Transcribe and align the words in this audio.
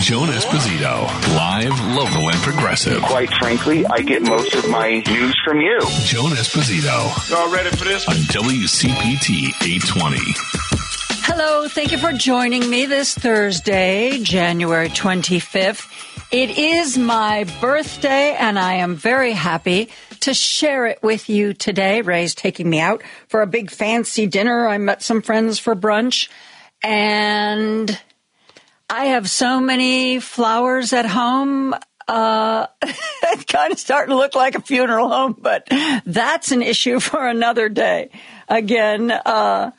Joan 0.00 0.28
Esposito, 0.28 1.06
live, 1.36 1.78
local, 1.94 2.30
and 2.30 2.38
progressive. 2.38 3.02
Quite 3.02 3.30
frankly, 3.34 3.84
I 3.84 4.00
get 4.00 4.22
most 4.22 4.54
of 4.54 4.68
my 4.70 5.02
news 5.06 5.38
from 5.44 5.60
you. 5.60 5.78
Joan 6.04 6.30
Esposito. 6.30 7.28
Y'all 7.28 7.52
ready 7.52 7.68
for 7.76 7.84
this? 7.84 8.08
On 8.08 8.14
WCPT 8.14 9.48
820. 9.62 10.18
Hello, 11.26 11.68
thank 11.68 11.92
you 11.92 11.98
for 11.98 12.12
joining 12.12 12.68
me 12.70 12.86
this 12.86 13.14
Thursday, 13.14 14.18
January 14.22 14.88
25th. 14.88 15.86
It 16.32 16.56
is 16.58 16.96
my 16.96 17.44
birthday, 17.60 18.34
and 18.34 18.58
I 18.58 18.76
am 18.76 18.96
very 18.96 19.32
happy 19.32 19.90
to 20.20 20.32
share 20.32 20.86
it 20.86 21.02
with 21.02 21.28
you 21.28 21.52
today. 21.52 22.00
Ray's 22.00 22.34
taking 22.34 22.70
me 22.70 22.80
out 22.80 23.02
for 23.28 23.42
a 23.42 23.46
big 23.46 23.70
fancy 23.70 24.26
dinner. 24.26 24.66
I 24.66 24.78
met 24.78 25.02
some 25.02 25.20
friends 25.20 25.58
for 25.58 25.76
brunch, 25.76 26.30
and 26.82 28.00
I 28.90 29.06
have 29.06 29.30
so 29.30 29.60
many 29.60 30.18
flowers 30.18 30.92
at 30.92 31.06
home. 31.06 31.74
Uh, 32.08 32.66
it's 32.82 33.44
kind 33.44 33.72
of 33.72 33.78
starting 33.78 34.10
to 34.10 34.16
look 34.16 34.34
like 34.34 34.56
a 34.56 34.60
funeral 34.60 35.08
home, 35.08 35.36
but 35.38 35.68
that's 36.04 36.50
an 36.50 36.60
issue 36.60 36.98
for 37.00 37.26
another 37.26 37.68
day. 37.68 38.10
Again, 38.48 39.10
uh, 39.10 39.70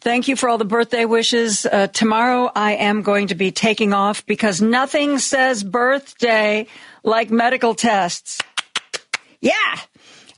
Thank 0.00 0.26
you 0.26 0.34
for 0.34 0.48
all 0.48 0.58
the 0.58 0.64
birthday 0.64 1.04
wishes. 1.04 1.64
Uh, 1.64 1.86
tomorrow 1.86 2.50
I 2.56 2.72
am 2.72 3.02
going 3.02 3.28
to 3.28 3.36
be 3.36 3.52
taking 3.52 3.92
off 3.92 4.26
because 4.26 4.60
nothing 4.60 5.20
says 5.20 5.62
birthday 5.62 6.66
like 7.04 7.30
medical 7.30 7.76
tests. 7.76 8.40
Yeah. 9.40 9.52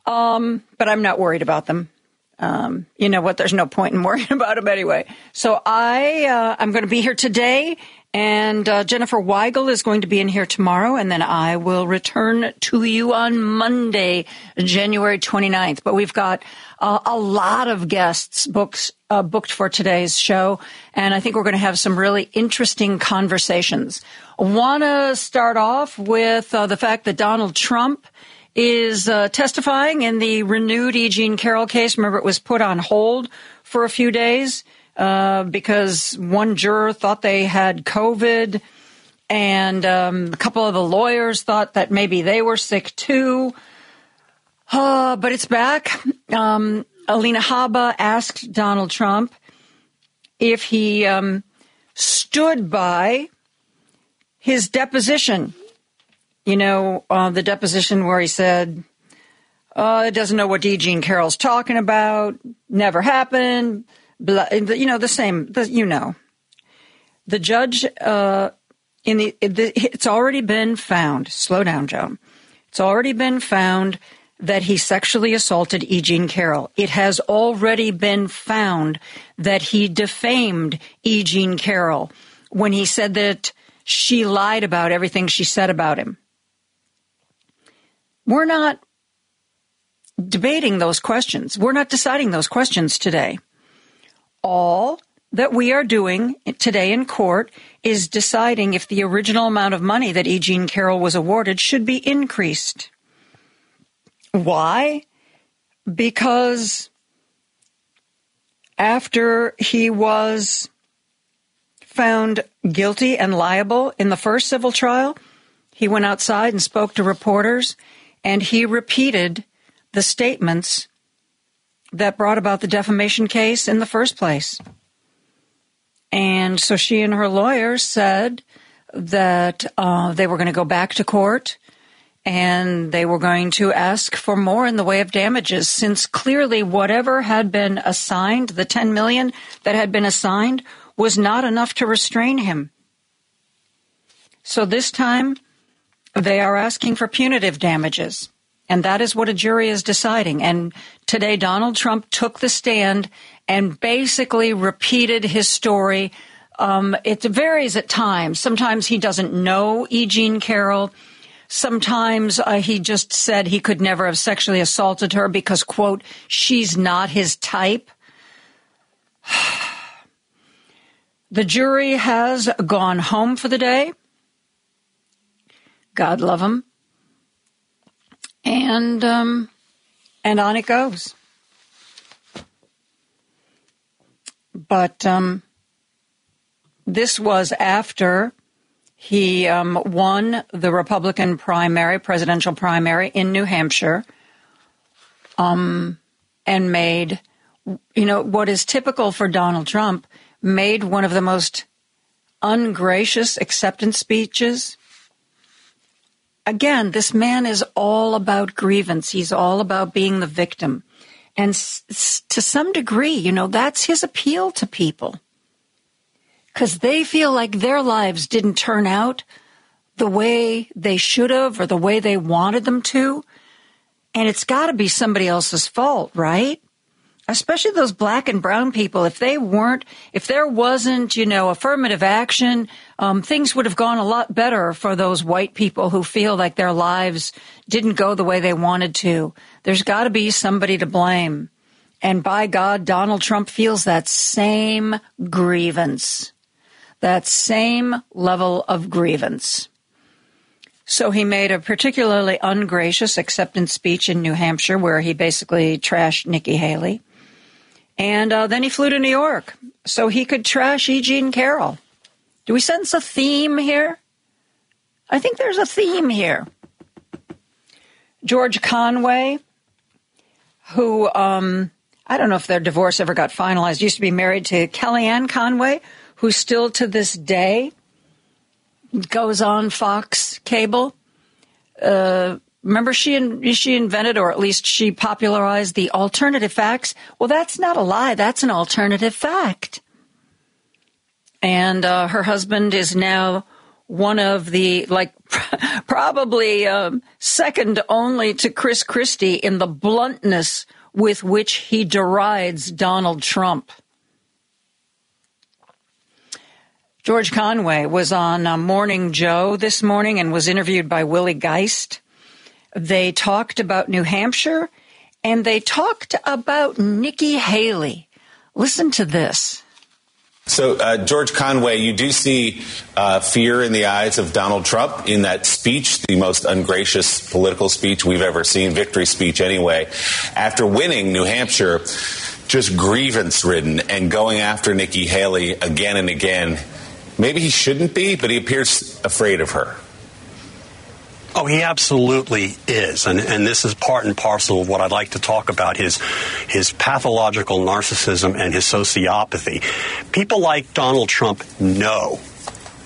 Um, 0.04 0.62
but 0.76 0.90
I'm 0.90 1.00
not 1.00 1.18
worried 1.18 1.40
about 1.40 1.64
them. 1.64 1.88
Um, 2.38 2.86
you 2.96 3.08
know 3.08 3.20
what? 3.20 3.36
There's 3.36 3.52
no 3.52 3.66
point 3.66 3.94
in 3.94 4.02
worrying 4.02 4.26
about 4.30 4.56
them 4.56 4.68
anyway. 4.68 5.06
So 5.32 5.60
I, 5.64 6.26
uh, 6.26 6.56
I'm 6.58 6.72
going 6.72 6.84
to 6.84 6.90
be 6.90 7.00
here 7.00 7.14
today 7.14 7.76
and 8.14 8.68
uh, 8.68 8.84
Jennifer 8.84 9.20
Weigel 9.20 9.68
is 9.68 9.82
going 9.82 10.02
to 10.02 10.06
be 10.06 10.20
in 10.20 10.28
here 10.28 10.46
tomorrow, 10.46 10.94
and 10.94 11.10
then 11.10 11.20
I 11.20 11.56
will 11.56 11.84
return 11.84 12.54
to 12.60 12.84
you 12.84 13.12
on 13.12 13.42
Monday, 13.42 14.26
January 14.56 15.18
29th. 15.18 15.80
But 15.82 15.94
we've 15.94 16.12
got 16.12 16.44
uh, 16.78 17.00
a 17.04 17.18
lot 17.18 17.66
of 17.66 17.88
guests 17.88 18.46
books, 18.46 18.92
uh, 19.10 19.24
booked 19.24 19.50
for 19.50 19.68
today's 19.68 20.16
show, 20.16 20.60
and 20.94 21.12
I 21.12 21.18
think 21.18 21.34
we're 21.34 21.42
going 21.42 21.54
to 21.54 21.58
have 21.58 21.76
some 21.76 21.98
really 21.98 22.30
interesting 22.32 23.00
conversations. 23.00 24.00
Want 24.38 24.84
to 24.84 25.16
start 25.16 25.56
off 25.56 25.98
with 25.98 26.54
uh, 26.54 26.68
the 26.68 26.76
fact 26.76 27.06
that 27.06 27.16
Donald 27.16 27.56
Trump 27.56 28.06
is 28.54 29.08
uh, 29.08 29.28
testifying 29.28 30.02
in 30.02 30.18
the 30.18 30.42
renewed 30.44 30.96
E. 30.96 31.08
Jean 31.08 31.36
Carroll 31.36 31.66
case. 31.66 31.98
Remember, 31.98 32.18
it 32.18 32.24
was 32.24 32.38
put 32.38 32.60
on 32.60 32.78
hold 32.78 33.28
for 33.62 33.84
a 33.84 33.90
few 33.90 34.10
days. 34.10 34.64
Uh, 34.96 35.42
because 35.42 36.16
one 36.18 36.54
juror 36.54 36.92
thought 36.92 37.20
they 37.20 37.46
had 37.46 37.84
COVID, 37.84 38.60
and 39.28 39.84
um, 39.84 40.30
a 40.32 40.36
couple 40.36 40.64
of 40.64 40.72
the 40.72 40.82
lawyers 40.82 41.42
thought 41.42 41.74
that 41.74 41.90
maybe 41.90 42.22
they 42.22 42.42
were 42.42 42.56
sick 42.56 42.94
too. 42.94 43.52
Uh, 44.70 45.16
but 45.16 45.32
it's 45.32 45.46
back. 45.46 46.00
Um, 46.32 46.86
Alina 47.08 47.40
Habba 47.40 47.94
asked 47.98 48.52
Donald 48.52 48.90
Trump 48.90 49.34
if 50.38 50.62
he 50.62 51.06
um, 51.06 51.42
stood 51.94 52.70
by 52.70 53.28
his 54.38 54.68
deposition. 54.68 55.54
You 56.44 56.56
know, 56.56 57.04
uh, 57.08 57.30
the 57.30 57.42
deposition 57.42 58.06
where 58.06 58.20
he 58.20 58.26
said, 58.26 58.84
uh, 59.74 60.04
it 60.06 60.14
doesn't 60.14 60.36
know 60.36 60.46
what 60.46 60.64
E. 60.64 60.76
Jean 60.76 61.02
Carroll's 61.02 61.36
talking 61.36 61.76
about, 61.76 62.38
never 62.68 63.00
happened 63.00 63.84
you 64.18 64.86
know, 64.86 64.98
the 64.98 65.08
same, 65.08 65.46
the, 65.46 65.68
you 65.68 65.86
know. 65.86 66.14
The 67.26 67.38
judge, 67.38 67.86
uh, 68.00 68.50
in 69.04 69.16
the, 69.18 69.36
it's 69.40 70.06
already 70.06 70.40
been 70.40 70.76
found, 70.76 71.28
slow 71.28 71.64
down, 71.64 71.86
Joan. 71.86 72.18
It's 72.68 72.80
already 72.80 73.12
been 73.12 73.40
found 73.40 73.98
that 74.40 74.64
he 74.64 74.76
sexually 74.76 75.32
assaulted 75.32 75.84
E. 75.84 76.00
Jean 76.00 76.28
Carroll. 76.28 76.70
It 76.76 76.90
has 76.90 77.20
already 77.20 77.92
been 77.92 78.28
found 78.28 78.98
that 79.38 79.62
he 79.62 79.88
defamed 79.88 80.78
E. 81.02 81.22
Jean 81.22 81.56
Carroll 81.56 82.10
when 82.50 82.72
he 82.72 82.84
said 82.84 83.14
that 83.14 83.52
she 83.84 84.26
lied 84.26 84.64
about 84.64 84.92
everything 84.92 85.28
she 85.28 85.44
said 85.44 85.70
about 85.70 85.98
him. 85.98 86.18
We're 88.26 88.44
not 88.44 88.80
debating 90.28 90.78
those 90.78 91.00
questions. 91.00 91.58
We're 91.58 91.72
not 91.72 91.88
deciding 91.88 92.30
those 92.30 92.48
questions 92.48 92.98
today 92.98 93.38
all 94.44 95.00
that 95.32 95.52
we 95.52 95.72
are 95.72 95.82
doing 95.82 96.36
today 96.58 96.92
in 96.92 97.06
court 97.06 97.50
is 97.82 98.08
deciding 98.08 98.74
if 98.74 98.86
the 98.86 99.02
original 99.02 99.48
amount 99.48 99.74
of 99.74 99.82
money 99.82 100.12
that 100.12 100.28
E. 100.28 100.38
Jean 100.38 100.68
Carroll 100.68 101.00
was 101.00 101.16
awarded 101.16 101.58
should 101.58 101.84
be 101.84 101.96
increased. 101.96 102.90
Why? 104.30 105.02
Because 105.92 106.90
after 108.78 109.54
he 109.58 109.90
was 109.90 110.68
found 111.84 112.44
guilty 112.70 113.16
and 113.18 113.34
liable 113.34 113.92
in 113.98 114.10
the 114.10 114.16
first 114.16 114.46
civil 114.46 114.72
trial, 114.72 115.16
he 115.74 115.88
went 115.88 116.04
outside 116.04 116.52
and 116.52 116.62
spoke 116.62 116.94
to 116.94 117.02
reporters 117.02 117.76
and 118.24 118.42
he 118.42 118.64
repeated 118.64 119.44
the 119.92 120.02
statements 120.02 120.88
that 121.92 122.18
brought 122.18 122.38
about 122.38 122.60
the 122.60 122.66
defamation 122.66 123.28
case 123.28 123.68
in 123.68 123.78
the 123.78 123.86
first 123.86 124.16
place. 124.16 124.58
And 126.10 126.58
so 126.58 126.76
she 126.76 127.02
and 127.02 127.14
her 127.14 127.28
lawyer 127.28 127.78
said 127.78 128.42
that 128.92 129.64
uh, 129.76 130.12
they 130.12 130.26
were 130.26 130.36
going 130.36 130.46
to 130.46 130.52
go 130.52 130.64
back 130.64 130.94
to 130.94 131.04
court 131.04 131.58
and 132.24 132.90
they 132.90 133.04
were 133.04 133.18
going 133.18 133.50
to 133.50 133.72
ask 133.72 134.16
for 134.16 134.34
more 134.34 134.66
in 134.66 134.76
the 134.76 134.84
way 134.84 135.00
of 135.00 135.12
damages 135.12 135.68
since 135.68 136.06
clearly 136.06 136.62
whatever 136.62 137.22
had 137.22 137.52
been 137.52 137.78
assigned, 137.84 138.50
the 138.50 138.64
10 138.64 138.94
million 138.94 139.32
that 139.64 139.74
had 139.74 139.92
been 139.92 140.06
assigned, 140.06 140.62
was 140.96 141.18
not 141.18 141.44
enough 141.44 141.74
to 141.74 141.86
restrain 141.86 142.38
him. 142.38 142.70
So 144.42 144.64
this 144.64 144.90
time 144.90 145.36
they 146.14 146.40
are 146.40 146.56
asking 146.56 146.96
for 146.96 147.08
punitive 147.08 147.58
damages. 147.58 148.28
And 148.68 148.84
that 148.84 149.00
is 149.00 149.14
what 149.14 149.28
a 149.28 149.34
jury 149.34 149.68
is 149.68 149.82
deciding. 149.82 150.42
And 150.42 150.72
today, 151.06 151.36
Donald 151.36 151.76
Trump 151.76 152.08
took 152.10 152.40
the 152.40 152.48
stand 152.48 153.10
and 153.46 153.78
basically 153.78 154.54
repeated 154.54 155.24
his 155.24 155.48
story. 155.48 156.12
Um, 156.58 156.96
it 157.04 157.22
varies 157.22 157.76
at 157.76 157.88
times. 157.88 158.40
Sometimes 158.40 158.86
he 158.86 158.98
doesn't 158.98 159.34
know 159.34 159.86
E. 159.90 160.06
Jean 160.06 160.40
Carroll. 160.40 160.92
Sometimes 161.48 162.40
uh, 162.40 162.54
he 162.54 162.78
just 162.78 163.12
said 163.12 163.46
he 163.46 163.60
could 163.60 163.82
never 163.82 164.06
have 164.06 164.16
sexually 164.16 164.60
assaulted 164.60 165.12
her 165.12 165.28
because, 165.28 165.62
quote, 165.62 166.02
she's 166.26 166.76
not 166.76 167.10
his 167.10 167.36
type. 167.36 167.90
the 171.30 171.44
jury 171.44 171.92
has 171.92 172.48
gone 172.64 172.98
home 172.98 173.36
for 173.36 173.48
the 173.48 173.58
day. 173.58 173.92
God 175.94 176.20
love 176.20 176.40
him 176.40 176.64
and 178.44 179.04
um, 179.04 179.48
and 180.22 180.38
on 180.38 180.56
it 180.56 180.66
goes. 180.66 181.14
But 184.54 185.04
um, 185.04 185.42
this 186.86 187.18
was 187.18 187.52
after 187.52 188.32
he 188.94 189.48
um, 189.48 189.82
won 189.84 190.44
the 190.52 190.72
Republican 190.72 191.36
primary, 191.36 191.98
presidential 191.98 192.54
primary 192.54 193.08
in 193.08 193.32
New 193.32 193.44
Hampshire, 193.44 194.04
um, 195.36 195.98
and 196.46 196.70
made, 196.70 197.20
you 197.94 198.04
know, 198.04 198.22
what 198.22 198.48
is 198.48 198.64
typical 198.64 199.10
for 199.10 199.28
Donald 199.28 199.66
Trump, 199.66 200.06
made 200.40 200.84
one 200.84 201.04
of 201.04 201.10
the 201.10 201.20
most 201.20 201.64
ungracious 202.40 203.36
acceptance 203.36 203.98
speeches 203.98 204.76
again, 206.46 206.90
this 206.90 207.14
man 207.14 207.46
is 207.46 207.64
all 207.74 208.14
about 208.14 208.54
grievance. 208.54 209.10
He's 209.10 209.32
all 209.32 209.60
about 209.60 209.94
being 209.94 210.20
the 210.20 210.26
victim. 210.26 210.82
And 211.36 211.50
s- 211.50 212.22
to 212.28 212.40
some 212.40 212.72
degree, 212.72 213.14
you 213.14 213.32
know, 213.32 213.46
that's 213.46 213.84
his 213.84 214.02
appeal 214.02 214.50
to 214.52 214.66
people. 214.66 215.16
Because 216.52 216.78
they 216.78 217.02
feel 217.02 217.32
like 217.32 217.58
their 217.58 217.82
lives 217.82 218.28
didn't 218.28 218.54
turn 218.54 218.86
out 218.86 219.24
the 219.96 220.06
way 220.06 220.68
they 220.76 220.96
should 220.96 221.30
have 221.30 221.60
or 221.60 221.66
the 221.66 221.76
way 221.76 221.98
they 222.00 222.16
wanted 222.16 222.64
them 222.64 222.82
to. 222.82 223.24
And 224.14 224.28
it's 224.28 224.44
got 224.44 224.66
to 224.66 224.72
be 224.72 224.86
somebody 224.86 225.26
else's 225.26 225.66
fault, 225.66 226.12
right? 226.14 226.62
Especially 227.26 227.70
those 227.72 227.92
black 227.92 228.28
and 228.28 228.42
brown 228.42 228.72
people, 228.72 229.04
if 229.04 229.18
they 229.18 229.38
weren't, 229.38 229.84
if 230.12 230.26
there 230.26 230.46
wasn't, 230.46 231.16
you 231.16 231.26
know, 231.26 231.48
affirmative 231.48 232.02
action, 232.02 232.68
um, 232.98 233.22
things 233.22 233.54
would 233.54 233.64
have 233.64 233.76
gone 233.76 233.98
a 233.98 234.04
lot 234.04 234.34
better 234.34 234.72
for 234.72 234.94
those 234.94 235.24
white 235.24 235.54
people 235.54 235.90
who 235.90 236.02
feel 236.02 236.36
like 236.36 236.56
their 236.56 236.72
lives 236.72 237.32
didn't 237.68 237.94
go 237.94 238.14
the 238.14 238.24
way 238.24 238.40
they 238.40 238.52
wanted 238.52 238.94
to. 238.96 239.32
There's 239.62 239.82
got 239.82 240.04
to 240.04 240.10
be 240.10 240.30
somebody 240.30 240.78
to 240.78 240.86
blame. 240.86 241.48
And 242.02 242.22
by 242.22 242.46
God, 242.46 242.84
Donald 242.84 243.22
Trump 243.22 243.48
feels 243.48 243.84
that 243.84 244.08
same 244.08 245.00
grievance. 245.30 246.32
that 247.00 247.26
same 247.26 247.94
level 248.14 248.64
of 248.66 248.88
grievance. 248.88 249.68
So 250.86 251.10
he 251.10 251.24
made 251.24 251.50
a 251.50 251.58
particularly 251.58 252.38
ungracious 252.42 253.18
acceptance 253.18 253.72
speech 253.74 254.08
in 254.08 254.22
New 254.22 254.32
Hampshire 254.32 254.78
where 254.78 255.00
he 255.00 255.12
basically 255.12 255.78
trashed 255.78 256.26
Nikki 256.26 256.56
Haley. 256.56 257.02
And 257.96 258.32
uh, 258.32 258.46
then 258.46 258.62
he 258.62 258.68
flew 258.68 258.90
to 258.90 258.98
New 258.98 259.10
York 259.10 259.56
so 259.84 260.08
he 260.08 260.24
could 260.24 260.44
trash 260.44 260.88
E. 260.88 261.00
Jean 261.00 261.30
Carroll. 261.30 261.78
Do 262.46 262.52
we 262.52 262.60
sense 262.60 262.92
a 262.92 263.00
theme 263.00 263.56
here? 263.58 263.98
I 265.08 265.18
think 265.18 265.36
there's 265.36 265.58
a 265.58 265.66
theme 265.66 266.08
here. 266.08 266.46
George 268.24 268.62
Conway, 268.62 269.38
who 270.72 271.12
um, 271.14 271.70
I 272.06 272.16
don't 272.18 272.28
know 272.28 272.36
if 272.36 272.46
their 272.46 272.60
divorce 272.60 273.00
ever 273.00 273.14
got 273.14 273.30
finalized, 273.30 273.80
used 273.80 273.96
to 273.96 274.00
be 274.00 274.10
married 274.10 274.46
to 274.46 274.66
Kellyanne 274.68 275.28
Conway, 275.28 275.80
who 276.16 276.30
still 276.30 276.70
to 276.70 276.86
this 276.86 277.12
day 277.12 277.72
goes 279.08 279.42
on 279.42 279.70
Fox 279.70 280.38
Cable. 280.40 280.94
Uh, 281.80 282.38
remember, 282.64 282.92
she 282.92 283.52
she 283.52 283.76
invented, 283.76 284.18
or 284.18 284.32
at 284.32 284.40
least 284.40 284.66
she 284.66 284.90
popularized, 284.90 285.74
the 285.74 285.90
alternative 285.92 286.52
facts. 286.52 286.94
Well, 287.18 287.28
that's 287.28 287.58
not 287.58 287.76
a 287.76 287.82
lie. 287.82 288.14
That's 288.14 288.42
an 288.42 288.50
alternative 288.50 289.14
fact. 289.14 289.80
And 291.42 291.84
uh, 291.84 292.08
her 292.08 292.22
husband 292.22 292.74
is 292.74 292.96
now 292.96 293.44
one 293.86 294.18
of 294.18 294.50
the 294.50 294.86
like 294.86 295.12
probably 295.86 296.66
um, 296.66 297.02
second 297.18 297.80
only 297.88 298.34
to 298.34 298.50
Chris 298.50 298.82
Christie 298.82 299.34
in 299.34 299.58
the 299.58 299.66
bluntness 299.66 300.66
with 300.94 301.22
which 301.22 301.54
he 301.54 301.84
derides 301.84 302.70
Donald 302.70 303.22
Trump. 303.22 303.70
George 307.02 307.32
Conway 307.32 307.84
was 307.84 308.12
on 308.12 308.46
uh, 308.46 308.56
Morning 308.56 309.12
Joe 309.12 309.56
this 309.56 309.82
morning 309.82 310.18
and 310.18 310.32
was 310.32 310.48
interviewed 310.48 310.88
by 310.88 311.04
Willie 311.04 311.34
Geist. 311.34 312.00
They 312.74 313.12
talked 313.12 313.60
about 313.60 313.88
New 313.88 314.02
Hampshire 314.02 314.68
and 315.22 315.44
they 315.44 315.60
talked 315.60 316.14
about 316.24 316.78
Nikki 316.78 317.38
Haley. 317.38 318.08
Listen 318.54 318.90
to 318.92 319.04
this. 319.04 319.62
So, 320.46 320.76
uh, 320.76 320.98
George 320.98 321.32
Conway, 321.32 321.78
you 321.78 321.94
do 321.94 322.12
see 322.12 322.62
uh, 322.96 323.20
fear 323.20 323.62
in 323.62 323.72
the 323.72 323.86
eyes 323.86 324.18
of 324.18 324.34
Donald 324.34 324.66
Trump 324.66 325.08
in 325.08 325.22
that 325.22 325.46
speech, 325.46 326.02
the 326.02 326.16
most 326.16 326.44
ungracious 326.44 327.30
political 327.30 327.70
speech 327.70 328.04
we've 328.04 328.20
ever 328.20 328.44
seen, 328.44 328.72
victory 328.72 329.06
speech 329.06 329.40
anyway. 329.40 329.86
After 330.36 330.66
winning 330.66 331.14
New 331.14 331.24
Hampshire, 331.24 331.78
just 332.46 332.76
grievance 332.76 333.42
ridden 333.42 333.80
and 333.88 334.10
going 334.10 334.40
after 334.40 334.74
Nikki 334.74 335.06
Haley 335.06 335.52
again 335.52 335.96
and 335.96 336.10
again. 336.10 336.58
Maybe 337.16 337.40
he 337.40 337.48
shouldn't 337.48 337.94
be, 337.94 338.16
but 338.16 338.28
he 338.28 338.36
appears 338.36 339.00
afraid 339.02 339.40
of 339.40 339.52
her. 339.52 339.76
Oh, 341.36 341.46
he 341.46 341.62
absolutely 341.62 342.54
is, 342.68 343.06
and 343.06 343.18
and 343.18 343.44
this 343.44 343.64
is 343.64 343.74
part 343.74 344.04
and 344.04 344.16
parcel 344.16 344.60
of 344.60 344.68
what 344.68 344.80
I'd 344.80 344.92
like 344.92 345.10
to 345.10 345.18
talk 345.18 345.48
about 345.48 345.76
his 345.76 345.98
his 346.48 346.72
pathological 346.72 347.58
narcissism 347.58 348.38
and 348.40 348.54
his 348.54 348.64
sociopathy. 348.64 349.62
People 350.12 350.40
like 350.40 350.72
Donald 350.74 351.08
Trump 351.08 351.42
know 351.58 352.20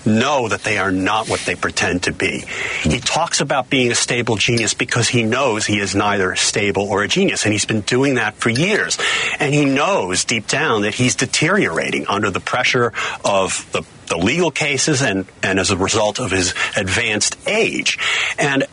know 0.09 0.49
that 0.49 0.63
they 0.63 0.77
are 0.77 0.91
not 0.91 1.29
what 1.29 1.39
they 1.41 1.55
pretend 1.55 2.03
to 2.03 2.11
be. 2.11 2.43
He 2.81 2.99
talks 2.99 3.39
about 3.39 3.69
being 3.69 3.91
a 3.91 3.95
stable 3.95 4.35
genius 4.35 4.73
because 4.73 5.07
he 5.07 5.23
knows 5.23 5.65
he 5.65 5.79
is 5.79 5.95
neither 5.95 6.35
stable 6.35 6.83
or 6.83 7.03
a 7.03 7.07
genius, 7.07 7.45
and 7.45 7.53
he's 7.53 7.65
been 7.65 7.81
doing 7.81 8.15
that 8.15 8.35
for 8.35 8.49
years. 8.49 8.97
And 9.39 9.53
he 9.53 9.65
knows 9.65 10.25
deep 10.25 10.47
down 10.47 10.81
that 10.81 10.93
he's 10.93 11.15
deteriorating 11.15 12.07
under 12.07 12.29
the 12.29 12.39
pressure 12.39 12.93
of 13.23 13.69
the 13.71 13.83
the 14.09 14.17
legal 14.17 14.49
cases 14.51 15.01
and, 15.03 15.27
and 15.43 15.59
as 15.59 15.69
a 15.69 15.77
result 15.77 16.19
of 16.19 16.31
his 16.31 16.53
advanced 16.75 17.37
age. 17.47 17.99
And 18.39 18.65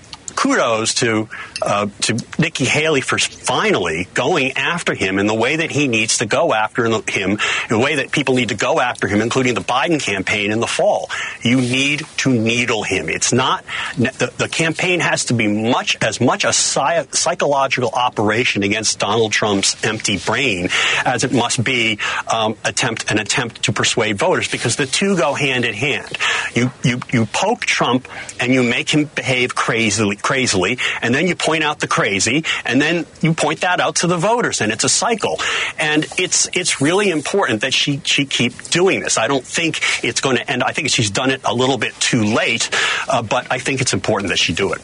kudos 0.46 0.94
to 0.94 1.28
uh, 1.62 1.88
to 2.02 2.16
Nikki 2.38 2.64
Haley 2.64 3.00
for 3.00 3.18
finally 3.18 4.06
going 4.14 4.52
after 4.52 4.94
him 4.94 5.18
in 5.18 5.26
the 5.26 5.34
way 5.34 5.56
that 5.56 5.72
he 5.72 5.88
needs 5.88 6.18
to 6.18 6.26
go 6.26 6.54
after 6.54 6.84
him, 6.84 6.92
in 6.92 7.38
the 7.68 7.78
way 7.78 7.96
that 7.96 8.12
people 8.12 8.34
need 8.34 8.50
to 8.50 8.54
go 8.54 8.78
after 8.78 9.08
him, 9.08 9.20
including 9.20 9.54
the 9.54 9.60
Biden 9.60 10.00
campaign 10.00 10.52
in 10.52 10.60
the 10.60 10.66
fall. 10.66 11.10
You 11.42 11.60
need 11.60 12.04
to 12.18 12.30
needle 12.30 12.84
him. 12.84 13.08
It's 13.08 13.32
not 13.32 13.64
the, 13.96 14.32
the 14.36 14.48
campaign 14.48 15.00
has 15.00 15.26
to 15.26 15.34
be 15.34 15.48
much 15.48 15.96
as 16.00 16.20
much 16.20 16.44
a 16.44 16.48
sci- 16.48 17.06
psychological 17.10 17.90
operation 17.90 18.62
against 18.62 18.98
Donald 19.00 19.32
Trump's 19.32 19.82
empty 19.84 20.18
brain 20.18 20.68
as 21.04 21.24
it 21.24 21.32
must 21.32 21.64
be 21.64 21.98
um, 22.32 22.56
attempt 22.64 23.10
an 23.10 23.18
attempt 23.18 23.64
to 23.64 23.72
persuade 23.72 24.18
voters 24.18 24.48
because 24.48 24.76
the 24.76 24.86
two 24.86 25.16
go 25.16 25.34
hand 25.34 25.64
in 25.64 25.74
hand. 25.74 26.16
You 26.54 26.70
you 26.84 27.00
you 27.12 27.26
poke 27.26 27.62
Trump 27.62 28.06
and 28.38 28.52
you 28.52 28.62
make 28.62 28.90
him 28.90 29.10
behave 29.14 29.54
crazily 29.54 29.96
crazily, 29.96 30.16
and 31.02 31.14
then 31.14 31.26
you 31.26 31.34
point 31.34 31.64
out 31.64 31.80
the 31.80 31.88
crazy, 31.88 32.44
and 32.64 32.80
then 32.80 33.06
you 33.20 33.32
point 33.34 33.60
that 33.62 33.80
out 33.80 33.96
to 33.96 34.06
the 34.06 34.16
voters, 34.16 34.60
and 34.60 34.72
it's 34.72 34.84
a 34.84 34.88
cycle. 34.88 35.40
And 35.78 36.06
it's 36.18 36.48
it's 36.52 36.80
really 36.80 37.10
important 37.10 37.62
that 37.62 37.72
she 37.72 38.00
she 38.04 38.26
keep 38.26 38.52
doing 38.70 39.00
this. 39.00 39.18
I 39.18 39.28
don't 39.28 39.44
think 39.44 39.80
it's 40.04 40.20
going 40.20 40.36
to 40.36 40.50
end. 40.50 40.62
I 40.62 40.72
think 40.72 40.90
she's 40.90 41.10
done 41.10 41.30
it 41.30 41.40
a 41.44 41.54
little 41.54 41.78
bit 41.78 41.94
too 42.00 42.24
late, 42.24 42.70
uh, 43.08 43.22
but 43.22 43.50
I 43.50 43.58
think 43.58 43.80
it's 43.80 43.94
important 43.94 44.30
that 44.30 44.38
she 44.38 44.52
do 44.52 44.72
it. 44.72 44.80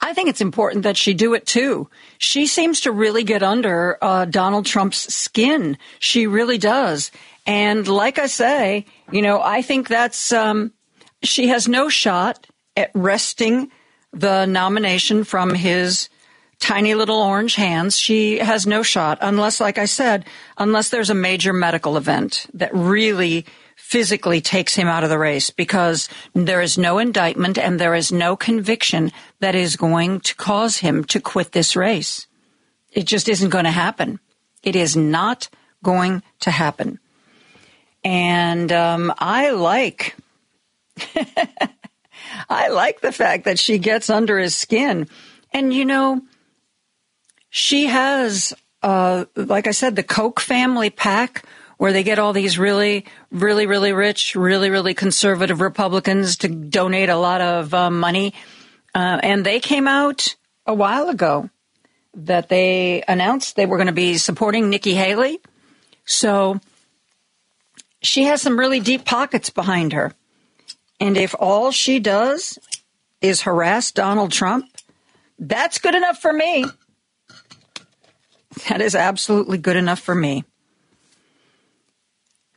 I 0.00 0.12
think 0.12 0.28
it's 0.28 0.42
important 0.42 0.82
that 0.82 0.96
she 0.96 1.14
do 1.14 1.34
it 1.34 1.46
too. 1.46 1.88
She 2.18 2.46
seems 2.46 2.82
to 2.82 2.92
really 2.92 3.24
get 3.24 3.42
under 3.42 3.96
uh, 4.02 4.26
Donald 4.26 4.66
Trump's 4.66 5.12
skin. 5.14 5.78
She 5.98 6.26
really 6.26 6.58
does. 6.58 7.10
And 7.46 7.86
like 7.88 8.18
I 8.18 8.26
say, 8.26 8.86
you 9.10 9.22
know, 9.22 9.40
I 9.40 9.62
think 9.62 9.88
that's 9.88 10.32
um, 10.32 10.72
she 11.22 11.48
has 11.48 11.66
no 11.66 11.88
shot 11.88 12.46
at 12.76 12.90
wresting 12.94 13.70
the 14.16 14.46
nomination 14.46 15.24
from 15.24 15.54
his 15.54 16.08
tiny 16.58 16.94
little 16.94 17.20
orange 17.20 17.54
hands. 17.54 17.98
She 17.98 18.38
has 18.38 18.66
no 18.66 18.82
shot 18.82 19.18
unless, 19.20 19.60
like 19.60 19.78
I 19.78 19.84
said, 19.84 20.24
unless 20.56 20.88
there's 20.88 21.10
a 21.10 21.14
major 21.14 21.52
medical 21.52 21.96
event 21.96 22.46
that 22.54 22.74
really 22.74 23.44
physically 23.76 24.40
takes 24.40 24.74
him 24.74 24.88
out 24.88 25.04
of 25.04 25.10
the 25.10 25.18
race 25.18 25.50
because 25.50 26.08
there 26.34 26.62
is 26.62 26.78
no 26.78 26.98
indictment 26.98 27.58
and 27.58 27.78
there 27.78 27.94
is 27.94 28.10
no 28.10 28.34
conviction 28.36 29.12
that 29.40 29.54
is 29.54 29.76
going 29.76 30.20
to 30.20 30.34
cause 30.34 30.78
him 30.78 31.04
to 31.04 31.20
quit 31.20 31.52
this 31.52 31.76
race. 31.76 32.26
It 32.90 33.04
just 33.04 33.28
isn't 33.28 33.50
going 33.50 33.66
to 33.66 33.70
happen. 33.70 34.18
It 34.62 34.74
is 34.74 34.96
not 34.96 35.50
going 35.84 36.22
to 36.40 36.50
happen. 36.50 36.98
And 38.02 38.72
um, 38.72 39.12
I 39.18 39.50
like 39.50 40.16
I 42.48 42.68
like 42.68 43.00
the 43.00 43.12
fact 43.12 43.44
that 43.44 43.58
she 43.58 43.78
gets 43.78 44.10
under 44.10 44.38
his 44.38 44.54
skin. 44.54 45.08
And, 45.52 45.72
you 45.72 45.84
know, 45.84 46.22
she 47.50 47.86
has, 47.86 48.52
uh, 48.82 49.24
like 49.34 49.66
I 49.66 49.70
said, 49.70 49.96
the 49.96 50.02
Koch 50.02 50.40
family 50.40 50.90
PAC 50.90 51.44
where 51.78 51.92
they 51.92 52.02
get 52.02 52.18
all 52.18 52.32
these 52.32 52.58
really, 52.58 53.04
really, 53.30 53.66
really 53.66 53.92
rich, 53.92 54.34
really, 54.34 54.70
really 54.70 54.94
conservative 54.94 55.60
Republicans 55.60 56.38
to 56.38 56.48
donate 56.48 57.08
a 57.08 57.16
lot 57.16 57.40
of 57.40 57.74
uh, 57.74 57.90
money. 57.90 58.32
Uh, 58.94 59.20
and 59.22 59.44
they 59.44 59.60
came 59.60 59.86
out 59.86 60.36
a 60.66 60.74
while 60.74 61.08
ago 61.08 61.50
that 62.14 62.48
they 62.48 63.02
announced 63.06 63.56
they 63.56 63.66
were 63.66 63.76
going 63.76 63.88
to 63.88 63.92
be 63.92 64.16
supporting 64.16 64.70
Nikki 64.70 64.94
Haley. 64.94 65.38
So 66.06 66.60
she 68.00 68.24
has 68.24 68.40
some 68.40 68.58
really 68.58 68.80
deep 68.80 69.04
pockets 69.04 69.50
behind 69.50 69.92
her. 69.92 70.14
And 71.00 71.16
if 71.16 71.34
all 71.38 71.70
she 71.70 71.98
does 71.98 72.58
is 73.20 73.42
harass 73.42 73.92
Donald 73.92 74.32
Trump, 74.32 74.66
that's 75.38 75.78
good 75.78 75.94
enough 75.94 76.18
for 76.18 76.32
me. 76.32 76.64
That 78.68 78.80
is 78.80 78.94
absolutely 78.94 79.58
good 79.58 79.76
enough 79.76 80.00
for 80.00 80.14
me. 80.14 80.44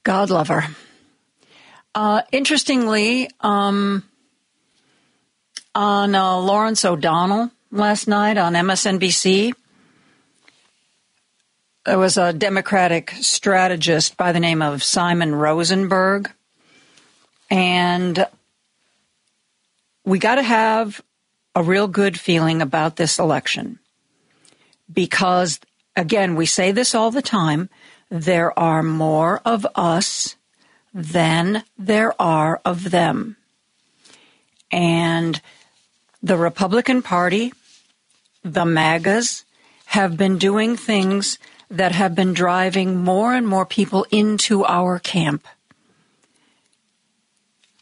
God 0.03 0.29
love 0.29 0.47
her. 0.47 0.63
Uh, 1.93 2.21
interestingly, 2.31 3.29
um, 3.41 4.03
on 5.75 6.15
uh, 6.15 6.37
Lawrence 6.37 6.85
O'Donnell 6.85 7.51
last 7.71 8.07
night 8.07 8.37
on 8.37 8.53
MSNBC, 8.53 9.53
there 11.85 11.99
was 11.99 12.17
a 12.17 12.31
Democratic 12.31 13.11
strategist 13.19 14.15
by 14.15 14.31
the 14.31 14.39
name 14.39 14.61
of 14.61 14.83
Simon 14.83 15.35
Rosenberg 15.35 16.31
and 17.49 18.25
we 20.03 20.19
got 20.19 20.35
to 20.35 20.43
have 20.43 21.01
a 21.55 21.63
real 21.63 21.87
good 21.87 22.19
feeling 22.19 22.61
about 22.61 22.95
this 22.95 23.19
election 23.19 23.79
because, 24.91 25.59
again, 25.95 26.35
we 26.35 26.45
say 26.45 26.71
this 26.71 26.95
all 26.95 27.11
the 27.11 27.21
time 27.21 27.69
there 28.09 28.57
are 28.57 28.81
more 28.81 29.39
of 29.45 29.67
us 29.75 30.35
than 30.93 31.63
there 31.77 32.19
are 32.19 32.59
of 32.65 32.89
them. 32.89 33.37
And 34.71 35.39
the 36.21 36.37
Republican 36.37 37.01
Party, 37.01 37.53
the 38.43 38.65
MAGAs, 38.65 39.45
have 39.85 40.17
been 40.17 40.37
doing 40.37 40.75
things 40.75 41.37
that 41.69 41.91
have 41.91 42.15
been 42.15 42.33
driving 42.33 42.97
more 43.03 43.33
and 43.33 43.47
more 43.47 43.65
people 43.65 44.05
into 44.11 44.65
our 44.65 44.97
camp 44.97 45.45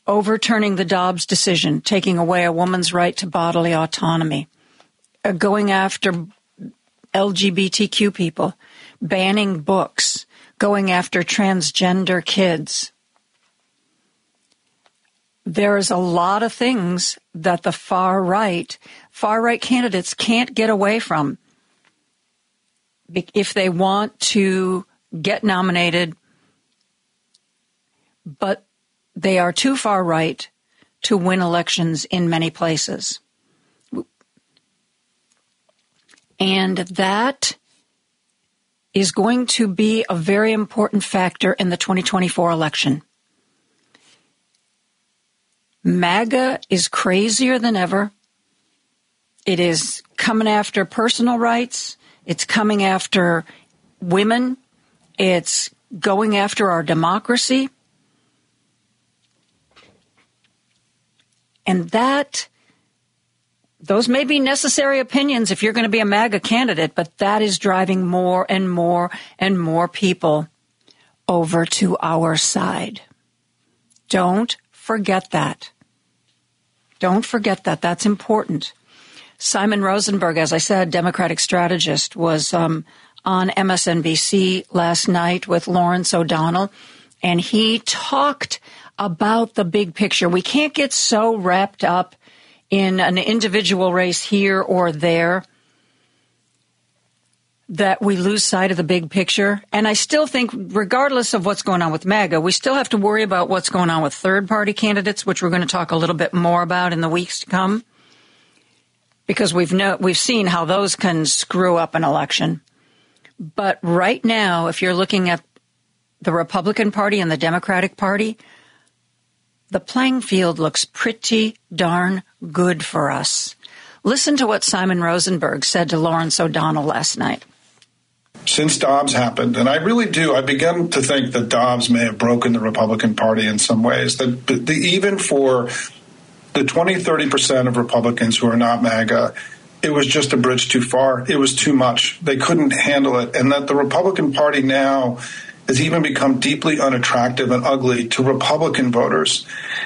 overturning 0.08 0.76
the 0.76 0.86
Dobbs 0.86 1.26
decision, 1.26 1.82
taking 1.82 2.18
away 2.18 2.46
a 2.46 2.52
woman's 2.52 2.94
right 2.94 3.16
to 3.18 3.28
bodily 3.28 3.74
autonomy, 3.74 4.48
uh, 5.24 5.34
going 5.34 5.72
after 5.72 6.28
LGBTQ 7.14 8.14
people, 8.14 8.54
banning 9.02 9.60
books, 9.60 10.26
going 10.60 10.92
after 10.92 11.22
transgender 11.24 12.24
kids. 12.24 12.92
There's 15.46 15.92
a 15.92 15.98
lot 15.98 16.44
of 16.44 16.52
things 16.52 17.18
that 17.34 17.64
the 17.64 17.72
far 17.72 18.22
right, 18.24 18.78
far 19.12 19.42
right 19.42 19.62
candidates 19.62 20.14
can't 20.14 20.54
get 20.54 20.70
away 20.70 21.00
from 21.00 21.38
if 23.34 23.54
they 23.54 23.70
want 23.70 24.20
to 24.20 24.86
get 25.22 25.44
nominated, 25.44 26.16
but 28.26 28.66
they 29.17 29.39
are 29.39 29.51
too 29.51 29.75
far 29.75 30.03
right 30.03 30.47
to 31.01 31.17
win 31.17 31.41
elections 31.41 32.05
in 32.05 32.29
many 32.29 32.51
places. 32.51 33.19
And 36.39 36.77
that 36.77 37.57
is 38.93 39.12
going 39.12 39.47
to 39.47 39.67
be 39.67 40.05
a 40.07 40.15
very 40.15 40.53
important 40.53 41.03
factor 41.03 41.53
in 41.53 41.69
the 41.69 41.77
2024 41.77 42.51
election. 42.51 43.01
MAGA 45.83 46.59
is 46.69 46.88
crazier 46.88 47.57
than 47.57 47.75
ever. 47.75 48.12
It 49.47 49.59
is 49.59 50.03
coming 50.15 50.47
after 50.47 50.86
personal 50.86 51.39
rights. 51.39 51.97
It's 52.25 52.45
coming 52.45 52.83
after 52.83 53.45
women. 54.00 54.57
It's 55.17 55.71
going 55.97 56.38
after 56.38 56.69
our 56.69 56.83
democracy. 56.83 57.69
And 61.67 61.89
that, 61.89 62.47
those 63.81 64.07
may 64.07 64.24
be 64.24 64.39
necessary 64.39 65.00
opinions 65.00 65.51
if 65.51 65.62
you're 65.62 65.74
going 65.74 65.83
to 65.83 65.89
be 65.89 66.00
a 66.00 66.05
MAGA 66.05 66.39
candidate, 66.39 66.95
but 66.95 67.15
that 67.17 67.41
is 67.41 67.59
driving 67.59 68.07
more 68.07 68.45
and 68.47 68.71
more 68.71 69.12
and 69.38 69.59
more 69.59 69.89
people 69.89 70.47
over 71.27 71.65
to 71.65 71.97
our 72.01 72.38
side. 72.38 73.01
Don't 74.07 74.55
forget 74.71 75.31
that. 75.31 75.71
Don't 77.00 77.25
forget 77.25 77.65
that. 77.65 77.81
That's 77.81 78.05
important. 78.05 78.74
Simon 79.38 79.81
Rosenberg, 79.81 80.38
as 80.38 80.53
I 80.53 80.57
said, 80.57 80.89
Democratic 80.89 81.39
strategist, 81.39 82.15
was 82.15 82.53
um, 82.53 82.86
on 83.24 83.50
MSNBC 83.50 84.65
last 84.71 85.07
night 85.07 85.47
with 85.47 85.67
Lawrence 85.67 86.13
O'Donnell, 86.13 86.71
and 87.21 87.39
he 87.39 87.79
talked 87.79 88.59
about 88.98 89.56
the 89.56 89.66
big 89.66 89.94
picture. 89.94 90.27
We 90.30 90.42
can't 90.42 90.74
get 90.74 90.94
so 90.94 91.36
wrapped 91.36 91.84
up 91.84 92.16
in 92.70 93.00
an 93.00 93.18
individual 93.18 93.94
race 93.94 94.24
here 94.24 94.62
or 94.62 94.92
there 94.92 95.44
that 97.70 98.01
we 98.01 98.16
lose 98.16 98.44
sight 98.44 98.72
of 98.72 98.77
the 98.77 98.84
big 98.84 99.10
picture. 99.10 99.62
And 99.74 99.88
I 99.88 99.94
still 99.94 100.25
think, 100.25 100.51
regardless 100.54 101.34
of 101.34 101.46
what's 101.46 101.62
going 101.62 101.82
on 101.82 101.92
with 101.92 102.06
MAGA, 102.06 102.39
we 102.39 102.51
still 102.51 102.75
have 102.75 102.89
to 102.89 102.98
worry 102.98 103.24
about 103.24 103.50
what's 103.50 103.70
going 103.70 103.89
on 103.89 104.01
with 104.01 104.13
third 104.13 104.48
party 104.48 104.74
candidates, 104.74 105.25
which 105.25 105.42
we're 105.42 105.50
going 105.50 105.62
to 105.62 105.68
talk 105.68 105.92
a 105.92 105.98
little 105.98 106.16
bit 106.16 106.34
more 106.34 106.62
about 106.62 106.94
in 106.94 107.01
the 107.01 107.10
weeks 107.10 107.42
to 107.42 107.46
come. 107.46 107.84
Because 109.25 109.54
we've 109.54 109.74
no, 109.74 109.98
we've 110.00 110.18
seen 110.18 110.48
how 110.48 110.63
those 110.63 110.96
can 110.96 111.25
screw 111.25 111.75
up 111.75 111.96
an 111.96 112.06
election. 112.06 112.62
But 113.38 113.80
right 113.82 114.24
now, 114.24 114.68
if 114.68 114.82
you're 114.82 114.94
looking 114.94 115.30
at 115.30 115.44
the 116.22 116.32
Republican 116.32 116.92
Party 116.92 117.20
and 117.20 117.30
the 117.30 117.38
Democratic 117.38 117.98
Party, 117.98 118.38
the 119.69 119.79
playing 119.79 120.21
field 120.21 120.59
looks 120.59 120.86
pretty 120.86 121.57
darn 121.74 122.24
good 122.51 122.86
for 122.86 123.12
us. 123.12 123.55
Listen 124.03 124.38
to 124.38 124.47
what 124.47 124.63
Simon 124.63 125.01
Rosenberg 125.01 125.65
said 125.65 125.89
to 125.89 125.97
Lawrence 125.97 126.39
O'Donnell 126.39 126.86
last 126.86 127.17
night. 127.17 127.43
Since 128.45 128.77
Dobbs 128.77 129.12
happened, 129.12 129.57
and 129.57 129.67
I 129.67 129.75
really 129.75 130.09
do, 130.09 130.33
I 130.33 130.41
begin 130.41 130.89
to 130.91 131.01
think 131.01 131.33
that 131.33 131.50
Dobbs 131.50 131.89
may 131.89 132.05
have 132.05 132.17
broken 132.17 132.53
the 132.53 132.62
Republican 132.62 133.15
Party 133.15 133.45
in 133.45 133.59
some 133.59 133.83
ways. 133.83 134.17
That 134.17 134.47
the, 134.47 134.71
even 134.71 135.17
for 135.17 135.67
the 136.53 136.63
20, 136.63 136.95
30% 136.95 137.67
of 137.67 137.75
Republicans 137.75 138.38
who 138.38 138.47
are 138.47 138.55
not 138.55 138.81
MAGA, 138.81 139.33
it 139.81 139.89
was 139.89 140.07
just 140.07 140.31
a 140.33 140.38
bridge 140.38 140.69
too 140.69 140.81
far. 140.81 141.25
It 141.29 141.38
was 141.38 141.55
too 141.55 141.74
much. 141.74 142.19
They 142.21 142.38
couldn't 142.38 142.71
handle 142.71 143.19
it. 143.19 143.36
And 143.36 143.51
that 143.51 143.67
the 143.67 143.75
Republican 143.75 144.31
Party 144.31 144.62
now 144.62 145.19
has 145.67 145.81
even 145.81 146.01
become 146.01 146.39
deeply 146.39 146.79
unattractive 146.79 147.51
and 147.51 147.65
ugly 147.65 148.07
to 148.07 148.24
Republican 148.24 148.91
voters. 148.91 149.45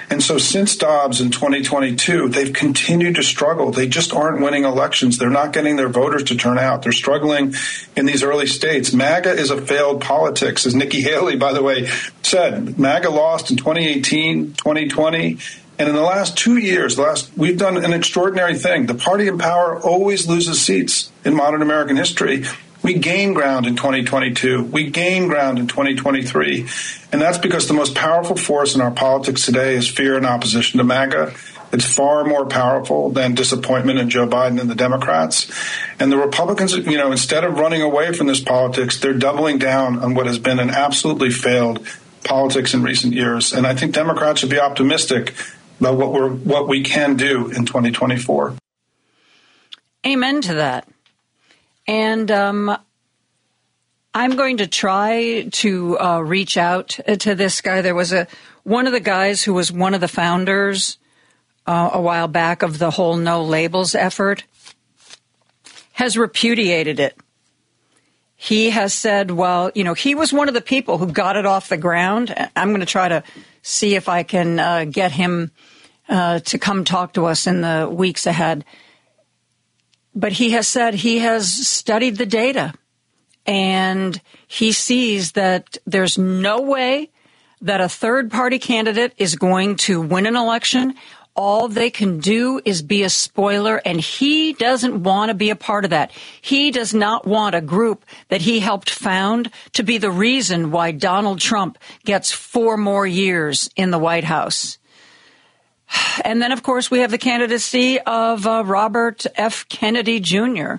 And 0.09 0.21
so 0.21 0.38
since 0.38 0.75
Dobbs 0.75 1.21
in 1.21 1.31
2022, 1.31 2.29
they've 2.29 2.53
continued 2.53 3.15
to 3.15 3.23
struggle. 3.23 3.71
They 3.71 3.88
just 3.88 4.13
aren't 4.13 4.41
winning 4.41 4.63
elections. 4.63 5.17
They're 5.17 5.29
not 5.29 5.53
getting 5.53 5.77
their 5.77 5.89
voters 5.89 6.23
to 6.25 6.35
turn 6.35 6.59
out. 6.59 6.83
They're 6.83 6.91
struggling 6.91 7.55
in 7.95 8.05
these 8.05 8.23
early 8.23 8.47
states. 8.47 8.93
MAGA 8.93 9.31
is 9.31 9.50
a 9.50 9.59
failed 9.59 10.01
politics, 10.01 10.65
as 10.65 10.75
Nikki 10.75 11.01
Haley, 11.01 11.35
by 11.35 11.53
the 11.53 11.63
way, 11.63 11.88
said. 12.21 12.77
MAGA 12.77 13.09
lost 13.09 13.50
in 13.50 13.57
2018, 13.57 14.53
2020. 14.53 15.38
And 15.79 15.89
in 15.89 15.95
the 15.95 16.01
last 16.01 16.38
two 16.38 16.57
years, 16.57 17.00
last 17.00 17.31
we've 17.35 17.57
done 17.57 17.83
an 17.83 17.91
extraordinary 17.91 18.55
thing. 18.55 18.85
The 18.85 18.93
party 18.93 19.27
in 19.27 19.39
power 19.39 19.79
always 19.79 20.27
loses 20.27 20.61
seats 20.61 21.11
in 21.25 21.33
modern 21.33 21.63
American 21.63 21.97
history. 21.97 22.45
We 22.83 22.95
gain 22.95 23.33
ground 23.33 23.67
in 23.67 23.75
2022. 23.75 24.63
We 24.63 24.89
gain 24.89 25.27
ground 25.27 25.59
in 25.59 25.67
2023. 25.67 26.67
And 27.11 27.21
that's 27.21 27.38
because 27.38 27.67
the 27.67 27.73
most 27.73 27.93
powerful 27.95 28.35
force 28.35 28.73
in 28.73 28.81
our 28.81 28.91
politics 28.91 29.45
today 29.45 29.75
is 29.75 29.88
fear 29.88 30.17
and 30.17 30.25
opposition 30.25 30.79
to 30.79 30.83
MAGA. 30.83 31.33
It's 31.73 31.85
far 31.85 32.25
more 32.25 32.45
powerful 32.45 33.11
than 33.11 33.33
disappointment 33.33 34.00
in 34.00 34.09
Joe 34.09 34.27
Biden 34.27 34.59
and 34.59 34.69
the 34.69 34.75
Democrats. 34.75 35.50
And 36.00 36.11
the 36.11 36.17
Republicans, 36.17 36.75
you 36.75 36.97
know, 36.97 37.11
instead 37.11 37.43
of 37.43 37.57
running 37.57 37.81
away 37.81 38.13
from 38.13 38.27
this 38.27 38.41
politics, 38.41 39.00
they're 39.00 39.13
doubling 39.13 39.57
down 39.57 40.00
on 40.00 40.13
what 40.13 40.25
has 40.25 40.38
been 40.38 40.59
an 40.59 40.69
absolutely 40.69 41.29
failed 41.29 41.85
politics 42.23 42.73
in 42.73 42.83
recent 42.83 43.13
years. 43.13 43.53
And 43.53 43.65
I 43.65 43.75
think 43.75 43.93
Democrats 43.93 44.41
should 44.41 44.50
be 44.50 44.59
optimistic 44.59 45.33
about 45.79 45.97
what 45.97 46.11
we're 46.11 46.29
what 46.29 46.67
we 46.67 46.83
can 46.83 47.15
do 47.15 47.47
in 47.47 47.65
2024. 47.65 48.55
Amen 50.05 50.41
to 50.41 50.53
that. 50.55 50.88
And 51.88 52.29
um, 52.31 52.77
I'm 54.13 54.35
going 54.35 54.57
to 54.57 54.67
try 54.67 55.47
to 55.51 56.00
uh, 56.00 56.19
reach 56.19 56.57
out 56.57 57.00
to 57.19 57.35
this 57.35 57.61
guy. 57.61 57.81
There 57.81 57.95
was 57.95 58.11
a 58.13 58.27
one 58.63 58.85
of 58.85 58.93
the 58.93 59.00
guys 59.00 59.43
who 59.43 59.53
was 59.53 59.71
one 59.71 59.93
of 59.93 60.01
the 60.01 60.07
founders 60.07 60.97
uh, 61.65 61.91
a 61.93 62.01
while 62.01 62.27
back 62.27 62.61
of 62.61 62.77
the 62.77 62.91
whole 62.91 63.17
no 63.17 63.43
labels 63.43 63.95
effort 63.95 64.43
has 65.93 66.17
repudiated 66.17 67.00
it. 67.00 67.17
He 68.35 68.71
has 68.71 68.93
said, 68.93 69.29
well, 69.31 69.71
you 69.75 69.83
know, 69.83 69.93
he 69.93 70.15
was 70.15 70.33
one 70.33 70.47
of 70.47 70.55
the 70.55 70.61
people 70.61 70.97
who 70.97 71.11
got 71.11 71.38
it 71.38 71.45
off 71.45 71.69
the 71.69 71.77
ground. 71.77 72.33
I'm 72.55 72.69
going 72.69 72.79
to 72.79 72.88
try 72.88 73.07
to 73.07 73.23
see 73.61 73.95
if 73.95 74.09
I 74.09 74.23
can 74.23 74.59
uh, 74.59 74.85
get 74.85 75.11
him 75.11 75.51
uh, 76.09 76.39
to 76.39 76.57
come 76.57 76.83
talk 76.83 77.13
to 77.13 77.25
us 77.25 77.45
in 77.45 77.61
the 77.61 77.88
weeks 77.89 78.25
ahead 78.25 78.65
but 80.13 80.34
he 80.34 80.51
has 80.51 80.68
said 80.68 80.94
he 80.94 81.20
has 81.20 81.51
studied 81.51 82.18
the 82.18 82.25
data 82.25 82.74
and 83.46 84.22
he 84.48 84.72
sees 84.72 85.34
that 85.34 85.77
there's 85.86 86.18
no 86.18 86.62
way 86.62 87.10
that 87.62 87.82
a 87.82 87.89
third 87.89 88.32
party 88.32 88.60
candidate 88.60 89.13
is 89.18 89.36
going 89.36 89.75
to 89.75 90.01
win 90.01 90.25
an 90.25 90.36
election. 90.36 90.96
All 91.36 91.68
they 91.68 91.89
can 91.89 92.20
do 92.20 92.60
is 92.65 92.82
be 92.82 93.03
a 93.03 93.10
spoiler, 93.10 93.82
and 93.86 94.01
he 94.01 94.53
doesn't 94.53 95.03
want 95.03 95.30
to 95.30 95.34
be 95.34 95.50
a 95.50 95.56
part 95.56 95.86
of 95.86 95.91
that. 95.91 96.12
He 96.41 96.72
does 96.72 96.94
not 96.94 97.25
want 97.25 97.56
a 97.56 97.62
group 97.62 98.06
that 98.27 98.41
he 98.41 98.60
helped 98.60 98.89
found 98.89 99.50
to 99.74 99.84
be 99.84 99.98
the 99.98 100.12
reason 100.12 100.72
why 100.72 100.91
Donald 100.91 101.39
Trump 101.39 101.77
gets 102.03 102.32
four 102.32 102.75
more 102.75 103.08
years 103.08 103.70
in 103.75 103.91
the 103.91 104.00
White 104.00 104.25
House. 104.25 104.77
And 106.24 106.41
then, 106.41 106.51
of 106.51 106.63
course, 106.63 106.91
we 106.91 107.00
have 107.00 107.12
the 107.12 107.17
candidacy 107.17 108.00
of 108.00 108.45
uh, 108.45 108.63
Robert 108.65 109.25
F. 109.36 109.67
Kennedy 109.69 110.19
Jr., 110.19 110.75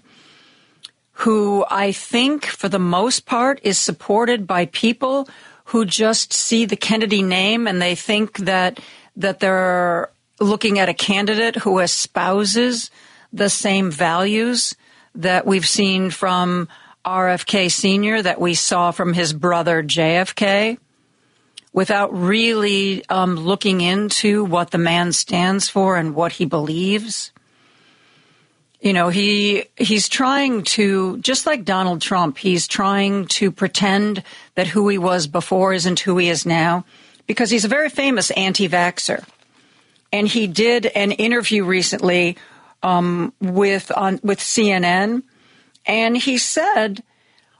who 1.12 1.64
I 1.70 1.92
think, 1.92 2.46
for 2.46 2.68
the 2.68 2.78
most 2.78 3.26
part, 3.26 3.60
is 3.62 3.78
supported 3.78 4.46
by 4.46 4.66
people 4.66 5.28
who 5.66 5.84
just 5.84 6.32
see 6.32 6.64
the 6.64 6.76
Kennedy 6.76 7.22
name 7.22 7.66
and 7.66 7.80
they 7.80 7.94
think 7.94 8.38
that 8.38 8.80
that 9.16 9.40
they're 9.40 10.10
looking 10.40 10.78
at 10.78 10.88
a 10.88 10.94
candidate 10.94 11.56
who 11.56 11.78
espouses 11.78 12.90
the 13.32 13.50
same 13.50 13.90
values 13.90 14.74
that 15.14 15.46
we've 15.46 15.66
seen 15.66 16.10
from 16.10 16.68
RFK 17.04 17.70
Sr., 17.70 18.22
that 18.22 18.40
we 18.40 18.54
saw 18.54 18.90
from 18.90 19.12
his 19.12 19.32
brother 19.32 19.82
JFK 19.82 20.78
without 21.72 22.16
really 22.16 23.04
um, 23.08 23.36
looking 23.36 23.80
into 23.80 24.44
what 24.44 24.70
the 24.70 24.78
man 24.78 25.12
stands 25.12 25.68
for 25.68 25.96
and 25.96 26.14
what 26.14 26.32
he 26.32 26.44
believes. 26.44 27.32
You 28.80 28.92
know, 28.92 29.08
he 29.08 29.64
he's 29.76 30.08
trying 30.08 30.64
to 30.64 31.18
just 31.18 31.46
like 31.46 31.64
Donald 31.64 32.00
Trump, 32.02 32.36
he's 32.36 32.66
trying 32.66 33.26
to 33.26 33.50
pretend 33.52 34.22
that 34.54 34.66
who 34.66 34.88
he 34.88 34.98
was 34.98 35.26
before 35.26 35.72
isn't 35.72 36.00
who 36.00 36.18
he 36.18 36.28
is 36.28 36.44
now. 36.44 36.84
because 37.26 37.50
he's 37.50 37.64
a 37.64 37.68
very 37.68 37.88
famous 37.88 38.30
anti 38.32 38.68
vaxxer. 38.68 39.24
And 40.12 40.28
he 40.28 40.46
did 40.46 40.86
an 40.86 41.12
interview 41.12 41.64
recently 41.64 42.36
um, 42.82 43.32
with, 43.40 43.90
on, 43.96 44.20
with 44.22 44.38
CNN, 44.38 45.22
and 45.86 46.16
he 46.16 46.36
said, 46.38 47.02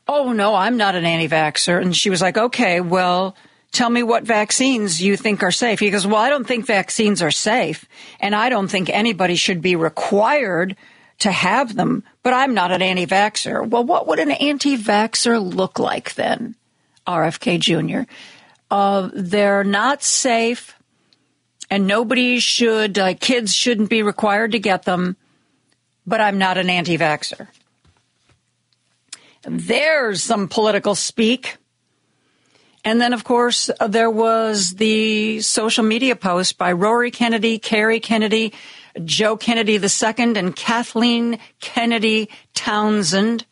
Oh, 0.08 0.32
no, 0.32 0.54
I'm 0.54 0.76
not 0.76 0.94
an 0.94 1.04
anti 1.04 1.28
vaxxer. 1.28 1.80
And 1.80 1.96
she 1.96 2.10
was 2.10 2.20
like, 2.20 2.36
Okay, 2.36 2.80
well, 2.80 3.36
tell 3.72 3.90
me 3.90 4.02
what 4.02 4.22
vaccines 4.22 5.02
you 5.02 5.16
think 5.16 5.42
are 5.42 5.50
safe. 5.50 5.80
He 5.80 5.90
goes, 5.90 6.06
Well, 6.06 6.16
I 6.16 6.28
don't 6.30 6.46
think 6.46 6.66
vaccines 6.66 7.22
are 7.22 7.30
safe, 7.30 7.86
and 8.20 8.34
I 8.34 8.48
don't 8.48 8.68
think 8.68 8.88
anybody 8.88 9.34
should 9.34 9.60
be 9.60 9.74
required 9.74 10.76
to 11.20 11.32
have 11.32 11.74
them, 11.74 12.04
but 12.22 12.34
I'm 12.34 12.54
not 12.54 12.72
an 12.72 12.82
anti 12.82 13.06
vaxxer. 13.06 13.66
Well, 13.66 13.84
what 13.84 14.06
would 14.06 14.18
an 14.18 14.30
anti 14.30 14.76
vaxxer 14.76 15.42
look 15.42 15.78
like 15.78 16.14
then, 16.14 16.54
RFK 17.06 17.58
Jr.? 17.58 18.10
Uh, 18.70 19.10
they're 19.12 19.64
not 19.64 20.02
safe, 20.02 20.76
and 21.70 21.86
nobody 21.86 22.38
should, 22.38 22.98
uh, 22.98 23.14
kids 23.14 23.54
shouldn't 23.54 23.90
be 23.90 24.02
required 24.02 24.52
to 24.52 24.58
get 24.58 24.84
them, 24.84 25.16
but 26.06 26.20
I'm 26.20 26.38
not 26.38 26.58
an 26.58 26.70
anti 26.70 26.98
vaxxer. 26.98 27.48
There's 29.42 30.22
some 30.22 30.48
political 30.48 30.94
speak. 30.94 31.56
And 32.84 33.00
then, 33.00 33.12
of 33.12 33.22
course, 33.22 33.70
uh, 33.78 33.86
there 33.86 34.10
was 34.10 34.74
the 34.74 35.40
social 35.40 35.84
media 35.84 36.16
post 36.16 36.58
by 36.58 36.72
Rory 36.72 37.10
Kennedy, 37.10 37.58
Kerry 37.58 38.00
Kennedy, 38.00 38.52
Joe 39.04 39.36
Kennedy 39.36 39.74
II, 39.74 40.36
and 40.36 40.56
Kathleen 40.56 41.38
Kennedy 41.60 42.28
Townsend 42.54 43.46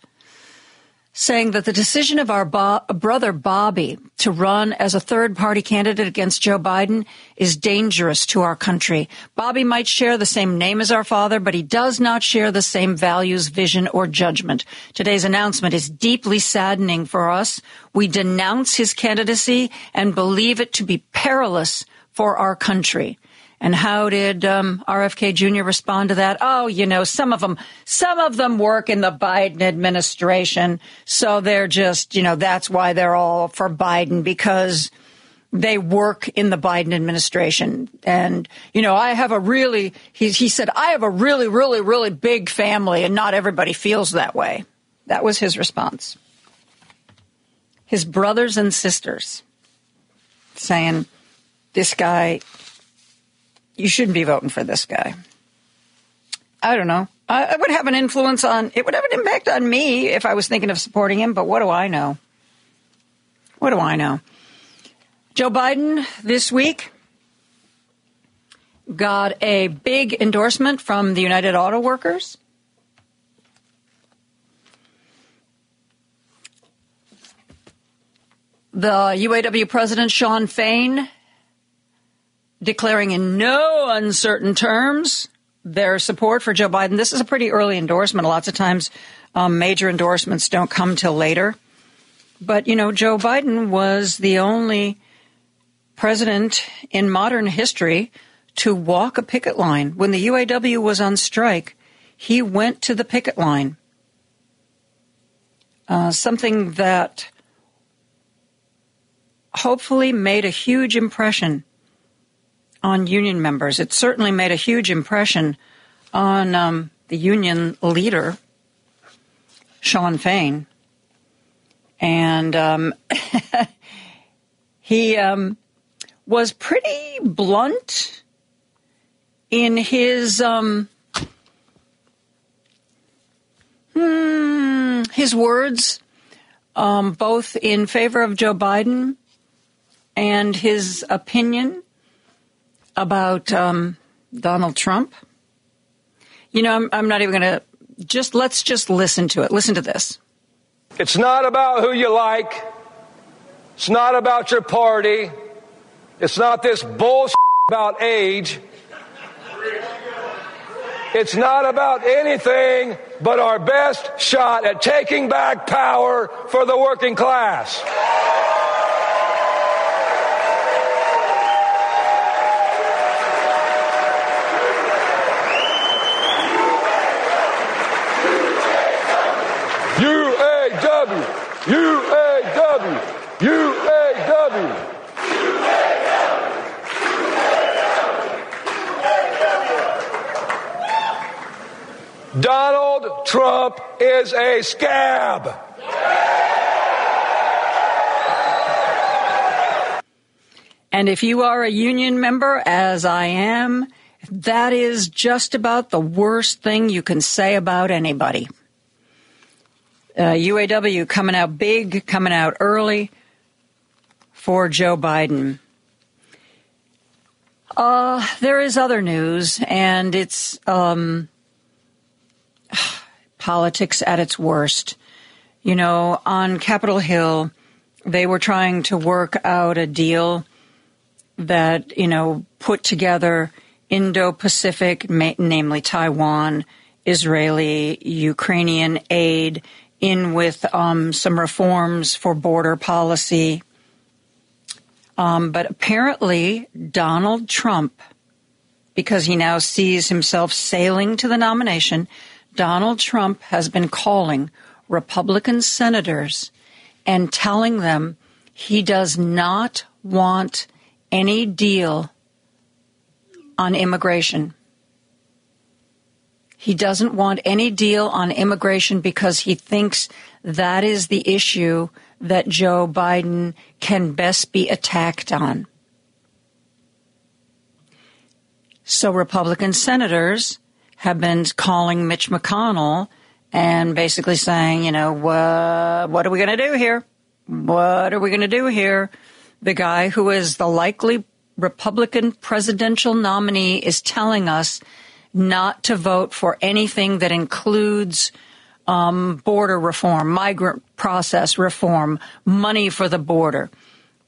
saying 1.12 1.50
that 1.50 1.64
the 1.64 1.72
decision 1.72 2.18
of 2.18 2.30
our 2.30 2.44
Bo- 2.44 2.80
brother 2.94 3.32
Bobby 3.32 3.98
to 4.18 4.30
run 4.30 4.72
as 4.74 4.94
a 4.94 5.00
third 5.00 5.36
party 5.36 5.60
candidate 5.60 6.06
against 6.06 6.42
Joe 6.42 6.58
Biden 6.58 7.04
is 7.36 7.56
dangerous 7.56 8.26
to 8.26 8.42
our 8.42 8.54
country. 8.54 9.08
Bobby 9.34 9.64
might 9.64 9.88
share 9.88 10.16
the 10.16 10.26
same 10.26 10.56
name 10.56 10.80
as 10.80 10.92
our 10.92 11.04
father, 11.04 11.40
but 11.40 11.54
he 11.54 11.62
does 11.62 11.98
not 11.98 12.22
share 12.22 12.52
the 12.52 12.62
same 12.62 12.96
values, 12.96 13.48
vision, 13.48 13.88
or 13.88 14.06
judgment. 14.06 14.64
Today's 14.94 15.24
announcement 15.24 15.74
is 15.74 15.90
deeply 15.90 16.38
saddening 16.38 17.06
for 17.06 17.28
us. 17.28 17.60
We 17.92 18.06
denounce 18.06 18.76
his 18.76 18.94
candidacy 18.94 19.70
and 19.92 20.14
believe 20.14 20.60
it 20.60 20.72
to 20.74 20.84
be 20.84 20.98
perilous 21.12 21.84
for 22.12 22.36
our 22.36 22.54
country. 22.54 23.18
And 23.60 23.74
how 23.74 24.08
did 24.08 24.44
um, 24.46 24.82
RFK 24.88 25.34
Jr. 25.34 25.62
respond 25.62 26.08
to 26.08 26.14
that? 26.14 26.38
Oh, 26.40 26.66
you 26.66 26.86
know, 26.86 27.04
some 27.04 27.32
of 27.34 27.40
them, 27.40 27.58
some 27.84 28.18
of 28.18 28.36
them 28.36 28.58
work 28.58 28.88
in 28.88 29.02
the 29.02 29.12
Biden 29.12 29.60
administration, 29.60 30.80
so 31.04 31.40
they're 31.40 31.68
just, 31.68 32.14
you 32.14 32.22
know, 32.22 32.36
that's 32.36 32.70
why 32.70 32.94
they're 32.94 33.14
all 33.14 33.48
for 33.48 33.68
Biden 33.68 34.24
because 34.24 34.90
they 35.52 35.76
work 35.76 36.28
in 36.28 36.48
the 36.48 36.56
Biden 36.56 36.94
administration. 36.94 37.90
And, 38.04 38.48
you 38.72 38.80
know, 38.80 38.94
I 38.94 39.12
have 39.12 39.32
a 39.32 39.40
really, 39.40 39.92
he, 40.12 40.30
he 40.30 40.48
said, 40.48 40.70
I 40.74 40.92
have 40.92 41.02
a 41.02 41.10
really, 41.10 41.48
really, 41.48 41.82
really 41.82 42.10
big 42.10 42.48
family, 42.48 43.04
and 43.04 43.14
not 43.14 43.34
everybody 43.34 43.74
feels 43.74 44.12
that 44.12 44.34
way. 44.34 44.64
That 45.06 45.24
was 45.24 45.38
his 45.38 45.58
response. 45.58 46.16
His 47.84 48.06
brothers 48.06 48.56
and 48.56 48.72
sisters 48.72 49.42
saying, 50.54 51.06
this 51.72 51.94
guy 51.94 52.40
you 53.80 53.88
shouldn't 53.88 54.14
be 54.14 54.24
voting 54.24 54.48
for 54.48 54.64
this 54.64 54.86
guy. 54.86 55.14
I 56.62 56.76
don't 56.76 56.86
know. 56.86 57.08
I, 57.28 57.56
would 57.56 57.70
have 57.70 57.86
an 57.86 57.94
influence 57.94 58.44
on, 58.44 58.72
it 58.74 58.84
would 58.84 58.94
have 58.94 59.04
an 59.04 59.20
impact 59.20 59.48
on 59.48 59.68
me 59.68 60.08
if 60.08 60.26
I 60.26 60.34
was 60.34 60.48
thinking 60.48 60.68
of 60.70 60.78
supporting 60.78 61.20
him, 61.20 61.32
but 61.32 61.46
what 61.46 61.60
do 61.60 61.68
I 61.68 61.88
know? 61.88 62.18
What 63.58 63.70
do 63.70 63.78
I 63.78 63.96
know? 63.96 64.20
Joe 65.34 65.48
Biden 65.48 66.04
this 66.22 66.50
week 66.50 66.90
got 68.94 69.40
a 69.42 69.68
big 69.68 70.20
endorsement 70.20 70.80
from 70.80 71.14
the 71.14 71.22
United 71.22 71.54
Auto 71.54 71.78
Workers. 71.78 72.36
The 78.72 78.88
UAW 78.90 79.68
president, 79.68 80.10
Shawn 80.10 80.46
Fain, 80.46 81.08
declaring 82.62 83.10
in 83.12 83.38
no 83.38 83.88
uncertain 83.90 84.54
terms 84.54 85.28
their 85.64 85.98
support 85.98 86.42
for 86.42 86.52
Joe 86.52 86.68
Biden. 86.68 86.96
This 86.96 87.12
is 87.12 87.20
a 87.20 87.24
pretty 87.24 87.50
early 87.50 87.78
endorsement. 87.78 88.26
Lots 88.26 88.48
of 88.48 88.54
times, 88.54 88.90
um, 89.34 89.58
major 89.58 89.88
endorsements 89.88 90.48
don't 90.48 90.70
come 90.70 90.96
till 90.96 91.14
later. 91.14 91.54
But, 92.40 92.66
you 92.66 92.76
know, 92.76 92.92
Joe 92.92 93.18
Biden 93.18 93.68
was 93.68 94.16
the 94.16 94.38
only 94.38 94.98
president 95.96 96.64
in 96.90 97.10
modern 97.10 97.46
history 97.46 98.10
to 98.56 98.74
walk 98.74 99.18
a 99.18 99.22
picket 99.22 99.58
line. 99.58 99.92
When 99.92 100.10
the 100.10 100.26
UAW 100.26 100.78
was 100.78 101.00
on 101.00 101.16
strike, 101.16 101.76
he 102.16 102.40
went 102.40 102.80
to 102.82 102.94
the 102.94 103.04
picket 103.04 103.36
line. 103.36 103.76
Uh, 105.88 106.10
something 106.10 106.72
that 106.72 107.28
hopefully 109.54 110.12
made 110.12 110.44
a 110.44 110.50
huge 110.50 110.96
impression 110.96 111.64
on 112.82 113.06
union 113.06 113.42
members. 113.42 113.78
It 113.78 113.92
certainly 113.92 114.30
made 114.30 114.50
a 114.50 114.56
huge 114.56 114.90
impression 114.90 115.56
on 116.12 116.54
um, 116.54 116.90
the 117.08 117.16
union 117.16 117.76
leader, 117.82 118.38
Shawn 119.80 120.18
Fain. 120.18 120.66
And 122.00 122.56
um, 122.56 122.94
he 124.80 125.16
um, 125.16 125.56
was 126.26 126.52
pretty 126.52 127.18
blunt 127.22 128.22
in 129.50 129.76
his 129.76 130.40
um, 130.40 130.88
hmm, 133.94 135.02
his 135.12 135.34
words, 135.34 136.00
um, 136.74 137.12
both 137.12 137.56
in 137.56 137.86
favor 137.86 138.22
of 138.22 138.36
Joe 138.36 138.54
Biden 138.54 139.16
and 140.16 140.56
his 140.56 141.04
opinion 141.10 141.82
about 142.96 143.52
um, 143.52 143.96
Donald 144.38 144.76
Trump. 144.76 145.14
You 146.50 146.62
know, 146.62 146.74
I'm, 146.74 146.88
I'm 146.92 147.08
not 147.08 147.22
even 147.22 147.40
going 147.40 147.42
to 147.42 147.62
just 148.04 148.34
let's 148.34 148.62
just 148.62 148.90
listen 148.90 149.28
to 149.28 149.42
it. 149.42 149.50
Listen 149.50 149.74
to 149.74 149.82
this. 149.82 150.18
It's 150.98 151.16
not 151.16 151.46
about 151.46 151.82
who 151.82 151.92
you 151.92 152.12
like. 152.12 152.52
It's 153.76 153.88
not 153.88 154.14
about 154.14 154.50
your 154.50 154.62
party. 154.62 155.30
It's 156.18 156.36
not 156.36 156.62
this 156.62 156.82
bullshit 156.82 157.34
about 157.68 158.02
age. 158.02 158.60
It's 161.12 161.34
not 161.34 161.68
about 161.68 162.04
anything 162.04 162.96
but 163.20 163.38
our 163.40 163.58
best 163.58 164.18
shot 164.18 164.64
at 164.64 164.80
taking 164.80 165.28
back 165.28 165.66
power 165.66 166.30
for 166.48 166.64
the 166.64 166.76
working 166.76 167.16
class. 167.16 167.82
UAW, 180.00 181.24
UAW. 181.66 183.20
Donald 192.38 193.26
Trump 193.26 193.80
is 193.98 194.32
a 194.32 194.62
scab. 194.62 195.52
And 200.92 201.08
if 201.08 201.24
you 201.24 201.42
are 201.42 201.64
a 201.64 201.70
union 201.70 202.20
member, 202.20 202.62
as 202.64 203.04
I 203.04 203.26
am, 203.26 203.86
that 204.30 204.72
is 204.72 205.08
just 205.08 205.56
about 205.56 205.90
the 205.90 206.00
worst 206.00 206.62
thing 206.62 206.88
you 206.88 207.02
can 207.02 207.20
say 207.20 207.56
about 207.56 207.90
anybody. 207.90 208.48
Uh, 210.16 210.34
UAW 210.34 211.08
coming 211.08 211.34
out 211.34 211.58
big, 211.58 212.06
coming 212.06 212.32
out 212.32 212.56
early 212.60 213.10
for 214.32 214.68
Joe 214.68 214.96
Biden. 214.96 215.58
Uh, 217.76 218.24
there 218.40 218.60
is 218.60 218.76
other 218.76 219.02
news, 219.02 219.60
and 219.66 220.14
it's 220.14 220.58
um, 220.66 221.28
politics 223.38 224.02
at 224.06 224.20
its 224.20 224.38
worst. 224.38 224.96
You 225.62 225.74
know, 225.74 226.20
on 226.24 226.58
Capitol 226.58 226.98
Hill, 226.98 227.50
they 228.04 228.26
were 228.26 228.38
trying 228.38 228.82
to 228.84 228.96
work 228.96 229.36
out 229.44 229.78
a 229.78 229.86
deal 229.86 230.44
that, 231.36 231.96
you 231.96 232.08
know, 232.08 232.44
put 232.58 232.82
together 232.82 233.50
Indo 233.88 234.32
Pacific, 234.32 235.10
namely 235.10 235.80
Taiwan, 235.80 236.64
Israeli, 237.04 237.98
Ukrainian 238.06 239.00
aid 239.10 239.62
in 240.00 240.32
with 240.32 240.64
um, 240.74 241.12
some 241.12 241.38
reforms 241.38 242.14
for 242.14 242.34
border 242.34 242.76
policy. 242.76 243.62
Um, 245.18 245.50
but 245.52 245.70
apparently, 245.70 246.68
Donald 246.90 247.48
Trump, 247.48 248.00
because 248.94 249.26
he 249.26 249.36
now 249.36 249.58
sees 249.58 250.08
himself 250.08 250.52
sailing 250.52 251.16
to 251.18 251.28
the 251.28 251.36
nomination, 251.36 252.08
Donald 252.54 252.98
Trump 252.98 253.42
has 253.42 253.68
been 253.68 253.88
calling 253.88 254.50
Republican 254.88 255.62
senators 255.62 256.50
and 257.06 257.32
telling 257.32 257.78
them 257.78 258.16
he 258.52 258.82
does 258.82 259.16
not 259.16 259.84
want 260.02 260.66
any 261.12 261.46
deal 261.46 262.10
on 263.58 263.74
immigration. 263.74 264.54
He 266.56 266.74
doesn't 266.74 267.14
want 267.14 267.40
any 267.44 267.70
deal 267.70 268.08
on 268.08 268.30
immigration 268.30 269.00
because 269.00 269.40
he 269.40 269.54
thinks 269.54 270.08
that 270.44 270.84
is 270.84 271.06
the 271.06 271.26
issue 271.26 271.88
that 272.20 272.48
Joe 272.48 272.86
Biden 272.86 273.54
can 273.80 274.12
best 274.12 274.52
be 274.52 274.68
attacked 274.68 275.32
on. 275.32 275.66
So 278.84 279.10
Republican 279.10 279.72
senators 279.72 280.58
have 281.00 281.18
been 281.18 281.46
calling 281.56 282.06
Mitch 282.06 282.28
McConnell 282.28 283.08
and 283.54 283.94
basically 283.94 284.36
saying, 284.36 284.84
you 284.84 284.92
know, 284.92 285.14
what, 285.14 286.26
are 286.26 286.30
we 286.30 286.36
going 286.36 286.58
to 286.58 286.58
do 286.58 286.74
here? 286.74 287.06
What 287.46 288.12
are 288.12 288.20
we 288.20 288.28
going 288.28 288.42
to 288.42 288.48
do 288.48 288.66
here? 288.66 289.10
The 289.62 289.72
guy 289.72 290.10
who 290.10 290.28
is 290.28 290.58
the 290.58 290.68
likely 290.68 291.24
Republican 291.56 292.32
presidential 292.32 293.14
nominee 293.14 293.78
is 293.78 294.02
telling 294.02 294.46
us 294.46 294.82
not 295.32 295.84
to 295.84 295.96
vote 295.96 296.34
for 296.34 296.58
anything 296.60 297.20
that 297.20 297.32
includes 297.32 298.30
um, 298.86 299.36
border 299.36 299.80
reform, 299.80 300.28
migrant 300.28 300.82
process 300.96 301.56
reform, 301.56 302.18
money 302.44 302.90
for 302.90 303.08
the 303.08 303.18
border. 303.18 303.70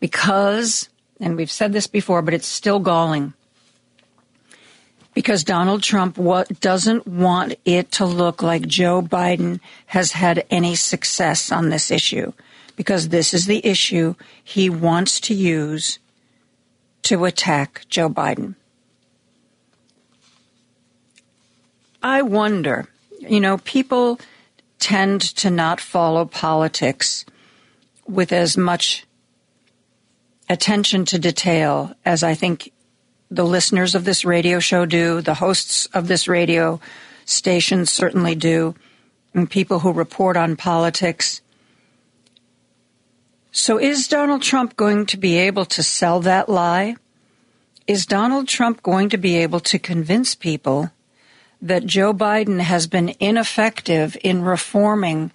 Because, 0.01 0.89
and 1.21 1.37
we've 1.37 1.51
said 1.51 1.75
this 1.75 1.87
before, 1.87 2.23
but 2.23 2.33
it's 2.33 2.49
still 2.49 2.79
galling. 2.79 3.35
Because 5.15 5.45
Donald 5.45 5.83
Trump 5.83 6.19
doesn't 6.61 7.07
want 7.07 7.55
it 7.65 7.93
to 7.93 8.07
look 8.07 8.43
like 8.43 8.67
Joe 8.67 9.03
Biden 9.03 9.61
has 9.87 10.13
had 10.13 10.47
any 10.51 10.75
success 10.75 11.53
on 11.53 11.69
this 11.69 11.91
issue. 11.91 12.33
Because 12.77 13.11
this 13.11 13.35
is 13.35 13.45
the 13.45 13.65
issue 13.67 14.15
he 14.43 14.71
wants 14.71 15.21
to 15.21 15.35
use 15.35 15.99
to 17.03 17.25
attack 17.27 17.83
Joe 17.89 18.09
Biden. 18.09 18.55
I 22.03 22.23
wonder, 22.23 22.89
you 23.21 23.41
know, 23.41 23.59
people 23.59 24.19
tend 24.79 25.21
to 25.21 25.51
not 25.51 25.81
follow 25.81 26.25
politics 26.25 27.25
with 28.09 28.33
as 28.33 28.57
much 28.57 29.07
attention 30.49 31.05
to 31.07 31.19
detail 31.19 31.95
as 32.05 32.23
I 32.23 32.35
think 32.35 32.72
the 33.35 33.45
listeners 33.45 33.95
of 33.95 34.05
this 34.05 34.25
radio 34.25 34.59
show 34.61 34.85
do, 34.87 35.21
the 35.21 35.35
hosts 35.35 35.87
of 35.87 36.09
this 36.09 36.29
radio 36.29 36.81
station 37.25 37.87
certainly 37.87 38.35
do, 38.35 38.75
and 39.35 39.51
people 39.51 39.81
who 39.81 39.93
report 39.93 40.37
on 40.37 40.57
politics. 40.57 41.41
So 43.51 43.79
is 43.79 44.09
Donald 44.09 44.43
Trump 44.43 44.77
going 44.77 45.07
to 45.07 45.17
be 45.17 45.39
able 45.39 45.65
to 45.67 45.83
sell 45.83 46.21
that 46.21 46.49
lie? 46.49 46.97
Is 47.87 48.07
Donald 48.07 48.49
Trump 48.49 48.83
going 48.83 49.09
to 49.11 49.19
be 49.19 49.37
able 49.37 49.61
to 49.61 49.79
convince 49.79 50.35
people 50.35 50.91
that 51.61 51.87
Joe 51.87 52.13
Biden 52.13 52.61
has 52.61 52.87
been 52.87 53.15
ineffective 53.21 54.17
in 54.23 54.43
reforming 54.43 55.33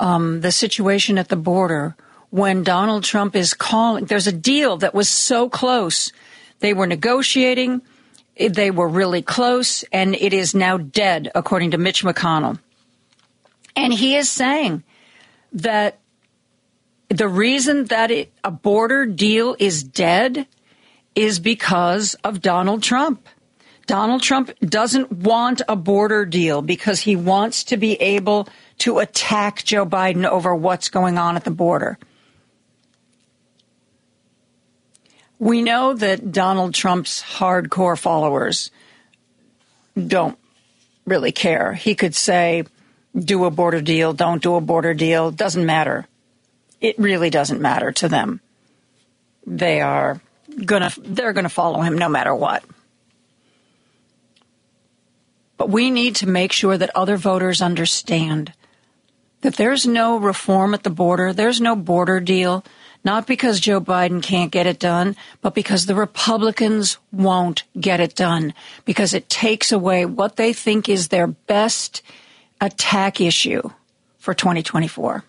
um, 0.00 0.40
the 0.40 0.52
situation 0.52 1.18
at 1.18 1.28
the 1.28 1.36
border 1.36 1.94
when 2.30 2.62
Donald 2.62 3.04
Trump 3.04 3.36
is 3.36 3.54
calling. 3.54 4.06
There's 4.06 4.26
a 4.26 4.32
deal 4.32 4.78
that 4.78 4.94
was 4.94 5.08
so 5.08 5.48
close. 5.48 6.12
They 6.60 6.74
were 6.74 6.86
negotiating. 6.86 7.82
They 8.36 8.70
were 8.70 8.88
really 8.88 9.22
close, 9.22 9.84
and 9.92 10.14
it 10.14 10.32
is 10.32 10.54
now 10.54 10.78
dead, 10.78 11.30
according 11.34 11.72
to 11.72 11.78
Mitch 11.78 12.04
McConnell. 12.04 12.58
And 13.74 13.92
he 13.92 14.16
is 14.16 14.30
saying 14.30 14.84
that 15.52 15.98
the 17.08 17.28
reason 17.28 17.86
that 17.86 18.10
it, 18.10 18.32
a 18.44 18.50
border 18.50 19.06
deal 19.06 19.56
is 19.58 19.82
dead 19.82 20.46
is 21.14 21.40
because 21.40 22.14
of 22.22 22.42
Donald 22.42 22.82
Trump. 22.82 23.26
Donald 23.86 24.22
Trump 24.22 24.52
doesn't 24.60 25.10
want 25.10 25.62
a 25.66 25.74
border 25.74 26.26
deal 26.26 26.60
because 26.60 27.00
he 27.00 27.16
wants 27.16 27.64
to 27.64 27.76
be 27.76 27.94
able 27.94 28.46
to 28.78 28.98
attack 28.98 29.64
Joe 29.64 29.86
Biden 29.86 30.28
over 30.28 30.54
what's 30.54 30.90
going 30.90 31.16
on 31.16 31.36
at 31.36 31.44
the 31.44 31.50
border. 31.50 31.98
We 35.38 35.62
know 35.62 35.94
that 35.94 36.32
Donald 36.32 36.74
Trump's 36.74 37.22
hardcore 37.22 37.98
followers 37.98 38.70
don't 39.94 40.38
really 41.06 41.32
care. 41.32 41.72
He 41.74 41.94
could 41.94 42.14
say, 42.14 42.64
do 43.16 43.44
a 43.44 43.50
border 43.50 43.80
deal, 43.80 44.12
don't 44.12 44.42
do 44.42 44.56
a 44.56 44.60
border 44.60 44.94
deal, 44.94 45.30
doesn't 45.30 45.64
matter. 45.64 46.06
It 46.80 46.98
really 46.98 47.30
doesn't 47.30 47.60
matter 47.60 47.92
to 47.92 48.08
them. 48.08 48.40
They 49.46 49.80
are 49.80 50.20
gonna, 50.64 50.92
they're 50.98 51.32
gonna 51.32 51.48
follow 51.48 51.80
him 51.80 51.96
no 51.96 52.08
matter 52.08 52.34
what. 52.34 52.64
But 55.56 55.70
we 55.70 55.90
need 55.90 56.16
to 56.16 56.28
make 56.28 56.52
sure 56.52 56.76
that 56.76 56.90
other 56.94 57.16
voters 57.16 57.60
understand 57.60 58.52
that 59.40 59.56
there's 59.56 59.86
no 59.86 60.16
reform 60.16 60.74
at 60.74 60.82
the 60.82 60.90
border, 60.90 61.32
there's 61.32 61.60
no 61.60 61.74
border 61.74 62.20
deal, 62.20 62.64
not 63.08 63.26
because 63.26 63.58
Joe 63.58 63.80
Biden 63.80 64.22
can't 64.22 64.52
get 64.52 64.66
it 64.66 64.78
done, 64.78 65.16
but 65.40 65.54
because 65.54 65.86
the 65.86 65.94
Republicans 65.94 66.98
won't 67.10 67.62
get 67.80 68.00
it 68.00 68.14
done, 68.14 68.52
because 68.84 69.14
it 69.14 69.30
takes 69.30 69.72
away 69.72 70.04
what 70.04 70.36
they 70.36 70.52
think 70.52 70.90
is 70.90 71.08
their 71.08 71.26
best 71.26 72.02
attack 72.60 73.18
issue 73.18 73.62
for 74.18 74.34
2024. 74.34 75.24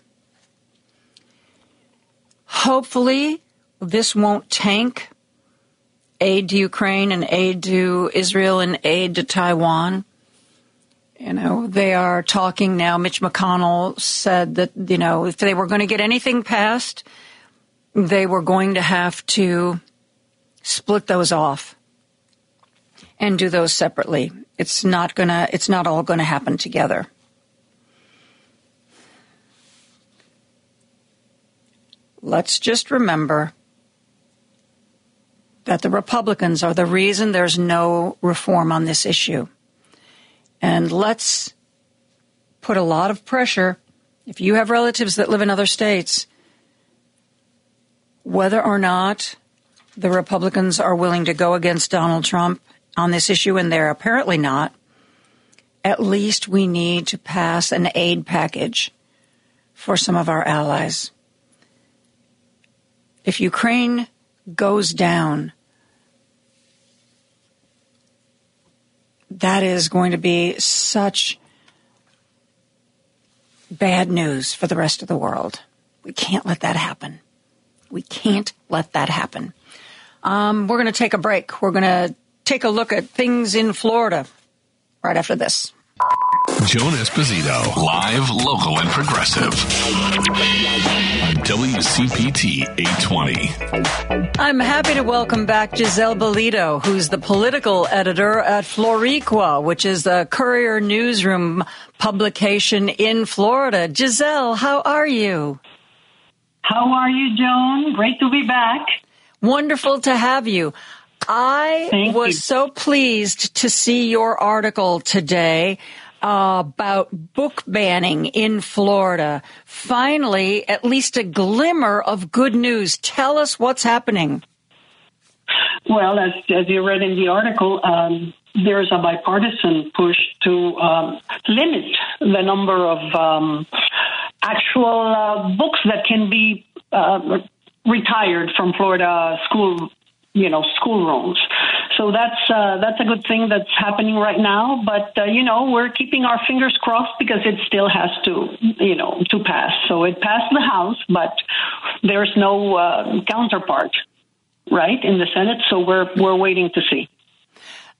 Hopefully, 2.44 3.40
this 3.80 4.14
won't 4.14 4.50
tank 4.50 5.08
aid 6.20 6.50
to 6.50 6.58
Ukraine 6.58 7.12
and 7.12 7.24
aid 7.30 7.62
to 7.62 8.10
Israel 8.12 8.60
and 8.60 8.78
aid 8.84 9.14
to 9.14 9.24
Taiwan. 9.24 10.04
You 11.18 11.32
know, 11.32 11.66
they 11.66 11.94
are 11.94 12.22
talking 12.22 12.76
now. 12.76 12.98
Mitch 12.98 13.22
McConnell 13.22 13.98
said 13.98 14.56
that, 14.56 14.72
you 14.76 14.98
know, 14.98 15.24
if 15.24 15.38
they 15.38 15.54
were 15.54 15.66
going 15.66 15.80
to 15.80 15.86
get 15.86 16.02
anything 16.02 16.42
passed, 16.42 17.04
they 17.94 18.26
were 18.26 18.42
going 18.42 18.74
to 18.74 18.82
have 18.82 19.24
to 19.26 19.80
split 20.62 21.06
those 21.06 21.32
off 21.32 21.76
and 23.18 23.38
do 23.38 23.48
those 23.48 23.72
separately. 23.72 24.32
It's 24.58 24.84
not 24.84 25.14
to, 25.28 25.48
it's 25.52 25.68
not 25.68 25.86
all 25.86 26.02
to 26.18 26.24
happen 26.24 26.56
together. 26.56 27.06
Let's 32.22 32.58
just 32.58 32.90
remember 32.90 33.54
that 35.64 35.82
the 35.82 35.90
Republicans 35.90 36.62
are 36.62 36.74
the 36.74 36.86
reason 36.86 37.32
there's 37.32 37.58
no 37.58 38.16
reform 38.20 38.72
on 38.72 38.84
this 38.84 39.06
issue. 39.06 39.48
And 40.60 40.92
let's 40.92 41.54
put 42.60 42.76
a 42.76 42.82
lot 42.82 43.10
of 43.10 43.24
pressure. 43.24 43.78
If 44.26 44.40
you 44.40 44.54
have 44.56 44.68
relatives 44.68 45.16
that 45.16 45.30
live 45.30 45.40
in 45.40 45.48
other 45.48 45.66
states, 45.66 46.26
whether 48.22 48.62
or 48.62 48.78
not 48.78 49.36
the 49.96 50.10
Republicans 50.10 50.80
are 50.80 50.94
willing 50.94 51.24
to 51.24 51.34
go 51.34 51.54
against 51.54 51.90
Donald 51.90 52.24
Trump 52.24 52.60
on 52.96 53.10
this 53.10 53.30
issue, 53.30 53.56
and 53.56 53.72
they're 53.72 53.90
apparently 53.90 54.38
not, 54.38 54.74
at 55.84 56.00
least 56.00 56.48
we 56.48 56.66
need 56.66 57.06
to 57.08 57.18
pass 57.18 57.72
an 57.72 57.88
aid 57.94 58.26
package 58.26 58.92
for 59.74 59.96
some 59.96 60.16
of 60.16 60.28
our 60.28 60.46
allies. 60.46 61.10
If 63.24 63.40
Ukraine 63.40 64.06
goes 64.54 64.90
down, 64.90 65.52
that 69.30 69.62
is 69.62 69.88
going 69.88 70.10
to 70.10 70.18
be 70.18 70.58
such 70.58 71.38
bad 73.70 74.10
news 74.10 74.52
for 74.52 74.66
the 74.66 74.76
rest 74.76 75.02
of 75.02 75.08
the 75.08 75.16
world. 75.16 75.60
We 76.02 76.12
can't 76.12 76.46
let 76.46 76.60
that 76.60 76.76
happen. 76.76 77.20
We 77.90 78.02
can't 78.02 78.52
let 78.68 78.92
that 78.92 79.08
happen. 79.08 79.52
Um, 80.22 80.68
we're 80.68 80.76
going 80.76 80.92
to 80.92 80.98
take 80.98 81.14
a 81.14 81.18
break. 81.18 81.60
We're 81.62 81.72
going 81.72 81.82
to 81.82 82.14
take 82.44 82.64
a 82.64 82.68
look 82.68 82.92
at 82.92 83.06
things 83.06 83.54
in 83.54 83.72
Florida 83.72 84.26
right 85.02 85.16
after 85.16 85.34
this. 85.36 85.72
Joan 86.66 86.92
Esposito, 86.92 87.76
live, 87.76 88.30
local, 88.30 88.78
and 88.78 88.88
progressive. 88.90 89.52
On 91.24 91.36
WCPT 91.44 92.62
820. 92.78 94.30
I'm 94.38 94.60
happy 94.60 94.94
to 94.94 95.02
welcome 95.02 95.46
back 95.46 95.76
Giselle 95.76 96.14
Balido, 96.16 96.84
who's 96.84 97.08
the 97.08 97.18
political 97.18 97.86
editor 97.90 98.40
at 98.40 98.64
Floricua, 98.64 99.62
which 99.62 99.84
is 99.84 100.04
the 100.04 100.28
Courier 100.30 100.80
Newsroom 100.80 101.64
publication 101.98 102.88
in 102.88 103.26
Florida. 103.26 103.88
Giselle, 103.92 104.54
how 104.54 104.80
are 104.82 105.06
you? 105.06 105.60
How 106.62 106.92
are 106.92 107.10
you, 107.10 107.36
Joan? 107.36 107.94
Great 107.94 108.20
to 108.20 108.30
be 108.30 108.46
back. 108.46 108.86
Wonderful 109.40 110.00
to 110.02 110.16
have 110.16 110.46
you. 110.46 110.72
I 111.28 111.88
Thank 111.90 112.14
was 112.14 112.28
you. 112.28 112.32
so 112.32 112.68
pleased 112.68 113.56
to 113.56 113.70
see 113.70 114.10
your 114.10 114.38
article 114.38 115.00
today 115.00 115.78
uh, 116.22 116.62
about 116.66 117.08
book 117.34 117.62
banning 117.66 118.26
in 118.26 118.60
Florida. 118.60 119.42
Finally, 119.64 120.68
at 120.68 120.84
least 120.84 121.16
a 121.16 121.22
glimmer 121.22 122.00
of 122.00 122.30
good 122.30 122.54
news. 122.54 122.98
Tell 122.98 123.38
us 123.38 123.58
what's 123.58 123.82
happening. 123.82 124.42
Well, 125.88 126.18
as, 126.18 126.32
as 126.50 126.68
you 126.68 126.86
read 126.86 127.02
in 127.02 127.16
the 127.16 127.28
article, 127.28 127.80
um, 127.82 128.34
there's 128.54 128.90
a 128.92 128.98
bipartisan 128.98 129.90
push 129.94 130.16
to 130.42 130.76
um, 130.76 131.20
limit 131.48 131.84
the 132.20 132.42
number 132.42 132.86
of 132.86 133.14
um, 133.14 133.66
actual 134.42 135.14
uh, 135.14 135.56
books 135.56 135.80
that 135.84 136.04
can 136.06 136.30
be 136.30 136.66
uh, 136.92 137.38
retired 137.86 138.50
from 138.56 138.72
Florida 138.72 139.38
school, 139.44 139.90
you 140.34 140.48
know, 140.48 140.64
schoolrooms. 140.76 141.38
So 141.96 142.12
that's 142.12 142.40
uh, 142.48 142.78
that's 142.80 143.00
a 143.00 143.04
good 143.04 143.24
thing 143.26 143.48
that's 143.48 143.70
happening 143.76 144.16
right 144.16 144.38
now. 144.38 144.82
But 144.84 145.16
uh, 145.18 145.24
you 145.24 145.42
know, 145.42 145.70
we're 145.70 145.90
keeping 145.90 146.24
our 146.24 146.40
fingers 146.46 146.76
crossed 146.80 147.18
because 147.18 147.40
it 147.44 147.56
still 147.66 147.88
has 147.88 148.10
to, 148.24 148.48
you 148.60 148.94
know, 148.94 149.22
to 149.30 149.44
pass. 149.44 149.72
So 149.88 150.04
it 150.04 150.20
passed 150.20 150.52
the 150.52 150.60
House, 150.60 150.96
but 151.08 151.36
there's 152.02 152.32
no 152.36 152.76
uh, 152.76 153.22
counterpart, 153.24 153.90
right, 154.70 155.02
in 155.02 155.18
the 155.18 155.26
Senate. 155.34 155.62
So 155.68 155.80
we're 155.80 156.08
we're 156.16 156.36
waiting 156.36 156.70
to 156.74 156.80
see. 156.90 157.08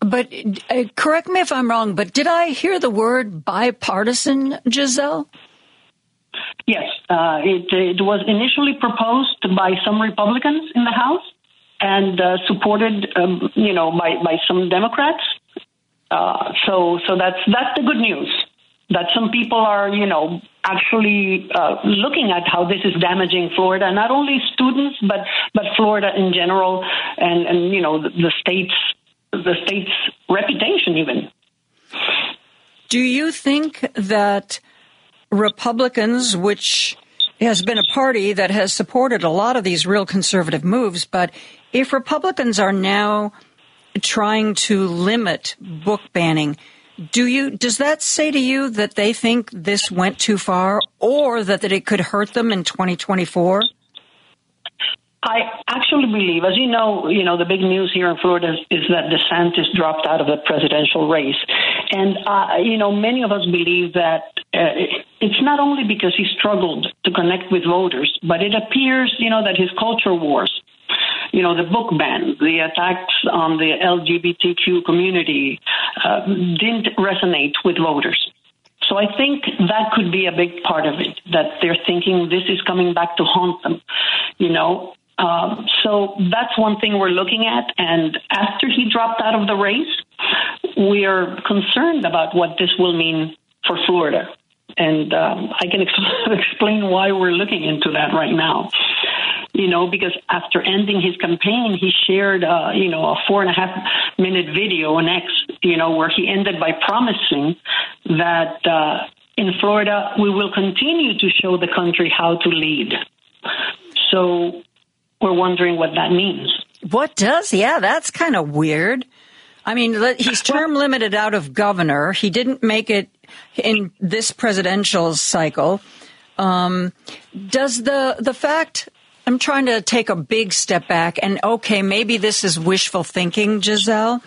But 0.00 0.32
uh, 0.70 0.84
correct 0.96 1.28
me 1.28 1.40
if 1.40 1.52
I'm 1.52 1.68
wrong, 1.68 1.94
but 1.94 2.12
did 2.12 2.26
I 2.26 2.48
hear 2.48 2.80
the 2.80 2.90
word 2.90 3.44
bipartisan, 3.44 4.58
Giselle? 4.68 5.28
Yes, 6.66 6.88
uh, 7.10 7.40
it, 7.44 7.66
it 7.72 8.00
was 8.00 8.24
initially 8.26 8.78
proposed 8.80 9.44
by 9.56 9.72
some 9.84 10.00
Republicans 10.00 10.70
in 10.74 10.84
the 10.84 10.92
House 10.92 11.24
and 11.80 12.20
uh, 12.20 12.36
supported, 12.46 13.12
um, 13.16 13.50
you 13.54 13.72
know, 13.72 13.90
by, 13.90 14.14
by 14.22 14.36
some 14.46 14.68
Democrats. 14.68 15.22
Uh, 16.10 16.52
so, 16.66 16.98
so 17.06 17.16
that's 17.16 17.38
that's 17.46 17.76
the 17.76 17.82
good 17.82 17.98
news. 17.98 18.28
That 18.90 19.06
some 19.14 19.30
people 19.30 19.58
are, 19.58 19.88
you 19.88 20.06
know, 20.06 20.40
actually 20.64 21.48
uh, 21.54 21.76
looking 21.84 22.32
at 22.32 22.48
how 22.48 22.64
this 22.64 22.80
is 22.84 23.00
damaging 23.00 23.50
Florida, 23.54 23.92
not 23.92 24.10
only 24.10 24.38
students, 24.52 24.96
but 25.06 25.20
but 25.54 25.64
Florida 25.76 26.10
in 26.16 26.32
general, 26.32 26.84
and 27.16 27.46
and 27.46 27.72
you 27.72 27.80
know 27.80 28.02
the, 28.02 28.10
the 28.10 28.32
state's 28.40 28.74
the 29.32 29.54
state's 29.64 29.90
reputation 30.28 30.96
even. 30.96 31.28
Do 32.88 32.98
you 32.98 33.30
think 33.30 33.86
that 33.94 34.60
Republicans, 35.30 36.36
which 36.36 36.96
has 37.40 37.62
been 37.62 37.78
a 37.78 37.84
party 37.84 38.32
that 38.32 38.50
has 38.50 38.72
supported 38.72 39.22
a 39.22 39.28
lot 39.28 39.56
of 39.56 39.64
these 39.64 39.86
real 39.86 40.04
conservative 40.04 40.64
moves, 40.64 41.04
but 41.04 41.30
if 41.72 41.92
Republicans 41.92 42.58
are 42.58 42.72
now 42.72 43.32
trying 44.02 44.54
to 44.54 44.86
limit 44.86 45.56
book 45.60 46.00
banning, 46.12 46.56
do 47.12 47.26
you 47.26 47.50
does 47.50 47.78
that 47.78 48.02
say 48.02 48.30
to 48.30 48.38
you 48.38 48.68
that 48.70 48.94
they 48.94 49.12
think 49.12 49.50
this 49.52 49.90
went 49.90 50.18
too 50.18 50.36
far 50.36 50.82
or 50.98 51.42
that, 51.44 51.62
that 51.62 51.72
it 51.72 51.86
could 51.86 52.00
hurt 52.00 52.34
them 52.34 52.52
in 52.52 52.62
2024? 52.62 53.62
I 55.22 55.60
actually 55.68 56.06
believe, 56.06 56.44
as 56.44 56.56
you 56.56 56.66
know, 56.66 57.08
you 57.08 57.24
know 57.24 57.36
the 57.36 57.44
big 57.44 57.60
news 57.60 57.90
here 57.92 58.08
in 58.08 58.16
Florida 58.16 58.54
is, 58.54 58.60
is 58.70 58.88
that 58.88 59.12
DeSantis 59.12 59.70
dropped 59.76 60.06
out 60.06 60.20
of 60.20 60.26
the 60.26 60.38
presidential 60.46 61.08
race, 61.08 61.36
and 61.90 62.16
uh, 62.26 62.56
you 62.62 62.78
know 62.78 62.90
many 62.90 63.22
of 63.22 63.30
us 63.30 63.44
believe 63.44 63.92
that 63.92 64.32
uh, 64.54 64.80
it's 65.20 65.42
not 65.42 65.60
only 65.60 65.84
because 65.84 66.14
he 66.16 66.24
struggled 66.38 66.92
to 67.04 67.10
connect 67.10 67.52
with 67.52 67.64
voters, 67.64 68.18
but 68.22 68.42
it 68.42 68.54
appears, 68.54 69.14
you 69.18 69.28
know, 69.28 69.44
that 69.44 69.56
his 69.56 69.68
culture 69.78 70.14
wars, 70.14 70.50
you 71.32 71.42
know, 71.42 71.54
the 71.54 71.68
book 71.68 71.96
ban, 71.98 72.36
the 72.40 72.60
attacks 72.60 73.14
on 73.30 73.58
the 73.58 73.76
LGBTQ 73.76 74.84
community, 74.84 75.60
uh, 76.02 76.26
didn't 76.26 76.96
resonate 76.96 77.54
with 77.64 77.76
voters. 77.76 78.32
So 78.88 78.96
I 78.96 79.06
think 79.16 79.44
that 79.44 79.92
could 79.92 80.10
be 80.10 80.26
a 80.26 80.32
big 80.32 80.62
part 80.62 80.86
of 80.86 80.98
it, 80.98 81.20
that 81.32 81.60
they're 81.60 81.76
thinking 81.86 82.28
this 82.28 82.42
is 82.48 82.60
coming 82.62 82.94
back 82.94 83.16
to 83.18 83.24
haunt 83.24 83.62
them, 83.62 83.80
you 84.38 84.48
know. 84.48 84.94
Um, 85.20 85.66
so 85.82 86.14
that's 86.32 86.56
one 86.56 86.80
thing 86.80 86.98
we're 86.98 87.10
looking 87.10 87.46
at. 87.46 87.74
And 87.76 88.18
after 88.30 88.68
he 88.68 88.88
dropped 88.90 89.20
out 89.20 89.34
of 89.34 89.46
the 89.46 89.54
race, 89.54 89.94
we 90.76 91.04
are 91.04 91.38
concerned 91.46 92.06
about 92.06 92.34
what 92.34 92.56
this 92.58 92.70
will 92.78 92.96
mean 92.96 93.36
for 93.66 93.78
Florida. 93.86 94.28
And 94.78 95.12
um, 95.12 95.50
I 95.52 95.66
can 95.70 95.82
ex- 95.82 95.92
explain 96.26 96.88
why 96.88 97.12
we're 97.12 97.32
looking 97.32 97.64
into 97.64 97.90
that 97.92 98.14
right 98.14 98.32
now. 98.32 98.70
You 99.52 99.68
know, 99.68 99.90
because 99.90 100.16
after 100.30 100.62
ending 100.62 101.02
his 101.02 101.16
campaign, 101.16 101.76
he 101.78 101.90
shared, 102.06 102.44
uh, 102.44 102.70
you 102.72 102.88
know, 102.88 103.04
a 103.04 103.16
four 103.26 103.42
and 103.42 103.50
a 103.50 103.52
half 103.52 103.76
minute 104.16 104.46
video 104.54 104.94
on 104.94 105.08
X, 105.08 105.26
you 105.62 105.76
know, 105.76 105.96
where 105.96 106.08
he 106.08 106.28
ended 106.28 106.60
by 106.60 106.70
promising 106.86 107.56
that 108.06 108.64
uh, 108.64 109.08
in 109.36 109.52
Florida 109.58 110.14
we 110.20 110.30
will 110.30 110.52
continue 110.52 111.18
to 111.18 111.28
show 111.42 111.58
the 111.58 111.68
country 111.74 112.12
how 112.16 112.36
to 112.36 112.48
lead. 112.48 112.94
So 114.10 114.62
we're 115.20 115.32
wondering 115.32 115.76
what 115.76 115.90
that 115.94 116.10
means. 116.10 116.48
What 116.90 117.14
does? 117.14 117.52
Yeah, 117.52 117.78
that's 117.78 118.10
kind 118.10 118.36
of 118.36 118.50
weird. 118.50 119.04
I 119.64 119.74
mean, 119.74 119.94
he's 120.18 120.42
term 120.42 120.74
limited 120.74 121.14
out 121.14 121.34
of 121.34 121.52
governor. 121.52 122.12
He 122.12 122.30
didn't 122.30 122.62
make 122.62 122.88
it 122.88 123.10
in 123.56 123.92
this 124.00 124.32
presidential 124.32 125.14
cycle. 125.14 125.80
Um, 126.38 126.92
does 127.48 127.82
the 127.82 128.16
the 128.18 128.34
fact? 128.34 128.88
I'm 129.26 129.38
trying 129.38 129.66
to 129.66 129.82
take 129.82 130.08
a 130.08 130.16
big 130.16 130.52
step 130.52 130.88
back, 130.88 131.18
and 131.22 131.38
okay, 131.44 131.82
maybe 131.82 132.16
this 132.16 132.42
is 132.42 132.58
wishful 132.58 133.04
thinking, 133.04 133.60
Giselle, 133.60 134.22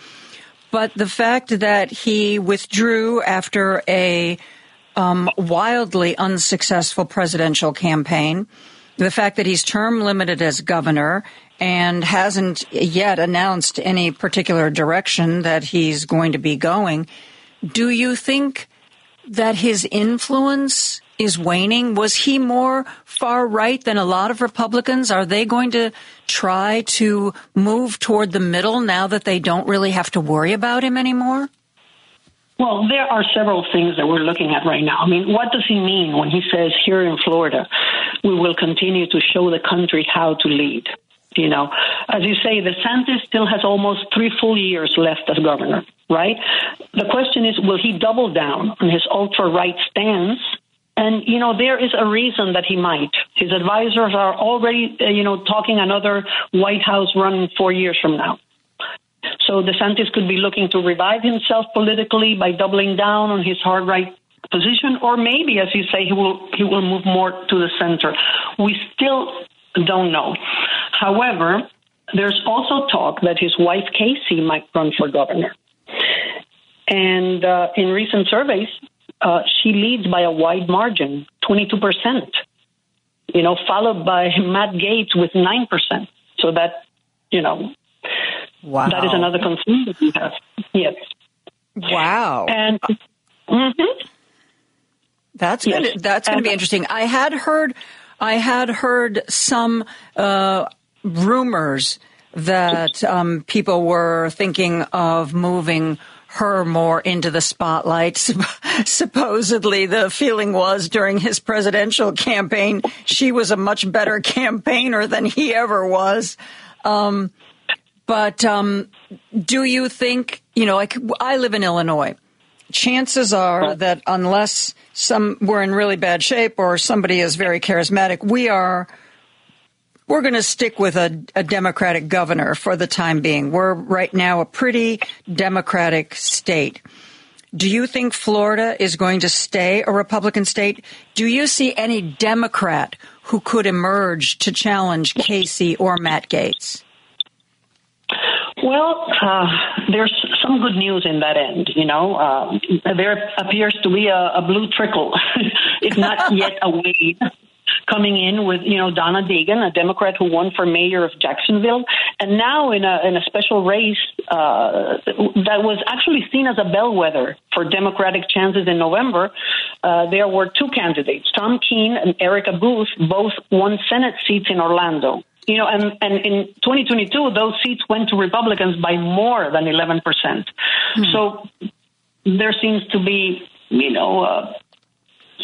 but 0.70 0.94
the 0.94 1.08
fact 1.08 1.58
that 1.60 1.90
he 1.90 2.38
withdrew 2.38 3.20
after 3.20 3.82
a 3.88 4.38
um, 4.96 5.28
wildly 5.36 6.16
unsuccessful 6.16 7.04
presidential 7.04 7.72
campaign, 7.72 8.46
the 8.96 9.10
fact 9.10 9.36
that 9.36 9.46
he's 9.46 9.62
term 9.62 10.00
limited 10.00 10.40
as 10.40 10.60
governor 10.60 11.24
and 11.60 12.04
hasn't 12.04 12.70
yet 12.72 13.18
announced 13.18 13.80
any 13.82 14.10
particular 14.10 14.70
direction 14.70 15.42
that 15.42 15.64
he's 15.64 16.04
going 16.04 16.32
to 16.32 16.38
be 16.38 16.56
going, 16.56 17.06
do 17.64 17.90
you 17.90 18.16
think 18.16 18.68
that 19.28 19.56
his 19.56 19.86
influence 19.90 21.00
is 21.18 21.38
waning? 21.38 21.94
Was 21.94 22.14
he 22.14 22.38
more 22.38 22.84
far 23.04 23.46
right 23.46 23.82
than 23.82 23.96
a 23.96 24.04
lot 24.04 24.30
of 24.30 24.40
Republicans? 24.40 25.10
Are 25.10 25.24
they 25.24 25.44
going 25.44 25.70
to 25.72 25.90
try 26.26 26.82
to 26.86 27.32
move 27.54 27.98
toward 27.98 28.32
the 28.32 28.40
middle 28.40 28.80
now 28.80 29.06
that 29.06 29.24
they 29.24 29.38
don't 29.38 29.68
really 29.68 29.92
have 29.92 30.10
to 30.12 30.20
worry 30.20 30.52
about 30.52 30.84
him 30.84 30.96
anymore? 30.96 31.48
Well, 32.58 32.86
there 32.88 33.02
are 33.04 33.24
several 33.34 33.66
things 33.72 33.96
that 33.96 34.06
we're 34.06 34.20
looking 34.20 34.54
at 34.54 34.64
right 34.64 34.82
now. 34.82 34.98
I 34.98 35.08
mean, 35.08 35.32
what 35.32 35.50
does 35.50 35.64
he 35.66 35.80
mean 35.80 36.16
when 36.16 36.30
he 36.30 36.40
says 36.52 36.72
here 36.84 37.02
in 37.02 37.18
Florida, 37.18 37.68
we 38.22 38.34
will 38.34 38.54
continue 38.54 39.06
to 39.08 39.20
show 39.20 39.50
the 39.50 39.58
country 39.58 40.06
how 40.08 40.34
to 40.34 40.48
lead? 40.48 40.86
You 41.36 41.48
know, 41.48 41.68
as 42.08 42.22
you 42.22 42.36
say, 42.36 42.60
the 42.60 42.70
DeSantis 42.70 43.26
still 43.26 43.46
has 43.46 43.64
almost 43.64 44.06
three 44.14 44.30
full 44.40 44.56
years 44.56 44.94
left 44.96 45.28
as 45.28 45.36
governor, 45.38 45.84
right? 46.08 46.36
The 46.92 47.06
question 47.10 47.44
is, 47.44 47.58
will 47.58 47.78
he 47.80 47.98
double 47.98 48.32
down 48.32 48.76
on 48.80 48.88
his 48.88 49.04
ultra 49.10 49.50
right 49.50 49.74
stance? 49.90 50.38
And, 50.96 51.26
you 51.26 51.40
know, 51.40 51.58
there 51.58 51.82
is 51.82 51.92
a 51.98 52.06
reason 52.06 52.52
that 52.52 52.64
he 52.64 52.76
might. 52.76 53.10
His 53.34 53.50
advisors 53.50 54.14
are 54.14 54.32
already, 54.32 54.96
uh, 55.00 55.08
you 55.08 55.24
know, 55.24 55.42
talking 55.42 55.80
another 55.80 56.24
White 56.52 56.82
House 56.82 57.08
run 57.16 57.48
four 57.56 57.72
years 57.72 57.98
from 58.00 58.16
now. 58.16 58.38
So 59.46 59.62
DeSantis 59.62 60.12
could 60.12 60.28
be 60.28 60.36
looking 60.36 60.68
to 60.70 60.78
revive 60.78 61.22
himself 61.22 61.66
politically 61.74 62.34
by 62.34 62.52
doubling 62.52 62.96
down 62.96 63.30
on 63.30 63.42
his 63.42 63.58
hard 63.58 63.86
right 63.86 64.14
position, 64.50 64.98
or 65.02 65.16
maybe, 65.16 65.58
as 65.58 65.68
you 65.74 65.84
say, 65.92 66.04
he 66.04 66.12
will 66.12 66.48
he 66.56 66.64
will 66.64 66.82
move 66.82 67.04
more 67.04 67.32
to 67.32 67.58
the 67.58 67.70
center. 67.78 68.14
We 68.58 68.76
still 68.94 69.32
don't 69.74 70.12
know. 70.12 70.36
However, 70.92 71.62
there's 72.14 72.40
also 72.46 72.86
talk 72.86 73.20
that 73.22 73.38
his 73.38 73.54
wife 73.58 73.84
Casey 73.92 74.40
might 74.40 74.64
run 74.74 74.92
for 74.96 75.08
governor, 75.08 75.54
and 76.88 77.44
uh, 77.44 77.68
in 77.76 77.88
recent 77.88 78.28
surveys, 78.28 78.68
uh, 79.20 79.40
she 79.62 79.72
leads 79.72 80.06
by 80.06 80.20
a 80.22 80.30
wide 80.30 80.68
margin, 80.68 81.26
22 81.46 81.78
percent. 81.78 82.30
You 83.34 83.42
know, 83.42 83.56
followed 83.66 84.04
by 84.04 84.28
Matt 84.38 84.74
Gaetz 84.74 85.16
with 85.16 85.30
nine 85.34 85.66
percent. 85.66 86.08
So 86.38 86.52
that, 86.52 86.84
you 87.30 87.40
know, 87.40 87.72
Wow. 88.64 88.88
that 88.88 89.04
is 89.04 89.12
another 89.12 89.38
concern 89.38 89.84
that 89.86 90.00
we 90.00 90.12
have. 90.14 90.32
Yes. 90.72 90.94
Wow. 91.76 92.46
And 92.48 92.80
mhm. 93.48 93.72
That's 95.34 95.66
Yes. 95.66 95.74
gonna 95.82 95.98
that's 95.98 96.28
gonna 96.28 96.42
be 96.42 96.50
interesting. 96.50 96.86
I 96.88 97.02
had 97.02 97.32
heard 97.32 97.74
I 98.20 98.34
had 98.34 98.68
heard 98.70 99.22
some 99.28 99.84
uh, 100.16 100.66
rumors 101.02 101.98
that 102.34 103.02
um, 103.04 103.44
people 103.46 103.84
were 103.84 104.30
thinking 104.30 104.82
of 104.92 105.34
moving 105.34 105.98
her 106.28 106.64
more 106.64 107.00
into 107.00 107.30
the 107.30 107.40
spotlight. 107.40 108.16
Supposedly, 108.84 109.86
the 109.86 110.10
feeling 110.10 110.52
was 110.52 110.88
during 110.88 111.18
his 111.18 111.38
presidential 111.38 112.12
campaign, 112.12 112.82
she 113.04 113.30
was 113.32 113.50
a 113.50 113.56
much 113.56 113.90
better 113.90 114.20
campaigner 114.38 115.06
than 115.06 115.24
he 115.24 115.54
ever 115.54 115.86
was. 115.86 116.36
Um, 116.84 117.30
but 118.06 118.44
um, 118.44 118.90
do 119.38 119.64
you 119.64 119.88
think, 119.88 120.42
you 120.54 120.66
know, 120.66 120.76
like 120.76 120.96
I 121.20 121.36
live 121.36 121.54
in 121.54 121.64
Illinois. 121.64 122.16
Chances 122.72 123.32
are 123.32 123.74
that 123.76 124.02
unless 124.06 124.74
some 124.92 125.36
we're 125.40 125.62
in 125.62 125.74
really 125.74 125.96
bad 125.96 126.22
shape 126.22 126.54
or 126.58 126.76
somebody 126.76 127.20
is 127.20 127.36
very 127.36 127.60
charismatic, 127.60 128.24
we 128.24 128.48
are 128.48 128.88
we're 130.06 130.22
going 130.22 130.34
to 130.34 130.42
stick 130.42 130.78
with 130.78 130.96
a, 130.96 131.24
a, 131.34 131.42
Democratic 131.42 132.08
governor 132.08 132.54
for 132.54 132.76
the 132.76 132.86
time 132.86 133.20
being. 133.20 133.50
We're 133.50 133.72
right 133.74 134.12
now 134.12 134.40
a 134.40 134.44
pretty 134.44 135.00
Democratic 135.32 136.14
state. 136.14 136.82
Do 137.56 137.70
you 137.70 137.86
think 137.86 138.12
Florida 138.12 138.76
is 138.82 138.96
going 138.96 139.20
to 139.20 139.28
stay 139.28 139.82
a 139.86 139.92
Republican 139.92 140.44
state? 140.44 140.84
Do 141.14 141.26
you 141.26 141.46
see 141.46 141.74
any 141.74 142.02
Democrat 142.02 142.96
who 143.24 143.40
could 143.40 143.66
emerge 143.66 144.38
to 144.38 144.52
challenge 144.52 145.14
Casey 145.14 145.76
or 145.76 145.96
Matt 145.96 146.28
Gaetz? 146.28 146.83
Well, 148.62 149.06
uh, 149.20 149.46
there's 149.90 150.14
some 150.42 150.60
good 150.60 150.76
news 150.76 151.04
in 151.04 151.20
that 151.20 151.36
end. 151.36 151.70
You 151.74 151.84
know, 151.84 152.14
uh, 152.14 152.58
there 152.96 153.32
appears 153.38 153.76
to 153.82 153.90
be 153.90 154.06
a, 154.06 154.32
a 154.36 154.42
blue 154.42 154.68
trickle, 154.68 155.12
if 155.82 155.96
not 155.96 156.32
yet 156.36 156.58
a 156.62 156.70
wave 156.70 157.18
coming 157.90 158.16
in 158.16 158.46
with 158.46 158.60
you 158.64 158.76
know 158.76 158.90
Donna 158.90 159.22
Deegan, 159.22 159.66
a 159.66 159.70
Democrat 159.70 160.14
who 160.18 160.30
won 160.30 160.50
for 160.54 160.66
mayor 160.66 161.04
of 161.04 161.12
Jacksonville, 161.20 161.84
and 162.20 162.38
now 162.38 162.70
in 162.72 162.84
a 162.84 163.00
in 163.06 163.16
a 163.16 163.22
special 163.22 163.64
race 163.64 163.98
uh, 164.28 164.98
that 165.06 165.62
was 165.62 165.82
actually 165.86 166.24
seen 166.32 166.46
as 166.46 166.56
a 166.58 166.64
bellwether 166.64 167.36
for 167.52 167.64
Democratic 167.64 168.28
chances 168.28 168.66
in 168.66 168.78
November. 168.78 169.30
Uh, 169.82 170.08
there 170.10 170.28
were 170.28 170.46
two 170.46 170.68
candidates, 170.74 171.30
Tom 171.32 171.58
Keen 171.58 171.96
and 171.96 172.14
Erica 172.20 172.52
Booth, 172.52 172.88
both 173.08 173.32
won 173.50 173.78
Senate 173.88 174.14
seats 174.26 174.46
in 174.48 174.60
Orlando. 174.60 175.22
You 175.46 175.58
know, 175.58 175.66
and, 175.66 175.92
and 176.00 176.14
in 176.24 176.46
2022, 176.62 177.32
those 177.34 177.54
seats 177.62 177.82
went 177.88 178.08
to 178.10 178.16
Republicans 178.16 178.76
by 178.80 178.96
more 178.96 179.50
than 179.52 179.64
11%. 179.64 180.00
Hmm. 180.94 181.02
So 181.12 181.48
there 182.24 182.54
seems 182.60 182.86
to 182.88 182.98
be, 182.98 183.42
you 183.68 183.90
know, 183.90 184.24
a 184.24 184.54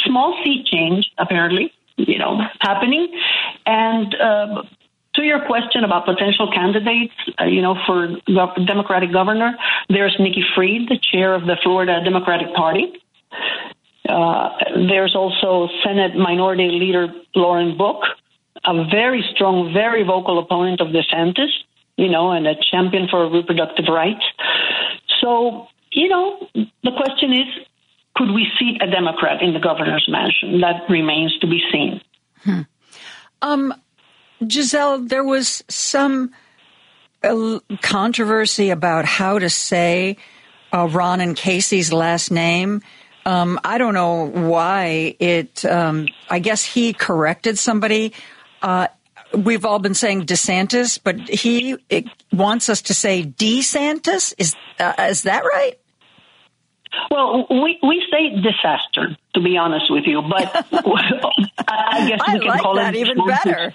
small 0.05 0.41
seat 0.43 0.67
change, 0.67 1.11
apparently, 1.19 1.73
you 1.97 2.19
know, 2.19 2.41
happening. 2.61 3.13
And 3.67 4.15
uh, 4.15 4.63
to 5.15 5.23
your 5.23 5.45
question 5.47 5.85
about 5.85 6.07
potential 6.07 6.51
candidates, 6.53 7.15
uh, 7.41 7.45
you 7.45 7.63
know, 7.63 7.77
for 7.87 8.09
Democratic 8.67 9.13
governor, 9.13 9.57
there's 9.89 10.17
Nikki 10.19 10.45
Fried, 10.55 10.89
the 10.89 10.99
chair 11.13 11.35
of 11.35 11.43
the 11.43 11.57
Florida 11.63 12.01
Democratic 12.05 12.55
Party. 12.55 12.93
Uh, 14.09 14.51
there's 14.89 15.15
also 15.15 15.69
Senate 15.85 16.17
Minority 16.17 16.69
Leader 16.71 17.09
Lauren 17.35 17.77
Book, 17.77 18.03
a 18.65 18.85
very 18.91 19.25
strong, 19.35 19.73
very 19.73 20.05
vocal 20.05 20.39
opponent 20.39 20.81
of 20.81 20.89
DeSantis, 20.89 21.51
you 21.97 22.09
know, 22.09 22.33
and 22.33 22.47
a 22.47 22.55
champion 22.71 23.09
for 23.11 23.31
reproductive 23.31 23.87
rights. 23.89 24.25
So, 25.21 25.67
you 25.93 26.09
know, 26.09 26.47
the 26.55 26.93
question 26.97 27.33
is 27.33 27.67
could 28.17 28.31
we 28.35 28.47
see 28.59 28.77
a 28.81 28.91
Democrat 28.91 29.43
in 29.43 29.55
the 29.55 29.61
governor's 29.61 30.07
mansion? 30.09 30.61
That 30.61 30.91
remains 30.91 31.39
to 31.39 31.47
be 31.47 31.61
seen. 31.73 32.01
Hmm. 32.43 32.61
Um, 33.41 33.75
Giselle, 34.47 35.01
there 35.01 35.25
was 35.25 35.63
some 35.69 36.33
uh, 37.23 37.61
controversy 37.83 38.71
about 38.71 39.05
how 39.05 39.39
to 39.39 39.49
say 39.49 40.17
uh, 40.73 40.89
Ron 40.91 41.21
and 41.21 41.37
Casey's 41.37 41.93
last 41.93 42.31
name. 42.31 42.83
Um, 43.27 43.61
I 43.65 43.79
don't 43.79 43.95
know 43.95 44.27
why 44.27 45.15
it. 45.19 45.65
Um, 45.65 46.07
I 46.29 46.39
guess 46.39 46.65
he 46.65 46.93
corrected 46.93 47.59
somebody. 47.59 48.13
Uh, 48.63 48.89
we've 49.33 49.65
all 49.65 49.79
been 49.79 49.95
saying 49.95 50.27
DeSantis, 50.27 50.99
but 51.03 51.19
he 51.29 51.77
wants 52.33 52.69
us 52.69 52.83
to 52.83 52.95
say 52.95 53.25
DeSantis. 53.25 54.35
Is 54.39 54.55
uh, 54.79 54.93
is 54.99 55.23
that 55.23 55.45
right? 55.45 55.79
Well, 57.11 57.47
we, 57.49 57.79
we 57.83 58.03
say 58.11 58.41
disaster, 58.41 59.17
to 59.35 59.41
be 59.41 59.57
honest 59.57 59.87
with 59.91 60.05
you, 60.07 60.23
but 60.23 60.51
I 61.69 62.09
guess 62.09 62.21
we 62.27 62.35
I 62.35 62.39
can 62.39 62.49
like 62.49 62.63
call 62.63 62.75
that 62.77 62.95
him 62.95 63.07
even 63.07 63.27
better. 63.27 63.73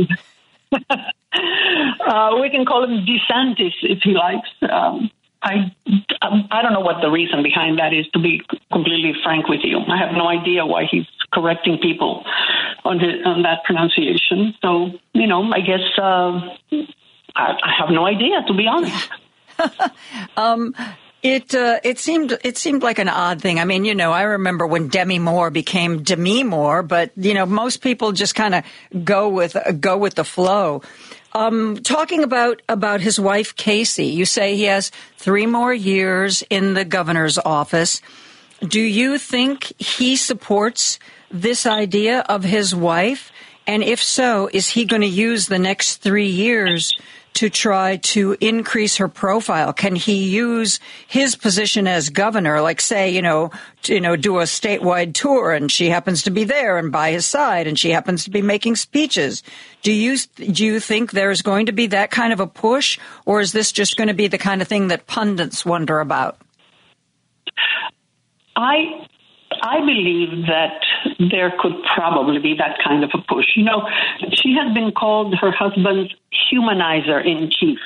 uh, 0.73 2.31
we 2.41 2.49
can 2.49 2.65
call 2.65 2.83
him 2.83 3.05
DeSantis 3.05 3.73
if 3.83 3.99
he 4.03 4.11
likes. 4.11 4.49
Um, 4.69 5.09
I 5.41 5.71
I 6.21 6.61
don't 6.61 6.73
know 6.73 6.81
what 6.81 7.01
the 7.01 7.09
reason 7.09 7.43
behind 7.43 7.79
that 7.79 7.93
is. 7.93 8.07
To 8.13 8.19
be 8.19 8.41
completely 8.71 9.13
frank 9.23 9.47
with 9.47 9.61
you, 9.63 9.79
I 9.79 9.97
have 9.97 10.13
no 10.13 10.27
idea 10.27 10.65
why 10.65 10.85
he's 10.89 11.05
correcting 11.35 11.77
people 11.81 12.23
on 12.85 12.99
his, 12.99 13.25
on 13.25 13.43
that 13.43 13.63
pronunciation. 13.65 14.55
So 14.61 14.91
you 15.13 15.27
know, 15.27 15.51
I 15.51 15.59
guess 15.59 15.83
uh, 15.97 16.39
I, 17.35 17.51
I 17.61 17.71
have 17.79 17.89
no 17.91 18.05
idea. 18.05 18.41
To 18.47 18.53
be 18.53 18.67
honest. 18.67 19.09
um, 20.37 20.73
it 21.25 21.55
uh, 21.55 21.79
it 21.83 21.97
seemed 21.97 22.37
it 22.43 22.55
seemed 22.55 22.83
like 22.83 22.99
an 22.99 23.09
odd 23.09 23.41
thing. 23.41 23.59
I 23.59 23.65
mean, 23.65 23.83
you 23.83 23.95
know, 23.95 24.11
I 24.11 24.21
remember 24.23 24.67
when 24.67 24.89
Demi 24.89 25.17
Moore 25.17 25.49
became 25.49 26.03
Demi 26.03 26.43
Moore, 26.43 26.83
but 26.83 27.11
you 27.15 27.33
know, 27.33 27.47
most 27.47 27.81
people 27.81 28.11
just 28.11 28.35
kind 28.35 28.53
of 28.53 28.63
go 29.03 29.29
with 29.29 29.55
uh, 29.55 29.71
go 29.71 29.97
with 29.97 30.13
the 30.13 30.23
flow. 30.23 30.83
Um, 31.33 31.77
talking 31.77 32.23
about 32.23 32.61
about 32.69 33.01
his 33.01 33.19
wife 33.19 33.55
Casey, 33.55 34.05
you 34.05 34.25
say 34.25 34.55
he 34.55 34.65
has 34.65 34.91
three 35.17 35.47
more 35.47 35.73
years 35.73 36.43
in 36.49 36.75
the 36.75 36.85
governor's 36.85 37.39
office. 37.39 38.01
Do 38.61 38.79
you 38.79 39.17
think 39.17 39.73
he 39.79 40.15
supports 40.15 40.99
this 41.41 41.65
idea 41.65 42.19
of 42.21 42.43
his 42.43 42.75
wife? 42.75 43.31
And 43.67 43.83
if 43.83 44.01
so, 44.01 44.49
is 44.51 44.69
he 44.69 44.85
going 44.85 45.01
to 45.01 45.07
use 45.07 45.47
the 45.47 45.59
next 45.59 45.97
three 45.97 46.29
years 46.29 46.93
to 47.35 47.49
try 47.49 47.97
to 47.97 48.37
increase 48.39 48.95
her 48.97 49.09
profile? 49.09 49.73
Can 49.73 49.95
he 49.95 50.29
use 50.29 50.79
his 51.07 51.35
position 51.35 51.85
as 51.85 52.09
governor, 52.09 52.61
like 52.61 52.79
say, 52.79 53.09
you 53.09 53.21
know, 53.21 53.51
you 53.85 53.99
know, 53.99 54.15
do 54.15 54.39
a 54.39 54.43
statewide 54.43 55.13
tour 55.13 55.51
and 55.51 55.69
she 55.69 55.89
happens 55.89 56.23
to 56.23 56.31
be 56.31 56.45
there 56.45 56.77
and 56.77 56.91
by 56.91 57.11
his 57.11 57.25
side 57.25 57.67
and 57.67 57.77
she 57.77 57.89
happens 57.89 58.23
to 58.23 58.29
be 58.29 58.41
making 58.41 58.77
speeches? 58.77 59.43
Do 59.81 59.91
you, 59.91 60.17
do 60.37 60.65
you 60.65 60.79
think 60.79 61.11
there's 61.11 61.41
going 61.41 61.65
to 61.65 61.73
be 61.73 61.87
that 61.87 62.09
kind 62.09 62.31
of 62.31 62.39
a 62.39 62.47
push 62.47 62.97
or 63.25 63.41
is 63.41 63.51
this 63.51 63.71
just 63.71 63.97
going 63.97 64.07
to 64.07 64.13
be 64.13 64.27
the 64.27 64.37
kind 64.37 64.61
of 64.61 64.67
thing 64.67 64.87
that 64.87 65.07
pundits 65.07 65.65
wonder 65.65 65.99
about? 65.99 66.37
I 68.55 69.07
I 69.65 69.79
believe 69.79 70.45
that 70.45 70.79
there 71.31 71.51
could 71.59 71.73
probably 71.95 72.37
be 72.37 72.53
that 72.55 72.77
kind 72.83 73.03
of 73.03 73.09
a 73.15 73.17
push. 73.17 73.45
You 73.55 73.63
know, 73.63 73.89
she 74.31 74.53
has 74.53 74.71
been 74.75 74.91
called 74.91 75.33
her 75.41 75.51
husband's 75.51 76.13
humanizer 76.31 77.25
in 77.25 77.49
chief, 77.49 77.79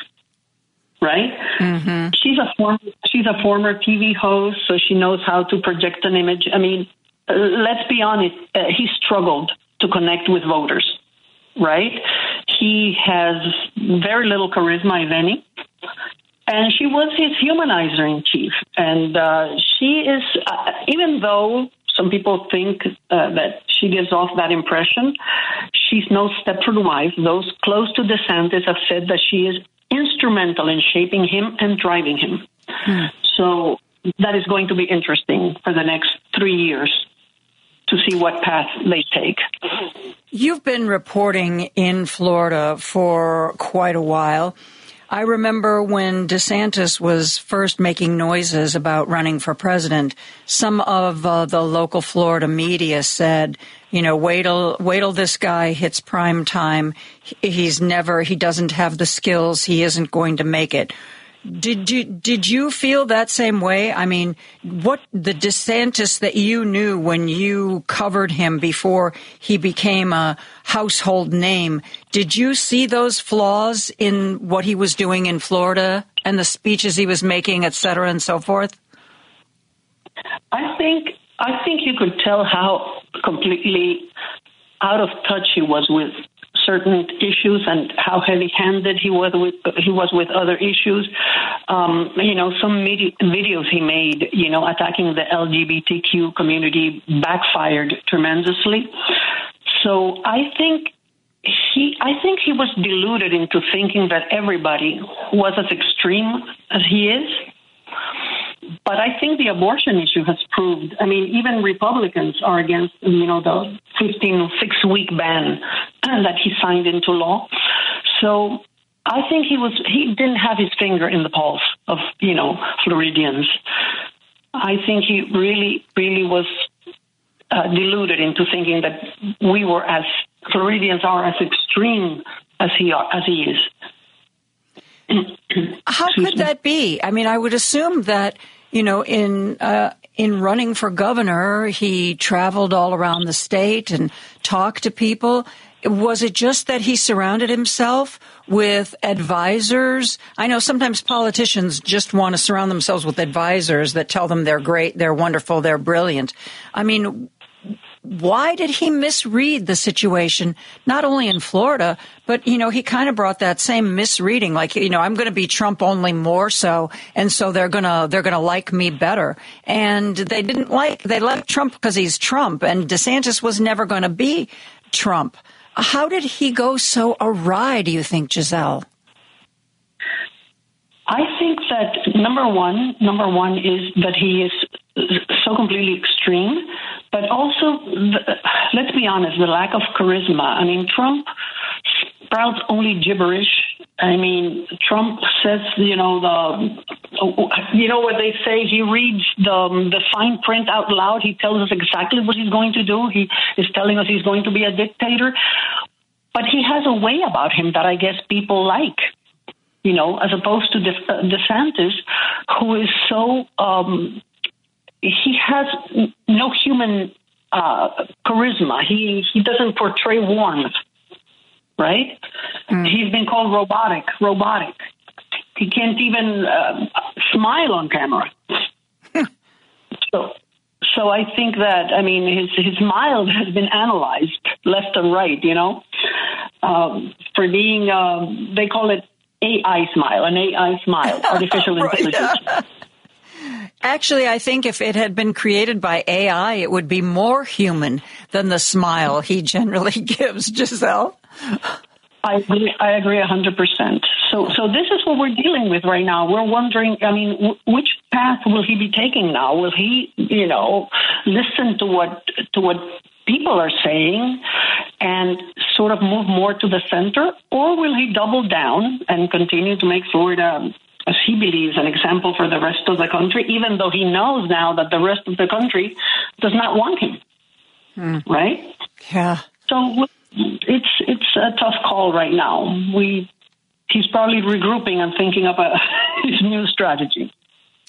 right? 1.02 1.32
Mm-hmm. 1.60 2.10
She's 2.22 2.38
a 2.38 2.54
former 2.58 2.80
she's 3.06 3.26
a 3.26 3.42
former 3.42 3.80
TV 3.80 4.14
host, 4.14 4.58
so 4.68 4.78
she 4.78 4.94
knows 4.94 5.22
how 5.26 5.44
to 5.44 5.62
project 5.62 6.04
an 6.04 6.18
image. 6.18 6.50
I 6.54 6.58
mean, 6.58 6.86
uh, 7.30 7.34
let's 7.36 7.88
be 7.88 8.02
honest, 8.02 8.36
uh, 8.56 8.66
he 8.78 8.90
struggled 9.02 9.52
to 9.80 9.88
connect 9.88 10.28
with 10.28 10.44
voters, 10.44 11.00
right? 11.56 11.94
He 12.60 12.94
has 13.06 13.38
very 13.78 14.28
little 14.28 14.52
charisma, 14.52 15.06
if 15.06 15.12
any 15.14 15.46
and 16.50 16.74
she 16.74 16.88
was 16.88 17.14
his 17.16 17.38
humanizer 17.38 18.10
in 18.10 18.24
chief. 18.26 18.52
And 18.76 19.16
uh, 19.16 19.56
she 19.78 20.02
is, 20.02 20.24
uh, 20.48 20.72
even 20.88 21.20
though 21.22 21.70
some 21.96 22.10
people 22.10 22.48
think 22.50 22.82
uh, 23.12 23.30
that 23.36 23.62
she 23.68 23.90
gives 23.90 24.12
off 24.12 24.32
that 24.38 24.52
impression, 24.52 25.14
she's 25.74 26.06
no 26.10 26.30
Stepford 26.42 26.84
wife. 26.84 27.14
Those 27.18 27.52
close 27.64 27.94
to 27.94 28.02
DeSantis 28.02 28.66
have 28.66 28.78
said 28.90 29.04
that 29.10 29.22
she 29.30 29.46
is 29.46 29.58
instrumental 29.92 30.70
in 30.70 30.82
shaping 30.94 31.28
him 31.28 31.56
and 31.60 31.78
driving 31.78 32.18
him. 32.18 32.48
Hmm. 32.68 33.06
So 33.38 33.78
that 34.18 34.36
is 34.36 34.44
going 34.46 34.70
to 34.70 34.76
be 34.76 34.86
interesting 34.86 35.56
for 35.64 35.72
the 35.72 35.84
next 35.84 36.10
three 36.36 36.56
years 36.56 36.92
to 37.90 37.98
see 38.08 38.16
what 38.16 38.42
path 38.42 38.68
they 38.86 39.04
take. 39.14 39.38
You've 40.30 40.64
been 40.64 40.88
reporting 40.88 41.70
in 41.76 42.06
Florida 42.06 42.78
for 42.78 43.54
quite 43.58 43.96
a 43.96 44.02
while. 44.02 44.56
I 45.12 45.22
remember 45.22 45.82
when 45.82 46.28
DeSantis 46.28 47.00
was 47.00 47.40
first 47.40 47.80
making 47.80 48.16
noises 48.16 48.76
about 48.76 49.10
running 49.10 49.40
for 49.40 49.56
president, 49.56 50.14
some 50.46 50.82
of 50.82 51.26
uh, 51.26 51.48
the 51.48 51.64
local 51.64 52.04
Florida 52.04 52.48
media 52.48 53.02
said, 53.02 53.58
you 53.90 54.04
know, 54.04 54.16
wait 54.16 54.44
till, 54.44 54.78
wait 54.80 55.00
till 55.00 55.12
this 55.12 55.38
guy 55.38 55.74
hits 55.74 56.00
prime 56.00 56.46
time. 56.46 56.94
He's 57.42 57.82
never, 57.82 58.22
he 58.22 58.36
doesn't 58.36 58.74
have 58.74 59.00
the 59.00 59.08
skills. 59.08 59.64
He 59.64 59.82
isn't 59.82 60.12
going 60.12 60.38
to 60.38 60.44
make 60.44 60.76
it. 60.76 60.94
Did 61.50 61.90
you 61.90 62.04
did 62.04 62.48
you 62.48 62.70
feel 62.70 63.06
that 63.08 63.30
same 63.30 63.60
way? 63.60 63.92
I 63.92 64.06
mean, 64.06 64.36
what 64.62 65.00
the 65.14 65.34
DeSantis 65.34 66.20
that 66.20 66.36
you 66.36 66.64
knew 66.64 67.00
when 67.00 67.28
you 67.28 67.84
covered 67.88 68.32
him 68.32 68.60
before 68.60 69.14
he 69.40 69.58
became 69.58 70.14
a 70.14 70.38
household 70.64 71.34
name, 71.34 71.82
did 72.12 72.36
you 72.36 72.54
see 72.54 72.86
those 72.86 73.20
flaws 73.20 73.92
in 73.98 74.48
what 74.48 74.66
he 74.66 74.76
was 74.76 74.94
doing 74.94 75.26
in 75.26 75.40
Florida 75.40 76.06
and 76.24 76.38
the 76.38 76.44
speeches 76.44 76.96
he 76.96 77.06
was 77.06 77.24
making, 77.24 77.66
et 77.66 77.74
cetera, 77.74 78.10
and 78.10 78.22
so 78.22 78.40
forth? 78.40 78.80
I 80.52 80.76
think 80.78 81.10
I 81.40 81.64
think 81.66 81.82
you 81.84 81.94
could 81.98 82.20
tell 82.24 82.44
how 82.44 83.02
completely 83.24 84.02
out 84.82 85.02
of 85.02 85.10
touch 85.28 85.48
he 85.56 85.62
was 85.62 85.88
with 85.90 86.14
certain 86.70 87.08
issues 87.18 87.66
and 87.66 87.92
how 87.98 88.22
heavy-handed 88.22 89.00
he 89.02 89.10
was 89.10 89.32
with 89.34 89.56
he 89.78 89.92
was 89.92 90.10
with 90.14 90.30
other 90.30 90.56
issues. 90.58 91.10
Um, 91.68 92.12
you 92.18 92.36
know, 92.36 92.52
some 92.62 92.84
media, 92.84 93.12
videos 93.22 93.68
he 93.70 93.82
made, 93.82 94.30
you 94.32 94.50
know, 94.50 94.68
attacking 94.68 95.16
the 95.16 95.26
LGBTQ 95.34 96.36
community 96.36 97.04
backfired 97.24 97.94
tremendously. 98.08 98.86
So 99.84 100.22
I 100.26 100.52
think 100.58 100.90
he 101.74 101.96
I 102.02 102.22
think 102.22 102.40
he 102.46 102.54
was 102.54 102.70
deluded 102.76 103.34
into 103.34 103.62
thinking 103.72 104.10
that 104.10 104.24
everybody 104.32 105.00
was 105.34 105.54
as 105.58 105.72
extreme 105.72 106.44
as 106.70 106.82
he 106.88 107.10
is. 107.10 107.30
But 108.86 108.98
I 108.98 109.20
think 109.20 109.40
the 109.40 109.48
abortion 109.48 109.98
issue 109.98 110.24
has 110.26 110.38
proved. 110.52 110.96
I 111.00 111.06
mean, 111.06 111.36
even 111.36 111.64
Republicans 111.64 112.36
are 112.44 112.60
against, 112.60 112.94
you 113.02 113.26
know, 113.26 113.42
the 113.42 113.78
15 114.00 114.52
six 114.60 114.86
week 114.86 115.10
ban 115.18 115.62
that 116.04 116.36
he 116.44 116.52
signed 116.62 116.88
into 116.88 117.12
law. 117.12 117.48
So 118.22 118.60
I 119.06 119.22
think 119.30 119.48
he 119.48 119.58
was 119.58 119.74
he 119.88 120.14
didn't 120.16 120.38
have 120.38 120.58
his 120.58 120.70
finger 120.78 121.08
in 121.08 121.24
the 121.24 121.30
pulse 121.30 121.62
of 121.88 121.98
you 122.20 122.36
know 122.36 122.58
Floridians. 122.84 123.48
I 124.54 124.76
think 124.86 125.06
he 125.06 125.24
really 125.34 125.86
really 125.96 126.26
was 126.26 126.46
uh, 127.52 127.68
deluded 127.74 128.20
into 128.20 128.46
thinking 128.52 128.82
that 128.82 129.02
we 129.42 129.66
were 129.66 129.84
as 129.84 130.04
Floridians 130.52 131.02
are 131.04 131.26
as 131.26 131.36
extreme 131.42 132.22
as 132.60 132.70
he 132.78 132.92
are, 132.92 133.08
as 133.16 133.24
he 133.26 133.44
is. 133.44 133.58
How 135.86 136.08
could 136.16 136.38
that 136.38 136.62
be? 136.62 137.00
I 137.02 137.12
mean, 137.12 137.28
I 137.28 137.38
would 137.38 137.54
assume 137.54 138.04
that 138.04 138.38
you 138.72 138.84
know 138.84 139.04
in 139.04 139.58
uh, 139.60 139.94
in 140.16 140.42
running 140.42 140.74
for 140.74 140.90
governor, 140.90 141.68
he 141.68 142.14
traveled 142.16 142.74
all 142.74 142.94
around 142.94 143.26
the 143.26 143.34
state 143.34 143.90
and 143.90 144.12
talked 144.44 144.84
to 144.84 144.92
people. 144.92 145.48
Was 145.86 146.22
it 146.24 146.34
just 146.34 146.68
that 146.68 146.82
he 146.82 146.98
surrounded 146.98 147.50
himself 147.50 148.20
with 148.46 148.94
advisors? 149.02 150.18
I 150.38 150.48
know 150.48 150.60
sometimes 150.60 151.02
politicians 151.02 151.80
just 151.80 152.14
want 152.14 152.34
to 152.34 152.38
surround 152.38 152.70
themselves 152.70 153.06
with 153.06 153.18
advisors 153.18 153.94
that 153.94 154.10
tell 154.10 154.28
them 154.28 154.44
they're 154.44 154.60
great, 154.60 154.98
they're 154.98 155.14
wonderful, 155.14 155.62
they're 155.62 155.78
brilliant. 155.78 156.34
I 156.74 156.84
mean, 156.84 157.30
why 158.02 158.56
did 158.56 158.70
he 158.70 158.90
misread 158.90 159.66
the 159.66 159.76
situation 159.76 160.56
not 160.86 161.04
only 161.04 161.28
in 161.28 161.40
Florida 161.40 161.98
but 162.26 162.48
you 162.48 162.58
know 162.58 162.70
he 162.70 162.82
kind 162.82 163.10
of 163.10 163.16
brought 163.16 163.40
that 163.40 163.60
same 163.60 163.96
misreading 163.96 164.54
like 164.54 164.76
you 164.76 164.90
know 164.90 165.00
I'm 165.00 165.16
going 165.16 165.28
to 165.28 165.34
be 165.34 165.48
Trump 165.48 165.82
only 165.82 166.14
more 166.14 166.50
so 166.50 166.90
and 167.14 167.32
so 167.32 167.52
they're 167.52 167.70
going 167.70 167.84
to 167.84 168.08
they're 168.10 168.22
going 168.22 168.34
to 168.34 168.40
like 168.40 168.72
me 168.72 168.90
better. 168.90 169.36
And 169.66 170.16
they 170.16 170.42
didn't 170.42 170.70
like 170.70 171.04
they 171.04 171.20
left 171.20 171.50
Trump 171.50 171.74
because 171.74 171.96
he's 171.96 172.18
Trump 172.18 172.64
and 172.64 172.88
DeSantis 172.88 173.42
was 173.42 173.60
never 173.60 173.86
going 173.86 174.04
to 174.04 174.10
be 174.10 174.50
Trump. 174.92 175.38
How 175.76 176.10
did 176.10 176.24
he 176.24 176.52
go 176.52 176.78
so 176.78 177.16
awry 177.20 177.82
do 177.82 177.92
you 177.92 178.04
think 178.04 178.32
Giselle? 178.32 178.84
I 181.08 181.22
think 181.40 181.60
that 181.70 182.16
number 182.16 182.48
one 182.48 182.96
number 183.02 183.28
one 183.28 183.58
is 183.58 183.94
that 183.96 184.16
he 184.16 184.44
is 184.44 184.79
so 185.46 185.56
completely 185.56 185.98
extreme 185.98 186.68
but 187.12 187.30
also, 187.30 187.84
the, 187.86 188.20
let's 188.74 188.92
be 188.92 189.08
honest, 189.08 189.38
the 189.40 189.48
lack 189.48 189.74
of 189.74 189.82
charisma. 189.98 190.44
I 190.44 190.64
mean, 190.64 190.88
Trump 190.88 191.26
sprouts 192.24 192.60
only 192.70 193.00
gibberish. 193.00 193.50
I 194.00 194.16
mean, 194.16 194.68
Trump 194.88 195.20
says, 195.44 195.60
you 195.78 195.96
know, 195.96 196.22
the, 196.22 196.84
you 197.74 197.88
know 197.88 198.00
what 198.00 198.16
they 198.18 198.34
say. 198.46 198.66
He 198.66 198.82
reads 198.82 199.26
the 199.38 199.90
the 199.92 200.02
fine 200.14 200.40
print 200.40 200.70
out 200.70 200.92
loud. 200.92 201.22
He 201.24 201.34
tells 201.34 201.62
us 201.62 201.70
exactly 201.72 202.22
what 202.22 202.36
he's 202.36 202.50
going 202.50 202.74
to 202.74 202.84
do. 202.84 203.10
He 203.12 203.28
is 203.58 203.66
telling 203.74 203.98
us 203.98 204.06
he's 204.08 204.22
going 204.22 204.44
to 204.44 204.52
be 204.52 204.64
a 204.64 204.72
dictator, 204.72 205.34
but 206.34 206.46
he 206.46 206.64
has 206.64 206.84
a 206.86 206.94
way 206.94 207.22
about 207.28 207.52
him 207.52 207.72
that 207.74 207.86
I 207.86 207.96
guess 207.96 208.16
people 208.30 208.66
like. 208.66 209.00
You 209.84 209.94
know, 209.94 210.18
as 210.18 210.32
opposed 210.34 210.74
to 210.74 210.80
De- 210.82 211.38
DeSantis, 211.38 211.94
who 212.60 212.82
is 212.82 212.90
so 213.08 213.46
um, 213.58 214.22
he 215.02 215.38
has 215.46 215.68
no 216.28 216.52
human 216.64 217.12
uh, 217.52 218.06
charisma. 218.26 218.84
He 218.88 219.24
he 219.34 219.42
doesn't 219.42 219.78
portray 219.78 220.20
warmth, 220.20 220.74
right? 221.78 222.20
Mm. 222.70 222.86
He's 222.86 223.12
been 223.12 223.26
called 223.26 223.54
robotic. 223.54 224.06
Robotic. 224.22 224.76
He 225.58 225.70
can't 225.70 226.00
even 226.00 226.46
uh, 226.46 226.86
smile 227.34 227.74
on 227.74 227.90
camera. 227.90 228.32
so, 230.12 230.34
so 230.96 231.10
I 231.10 231.24
think 231.36 231.56
that 231.58 231.92
I 231.94 232.02
mean 232.02 232.38
his 232.38 232.66
his 232.66 232.80
mild 232.80 233.30
has 233.30 233.54
been 233.54 233.68
analyzed 233.72 234.48
left 234.66 234.96
and 234.96 235.12
right. 235.12 235.44
You 235.44 235.56
know, 235.56 235.84
um, 236.62 237.14
for 237.36 237.48
being 237.48 237.90
um, 237.90 238.54
they 238.56 238.68
call 238.68 238.90
it 238.90 239.04
AI 239.42 239.86
smile, 239.94 240.26
an 240.26 240.38
AI 240.38 240.80
smile, 240.84 241.22
artificial 241.32 241.82
intelligence. 241.82 242.40
Actually, 243.82 244.28
I 244.28 244.40
think 244.40 244.66
if 244.66 244.82
it 244.82 244.96
had 244.96 245.16
been 245.16 245.34
created 245.34 245.80
by 245.80 246.04
AI, 246.08 246.54
it 246.56 246.70
would 246.70 246.88
be 246.88 247.02
more 247.02 247.44
human 247.44 248.02
than 248.32 248.50
the 248.50 248.60
smile 248.60 249.22
he 249.22 249.42
generally 249.42 249.92
gives, 250.02 250.54
Giselle. 250.54 251.18
I 252.24 252.36
agree. 252.36 252.74
I 252.80 252.92
agree 252.92 253.22
hundred 253.22 253.56
percent. 253.56 254.06
So, 254.30 254.50
so 254.50 254.68
this 254.68 254.88
is 254.92 255.06
what 255.06 255.18
we're 255.18 255.34
dealing 255.36 255.70
with 255.70 255.86
right 255.86 256.04
now. 256.04 256.30
We're 256.30 256.44
wondering. 256.44 256.98
I 257.02 257.12
mean, 257.14 257.32
w- 257.32 257.56
which 257.66 257.88
path 258.12 258.40
will 258.46 258.64
he 258.64 258.76
be 258.76 258.92
taking 258.92 259.32
now? 259.32 259.56
Will 259.56 259.72
he, 259.76 260.14
you 260.18 260.48
know, 260.48 260.90
listen 261.26 261.78
to 261.80 261.86
what 261.86 262.24
to 262.54 262.60
what 262.60 262.76
people 263.26 263.54
are 263.54 263.72
saying 263.84 264.42
and 265.00 265.38
sort 265.78 265.92
of 265.92 266.02
move 266.02 266.28
more 266.28 266.54
to 266.54 266.68
the 266.68 266.82
center, 266.90 267.32
or 267.52 267.78
will 267.78 267.96
he 267.96 268.12
double 268.14 268.48
down 268.48 269.00
and 269.08 269.32
continue 269.32 269.78
to 269.78 269.86
make 269.86 270.04
Florida 270.12 270.74
as 271.08 271.16
he 271.26 271.36
believes, 271.36 271.78
an 271.78 271.88
example 271.88 272.34
for 272.36 272.50
the 272.50 272.60
rest 272.60 272.88
of 272.88 272.98
the 272.98 273.08
country, 273.08 273.46
even 273.50 273.78
though 273.78 273.90
he 273.90 274.04
knows 274.06 274.50
now 274.50 274.74
that 274.76 274.92
the 274.92 275.00
rest 275.00 275.22
of 275.28 275.38
the 275.38 275.48
country 275.48 275.96
does 276.40 276.54
not 276.54 276.76
want 276.76 277.00
him. 277.00 277.18
Hmm. 277.96 278.32
Right? 278.32 278.76
Yeah. 279.12 279.40
So 279.68 280.08
it's 280.32 280.94
it's 281.00 281.36
a 281.36 281.58
tough 281.58 281.76
call 281.84 282.14
right 282.14 282.32
now. 282.32 282.66
We 282.96 283.30
he's 283.90 284.08
probably 284.08 284.42
regrouping 284.42 284.98
and 284.98 285.14
thinking 285.18 285.48
of 285.48 285.56
a, 285.58 285.80
his 286.28 286.42
new 286.42 286.66
strategy. 286.68 287.34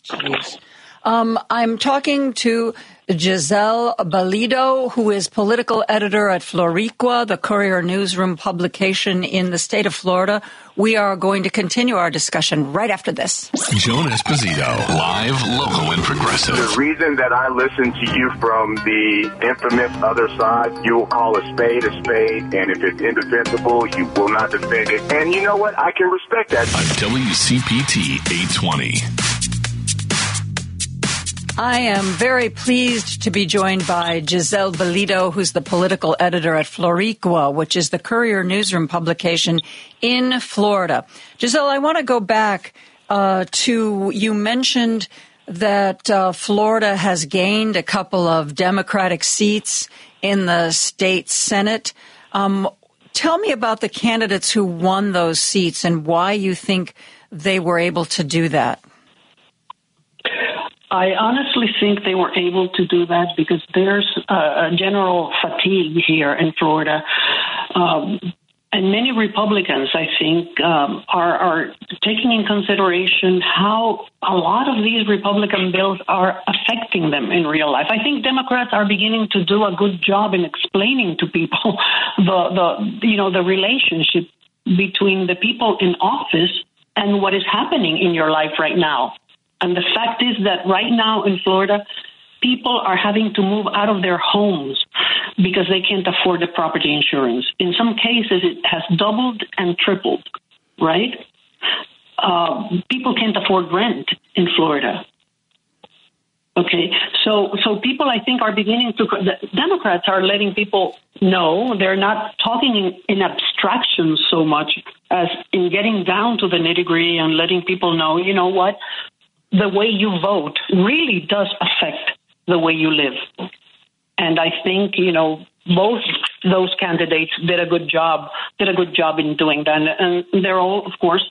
Jeez. 0.04 0.58
Um, 1.02 1.38
I'm 1.48 1.78
talking 1.78 2.34
to 2.34 2.74
Giselle 3.10 3.94
Balido, 3.98 4.92
who 4.92 5.10
is 5.10 5.28
political 5.28 5.82
editor 5.88 6.28
at 6.28 6.42
Floricua, 6.42 7.26
the 7.26 7.36
Courier 7.36 7.82
Newsroom 7.82 8.36
publication 8.36 9.24
in 9.24 9.50
the 9.50 9.58
state 9.58 9.86
of 9.86 9.94
Florida. 9.94 10.42
We 10.76 10.96
are 10.96 11.16
going 11.16 11.44
to 11.44 11.50
continue 11.50 11.96
our 11.96 12.10
discussion 12.10 12.72
right 12.72 12.90
after 12.90 13.12
this. 13.12 13.50
Joan 13.76 14.06
Esposito, 14.06 14.88
live, 14.88 15.42
local, 15.58 15.90
and 15.92 16.02
progressive. 16.02 16.56
The 16.56 16.74
reason 16.78 17.16
that 17.16 17.32
I 17.32 17.48
listen 17.48 17.92
to 17.92 18.18
you 18.18 18.30
from 18.38 18.76
the 18.76 19.38
infamous 19.42 19.90
other 20.02 20.28
side, 20.36 20.84
you 20.84 20.96
will 20.96 21.06
call 21.06 21.36
a 21.36 21.42
spade 21.52 21.84
a 21.84 22.04
spade, 22.04 22.42
and 22.54 22.70
if 22.70 22.82
it's 22.82 23.00
indefensible, 23.00 23.86
you 23.88 24.04
will 24.16 24.28
not 24.28 24.50
defend 24.50 24.90
it. 24.90 25.12
And 25.12 25.34
you 25.34 25.42
know 25.42 25.56
what? 25.56 25.78
I 25.78 25.92
can 25.92 26.08
respect 26.08 26.50
that. 26.50 26.68
On 26.74 26.84
WCPT 27.10 28.20
820. 28.30 29.29
I 31.60 31.80
am 31.80 32.06
very 32.06 32.48
pleased 32.48 33.24
to 33.24 33.30
be 33.30 33.44
joined 33.44 33.86
by 33.86 34.22
Giselle 34.26 34.72
Balido, 34.72 35.30
who's 35.30 35.52
the 35.52 35.60
political 35.60 36.16
editor 36.18 36.54
at 36.54 36.64
Floricua, 36.64 37.52
which 37.52 37.76
is 37.76 37.90
the 37.90 37.98
Courier 37.98 38.42
Newsroom 38.42 38.88
publication 38.88 39.60
in 40.00 40.40
Florida. 40.40 41.04
Giselle, 41.38 41.68
I 41.68 41.76
want 41.76 41.98
to 41.98 42.02
go 42.02 42.18
back 42.18 42.72
uh, 43.10 43.44
to 43.50 44.10
you 44.14 44.32
mentioned 44.32 45.06
that 45.48 46.08
uh, 46.08 46.32
Florida 46.32 46.96
has 46.96 47.26
gained 47.26 47.76
a 47.76 47.82
couple 47.82 48.26
of 48.26 48.54
Democratic 48.54 49.22
seats 49.22 49.86
in 50.22 50.46
the 50.46 50.70
state 50.70 51.28
Senate. 51.28 51.92
Um, 52.32 52.70
tell 53.12 53.36
me 53.36 53.52
about 53.52 53.82
the 53.82 53.90
candidates 53.90 54.50
who 54.50 54.64
won 54.64 55.12
those 55.12 55.38
seats 55.38 55.84
and 55.84 56.06
why 56.06 56.32
you 56.32 56.54
think 56.54 56.94
they 57.30 57.60
were 57.60 57.78
able 57.78 58.06
to 58.06 58.24
do 58.24 58.48
that. 58.48 58.82
I 60.90 61.14
honestly 61.14 61.66
think 61.78 62.04
they 62.04 62.14
were 62.14 62.34
able 62.36 62.68
to 62.70 62.86
do 62.86 63.06
that 63.06 63.28
because 63.36 63.62
there's 63.74 64.18
a, 64.28 64.70
general 64.76 65.32
fatigue 65.40 66.02
here 66.06 66.32
in 66.32 66.52
Florida. 66.58 67.02
Um, 67.74 68.18
and 68.72 68.92
many 68.92 69.10
Republicans, 69.10 69.88
I 69.94 70.06
think, 70.18 70.60
um, 70.60 71.04
are, 71.08 71.36
are 71.36 71.74
taking 72.02 72.30
in 72.30 72.46
consideration 72.46 73.40
how 73.40 74.06
a 74.22 74.34
lot 74.34 74.68
of 74.68 74.82
these 74.84 75.08
Republican 75.08 75.72
bills 75.72 75.98
are 76.06 76.40
affecting 76.46 77.10
them 77.10 77.32
in 77.32 77.46
real 77.46 77.70
life. 77.70 77.86
I 77.90 78.02
think 78.02 78.22
Democrats 78.22 78.70
are 78.72 78.86
beginning 78.86 79.28
to 79.32 79.44
do 79.44 79.64
a 79.64 79.74
good 79.76 80.00
job 80.00 80.34
in 80.34 80.44
explaining 80.44 81.16
to 81.18 81.26
people 81.26 81.78
the, 82.18 83.00
the 83.00 83.08
you 83.08 83.16
know 83.16 83.32
the 83.32 83.42
relationship 83.42 84.30
between 84.64 85.26
the 85.26 85.34
people 85.34 85.76
in 85.80 85.94
office 85.96 86.54
and 86.94 87.20
what 87.20 87.34
is 87.34 87.42
happening 87.50 87.98
in 87.98 88.14
your 88.14 88.30
life 88.30 88.52
right 88.58 88.76
now. 88.76 89.14
And 89.60 89.76
the 89.76 89.84
fact 89.94 90.22
is 90.22 90.36
that 90.44 90.66
right 90.66 90.90
now 90.90 91.24
in 91.24 91.38
Florida, 91.44 91.84
people 92.42 92.80
are 92.84 92.96
having 92.96 93.32
to 93.34 93.42
move 93.42 93.66
out 93.74 93.88
of 93.88 94.02
their 94.02 94.18
homes 94.18 94.84
because 95.36 95.66
they 95.68 95.80
can't 95.80 96.06
afford 96.06 96.40
the 96.40 96.46
property 96.46 96.94
insurance. 96.94 97.46
In 97.58 97.74
some 97.76 97.94
cases, 97.94 98.40
it 98.42 98.64
has 98.64 98.82
doubled 98.96 99.42
and 99.58 99.76
tripled, 99.78 100.28
right? 100.80 101.14
Uh, 102.18 102.68
people 102.90 103.14
can't 103.14 103.36
afford 103.36 103.72
rent 103.72 104.08
in 104.34 104.48
Florida. 104.56 105.04
Okay, 106.56 106.90
so 107.24 107.56
so 107.62 107.78
people 107.78 108.10
I 108.10 108.22
think 108.22 108.42
are 108.42 108.52
beginning 108.52 108.92
to. 108.98 109.06
Democrats 109.54 110.04
are 110.08 110.22
letting 110.22 110.52
people 110.52 110.96
know 111.22 111.76
they're 111.78 111.96
not 111.96 112.34
talking 112.42 112.74
in, 112.76 113.16
in 113.16 113.22
abstractions 113.22 114.20
so 114.30 114.44
much 114.44 114.72
as 115.10 115.28
in 115.52 115.70
getting 115.70 116.04
down 116.04 116.38
to 116.38 116.48
the 116.48 116.56
nitty 116.56 116.84
gritty 116.84 117.18
and 117.18 117.36
letting 117.36 117.62
people 117.62 117.96
know, 117.96 118.16
you 118.16 118.34
know 118.34 118.48
what, 118.48 118.76
the 119.52 119.68
way 119.68 119.86
you 119.86 120.18
vote 120.20 120.58
really 120.70 121.26
does 121.28 121.48
affect 121.60 122.18
the 122.46 122.58
way 122.58 122.72
you 122.72 122.90
live. 122.90 123.14
And 124.18 124.38
I 124.38 124.50
think 124.64 124.94
you 124.96 125.12
know 125.12 125.44
both 125.66 126.02
those 126.42 126.74
candidates 126.78 127.32
did 127.46 127.60
a 127.60 127.66
good 127.66 127.88
job 127.88 128.30
did 128.58 128.68
a 128.68 128.74
good 128.74 128.94
job 128.94 129.18
in 129.18 129.36
doing 129.36 129.64
that, 129.64 129.80
and 129.98 130.24
they're 130.44 130.58
all, 130.58 130.86
of 130.86 130.92
course, 131.00 131.24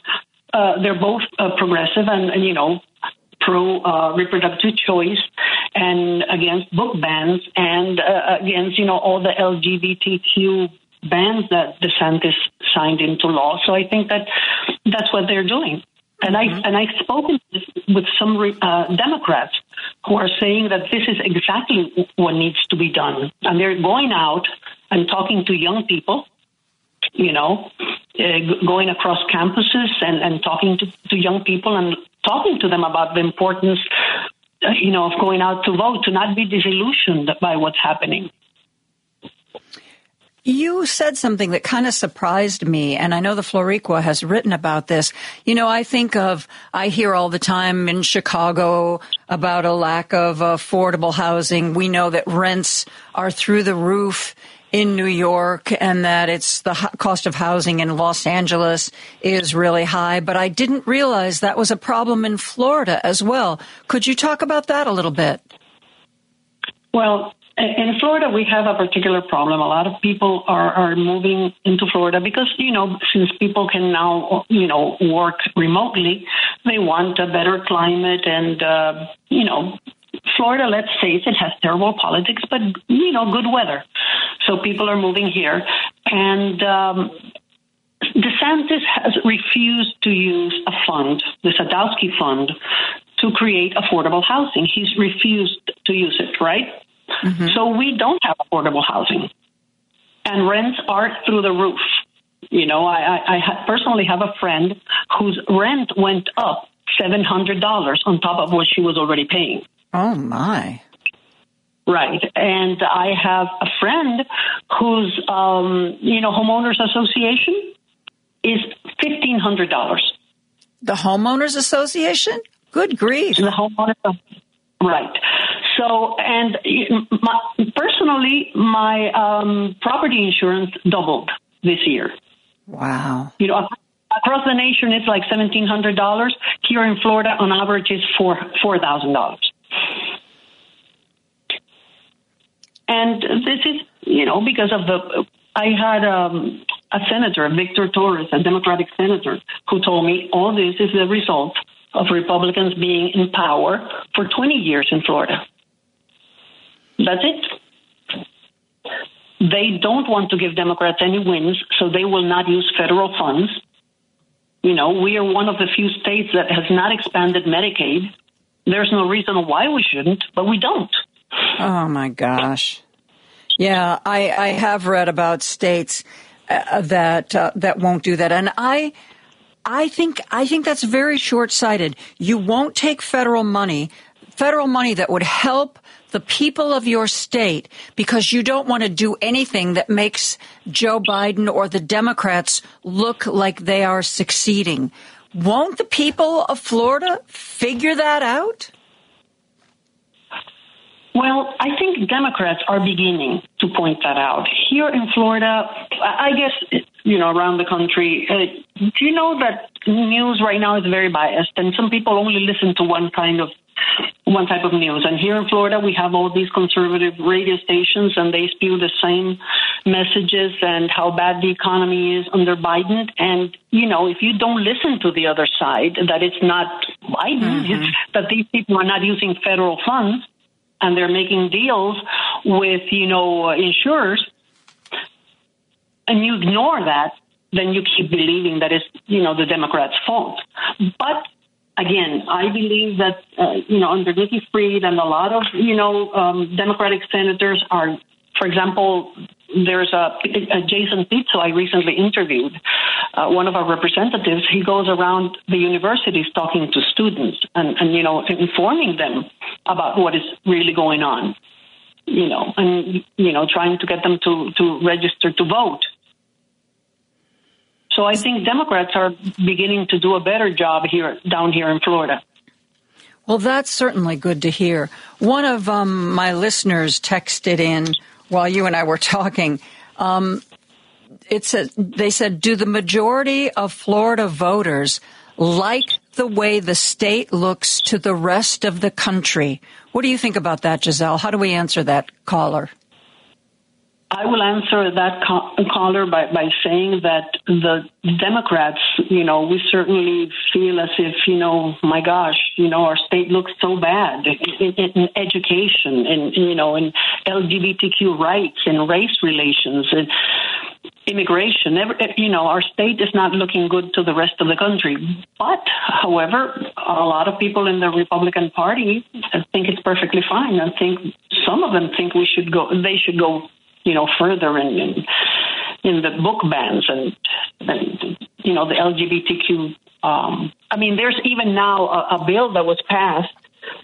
uh, 0.53 0.81
they're 0.81 0.99
both 0.99 1.21
uh, 1.37 1.55
progressive 1.57 2.07
and, 2.07 2.29
and 2.31 2.43
you 2.43 2.53
know 2.53 2.79
pro 3.39 3.81
uh, 3.81 4.15
reproductive 4.15 4.75
choice 4.75 5.21
and 5.75 6.23
against 6.29 6.75
book 6.75 6.99
bans 6.99 7.41
and 7.55 7.99
uh, 7.99 8.37
against 8.41 8.77
you 8.77 8.85
know 8.85 8.97
all 8.97 9.21
the 9.21 9.33
LGBTQ 9.39 10.69
bans 11.09 11.45
that 11.49 11.79
DeSantis 11.81 12.33
signed 12.73 12.99
into 12.99 13.27
law. 13.27 13.59
So 13.65 13.73
I 13.73 13.87
think 13.87 14.09
that 14.09 14.27
that's 14.85 15.13
what 15.13 15.27
they're 15.27 15.47
doing. 15.47 15.83
And 16.21 16.35
mm-hmm. 16.35 16.55
I 16.55 16.67
and 16.67 16.77
I've 16.77 16.95
spoken 16.99 17.39
with 17.87 18.05
some 18.17 18.37
uh, 18.61 18.95
Democrats 18.95 19.53
who 20.05 20.15
are 20.15 20.29
saying 20.39 20.69
that 20.69 20.83
this 20.91 21.03
is 21.07 21.17
exactly 21.23 21.93
what 22.15 22.33
needs 22.33 22.61
to 22.67 22.75
be 22.75 22.91
done, 22.91 23.31
and 23.43 23.59
they're 23.59 23.81
going 23.81 24.11
out 24.11 24.47
and 24.91 25.07
talking 25.07 25.45
to 25.45 25.53
young 25.53 25.85
people 25.87 26.25
you 27.13 27.31
know, 27.31 27.71
uh, 28.19 28.65
going 28.65 28.89
across 28.89 29.19
campuses 29.31 29.89
and, 30.01 30.21
and 30.21 30.43
talking 30.43 30.77
to, 30.77 30.85
to 31.09 31.15
young 31.15 31.43
people 31.43 31.75
and 31.75 31.95
talking 32.25 32.59
to 32.59 32.67
them 32.67 32.83
about 32.83 33.13
the 33.15 33.19
importance, 33.19 33.79
uh, 34.63 34.71
you 34.79 34.91
know, 34.91 35.11
of 35.11 35.19
going 35.19 35.41
out 35.41 35.63
to 35.65 35.75
vote, 35.75 36.03
to 36.03 36.11
not 36.11 36.35
be 36.35 36.45
disillusioned 36.45 37.31
by 37.41 37.55
what's 37.55 37.79
happening. 37.81 38.29
You 40.49 40.87
said 40.87 41.15
something 41.15 41.51
that 41.51 41.61
kind 41.61 41.85
of 41.85 41.93
surprised 41.93 42.67
me, 42.67 42.95
and 42.95 43.13
I 43.13 43.19
know 43.19 43.35
the 43.35 43.43
Floricua 43.43 44.01
has 44.01 44.23
written 44.23 44.51
about 44.51 44.87
this. 44.87 45.13
You 45.45 45.53
know, 45.53 45.67
I 45.67 45.83
think 45.83 46.15
of, 46.15 46.47
I 46.73 46.87
hear 46.87 47.13
all 47.13 47.29
the 47.29 47.37
time 47.37 47.87
in 47.87 48.01
Chicago 48.01 48.99
about 49.29 49.65
a 49.65 49.73
lack 49.73 50.11
of 50.11 50.39
affordable 50.39 51.13
housing. 51.13 51.75
We 51.75 51.87
know 51.87 52.09
that 52.09 52.23
rents 52.25 52.87
are 53.13 53.29
through 53.29 53.61
the 53.61 53.75
roof 53.75 54.33
in 54.71 54.95
New 54.95 55.05
York 55.05 55.71
and 55.79 56.03
that 56.03 56.29
it's 56.29 56.61
the 56.61 56.73
cost 56.97 57.27
of 57.27 57.35
housing 57.35 57.79
in 57.79 57.95
Los 57.95 58.25
Angeles 58.25 58.89
is 59.21 59.53
really 59.53 59.83
high, 59.83 60.19
but 60.19 60.35
I 60.35 60.47
didn't 60.47 60.87
realize 60.87 61.41
that 61.41 61.57
was 61.57 61.69
a 61.69 61.77
problem 61.77 62.25
in 62.25 62.37
Florida 62.37 62.99
as 63.05 63.21
well. 63.21 63.59
Could 63.87 64.07
you 64.07 64.15
talk 64.15 64.41
about 64.41 64.65
that 64.65 64.87
a 64.87 64.91
little 64.91 65.11
bit? 65.11 65.41
Well, 66.91 67.35
in 67.59 67.99
Florida, 67.99 68.29
we 68.29 68.45
have 68.45 68.65
a 68.65 68.75
particular 68.75 69.21
problem. 69.21 69.59
A 69.59 69.67
lot 69.67 69.85
of 69.85 70.01
people 70.01 70.43
are, 70.47 70.73
are 70.73 70.95
moving 70.95 71.53
into 71.65 71.85
Florida 71.91 72.21
because, 72.21 72.53
you 72.57 72.71
know, 72.71 72.97
since 73.13 73.29
people 73.39 73.67
can 73.67 73.91
now, 73.91 74.45
you 74.49 74.67
know, 74.67 74.97
work 75.01 75.39
remotely, 75.55 76.25
they 76.65 76.79
want 76.79 77.19
a 77.19 77.27
better 77.27 77.63
climate 77.67 78.25
and, 78.25 78.63
uh, 78.63 79.07
you 79.29 79.43
know, 79.43 79.77
Florida, 80.37 80.67
let's 80.67 80.89
face 81.01 81.23
it, 81.25 81.35
has 81.35 81.51
terrible 81.61 81.93
politics, 81.93 82.43
but 82.49 82.61
you 82.87 83.11
know, 83.11 83.31
good 83.31 83.45
weather. 83.51 83.83
So 84.47 84.57
people 84.57 84.89
are 84.89 84.95
moving 84.95 85.29
here, 85.31 85.61
and 86.05 86.63
um, 86.63 87.11
DeSantis 88.01 88.81
has 88.95 89.17
refused 89.23 90.01
to 90.03 90.09
use 90.09 90.59
a 90.65 90.71
fund, 90.87 91.23
the 91.43 91.49
Sadowski 91.49 92.17
Fund, 92.17 92.51
to 93.19 93.31
create 93.31 93.75
affordable 93.75 94.23
housing. 94.23 94.65
He's 94.65 94.97
refused 94.97 95.71
to 95.85 95.93
use 95.93 96.19
it, 96.19 96.41
right? 96.41 96.67
Mm-hmm. 97.23 97.47
So 97.55 97.77
we 97.77 97.95
don't 97.97 98.19
have 98.23 98.35
affordable 98.39 98.83
housing, 98.85 99.29
and 100.25 100.47
rents 100.47 100.79
are 100.87 101.09
through 101.25 101.41
the 101.41 101.51
roof. 101.51 101.79
You 102.49 102.65
know, 102.65 102.85
I, 102.85 103.17
I, 103.17 103.35
I 103.35 103.65
personally 103.67 104.05
have 104.07 104.21
a 104.21 104.33
friend 104.39 104.75
whose 105.19 105.39
rent 105.49 105.91
went 105.97 106.29
up 106.37 106.67
seven 106.99 107.23
hundred 107.23 107.61
dollars 107.61 108.01
on 108.05 108.19
top 108.21 108.39
of 108.39 108.53
what 108.53 108.67
she 108.73 108.81
was 108.81 108.97
already 108.97 109.25
paying. 109.29 109.61
Oh 109.93 110.15
my. 110.15 110.81
Right. 111.87 112.21
And 112.35 112.83
I 112.83 113.13
have 113.21 113.47
a 113.61 113.67
friend 113.79 114.21
whose, 114.79 115.23
um, 115.27 115.97
you 115.99 116.21
know, 116.21 116.31
homeowners 116.31 116.77
association 116.79 117.73
is 118.43 118.59
$1,500. 119.03 119.97
The 120.83 120.93
homeowners 120.93 121.57
association? 121.57 122.39
Good 122.71 122.95
grief. 122.97 123.37
The 123.37 123.49
homeowners. 123.49 124.19
Right. 124.81 125.11
So, 125.77 126.15
and 126.17 126.57
my, 127.11 127.39
personally, 127.75 128.51
my 128.55 129.11
um, 129.11 129.75
property 129.81 130.25
insurance 130.25 130.71
doubled 130.89 131.29
this 131.63 131.79
year. 131.85 132.11
Wow. 132.65 133.33
You 133.39 133.47
know, 133.47 133.67
across 134.15 134.45
the 134.45 134.53
nation, 134.53 134.93
it's 134.93 135.07
like 135.07 135.23
$1,700. 135.23 136.29
Here 136.67 136.83
in 136.83 136.97
Florida, 137.01 137.29
on 137.39 137.51
average, 137.51 137.91
is 137.91 138.01
four 138.17 138.37
$4,000. 138.63 139.37
And 142.87 143.21
this 143.21 143.59
is, 143.65 143.81
you 144.01 144.25
know, 144.25 144.41
because 144.43 144.71
of 144.71 144.87
the. 144.87 145.25
I 145.55 145.67
had 145.77 146.05
um, 146.05 146.65
a 146.91 146.99
senator, 147.09 147.49
Victor 147.53 147.89
Torres, 147.89 148.27
a 148.31 148.41
Democratic 148.41 148.87
senator, 148.97 149.39
who 149.69 149.81
told 149.81 150.05
me 150.05 150.29
all 150.31 150.55
this 150.55 150.75
is 150.79 150.91
the 150.93 151.05
result 151.05 151.57
of 151.93 152.07
Republicans 152.11 152.73
being 152.75 153.11
in 153.13 153.31
power 153.31 153.87
for 154.15 154.27
20 154.27 154.53
years 154.53 154.87
in 154.91 155.01
Florida. 155.01 155.45
That's 156.97 157.23
it. 157.23 157.45
They 159.39 159.79
don't 159.81 160.09
want 160.09 160.31
to 160.31 160.37
give 160.37 160.55
Democrats 160.55 160.97
any 161.01 161.19
wins, 161.19 161.63
so 161.79 161.89
they 161.89 162.03
will 162.03 162.27
not 162.27 162.47
use 162.47 162.71
federal 162.77 163.15
funds. 163.17 163.49
You 164.61 164.75
know, 164.75 165.01
we 165.01 165.15
are 165.15 165.23
one 165.23 165.47
of 165.47 165.57
the 165.57 165.67
few 165.73 165.87
states 166.01 166.29
that 166.33 166.51
has 166.51 166.69
not 166.69 166.91
expanded 166.91 167.45
Medicaid. 167.45 168.13
There's 168.65 168.91
no 168.91 169.07
reason 169.07 169.47
why 169.47 169.69
we 169.69 169.81
shouldn't, 169.81 170.23
but 170.35 170.43
we 170.43 170.59
don't. 170.59 170.91
Oh 171.59 171.87
my 171.87 172.09
gosh. 172.09 172.81
Yeah, 173.57 173.99
I, 174.05 174.29
I 174.31 174.47
have 174.49 174.87
read 174.87 175.07
about 175.07 175.41
states 175.41 176.03
uh, 176.49 176.81
that 176.81 177.35
uh, 177.35 177.51
that 177.55 177.79
won't 177.79 178.03
do 178.03 178.15
that, 178.15 178.31
and 178.31 178.51
I 178.57 178.93
I 179.71 179.87
think 179.87 180.19
I 180.31 180.47
think 180.47 180.65
that's 180.65 180.81
very 180.81 181.19
short 181.19 181.51
sighted. 181.51 181.95
You 182.17 182.39
won't 182.39 182.75
take 182.75 183.03
federal 183.03 183.43
money, 183.43 183.91
federal 184.31 184.65
money 184.65 184.95
that 184.95 185.11
would 185.11 185.21
help 185.21 185.77
the 186.09 186.19
people 186.19 186.73
of 186.73 186.87
your 186.87 187.05
state 187.05 187.69
because 187.95 188.33
you 188.33 188.41
don't 188.41 188.67
want 188.67 188.81
to 188.81 188.89
do 188.89 189.15
anything 189.21 189.75
that 189.75 189.87
makes 189.87 190.39
Joe 190.67 190.99
Biden 190.99 191.47
or 191.47 191.69
the 191.69 191.79
Democrats 191.79 192.63
look 192.83 193.27
like 193.27 193.65
they 193.65 193.83
are 193.83 194.01
succeeding. 194.01 194.91
Won't 195.35 195.77
the 195.77 195.83
people 195.83 196.45
of 196.45 196.57
Florida 196.57 197.21
figure 197.27 197.93
that 197.93 198.23
out? 198.23 198.71
Well, 201.13 201.53
I 201.59 201.77
think 201.77 202.09
Democrats 202.09 202.63
are 202.67 202.79
beginning 202.79 203.43
to 203.59 203.67
point 203.77 203.99
that 204.01 204.17
out. 204.17 204.47
Here 204.69 204.89
in 204.89 205.09
Florida, 205.13 205.69
I 206.01 206.31
guess, 206.31 206.81
you 207.03 207.17
know, 207.17 207.29
around 207.29 207.57
the 207.57 207.65
country, 207.65 208.27
uh, 208.29 208.45
do 208.79 209.05
you 209.05 209.11
know 209.11 209.39
that 209.39 209.71
news 209.87 210.41
right 210.43 210.59
now 210.59 210.77
is 210.77 210.85
very 210.85 211.09
biased 211.09 211.51
and 211.57 211.73
some 211.75 211.89
people 211.89 212.17
only 212.17 212.39
listen 212.41 212.75
to 212.75 212.83
one 212.83 213.09
kind 213.11 213.41
of 213.41 213.49
one 214.25 214.45
type 214.45 214.63
of 214.63 214.73
news. 214.73 215.05
And 215.07 215.19
here 215.19 215.35
in 215.35 215.47
Florida, 215.47 215.79
we 215.79 215.93
have 215.93 216.13
all 216.13 216.31
these 216.33 216.49
conservative 216.49 217.13
radio 217.19 217.57
stations, 217.57 218.13
and 218.15 218.33
they 218.33 218.47
spew 218.47 218.77
the 218.77 218.91
same 219.01 219.39
messages 219.85 220.53
and 220.61 220.89
how 220.91 221.11
bad 221.11 221.41
the 221.41 221.49
economy 221.49 222.17
is 222.17 222.27
under 222.31 222.55
Biden. 222.55 223.09
And 223.17 223.57
you 223.71 223.87
know, 223.87 224.07
if 224.07 224.17
you 224.21 224.37
don't 224.37 224.63
listen 224.63 224.99
to 225.01 225.11
the 225.11 225.27
other 225.27 225.47
side, 225.59 225.97
that 226.07 226.21
it's 226.21 226.41
not 226.41 226.85
Biden, 227.03 227.65
mm-hmm. 227.65 227.89
that 228.13 228.29
these 228.29 228.45
people 228.51 228.77
are 228.77 228.83
not 228.83 229.03
using 229.03 229.35
federal 229.43 229.79
funds, 229.85 230.25
and 230.81 230.95
they're 230.95 231.09
making 231.11 231.49
deals 231.49 231.97
with 232.45 232.81
you 232.91 233.07
know 233.07 233.49
insurers, 233.49 234.23
and 236.09 236.25
you 236.25 236.35
ignore 236.41 236.83
that, 236.83 237.11
then 237.53 237.67
you 237.75 237.81
keep 237.83 238.07
believing 238.11 238.59
that 238.59 238.71
it's 238.71 238.85
you 239.05 239.21
know 239.23 239.33
the 239.41 239.45
Democrats' 239.45 239.97
fault. 240.05 240.37
But 241.05 241.19
again, 241.77 242.13
I 242.27 242.43
believe 242.59 242.97
that 242.97 243.17
uh, 243.37 243.55
you 243.67 243.79
know 243.79 243.89
under 243.97 244.13
Nikki 244.13 244.41
Fried 244.51 244.83
and 244.83 244.97
a 244.99 245.09
lot 245.17 245.31
of 245.31 245.43
you 245.53 245.75
know 245.75 246.11
um, 246.13 246.55
Democratic 246.57 247.01
senators 247.11 247.63
are, 247.71 247.89
for 248.37 248.45
example, 248.47 249.13
there's 249.65 249.93
a, 249.93 250.03
a 250.57 250.61
Jason 250.73 251.05
Pizzo 251.09 251.37
I 251.41 251.49
recently 251.63 251.95
interviewed, 252.05 252.53
uh, 253.15 253.27
one 253.29 253.47
of 253.47 253.55
our 253.55 253.67
representatives. 253.69 254.43
He 254.51 254.61
goes 254.63 254.87
around 254.87 255.37
the 255.47 255.57
universities 255.57 256.27
talking 256.35 256.71
to 256.71 256.79
students 256.93 257.39
and, 257.55 257.77
and 257.79 257.93
you 257.95 258.03
know 258.03 258.25
informing 258.27 258.97
them 258.97 259.25
about 259.65 259.97
what 259.97 260.13
is 260.15 260.25
really 260.45 260.73
going 260.73 261.01
on. 261.01 261.35
you 262.05 262.27
know, 262.27 262.53
and 262.57 263.03
you 263.17 263.31
know, 263.31 263.45
trying 263.51 263.77
to 263.79 263.85
get 263.85 264.03
them 264.03 264.19
to 264.23 264.51
to 264.57 264.79
register 264.85 265.31
to 265.31 265.43
vote. 265.45 265.85
So 267.91 268.05
I 268.05 268.15
think 268.15 268.45
Democrats 268.45 268.91
are 268.95 269.11
beginning 269.37 269.87
to 269.89 269.99
do 269.99 270.15
a 270.15 270.19
better 270.19 270.53
job 270.53 270.83
here 270.89 271.17
down 271.27 271.51
here 271.51 271.69
in 271.69 271.79
Florida. 271.79 272.21
Well, 273.25 273.39
that's 273.39 273.69
certainly 273.69 274.15
good 274.15 274.41
to 274.43 274.49
hear. 274.49 274.89
One 275.19 275.45
of 275.45 275.69
um, 275.69 276.13
my 276.13 276.33
listeners 276.33 276.99
texted 276.99 277.59
in 277.59 277.93
while 278.27 278.49
you 278.49 278.65
and 278.65 278.75
I 278.75 278.83
were 278.83 278.97
talking. 278.97 279.59
Um, 279.97 280.41
it 281.29 281.45
said 281.45 281.69
they 281.77 282.09
said, 282.09 282.41
"Do 282.41 282.55
the 282.55 282.65
majority 282.65 283.51
of 283.51 283.73
Florida 283.73 284.27
voters 284.27 284.99
like 285.37 285.85
the 286.15 286.27
way 286.27 286.59
the 286.59 286.75
state 286.75 287.31
looks 287.31 287.81
to 287.81 287.99
the 287.99 288.15
rest 288.15 288.65
of 288.65 288.81
the 288.81 288.91
country?" 288.91 289.61
What 289.91 290.03
do 290.03 290.07
you 290.07 290.17
think 290.17 290.35
about 290.35 290.61
that, 290.61 290.83
Giselle? 290.83 291.17
How 291.17 291.31
do 291.31 291.37
we 291.37 291.53
answer 291.53 291.83
that 291.83 292.09
caller? 292.25 292.69
I 294.11 294.25
will 294.25 294.41
answer 294.41 294.89
that 294.89 295.21
caller 295.71 296.07
by, 296.07 296.31
by 296.33 296.49
saying 296.63 297.01
that 297.03 297.37
the 297.45 297.83
Democrats, 298.17 298.79
you 299.07 299.23
know, 299.23 299.45
we 299.45 299.61
certainly 299.69 300.31
feel 300.51 300.79
as 300.79 300.89
if, 300.97 301.15
you 301.27 301.37
know, 301.37 301.75
my 301.83 302.01
gosh, 302.01 302.39
you 302.57 302.69
know, 302.69 302.85
our 302.85 302.97
state 302.97 303.27
looks 303.27 303.51
so 303.61 303.79
bad 303.79 304.25
in, 304.25 304.73
in, 304.73 304.91
in 304.95 305.09
education 305.15 306.07
and, 306.07 306.35
you 306.35 306.55
know, 306.55 306.75
in 306.75 306.91
LGBTQ 307.27 308.17
rights 308.17 308.57
and 308.65 308.89
race 308.89 309.15
relations 309.21 309.87
and 309.91 310.07
immigration. 311.05 311.77
You 312.17 312.29
know, 312.29 312.47
our 312.47 312.63
state 312.63 312.99
is 312.99 313.09
not 313.13 313.33
looking 313.33 313.67
good 313.67 313.93
to 313.93 314.03
the 314.03 314.15
rest 314.15 314.33
of 314.39 314.47
the 314.47 314.55
country. 314.57 314.97
But, 315.37 315.61
however, 316.01 316.55
a 316.77 317.05
lot 317.05 317.27
of 317.27 317.39
people 317.39 317.67
in 317.67 317.79
the 317.79 317.89
Republican 317.89 318.49
Party 318.49 319.05
think 319.51 319.67
it's 319.67 319.81
perfectly 319.83 320.21
fine. 320.27 320.59
I 320.59 320.75
think 320.79 321.13
some 321.45 321.63
of 321.63 321.73
them 321.73 321.91
think 321.95 322.15
we 322.15 322.25
should 322.25 322.51
go, 322.51 322.69
they 322.71 322.97
should 322.97 323.19
go 323.19 323.49
you 323.83 323.93
know, 323.93 324.07
further 324.19 324.57
in 324.57 324.67
in, 324.67 325.05
in 325.83 326.01
the 326.01 326.21
book 326.21 326.41
bans 326.49 326.85
and, 326.89 327.15
and 327.61 328.17
you 328.43 328.53
know 328.53 328.67
the 328.67 328.75
LGBTQ. 328.75 329.75
Um, 330.01 330.51
I 330.71 330.77
mean, 330.77 330.95
there's 330.95 331.19
even 331.25 331.55
now 331.55 331.87
a, 331.87 332.15
a 332.15 332.25
bill 332.25 332.53
that 332.53 332.65
was 332.65 332.81
passed 332.87 333.33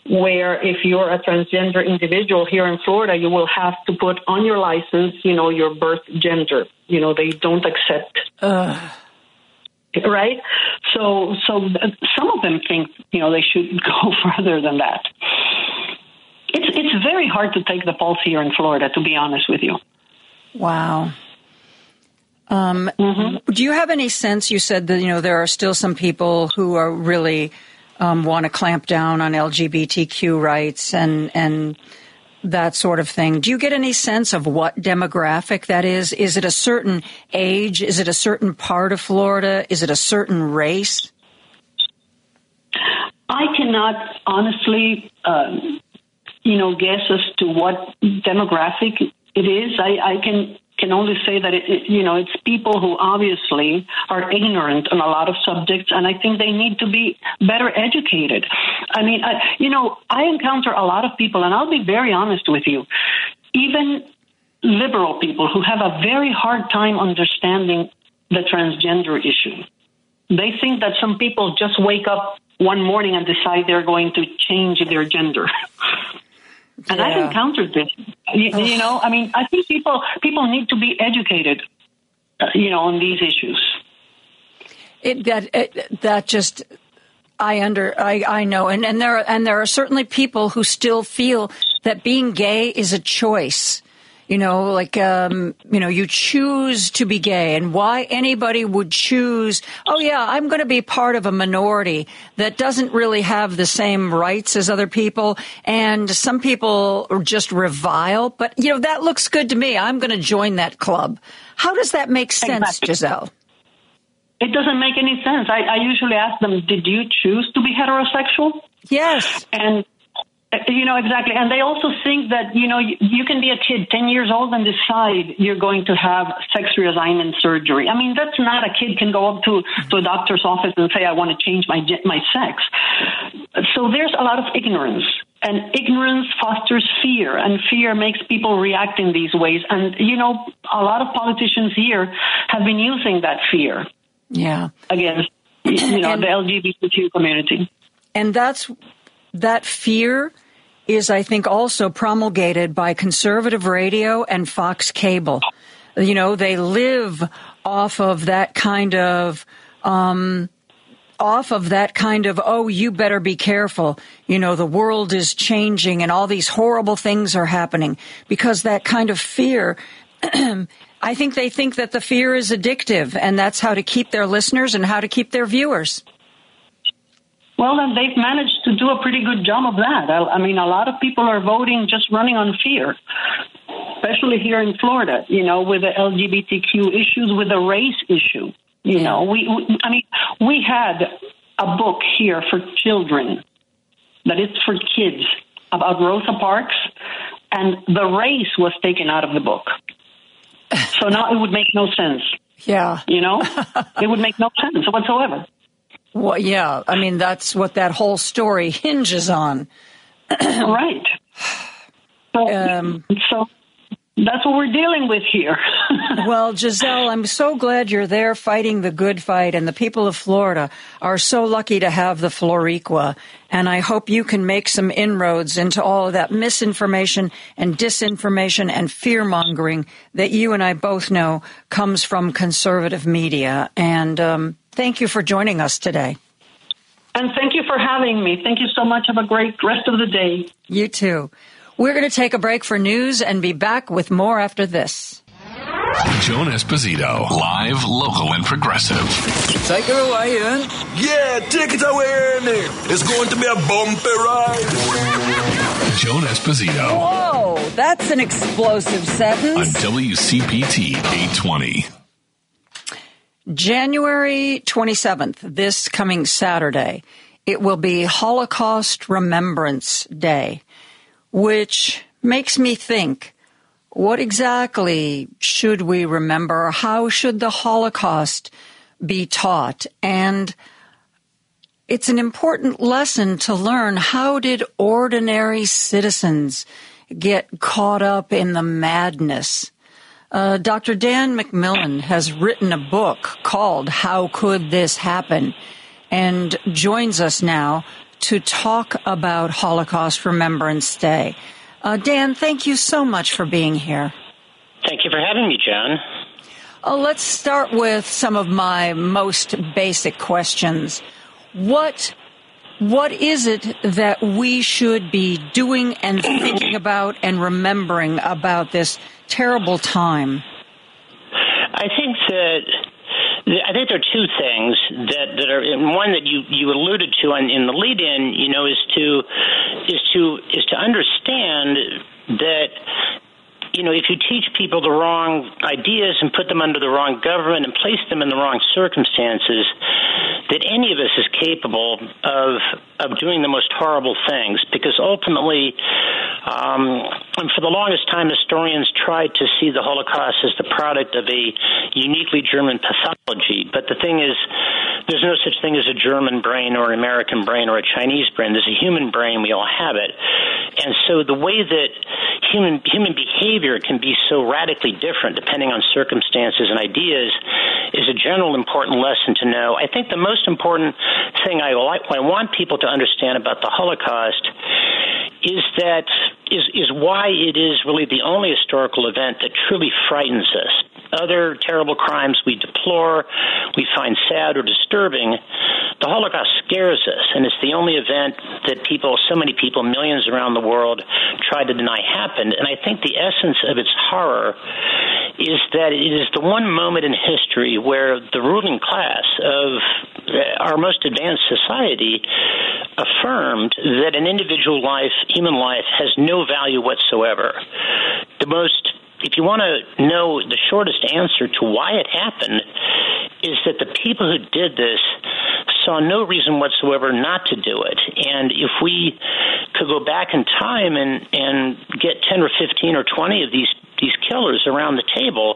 where 0.10 0.62
if 0.62 0.78
you're 0.84 1.12
a 1.12 1.20
transgender 1.20 1.86
individual 1.86 2.46
here 2.46 2.66
in 2.68 2.80
Florida, 2.86 3.16
you 3.16 3.30
will 3.30 3.48
have 3.48 3.74
to 3.88 3.94
put 4.00 4.20
on 4.28 4.46
your 4.46 4.58
license, 4.58 5.16
you 5.24 5.36
know, 5.36 5.50
your 5.50 5.76
birth 5.76 6.02
gender. 6.20 6.66
You 6.88 7.02
know, 7.02 7.14
they 7.14 7.30
don't 7.30 7.66
accept. 7.66 8.20
Uh. 8.42 8.92
Right, 10.06 10.42
so 10.94 11.36
so 11.48 11.70
some 12.18 12.30
of 12.30 12.42
them 12.42 12.60
think 12.68 12.90
you 13.14 13.22
know 13.22 13.32
they 13.32 13.42
should 13.42 13.82
go 13.84 14.12
further 14.24 14.60
than 14.60 14.80
that. 14.80 15.06
It's 16.56 16.78
it's 16.78 17.04
very 17.04 17.28
hard 17.28 17.54
to 17.54 17.64
take 17.64 17.84
the 17.84 17.92
pulse 17.92 18.20
here 18.24 18.42
in 18.42 18.54
Florida, 18.54 18.88
to 18.94 19.02
be 19.02 19.16
honest 19.16 19.50
with 19.50 19.62
you. 19.62 19.78
Wow. 20.54 21.12
Um, 22.48 22.90
mm-hmm. 22.98 23.52
Do 23.52 23.64
you 23.64 23.74
have 23.74 23.90
any 23.90 24.08
sense? 24.08 24.50
You 24.50 24.60
said 24.60 24.88
that 24.88 25.02
you 25.02 25.08
know 25.08 25.20
there 25.20 25.42
are 25.42 25.48
still 25.48 25.74
some 25.74 25.96
people 25.96 26.50
who 26.56 26.76
are 26.76 26.90
really 26.90 27.52
um, 28.00 28.24
want 28.24 28.46
to 28.46 28.50
clamp 28.50 28.86
down 28.86 29.20
on 29.20 29.34
LGBTQ 29.34 30.42
rights 30.42 30.94
and 30.94 31.30
and 31.36 31.78
that 32.44 32.74
sort 32.76 33.02
of 33.02 33.10
thing. 33.10 33.42
Do 33.42 33.50
you 33.50 33.58
get 33.58 33.74
any 33.74 33.92
sense 33.92 34.32
of 34.32 34.48
what 34.48 34.78
demographic 34.78 35.66
that 35.66 35.84
is? 35.84 36.14
Is 36.14 36.38
it 36.38 36.46
a 36.46 36.52
certain 36.52 37.04
age? 37.34 37.84
Is 37.84 38.00
it 38.00 38.08
a 38.08 38.14
certain 38.14 38.54
part 38.54 38.94
of 38.94 39.02
Florida? 39.02 39.66
Is 39.70 39.84
it 39.84 39.90
a 39.90 39.96
certain 39.96 40.42
race? 40.42 41.12
I 43.28 43.46
cannot 43.58 43.96
honestly, 44.28 45.12
uh, 45.26 45.58
you 46.46 46.58
know, 46.58 46.76
guess 46.76 47.02
as 47.10 47.20
to 47.38 47.48
what 47.48 47.96
demographic 48.02 49.02
it 49.36 49.42
is. 49.42 49.78
I, 49.80 49.98
I 50.14 50.24
can 50.24 50.58
can 50.78 50.92
only 50.92 51.16
say 51.26 51.40
that 51.40 51.54
it, 51.54 51.90
you 51.90 52.04
know 52.04 52.16
it's 52.16 52.32
people 52.46 52.80
who 52.80 52.98
obviously 53.00 53.88
are 54.10 54.32
ignorant 54.32 54.88
on 54.92 55.00
a 55.00 55.08
lot 55.08 55.28
of 55.28 55.36
subjects, 55.44 55.92
and 55.92 56.06
I 56.06 56.14
think 56.14 56.38
they 56.38 56.52
need 56.52 56.80
to 56.80 56.88
be 56.88 57.18
better 57.40 57.70
educated. 57.76 58.46
I 58.92 59.02
mean, 59.04 59.24
I, 59.24 59.56
you 59.58 59.70
know, 59.70 59.98
I 60.10 60.24
encounter 60.24 60.72
a 60.72 60.86
lot 60.86 61.04
of 61.04 61.18
people, 61.18 61.44
and 61.44 61.54
I'll 61.54 61.70
be 61.70 61.84
very 61.84 62.14
honest 62.14 62.48
with 62.48 62.64
you, 62.68 62.86
even 63.54 64.06
liberal 64.64 65.20
people 65.20 65.50
who 65.52 65.62
have 65.62 65.80
a 65.82 66.00
very 66.02 66.32
hard 66.32 66.70
time 66.72 67.00
understanding 67.00 67.90
the 68.30 68.44
transgender 68.52 69.18
issue. 69.20 69.64
They 70.30 70.54
think 70.60 70.82
that 70.82 70.94
some 71.00 71.18
people 71.18 71.56
just 71.56 71.80
wake 71.80 72.08
up 72.08 72.38
one 72.58 72.82
morning 72.82 73.16
and 73.16 73.26
decide 73.26 73.66
they're 73.68 73.86
going 73.86 74.14
to 74.14 74.26
change 74.38 74.80
their 74.88 75.06
gender. 75.06 75.48
And 76.90 77.00
yeah. 77.00 77.06
I've 77.06 77.26
encountered 77.28 77.74
this. 77.74 77.88
You, 78.34 78.58
you, 78.58 78.78
know, 78.78 79.00
I 79.02 79.10
mean, 79.10 79.32
I 79.34 79.48
think 79.48 79.68
people 79.68 80.02
people 80.22 80.50
need 80.52 80.70
to 80.70 80.76
be 80.76 80.98
educated, 81.00 81.62
uh, 82.40 82.48
you 82.54 82.70
know, 82.70 82.80
on 82.80 83.00
these 83.00 83.22
issues. 83.22 83.62
It, 85.02 85.24
that 85.26 85.50
it, 85.54 86.02
that 86.02 86.28
just 86.28 86.64
I 87.40 87.62
under 87.62 87.94
I, 88.00 88.24
I 88.28 88.44
know, 88.44 88.68
and 88.68 88.86
and 88.86 89.00
there 89.02 89.18
are, 89.18 89.24
and 89.28 89.48
there 89.48 89.62
are 89.62 89.66
certainly 89.66 90.04
people 90.04 90.50
who 90.50 90.64
still 90.64 91.04
feel 91.04 91.52
that 91.84 92.04
being 92.04 92.32
gay 92.32 92.70
is 92.70 92.92
a 92.92 93.00
choice. 93.00 93.82
You 94.28 94.40
know, 94.40 94.74
like, 94.74 94.98
um, 94.98 95.54
you 95.72 95.80
know, 95.80 95.88
you 95.88 96.08
choose 96.08 96.90
to 96.92 97.06
be 97.06 97.20
gay 97.20 97.56
and 97.56 97.74
why 97.74 98.04
anybody 98.04 98.66
would 98.66 98.92
choose, 98.92 99.62
oh 99.88 100.00
yeah, 100.00 100.26
I'm 100.28 100.48
going 100.48 100.62
to 100.62 100.66
be 100.66 100.82
part 100.82 101.16
of 101.16 101.28
a 101.28 101.32
minority 101.32 102.08
that 102.38 102.58
doesn't 102.58 102.92
really 102.92 103.22
have 103.22 103.56
the 103.56 103.68
same 103.68 104.12
rights 104.12 104.56
as 104.56 104.68
other 104.68 104.88
people. 104.88 105.38
And 105.64 106.10
some 106.10 106.40
people 106.40 107.08
just 107.22 107.52
revile, 107.52 108.32
but 108.32 108.56
you 108.58 108.70
know, 108.70 108.80
that 108.80 109.04
looks 109.04 109.28
good 109.28 109.50
to 109.50 109.56
me. 109.56 109.78
I'm 109.78 110.00
going 110.00 110.10
to 110.10 110.18
join 110.18 110.56
that 110.56 110.80
club. 110.80 111.20
How 111.56 111.76
does 111.76 111.92
that 111.92 112.10
make 112.10 112.32
sense, 112.32 112.80
exactly. 112.80 112.88
Giselle? 112.88 113.30
It 114.42 114.52
doesn't 114.52 114.80
make 114.80 114.98
any 114.98 115.22
sense. 115.24 115.50
I, 115.50 115.62
I 115.62 115.76
usually 115.84 116.16
ask 116.16 116.42
them, 116.42 116.66
did 116.68 116.88
you 116.88 117.04
choose 117.10 117.50
to 117.54 117.62
be 117.62 117.74
heterosexual? 117.74 118.62
Yes. 118.90 119.46
And 119.54 119.86
you 120.68 120.86
know, 120.86 120.98
exactly. 120.98 121.34
And 121.36 121.52
they 121.52 121.62
also 121.62 121.90
think 122.04 122.30
that, 122.30 122.56
you 122.56 122.68
know, 122.68 122.80
you, 122.80 122.96
you, 123.00 123.26
can 123.26 123.42
be 123.42 123.50
a 123.50 123.58
kid 123.58 123.90
10 123.90 124.08
years 124.08 124.32
old 124.32 124.54
and 124.54 124.66
decide 124.66 125.36
you're 125.38 125.60
going 125.60 125.86
to 125.86 125.96
have 125.96 126.28
sex 126.56 126.70
reassignment 126.78 127.34
surgery. 127.40 127.90
I 127.90 127.98
mean, 127.98 128.16
that's 128.16 128.38
not 128.40 128.64
a 128.64 128.72
kid 128.74 128.98
can 128.98 129.12
go 129.12 129.36
up 129.36 129.44
to, 129.44 129.64
to 129.90 129.98
a 129.98 130.02
doctor's 130.02 130.44
office 130.46 130.74
and 130.78 130.90
say, 130.96 131.04
I 131.04 131.12
want 131.14 131.32
to 131.32 131.38
change 131.44 131.66
my, 131.68 131.82
my 132.04 132.20
sex. 132.32 132.64
So 133.76 133.92
there's 133.92 134.14
a 134.18 134.24
lot 134.24 134.40
of 134.40 134.46
ignorance. 134.56 135.04
And 135.42 135.76
ignorance 135.76 136.28
fosters 136.42 136.90
fear, 137.04 137.38
and 137.38 137.60
fear 137.70 137.94
makes 137.94 138.18
people 138.28 138.58
react 138.58 139.00
in 139.00 139.14
these 139.14 139.32
ways. 139.34 139.62
And, 139.70 139.96
you 140.00 140.18
know, 140.18 140.44
a 140.72 140.82
lot 140.82 141.02
of 141.02 141.14
politicians 141.14 141.74
here 141.76 142.12
have 142.48 142.64
been 142.66 142.80
using 142.80 143.22
that 143.22 143.42
fear. 143.52 143.86
Yeah. 144.30 144.70
Against, 144.90 145.30
you 145.64 146.00
know, 146.00 146.14
and, 146.14 146.24
the 146.24 146.28
LGBTQ 146.28 147.12
community. 147.12 147.70
And 148.16 148.34
that's 148.34 148.72
that 149.42 149.66
fear 149.66 150.32
is, 150.88 151.10
I 151.10 151.24
think, 151.24 151.48
also 151.48 151.90
promulgated 151.90 152.76
by 152.76 152.94
conservative 152.94 153.66
radio 153.66 154.24
and 154.24 154.48
Fox 154.48 154.92
Cable. 154.92 155.42
You 155.98 156.14
know, 156.14 156.36
they 156.36 156.58
live 156.58 157.24
off 157.64 158.00
of 158.00 158.26
that 158.26 158.54
kind 158.54 158.94
of, 158.94 159.46
um, 159.84 160.50
off 161.20 161.52
of 161.52 161.70
that 161.70 161.94
kind 161.94 162.26
of, 162.26 162.40
oh, 162.44 162.68
you 162.68 162.92
better 162.92 163.20
be 163.20 163.36
careful. 163.36 163.98
You 164.28 164.38
know, 164.38 164.56
the 164.56 164.66
world 164.66 165.14
is 165.14 165.34
changing 165.34 166.04
and 166.04 166.12
all 166.12 166.28
these 166.28 166.48
horrible 166.48 166.96
things 166.96 167.36
are 167.36 167.46
happening 167.46 167.98
because 168.28 168.64
that 168.64 168.84
kind 168.84 169.10
of 169.10 169.20
fear, 169.20 169.78
I 170.24 171.16
think 171.16 171.36
they 171.36 171.50
think 171.50 171.76
that 171.76 171.92
the 171.92 172.02
fear 172.02 172.36
is 172.36 172.52
addictive 172.52 173.18
and 173.20 173.40
that's 173.40 173.60
how 173.60 173.74
to 173.74 173.84
keep 173.84 174.12
their 174.12 174.28
listeners 174.28 174.76
and 174.76 174.86
how 174.86 175.00
to 175.00 175.08
keep 175.08 175.32
their 175.32 175.46
viewers. 175.46 176.04
Well, 177.58 177.78
then 177.78 177.96
they've 177.96 178.18
managed 178.18 178.64
to 178.66 178.76
do 178.76 178.90
a 178.90 179.02
pretty 179.02 179.24
good 179.24 179.46
job 179.46 179.74
of 179.74 179.78
that. 179.78 180.10
I, 180.10 180.36
I 180.36 180.38
mean, 180.40 180.58
a 180.58 180.66
lot 180.66 180.88
of 180.88 180.96
people 181.00 181.24
are 181.24 181.40
voting 181.40 181.88
just 181.90 182.12
running 182.12 182.36
on 182.36 182.58
fear, 182.62 182.96
especially 183.96 184.40
here 184.40 184.62
in 184.62 184.78
Florida, 184.78 185.26
you 185.30 185.44
know, 185.44 185.62
with 185.62 185.82
the 185.82 185.92
LGBTQ 185.98 186.90
issues, 186.90 187.32
with 187.32 187.50
the 187.50 187.60
race 187.60 187.96
issue. 188.10 188.52
You 188.84 189.02
know, 189.02 189.24
we, 189.24 189.48
we 189.48 189.78
I 189.84 189.90
mean, 189.90 190.04
we 190.40 190.64
had 190.68 191.02
a 191.58 191.78
book 191.78 192.02
here 192.18 192.44
for 192.52 192.60
children 192.78 193.44
that 194.26 194.40
is 194.40 194.50
for 194.64 194.76
kids 194.96 195.26
about 195.72 196.00
Rosa 196.00 196.34
Parks, 196.40 196.76
and 197.52 197.78
the 197.88 198.06
race 198.06 198.52
was 198.58 198.74
taken 198.84 199.10
out 199.10 199.24
of 199.24 199.34
the 199.34 199.40
book. 199.40 199.66
So 201.00 201.10
now 201.10 201.32
it 201.32 201.40
would 201.40 201.52
make 201.52 201.68
no 201.74 201.88
sense. 201.92 202.24
Yeah. 202.64 203.02
You 203.08 203.22
know, 203.22 203.42
it 204.02 204.08
would 204.08 204.20
make 204.20 204.40
no 204.40 204.50
sense 204.60 204.86
whatsoever. 204.92 205.46
Well, 206.16 206.38
yeah. 206.38 206.82
I 206.88 206.96
mean, 206.96 207.18
that's 207.18 207.54
what 207.54 207.74
that 207.74 207.92
whole 207.92 208.18
story 208.18 208.72
hinges 208.72 209.30
on. 209.30 209.68
right. 210.32 211.04
So, 212.34 212.56
um, 212.56 213.04
so 213.30 213.46
that's 214.18 214.46
what 214.46 214.56
we're 214.56 214.72
dealing 214.72 215.10
with 215.10 215.24
here. 215.30 215.58
well, 216.26 216.56
Giselle, 216.56 217.10
I'm 217.10 217.26
so 217.26 217.58
glad 217.58 217.92
you're 217.92 218.08
there 218.08 218.34
fighting 218.34 218.80
the 218.80 218.92
good 218.92 219.22
fight, 219.22 219.56
and 219.56 219.68
the 219.68 219.74
people 219.74 220.08
of 220.08 220.16
Florida 220.16 220.70
are 221.02 221.18
so 221.18 221.44
lucky 221.44 221.82
to 221.82 221.90
have 221.90 222.22
the 222.22 222.30
Floricua. 222.30 223.18
And 223.50 223.68
I 223.68 223.82
hope 223.82 224.10
you 224.10 224.24
can 224.24 224.46
make 224.46 224.70
some 224.70 224.92
inroads 224.92 225.58
into 225.58 225.84
all 225.84 226.08
of 226.08 226.14
that 226.14 226.32
misinformation 226.32 227.30
and 227.58 227.78
disinformation 227.78 228.72
and 228.72 228.90
fear 228.90 229.26
mongering 229.26 229.86
that 230.14 230.32
you 230.32 230.54
and 230.54 230.64
I 230.64 230.76
both 230.76 231.12
know 231.12 231.42
comes 231.70 232.06
from 232.06 232.32
conservative 232.32 233.06
media. 233.06 233.70
And 233.76 234.18
um, 234.22 234.58
thank 234.76 235.02
you 235.02 235.08
for 235.08 235.24
joining 235.24 235.62
us 235.62 235.80
today. 235.80 236.18
And 237.16 237.32
thank 237.34 237.54
you 237.54 237.64
for 237.66 237.78
having 237.78 238.24
me. 238.24 238.42
Thank 238.44 238.60
you 238.60 238.68
so 238.76 238.84
much. 238.84 239.06
Have 239.08 239.18
a 239.18 239.28
great 239.28 239.56
rest 239.64 239.88
of 239.88 239.98
the 240.00 240.06
day. 240.06 240.48
You 240.68 240.88
too. 240.90 241.32
We're 241.78 241.94
going 241.94 242.10
to 242.10 242.16
take 242.16 242.34
a 242.34 242.40
break 242.40 242.64
for 242.64 242.78
news 242.78 243.22
and 243.22 243.42
be 243.42 243.54
back 243.54 243.90
with 243.90 244.12
more 244.12 244.40
after 244.40 244.66
this. 244.66 245.22
Joan 246.22 246.48
Esposito, 246.48 247.30
live, 247.30 247.86
local, 247.86 248.34
and 248.34 248.44
progressive. 248.44 248.98
Take 249.66 249.88
it 249.88 249.96
away, 249.96 250.34
Ian. 250.34 250.62
Yeah, 250.96 251.40
take 251.50 251.74
it 251.74 251.82
away, 251.82 252.06
Ernie. 252.06 252.68
It's 252.92 253.04
going 253.04 253.30
to 253.30 253.36
be 253.36 253.46
a 253.46 253.56
bumpy 253.56 254.10
ride. 254.10 254.66
Joan 255.98 256.24
Esposito. 256.24 257.00
Whoa, 257.00 257.70
that's 257.76 258.12
an 258.12 258.20
explosive 258.20 259.08
sentence. 259.08 259.58
On 259.58 259.66
WCPT 259.94 260.90
820. 260.90 261.86
January 263.54 264.64
27th, 264.66 265.38
this 265.42 265.88
coming 265.88 266.26
Saturday, 266.26 267.04
it 267.46 267.62
will 267.62 267.78
be 267.78 268.04
Holocaust 268.04 269.08
Remembrance 269.08 270.06
Day 270.06 270.62
which 271.36 272.02
makes 272.24 272.58
me 272.58 272.76
think 272.76 273.36
what 273.90 274.22
exactly 274.22 275.28
should 275.40 275.82
we 275.82 276.06
remember? 276.06 276.72
How 276.72 277.10
should 277.10 277.42
the 277.42 277.50
Holocaust 277.50 278.52
be 279.06 279.26
taught? 279.26 279.86
And 280.02 280.56
it's 281.90 282.08
an 282.08 282.18
important 282.18 282.80
lesson 282.80 283.38
to 283.40 283.54
learn 283.54 283.98
how 283.98 284.40
did 284.40 284.64
ordinary 284.78 285.66
citizens 285.66 286.66
get 287.20 287.60
caught 287.60 288.02
up 288.02 288.32
in 288.32 288.54
the 288.54 288.64
madness? 288.64 289.72
Uh, 290.32 290.58
Dr. 290.58 290.96
Dan 290.96 291.38
McMillan 291.38 292.02
has 292.02 292.34
written 292.34 292.74
a 292.74 292.78
book 292.78 293.38
called 293.44 293.90
How 293.90 294.30
Could 294.30 294.72
This 294.72 294.98
Happen? 294.98 295.54
and 296.12 296.58
joins 296.72 297.20
us 297.20 297.42
now 297.42 297.84
to 298.22 298.40
talk 298.40 298.96
about 299.06 299.50
Holocaust 299.50 300.26
Remembrance 300.26 300.96
Day. 300.96 301.36
Uh, 301.82 301.98
Dan, 301.98 302.36
thank 302.36 302.66
you 302.66 302.76
so 302.76 303.04
much 303.04 303.34
for 303.34 303.46
being 303.46 303.76
here. 303.76 304.14
Thank 304.88 305.04
you 305.04 305.12
for 305.12 305.20
having 305.20 305.48
me, 305.48 305.58
Joan. 305.64 306.00
Uh, 306.84 306.96
let's 306.96 307.22
start 307.22 307.72
with 307.74 308.06
some 308.06 308.36
of 308.36 308.48
my 308.48 308.94
most 308.94 309.56
basic 309.74 310.18
questions. 310.18 311.02
What 311.54 312.16
what 312.80 313.14
is 313.14 313.48
it 313.48 313.76
that 313.84 314.22
we 314.22 314.62
should 314.62 315.10
be 315.10 315.38
doing 315.54 315.94
and 315.96 316.22
thinking 316.22 316.76
about 316.76 317.16
and 317.24 317.42
remembering 317.42 318.20
about 318.20 318.74
this 318.74 319.00
terrible 319.28 319.78
time? 319.78 320.44
I 321.74 321.88
think 321.96 322.18
that 322.30 322.62
I 323.48 323.74
think 323.74 323.90
there 323.90 324.00
are 324.00 324.10
two 324.14 324.26
things 324.42 324.74
that 325.14 325.38
that 325.38 325.50
are 325.50 325.62
one 325.94 326.14
that 326.14 326.26
you 326.26 326.42
you 326.50 326.70
alluded 326.70 327.14
to 327.22 327.36
in, 327.36 327.50
in 327.50 327.68
the 327.68 327.74
lead 327.74 328.02
in. 328.02 328.34
You 328.34 328.50
know, 328.50 328.66
is 328.66 328.80
to 328.96 329.22
is 329.88 330.02
to 330.14 330.40
is 330.54 330.66
to 330.66 330.76
understand 330.76 331.78
that 332.42 332.70
you 333.76 333.84
know, 333.84 333.92
if 333.92 334.08
you 334.08 334.16
teach 334.16 334.48
people 334.56 334.80
the 334.80 334.92
wrong 334.92 335.52
ideas 335.60 336.16
and 336.24 336.32
put 336.32 336.48
them 336.48 336.64
under 336.64 336.80
the 336.80 336.88
wrong 336.88 337.20
government 337.20 337.68
and 337.68 337.76
place 337.76 338.00
them 338.08 338.24
in 338.24 338.30
the 338.32 338.40
wrong 338.40 338.64
circumstances, 338.72 339.68
that 340.48 340.64
any 340.64 340.96
of 340.96 341.00
us 341.00 341.12
is 341.20 341.28
capable 341.36 342.00
of 342.24 342.62
of 343.04 343.20
doing 343.20 343.42
the 343.44 343.52
most 343.52 343.68
horrible 343.76 344.16
things. 344.30 344.64
Because 344.72 344.96
ultimately, 344.96 345.76
um, 346.48 347.04
and 347.36 347.52
for 347.52 347.60
the 347.60 347.74
longest 347.74 348.08
time, 348.08 348.32
historians 348.32 348.88
tried 348.96 349.36
to 349.36 349.46
see 349.60 349.76
the 349.76 349.84
Holocaust 349.84 350.40
as 350.48 350.56
the 350.56 350.70
product 350.72 351.16
of 351.20 351.28
a 351.28 351.44
uniquely 352.00 352.40
German 352.40 352.80
pathology. 352.80 353.68
But 353.68 353.92
the 353.92 354.00
thing 354.00 354.24
is, 354.24 354.38
there's 355.10 355.26
no 355.26 355.36
such 355.44 355.60
thing 355.60 355.76
as 355.76 355.90
a 355.90 355.98
German 355.98 356.40
brain 356.40 356.78
or 356.78 356.94
an 356.94 357.00
American 357.00 357.44
brain 357.44 357.68
or 357.68 357.78
a 357.78 357.84
Chinese 357.84 358.30
brain. 358.38 358.54
There's 358.54 358.70
a 358.70 358.80
human 358.80 359.12
brain. 359.12 359.42
We 359.42 359.52
all 359.52 359.68
have 359.68 360.00
it. 360.00 360.16
And 360.86 360.94
so 361.08 361.24
the 361.26 361.36
way 361.36 361.66
that 361.66 361.90
human 362.54 362.82
human 362.86 363.18
behavior 363.18 363.65
can 363.80 364.00
be 364.00 364.14
so 364.30 364.46
radically 364.46 364.92
different 364.92 365.36
depending 365.36 365.70
on 365.70 365.82
circumstances 365.94 366.70
and 366.70 366.78
ideas 366.78 367.34
is 367.94 368.08
a 368.10 368.14
general 368.14 368.56
important 368.56 368.98
lesson 369.00 369.36
to 369.42 369.46
know. 369.50 369.76
I 369.76 369.88
think 369.88 370.10
the 370.10 370.18
most 370.18 370.48
important 370.48 370.96
thing 371.46 371.62
I, 371.62 371.72
I 371.72 372.20
want 372.20 372.54
people 372.54 372.78
to 372.80 372.88
understand 372.88 373.38
about 373.38 373.62
the 373.62 373.70
Holocaust 373.72 374.48
is 375.46 375.64
that 375.78 376.10
is 376.50 376.66
is 376.74 376.92
why 376.92 377.30
it 377.30 377.58
is 377.58 377.86
really 377.86 378.06
the 378.06 378.26
only 378.26 378.50
historical 378.50 379.08
event 379.08 379.38
that 379.42 379.52
truly 379.68 379.92
frightens 380.10 380.50
us. 380.58 380.74
Other 381.14 381.56
terrible 381.56 381.96
crimes 381.96 382.42
we 382.46 382.56
deplore, 382.56 383.26
we 383.78 383.88
find 383.96 384.18
sad 384.28 384.58
or 384.58 384.64
disturbing. 384.64 385.38
The 386.02 386.10
Holocaust 386.10 386.50
scares 386.66 387.00
us, 387.08 387.26
and 387.36 387.46
it's 387.46 387.56
the 387.62 387.74
only 387.74 387.96
event 387.96 388.36
that 388.68 388.84
people, 388.84 389.18
so 389.30 389.36
many 389.36 389.54
people, 389.54 389.84
millions 389.84 390.28
around 390.28 390.56
the 390.56 390.66
world, 390.66 391.06
try 391.48 391.64
to 391.64 391.74
deny 391.74 392.02
happened. 392.02 392.54
And 392.58 392.68
I 392.68 392.76
think 392.84 393.02
the 393.02 393.16
essence 393.16 393.58
of 393.70 393.78
its 393.78 393.90
horror 394.10 394.56
is 395.40 395.60
that 395.74 395.92
it 395.92 396.14
is 396.14 396.28
the 396.34 396.42
one 396.42 396.70
moment 396.70 397.06
in 397.06 397.14
history 397.14 397.78
where 397.78 398.20
the 398.20 398.42
ruling 398.42 398.80
class 398.80 399.26
of 399.44 399.82
our 400.60 400.78
most 400.78 401.06
advanced 401.06 401.44
society 401.48 402.22
affirmed 402.98 403.76
that 403.76 404.16
an 404.16 404.28
individual 404.28 404.82
life, 404.82 405.12
human 405.30 405.56
life, 405.56 405.86
has 405.98 406.14
no 406.18 406.46
value 406.46 406.82
whatsoever. 406.82 407.54
The 408.40 408.48
most 408.48 408.94
if 409.24 409.38
you 409.38 409.44
want 409.44 409.64
to 409.64 410.04
know 410.04 410.44
the 410.44 410.58
shortest 410.70 411.00
answer 411.14 411.48
to 411.48 411.66
why 411.66 411.94
it 411.98 412.06
happened, 412.12 412.62
is 413.42 413.58
that 413.66 413.80
the 413.80 413.90
people 414.04 414.30
who 414.30 414.38
did 414.52 414.78
this 414.78 415.00
saw 415.86 416.00
no 416.00 416.26
reason 416.26 416.60
whatsoever 416.60 417.14
not 417.14 417.46
to 417.48 417.56
do 417.56 417.84
it. 417.84 418.00
And 418.26 418.52
if 418.52 418.72
we 418.82 419.18
could 419.74 419.88
go 419.88 420.04
back 420.04 420.34
in 420.34 420.44
time 420.46 420.96
and, 420.96 421.28
and 421.32 421.78
get 422.02 422.22
10 422.30 422.42
or 422.42 422.50
15 422.50 422.96
or 422.96 423.04
20 423.04 423.44
of 423.44 423.52
these 423.52 423.70
these 424.02 424.16
killers 424.28 424.66
around 424.68 424.96
the 424.96 425.08
table 425.16 425.56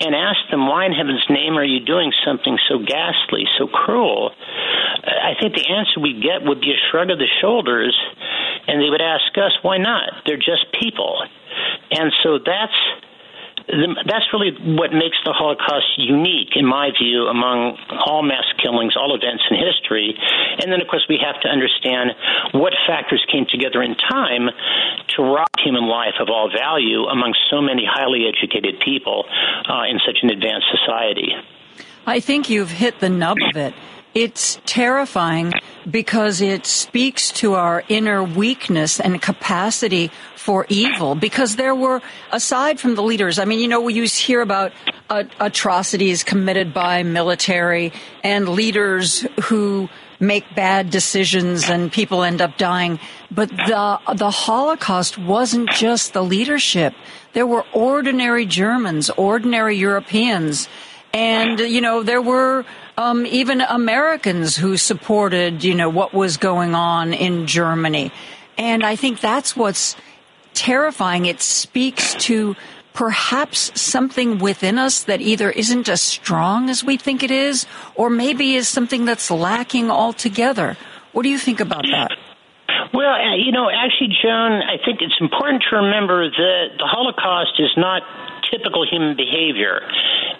and 0.00 0.14
ask 0.14 0.38
them 0.50 0.66
why 0.66 0.86
in 0.86 0.92
heaven's 0.92 1.24
name 1.30 1.56
are 1.58 1.64
you 1.64 1.80
doing 1.84 2.12
something 2.24 2.58
so 2.68 2.78
ghastly, 2.78 3.44
so 3.58 3.66
cruel, 3.66 4.30
I 5.06 5.34
think 5.40 5.54
the 5.54 5.68
answer 5.68 6.00
we'd 6.00 6.22
get 6.22 6.42
would 6.42 6.60
be 6.60 6.72
a 6.72 6.80
shrug 6.90 7.10
of 7.10 7.18
the 7.18 7.28
shoulders 7.40 7.96
and 8.66 8.82
they 8.82 8.90
would 8.90 9.02
ask 9.02 9.36
us 9.38 9.52
why 9.62 9.78
not? 9.78 10.26
They're 10.26 10.36
just 10.36 10.72
people. 10.72 11.22
And 11.90 12.12
so 12.22 12.38
that's 12.38 12.76
that's 13.68 14.30
really 14.32 14.54
what 14.78 14.92
makes 14.92 15.18
the 15.24 15.32
Holocaust 15.34 15.98
unique, 15.98 16.54
in 16.54 16.64
my 16.64 16.90
view, 16.94 17.26
among 17.26 17.76
all 18.06 18.22
mass 18.22 18.46
all 18.96 19.14
events 19.16 19.44
in 19.50 19.56
history. 19.56 20.12
And 20.60 20.70
then, 20.72 20.80
of 20.80 20.88
course, 20.88 21.06
we 21.08 21.18
have 21.24 21.40
to 21.42 21.48
understand 21.48 22.12
what 22.52 22.74
factors 22.86 23.24
came 23.32 23.46
together 23.48 23.82
in 23.82 23.96
time 23.96 24.50
to 25.16 25.22
rob 25.22 25.48
human 25.64 25.88
life 25.88 26.20
of 26.20 26.28
all 26.28 26.50
value 26.52 27.08
among 27.08 27.34
so 27.50 27.60
many 27.60 27.88
highly 27.88 28.28
educated 28.28 28.80
people 28.84 29.24
uh, 29.68 29.88
in 29.88 29.98
such 30.04 30.18
an 30.22 30.30
advanced 30.30 30.66
society. 30.70 31.32
I 32.06 32.20
think 32.20 32.50
you've 32.50 32.70
hit 32.70 33.00
the 33.00 33.08
nub 33.08 33.38
of 33.42 33.56
it. 33.56 33.74
It's 34.16 34.58
terrifying 34.64 35.52
because 35.90 36.40
it 36.40 36.64
speaks 36.64 37.30
to 37.32 37.52
our 37.52 37.84
inner 37.90 38.24
weakness 38.24 38.98
and 38.98 39.20
capacity 39.20 40.10
for 40.36 40.64
evil. 40.70 41.14
Because 41.14 41.56
there 41.56 41.74
were, 41.74 42.00
aside 42.32 42.80
from 42.80 42.94
the 42.94 43.02
leaders, 43.02 43.38
I 43.38 43.44
mean, 43.44 43.60
you 43.60 43.68
know, 43.68 43.82
we 43.82 43.92
used 43.92 44.16
hear 44.16 44.40
about 44.40 44.72
atrocities 45.10 46.24
committed 46.24 46.72
by 46.72 47.02
military 47.02 47.92
and 48.24 48.48
leaders 48.48 49.26
who 49.52 49.90
make 50.18 50.46
bad 50.54 50.88
decisions 50.88 51.68
and 51.68 51.92
people 51.92 52.22
end 52.22 52.40
up 52.40 52.56
dying. 52.56 52.98
But 53.30 53.50
the 53.50 54.00
the 54.14 54.30
Holocaust 54.30 55.18
wasn't 55.18 55.68
just 55.72 56.14
the 56.14 56.24
leadership. 56.24 56.94
There 57.34 57.46
were 57.46 57.66
ordinary 57.74 58.46
Germans, 58.46 59.10
ordinary 59.10 59.76
Europeans, 59.76 60.70
and 61.16 61.60
you 61.60 61.80
know 61.80 62.02
there 62.02 62.20
were 62.20 62.66
um, 62.98 63.24
even 63.26 63.60
Americans 63.62 64.56
who 64.56 64.76
supported, 64.76 65.64
you 65.64 65.74
know, 65.74 65.88
what 65.88 66.12
was 66.12 66.36
going 66.36 66.74
on 66.74 67.12
in 67.14 67.46
Germany. 67.46 68.12
And 68.58 68.84
I 68.84 68.96
think 68.96 69.20
that's 69.20 69.56
what's 69.56 69.96
terrifying. 70.52 71.26
It 71.26 71.40
speaks 71.40 72.14
to 72.26 72.56
perhaps 72.92 73.78
something 73.78 74.38
within 74.38 74.78
us 74.78 75.04
that 75.04 75.20
either 75.20 75.50
isn't 75.50 75.88
as 75.88 76.00
strong 76.00 76.70
as 76.70 76.84
we 76.84 76.96
think 76.96 77.22
it 77.22 77.30
is, 77.30 77.66
or 77.94 78.08
maybe 78.08 78.54
is 78.54 78.68
something 78.68 79.04
that's 79.04 79.30
lacking 79.30 79.90
altogether. 79.90 80.76
What 81.12 81.22
do 81.24 81.28
you 81.28 81.38
think 81.38 81.60
about 81.60 81.84
that? 81.92 82.12
Well, 82.94 83.12
uh, 83.12 83.36
you 83.36 83.52
know, 83.52 83.68
actually, 83.68 84.16
Joan, 84.22 84.62
I 84.64 84.76
think 84.84 85.00
it's 85.02 85.16
important 85.20 85.64
to 85.68 85.76
remember 85.76 86.30
that 86.30 86.66
the 86.78 86.86
Holocaust 86.86 87.60
is 87.60 87.72
not 87.76 88.02
typical 88.56 88.86
human 88.88 89.16
behavior. 89.16 89.80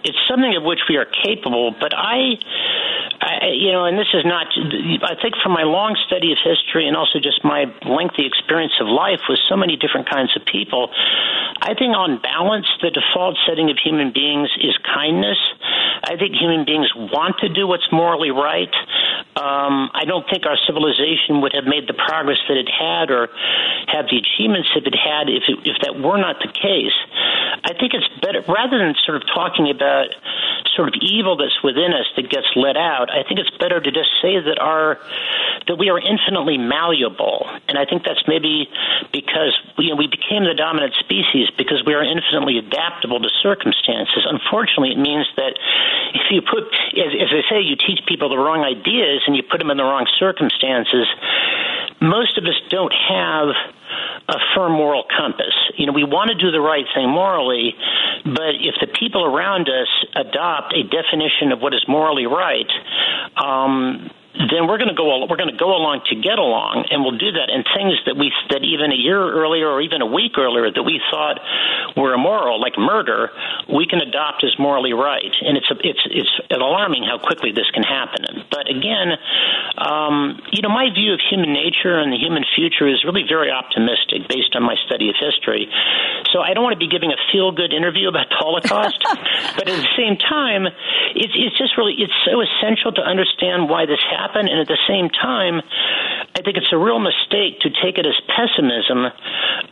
It's 0.04 0.18
something 0.28 0.56
of 0.56 0.62
which 0.62 0.80
we 0.88 0.96
are 0.96 1.06
capable, 1.06 1.74
but 1.78 1.92
I 1.94 2.38
I, 3.20 3.48
you 3.52 3.72
know, 3.72 3.84
and 3.86 3.98
this 3.98 4.12
is 4.12 4.24
not, 4.24 4.46
I 5.02 5.16
think 5.20 5.34
from 5.42 5.52
my 5.52 5.64
long 5.64 5.96
study 6.06 6.32
of 6.32 6.38
history 6.38 6.86
and 6.86 6.96
also 6.96 7.18
just 7.18 7.42
my 7.42 7.64
lengthy 7.82 8.26
experience 8.26 8.74
of 8.80 8.88
life 8.88 9.20
with 9.28 9.40
so 9.48 9.56
many 9.56 9.76
different 9.76 10.08
kinds 10.08 10.36
of 10.36 10.44
people, 10.44 10.92
I 11.58 11.74
think 11.74 11.96
on 11.96 12.20
balance, 12.20 12.66
the 12.82 12.90
default 12.90 13.36
setting 13.48 13.70
of 13.70 13.78
human 13.82 14.12
beings 14.12 14.50
is 14.60 14.76
kindness. 14.84 15.40
I 16.05 16.16
think 16.16 16.34
human 16.34 16.64
beings 16.64 16.90
want 16.94 17.38
to 17.40 17.49
do 17.49 17.66
what's 17.66 17.86
morally 17.92 18.30
right. 18.30 18.72
Um, 19.36 19.90
I 19.92 20.05
don't 20.07 20.24
think 20.28 20.47
our 20.47 20.57
civilization 20.66 21.40
would 21.42 21.53
have 21.55 21.64
made 21.64 21.88
the 21.88 21.94
progress 21.94 22.38
that 22.49 22.57
it 22.57 22.68
had 22.68 23.11
or 23.11 23.28
have 23.88 24.07
the 24.09 24.18
achievements 24.18 24.68
that 24.74 24.86
it 24.86 24.97
had 24.97 25.28
if, 25.28 25.44
it, 25.49 25.59
if 25.64 25.76
that 25.82 26.01
were 26.01 26.18
not 26.18 26.40
the 26.40 26.53
case. 26.53 26.97
I 27.64 27.72
think 27.74 27.94
it's 27.94 28.09
better, 28.20 28.40
rather 28.49 28.78
than 28.78 28.94
sort 29.05 29.16
of 29.16 29.24
talking 29.32 29.70
about 29.70 30.09
sort 30.76 30.88
of 30.88 30.94
evil 31.01 31.36
that's 31.36 31.57
within 31.64 31.92
us 31.92 32.07
that 32.16 32.28
gets 32.28 32.47
let 32.55 32.76
out, 32.76 33.09
I 33.11 33.24
think 33.24 33.40
it's 33.40 33.51
better 33.59 33.80
to 33.80 33.90
just 33.90 34.11
say 34.20 34.38
that 34.40 34.59
our 34.61 35.01
that 35.66 35.76
we 35.76 35.90
are 35.90 35.99
infinitely 35.99 36.59
malleable, 36.59 37.49
and 37.66 37.76
I 37.76 37.84
think 37.84 38.05
that's 38.05 38.22
maybe 38.28 38.68
because 39.11 39.57
you 39.78 39.90
know, 39.90 39.97
we 39.97 40.07
became 40.07 40.44
the 40.44 40.55
dominant 40.55 40.94
species 40.94 41.51
because 41.59 41.82
we 41.84 41.94
are 41.94 42.05
infinitely 42.05 42.59
adaptable 42.59 43.18
to 43.18 43.28
circumstances. 43.42 44.22
Unfortunately, 44.28 44.92
it 44.92 45.01
means 45.01 45.26
that 45.36 45.59
if 46.14 46.30
you 46.30 46.41
put, 46.43 46.64
as, 46.97 47.12
as 47.14 47.30
I 47.30 47.43
say, 47.51 47.61
you 47.61 47.76
teach 47.76 48.01
people 48.07 48.28
the 48.28 48.39
wrong 48.39 48.64
ideas 48.64 49.22
and 49.26 49.37
you 49.37 49.43
put 49.43 49.59
them 49.59 49.70
in 49.70 49.76
the 49.76 49.84
wrong 49.84 50.07
circumstances. 50.18 51.07
Most 52.01 52.39
of 52.39 52.45
us 52.45 52.59
don't 52.70 52.93
have 52.93 53.55
a 54.28 54.39
firm 54.55 54.72
moral 54.72 55.05
compass. 55.16 55.55
You 55.76 55.87
know, 55.87 55.93
we 55.93 56.05
want 56.05 56.30
to 56.30 56.34
do 56.34 56.51
the 56.51 56.61
right 56.61 56.84
thing 56.95 57.09
morally, 57.09 57.74
but 58.24 58.59
if 58.59 58.74
the 58.80 58.89
people 58.89 59.24
around 59.24 59.68
us 59.68 59.89
adopt 60.14 60.74
a 60.74 60.82
definition 60.82 61.53
of 61.53 61.61
what 61.61 61.74
is 61.74 61.84
morally 61.87 62.26
right, 62.26 62.70
um, 63.37 64.11
then 64.37 64.68
we're 64.68 64.76
going 64.76 64.93
to 64.93 64.99
go 64.99 65.09
we're 65.24 65.41
going 65.41 65.53
to 65.53 65.57
go 65.57 65.72
along 65.72 66.05
to 66.12 66.14
get 66.14 66.37
along, 66.37 66.84
and 66.93 67.01
we'll 67.01 67.16
do 67.16 67.32
that. 67.32 67.49
And 67.49 67.64
things 67.72 67.97
that 68.05 68.20
we 68.20 68.28
that 68.53 68.61
even 68.61 68.93
a 68.93 68.99
year 69.01 69.16
earlier 69.16 69.64
or 69.64 69.80
even 69.80 70.05
a 70.05 70.07
week 70.09 70.37
earlier 70.37 70.68
that 70.68 70.84
we 70.84 71.01
thought 71.09 71.41
were 71.97 72.12
immoral, 72.12 72.61
like 72.61 72.76
murder, 72.76 73.32
we 73.64 73.89
can 73.89 74.05
adopt 74.05 74.45
as 74.45 74.53
morally 74.61 74.93
right. 74.93 75.32
And 75.41 75.57
it's 75.57 75.70
a, 75.72 75.76
it's 75.80 76.05
it's 76.12 76.34
alarming 76.53 77.09
how 77.09 77.16
quickly 77.16 77.57
this 77.57 77.68
can 77.72 77.82
happen. 77.82 78.45
But 78.53 78.68
again, 78.68 79.16
um, 79.80 80.37
you 80.53 80.61
know, 80.61 80.68
my 80.68 80.93
view 80.93 81.16
of 81.16 81.20
human 81.24 81.57
nature 81.57 81.97
and 81.97 82.12
the 82.12 82.20
human 82.20 82.45
future 82.53 82.84
is 82.84 83.09
really 83.09 83.24
very 83.24 83.49
optimistic 83.49 84.28
based 84.28 84.53
on 84.53 84.68
my 84.68 84.76
study 84.84 85.09
of 85.09 85.16
history. 85.16 85.64
So 86.37 86.45
I 86.45 86.53
don't 86.53 86.62
want 86.62 86.76
to 86.76 86.82
be 86.82 86.93
giving 86.93 87.09
a 87.09 87.20
feel 87.32 87.57
good 87.57 87.72
interview 87.72 88.12
about 88.12 88.28
the 88.28 88.37
Holocaust, 88.37 89.01
but 89.57 89.64
at 89.64 89.80
the 89.80 89.93
same 89.97 90.20
time, 90.20 90.68
it's 91.16 91.32
it's 91.32 91.57
just 91.57 91.80
really 91.80 91.97
it's 91.97 92.12
so 92.28 92.45
essential 92.45 92.93
to 93.01 93.03
understand 93.03 93.72
why 93.72 93.89
this 93.89 94.03
happened 94.12 94.25
happen. 94.26 94.48
And 94.48 94.58
at 94.60 94.66
the 94.66 94.78
same 94.88 95.08
time, 95.08 95.62
I 96.34 96.42
think 96.42 96.58
it's 96.58 96.72
a 96.72 96.76
real 96.76 96.98
mistake 96.98 97.60
to 97.62 97.70
take 97.70 97.96
it 97.96 98.06
as 98.06 98.18
pessimism 98.28 99.08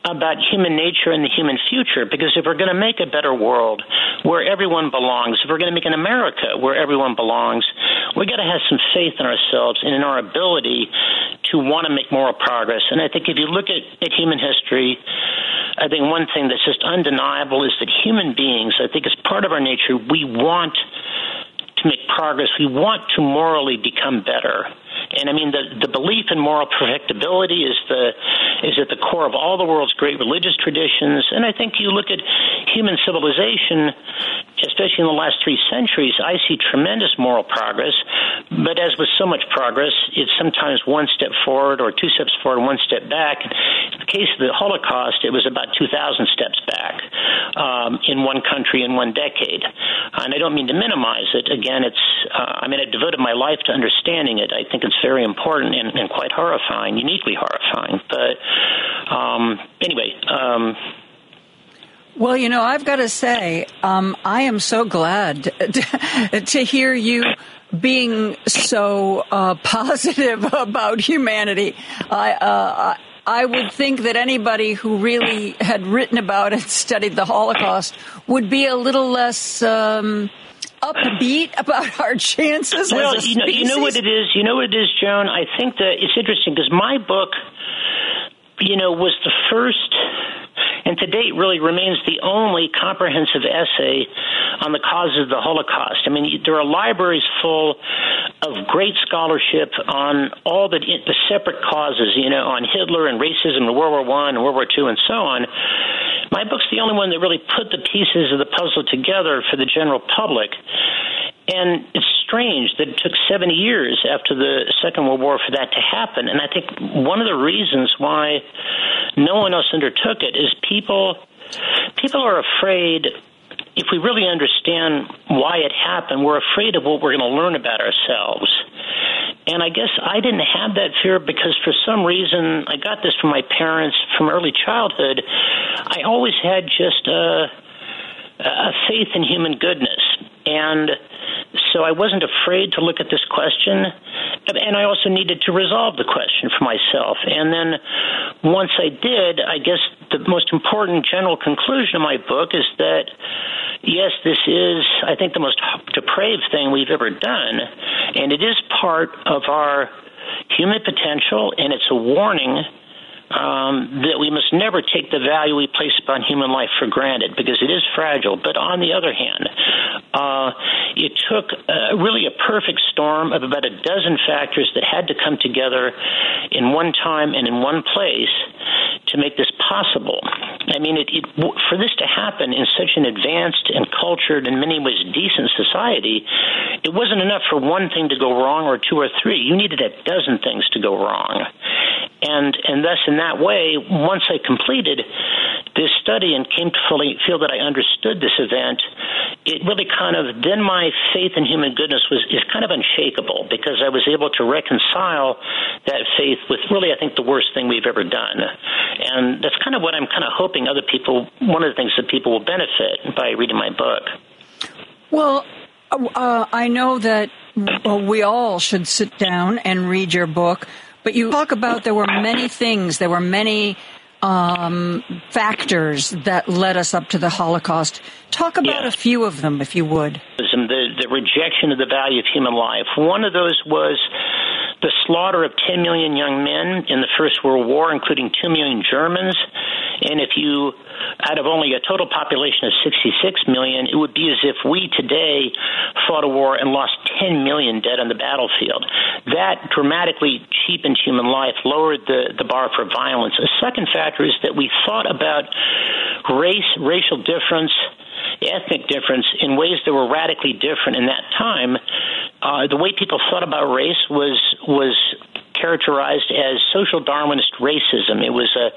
about 0.05 0.38
human 0.40 0.76
nature 0.76 1.12
and 1.12 1.24
the 1.24 1.28
human 1.28 1.59
future. 1.68 2.07
Because 2.07 2.32
if 2.36 2.46
we're 2.46 2.57
going 2.57 2.72
to 2.72 2.78
make 2.78 3.00
a 3.00 3.07
better 3.07 3.34
world 3.34 3.82
where 4.22 4.40
everyone 4.40 4.90
belongs, 4.90 5.40
if 5.44 5.50
we're 5.50 5.59
going 5.59 5.68
to 5.70 5.76
make 5.76 5.84
an 5.84 5.92
America 5.92 6.57
where 6.57 6.74
everyone 6.74 7.14
belongs, 7.14 7.66
we 8.16 8.24
got 8.24 8.40
to 8.40 8.48
have 8.48 8.64
some 8.70 8.78
faith 8.94 9.14
in 9.18 9.26
ourselves 9.26 9.80
and 9.82 9.94
in 9.94 10.02
our 10.02 10.18
ability 10.18 10.88
to 11.50 11.59
want 11.59 11.86
to 11.86 11.92
make 11.92 12.09
moral 12.11 12.32
progress. 12.32 12.82
And 12.90 13.02
I 13.02 13.09
think 13.09 13.28
if 13.28 13.36
you 13.36 13.44
look 13.44 13.68
at, 13.68 13.82
at 14.00 14.12
human 14.16 14.38
history, 14.38 14.96
I 15.76 15.88
think 15.88 16.09
one 16.09 16.26
thing 16.32 16.48
that's 16.48 16.64
just 16.64 16.82
undeniable 16.84 17.64
is 17.64 17.72
that 17.80 17.90
human 17.90 18.34
beings, 18.34 18.78
I 18.80 18.86
think, 18.88 19.07
as 19.07 19.14
part 19.26 19.44
of 19.44 19.52
our 19.52 19.61
nature, 19.61 19.98
we 19.98 20.24
want 20.24 20.78
to 21.85 21.89
make 21.89 22.09
progress. 22.09 22.49
We 22.59 22.66
want 22.66 23.03
to 23.16 23.20
morally 23.20 23.76
become 23.76 24.24
better. 24.24 24.64
And 25.12 25.28
I 25.28 25.32
mean, 25.32 25.53
the, 25.53 25.87
the 25.87 25.93
belief 25.93 26.32
in 26.32 26.41
moral 26.41 26.66
perfectibility 26.66 27.68
is 27.68 27.76
the 27.89 28.16
is 28.64 28.80
at 28.80 28.89
the 28.89 28.97
core 28.97 29.28
of 29.28 29.37
all 29.37 29.61
the 29.61 29.68
world's 29.68 29.93
great 29.93 30.18
religious 30.18 30.57
traditions. 30.57 31.28
And 31.30 31.45
I 31.45 31.53
think 31.53 31.74
you 31.78 31.93
look 31.93 32.09
at 32.09 32.24
human 32.72 32.97
civilization, 33.05 33.93
especially 34.67 35.05
in 35.05 35.11
the 35.11 35.17
last 35.17 35.37
three 35.45 35.59
centuries, 35.71 36.15
I 36.19 36.41
see 36.49 36.57
tremendous 36.57 37.15
moral 37.19 37.45
progress. 37.45 37.95
But 38.51 38.79
as 38.81 38.97
with 38.99 39.09
so 39.19 39.27
much 39.27 39.45
progress, 39.51 39.93
it's 40.17 40.33
sometimes 40.39 40.83
one 40.87 41.07
step 41.15 41.31
forward 41.45 41.81
or 41.81 41.93
two 41.93 42.09
steps 42.09 42.33
forward, 42.43 42.65
one 42.65 42.79
step 42.85 43.09
back. 43.09 43.45
In 43.45 44.01
the 44.01 44.11
case 44.11 44.29
of 44.35 44.41
the 44.41 44.53
Holocaust, 44.53 45.25
it 45.25 45.31
was 45.31 45.47
about 45.47 45.73
2,000 45.79 45.93
steps 46.33 46.61
back 46.67 47.01
um, 47.57 47.99
in 48.07 48.25
one 48.25 48.43
country 48.43 48.83
in 48.83 48.95
one 48.97 49.12
decade. 49.12 49.62
And 49.62 50.35
I 50.35 50.39
don't 50.39 50.55
mean 50.55 50.69
to 50.69 50.77
minimize 50.77 51.31
it. 51.35 51.51
Again, 51.51 51.85
it's 51.85 52.05
uh, 52.33 52.65
I 52.65 52.69
mean 52.69 52.81
I 52.81 52.89
devoted 52.91 53.21
my 53.21 53.33
life 53.33 53.59
to 53.67 53.73
understanding 53.73 54.39
it. 54.39 54.53
I 54.53 54.69
think 54.71 54.85
it's 54.85 54.97
very 55.03 55.25
important 55.25 55.75
and, 55.75 55.93
and 55.95 56.09
quite 56.11 56.33
horrifying, 56.33 56.97
uniquely 56.97 57.35
horrifying. 57.37 58.01
But 58.09 58.39
um, 59.12 59.59
anyway. 59.81 60.15
Um, 60.29 60.77
well, 62.17 62.37
you 62.37 62.49
know, 62.49 62.62
I've 62.62 62.85
got 62.85 62.97
to 62.97 63.09
say, 63.09 63.67
um, 63.83 64.17
I 64.25 64.43
am 64.43 64.61
so 64.61 64.85
glad 64.85 65.45
to, 65.45 66.41
to 66.47 66.65
hear 66.65 66.95
you 66.95 67.25
being 67.79 68.37
so 68.47 69.25
uh, 69.31 69.57
positive 69.57 70.45
about 70.53 71.01
humanity. 71.01 71.75
I, 72.11 72.33
uh, 72.33 72.97
I 73.27 73.47
would 73.47 73.73
think 73.73 74.03
that 74.03 74.17
anybody 74.17 74.75
who 74.75 74.99
really 74.99 75.57
had 75.61 75.87
written 75.87 76.19
about 76.19 76.53
and 76.53 76.62
studied 76.85 77.17
the 77.17 77.25
Holocaust 77.25 77.97
would 78.27 78.49
be 78.51 78.67
a 78.67 78.77
little 78.77 79.11
less. 79.11 79.62
Um, 79.62 80.31
upbeat 80.83 81.51
about 81.57 81.99
our 81.99 82.15
chances? 82.15 82.93
Well, 82.93 83.19
you 83.19 83.37
know, 83.37 83.47
you 83.47 83.65
know 83.65 83.79
what 83.79 83.97
it 83.97 84.07
is. 84.07 84.29
You 84.35 84.43
know 84.45 84.57
what 84.57 84.65
it 84.65 84.77
is, 84.77 84.91
Joan. 85.01 85.29
I 85.29 85.45
think 85.57 85.77
that 85.77 85.95
it's 85.99 86.12
interesting 86.15 86.53
because 86.53 86.71
my 86.71 86.99
book, 86.99 87.31
you 88.61 88.77
know, 88.77 88.93
was 88.93 89.17
the 89.25 89.33
first 89.51 89.97
and 90.85 90.99
to 90.99 91.07
date 91.07 91.35
really 91.35 91.61
remains 91.61 91.99
the 92.07 92.20
only 92.22 92.68
comprehensive 92.68 93.43
essay 93.43 94.07
on 94.61 94.72
the 94.72 94.80
causes 94.80 95.24
of 95.24 95.28
the 95.28 95.41
Holocaust. 95.41 96.05
I 96.07 96.11
mean, 96.11 96.43
there 96.45 96.61
are 96.61 96.64
libraries 96.64 97.24
full 97.43 97.76
of 98.43 98.66
great 98.68 98.95
scholarship 99.03 99.72
on 99.89 100.30
all 100.45 100.68
the, 100.68 100.78
the 100.78 101.16
separate 101.28 101.62
causes, 101.64 102.12
you 102.16 102.28
know, 102.28 102.45
on 102.45 102.64
Hitler 102.64 103.09
and 103.09 103.20
racism 103.20 103.64
and 103.64 103.76
World 103.76 103.93
War 103.93 104.05
One 104.05 104.37
and 104.37 104.45
World 104.45 104.55
War 104.55 104.66
Two 104.68 104.87
and 104.87 104.99
so 105.09 105.14
on. 105.14 105.47
My 106.30 106.45
book's 106.45 106.66
the 106.70 106.80
only 106.80 106.95
one 106.95 107.11
that 107.11 107.20
really 107.20 107.39
put 107.39 107.70
the 107.70 107.78
pieces 107.78 108.32
of 108.32 108.39
the 108.39 108.49
puzzle 108.49 108.85
together 108.85 109.43
for 109.51 109.57
the 109.57 109.66
general 109.66 110.01
public. 110.01 110.51
And 111.47 111.84
it's 111.95 112.07
strange 112.24 112.70
that 112.78 112.88
it 112.88 112.97
took 112.97 113.12
70 113.28 113.53
years 113.53 114.05
after 114.11 114.34
the 114.34 114.72
Second 114.82 115.07
World 115.07 115.20
War 115.20 115.38
for 115.38 115.53
that 115.53 115.72
to 115.72 115.80
happen. 115.80 116.28
And 116.28 116.40
I 116.40 116.49
think 116.49 116.70
one 116.80 117.20
of 117.20 117.26
the 117.26 117.34
reasons 117.36 117.95
why 117.99 118.40
no 119.16 119.36
one 119.36 119.53
else 119.53 119.66
undertook 119.72 120.22
it 120.22 120.36
is 120.36 120.55
people 120.66 121.16
people 121.97 122.22
are 122.22 122.40
afraid 122.40 123.07
if 123.76 123.86
we 123.90 123.99
really 123.99 124.26
understand 124.26 125.11
why 125.28 125.59
it 125.59 125.72
happened, 125.72 126.24
we're 126.24 126.38
afraid 126.38 126.76
of 126.76 126.84
what 126.84 127.03
we're 127.03 127.16
going 127.16 127.30
to 127.30 127.36
learn 127.36 127.55
about 127.57 127.80
ourselves. 127.80 128.51
And 129.47 129.62
I 129.62 129.68
guess 129.68 129.90
I 130.01 130.20
didn't 130.20 130.47
have 130.47 130.74
that 130.76 130.90
fear 131.03 131.18
because 131.18 131.59
for 131.64 131.74
some 131.84 132.05
reason, 132.05 132.64
I 132.66 132.76
got 132.76 133.03
this 133.03 133.14
from 133.20 133.30
my 133.30 133.42
parents 133.42 133.97
from 134.16 134.28
early 134.30 134.53
childhood. 134.53 135.22
I 135.76 136.03
always 136.07 136.34
had 136.42 136.66
just 136.66 137.07
a, 137.07 137.47
a 138.40 138.72
faith 138.88 139.09
in 139.14 139.22
human 139.22 139.59
goodness. 139.59 140.01
And 140.47 140.90
so 141.72 141.82
I 141.82 141.92
wasn't 141.92 142.22
afraid 142.22 142.72
to 142.72 142.80
look 142.80 143.01
at 143.01 143.07
this 143.11 143.24
question, 143.30 143.86
and 144.47 144.76
I 144.76 144.84
also 144.84 145.09
needed 145.09 145.42
to 145.42 145.53
resolve 145.53 145.97
the 145.97 146.05
question 146.05 146.51
for 146.57 146.64
myself. 146.64 147.16
And 147.24 147.53
then 147.53 147.80
once 148.42 148.72
I 148.78 148.88
did, 148.88 149.40
I 149.40 149.59
guess 149.59 149.80
the 150.11 150.18
most 150.28 150.53
important 150.53 151.07
general 151.07 151.36
conclusion 151.36 151.97
of 151.97 152.03
my 152.03 152.18
book 152.18 152.51
is 152.53 152.66
that 152.78 153.11
yes, 153.82 154.12
this 154.24 154.38
is, 154.47 154.84
I 155.07 155.14
think, 155.16 155.32
the 155.32 155.40
most 155.40 155.61
depraved 155.92 156.45
thing 156.51 156.70
we've 156.72 156.90
ever 156.90 157.11
done, 157.11 157.61
and 158.14 158.32
it 158.32 158.42
is 158.42 158.57
part 158.80 159.11
of 159.26 159.45
our 159.49 159.90
human 160.57 160.80
potential, 160.84 161.53
and 161.57 161.72
it's 161.72 161.88
a 161.90 161.97
warning 161.97 162.64
um, 163.31 164.05
that 164.05 164.18
we 164.20 164.31
must 164.31 164.53
never 164.53 164.83
take 164.83 165.11
the 165.11 165.18
value 165.18 165.57
we 165.57 165.66
place 165.66 165.97
upon 166.03 166.22
human 166.22 166.51
life 166.51 166.70
for 166.79 166.87
granted 166.87 167.37
because 167.37 167.59
it 167.62 167.70
is 167.70 167.83
fragile. 167.95 168.37
But 168.37 168.57
on 168.57 168.81
the 168.81 168.93
other 168.93 169.12
hand, 169.12 169.49
uh, 170.12 170.51
it 170.97 171.12
took 171.29 171.51
uh, 171.53 171.97
really 171.97 172.27
a 172.27 172.35
perfect 172.47 172.81
storm 172.93 173.33
of 173.33 173.43
about 173.43 173.64
a 173.64 173.70
dozen 173.70 174.18
factors 174.27 174.70
that 174.75 174.85
had 174.85 175.09
to 175.09 175.14
come 175.14 175.39
together 175.41 175.93
in 176.51 176.72
one 176.72 176.93
time 176.93 177.35
and 177.35 177.49
in 177.49 177.61
one 177.61 177.83
place 177.83 178.33
to 179.09 179.18
make 179.18 179.37
this 179.37 179.51
possible. 179.59 180.20
I 180.22 180.79
mean, 180.79 180.97
it, 180.97 181.11
it, 181.12 181.25
for 181.37 181.77
this 181.77 181.93
to 181.99 182.07
happen 182.07 182.53
in 182.53 182.66
such 182.79 182.97
an 182.97 183.05
advanced 183.05 183.70
and 183.75 183.87
cultured, 183.91 184.47
in 184.47 184.61
many 184.61 184.81
ways 184.81 184.99
decent 185.12 185.51
society, 185.57 186.25
it 186.83 186.93
wasn't 186.93 187.20
enough 187.20 187.43
for 187.51 187.61
one 187.61 187.91
thing 187.91 188.09
to 188.09 188.18
go 188.18 188.33
wrong 188.33 188.64
or 188.64 188.79
two 188.79 188.97
or 188.97 189.09
three. 189.22 189.39
You 189.39 189.57
needed 189.57 189.81
a 189.81 189.91
dozen 190.05 190.39
things 190.39 190.68
to 190.72 190.81
go 190.81 190.97
wrong. 190.97 191.47
And, 192.22 192.57
and 192.64 192.85
thus, 192.85 192.99
in 193.07 193.14
that 193.19 193.39
way, 193.39 193.77
once 193.79 194.25
I 194.29 194.39
completed 194.45 195.03
this 195.75 195.91
study 196.01 196.35
and 196.35 196.47
came 196.49 196.71
to 196.71 196.81
fully 196.89 197.19
feel 197.27 197.39
that 197.41 197.51
I 197.51 197.59
understood 197.59 198.21
this 198.23 198.35
event, 198.39 198.81
it 199.45 199.61
really 199.67 199.87
kind 199.91 200.15
of, 200.17 200.43
then 200.43 200.62
my 200.62 200.91
faith 201.12 201.33
in 201.37 201.45
human 201.45 201.75
goodness 201.75 202.07
was, 202.11 202.25
is 202.31 202.41
kind 202.53 202.65
of 202.65 202.71
unshakable 202.71 203.47
because 203.51 203.83
I 203.85 203.91
was 203.91 204.07
able 204.07 204.31
to 204.39 204.45
reconcile 204.45 205.37
that 205.87 206.07
faith 206.17 206.39
with 206.49 206.61
really, 206.71 206.93
I 206.93 206.99
think, 206.99 207.17
the 207.17 207.27
worst 207.27 207.53
thing 207.55 207.69
we've 207.69 207.87
ever 207.87 208.05
done. 208.05 208.39
And 208.41 209.43
that's 209.43 209.57
kind 209.62 209.75
of 209.75 209.83
what 209.83 209.95
I'm 209.95 210.07
kind 210.07 210.25
of 210.25 210.33
hoping 210.33 210.69
other 210.69 210.83
people, 210.83 211.29
one 211.41 211.62
of 211.62 211.71
the 211.71 211.77
things 211.77 211.93
that 211.97 212.09
people 212.09 212.33
will 212.33 212.47
benefit 212.47 213.15
by 213.17 213.31
reading 213.37 213.57
my 213.57 213.71
book. 213.71 214.03
Well, 215.11 215.45
uh, 215.91 216.47
I 216.53 216.69
know 216.69 216.99
that 216.99 217.31
we 217.85 218.23
all 218.23 218.59
should 218.59 218.87
sit 218.89 219.19
down 219.19 219.59
and 219.59 219.89
read 219.89 220.12
your 220.12 220.27
book, 220.27 220.67
but 221.05 221.14
you 221.14 221.30
talk 221.30 221.52
about 221.52 221.84
there 221.84 221.94
were 221.94 222.07
many 222.07 222.48
things, 222.48 222.98
there 222.98 223.11
were 223.11 223.20
many 223.20 223.76
um, 224.24 225.05
factors 225.30 226.11
that 226.24 226.48
led 226.48 226.76
us 226.76 226.94
up 226.94 227.11
to 227.11 227.18
the 227.18 227.28
Holocaust. 227.28 228.00
Talk 228.30 228.57
about 228.57 228.86
a 228.86 228.90
few 228.90 229.24
of 229.24 229.42
them, 229.42 229.61
if 229.61 229.76
you 229.76 229.84
would. 229.84 230.20
The, 230.38 230.94
the 230.98 231.09
rejection 231.09 231.72
of 231.72 231.78
the 231.78 231.86
value 231.86 232.20
of 232.20 232.26
human 232.32 232.55
life. 232.55 232.86
One 232.96 233.22
of 233.24 233.34
those 233.34 233.61
was 233.66 234.00
the 234.85 234.93
slaughter 235.09 235.43
of 235.49 235.57
10 235.64 235.80
million 235.80 236.12
young 236.12 236.45
men 236.45 236.85
in 236.93 237.01
the 237.01 237.09
First 237.16 237.41
World 237.41 237.64
War, 237.64 237.89
including 237.89 238.28
2 238.37 238.53
million 238.53 238.85
Germans. 238.85 239.32
And 240.05 240.20
if 240.20 240.37
you 240.37 240.76
out 241.24 241.41
of 241.41 241.47
only 241.49 241.72
a 241.72 241.80
total 241.80 242.05
population 242.05 242.68
of 242.68 242.72
66 242.85 243.49
million, 243.49 243.89
it 243.89 243.97
would 243.97 244.12
be 244.12 244.28
as 244.28 244.45
if 244.45 244.61
we 244.61 244.93
today 244.93 245.49
fought 246.05 246.24
a 246.24 246.28
war 246.28 246.53
and 246.53 246.68
lost 246.68 246.93
10 247.16 247.49
million 247.49 247.80
dead 247.80 247.97
on 247.97 248.12
the 248.12 248.14
battlefield. 248.14 248.85
That 249.32 249.72
dramatically 249.72 250.45
cheapened 250.68 251.01
human 251.01 251.32
life, 251.32 251.57
lowered 251.64 252.05
the, 252.05 252.37
the 252.37 252.45
bar 252.45 252.68
for 252.76 252.85
violence. 252.85 253.41
A 253.41 253.49
second 253.64 253.89
factor 253.89 254.28
is 254.28 254.37
that 254.45 254.53
we 254.53 254.68
thought 254.85 255.09
about 255.09 255.49
race, 256.28 256.68
racial 256.76 257.24
difference, 257.24 257.72
ethnic 258.51 258.88
difference 258.88 259.26
in 259.40 259.57
ways 259.57 259.78
that 259.84 259.92
were 259.92 260.11
radically 260.11 260.53
different 260.53 260.97
in 260.97 261.07
that 261.07 261.24
time. 261.36 261.76
Uh, 262.42 262.66
the 262.66 262.76
way 262.76 262.92
people 262.97 263.18
thought 263.30 263.42
about 263.42 263.72
race 263.72 264.01
was 264.11 264.38
was 264.66 264.97
characterized 265.55 266.30
as 266.30 266.61
social 266.72 267.03
Darwinist 267.03 267.55
racism. 267.61 268.20
It 268.24 268.34
was 268.34 268.51
a, 268.59 268.68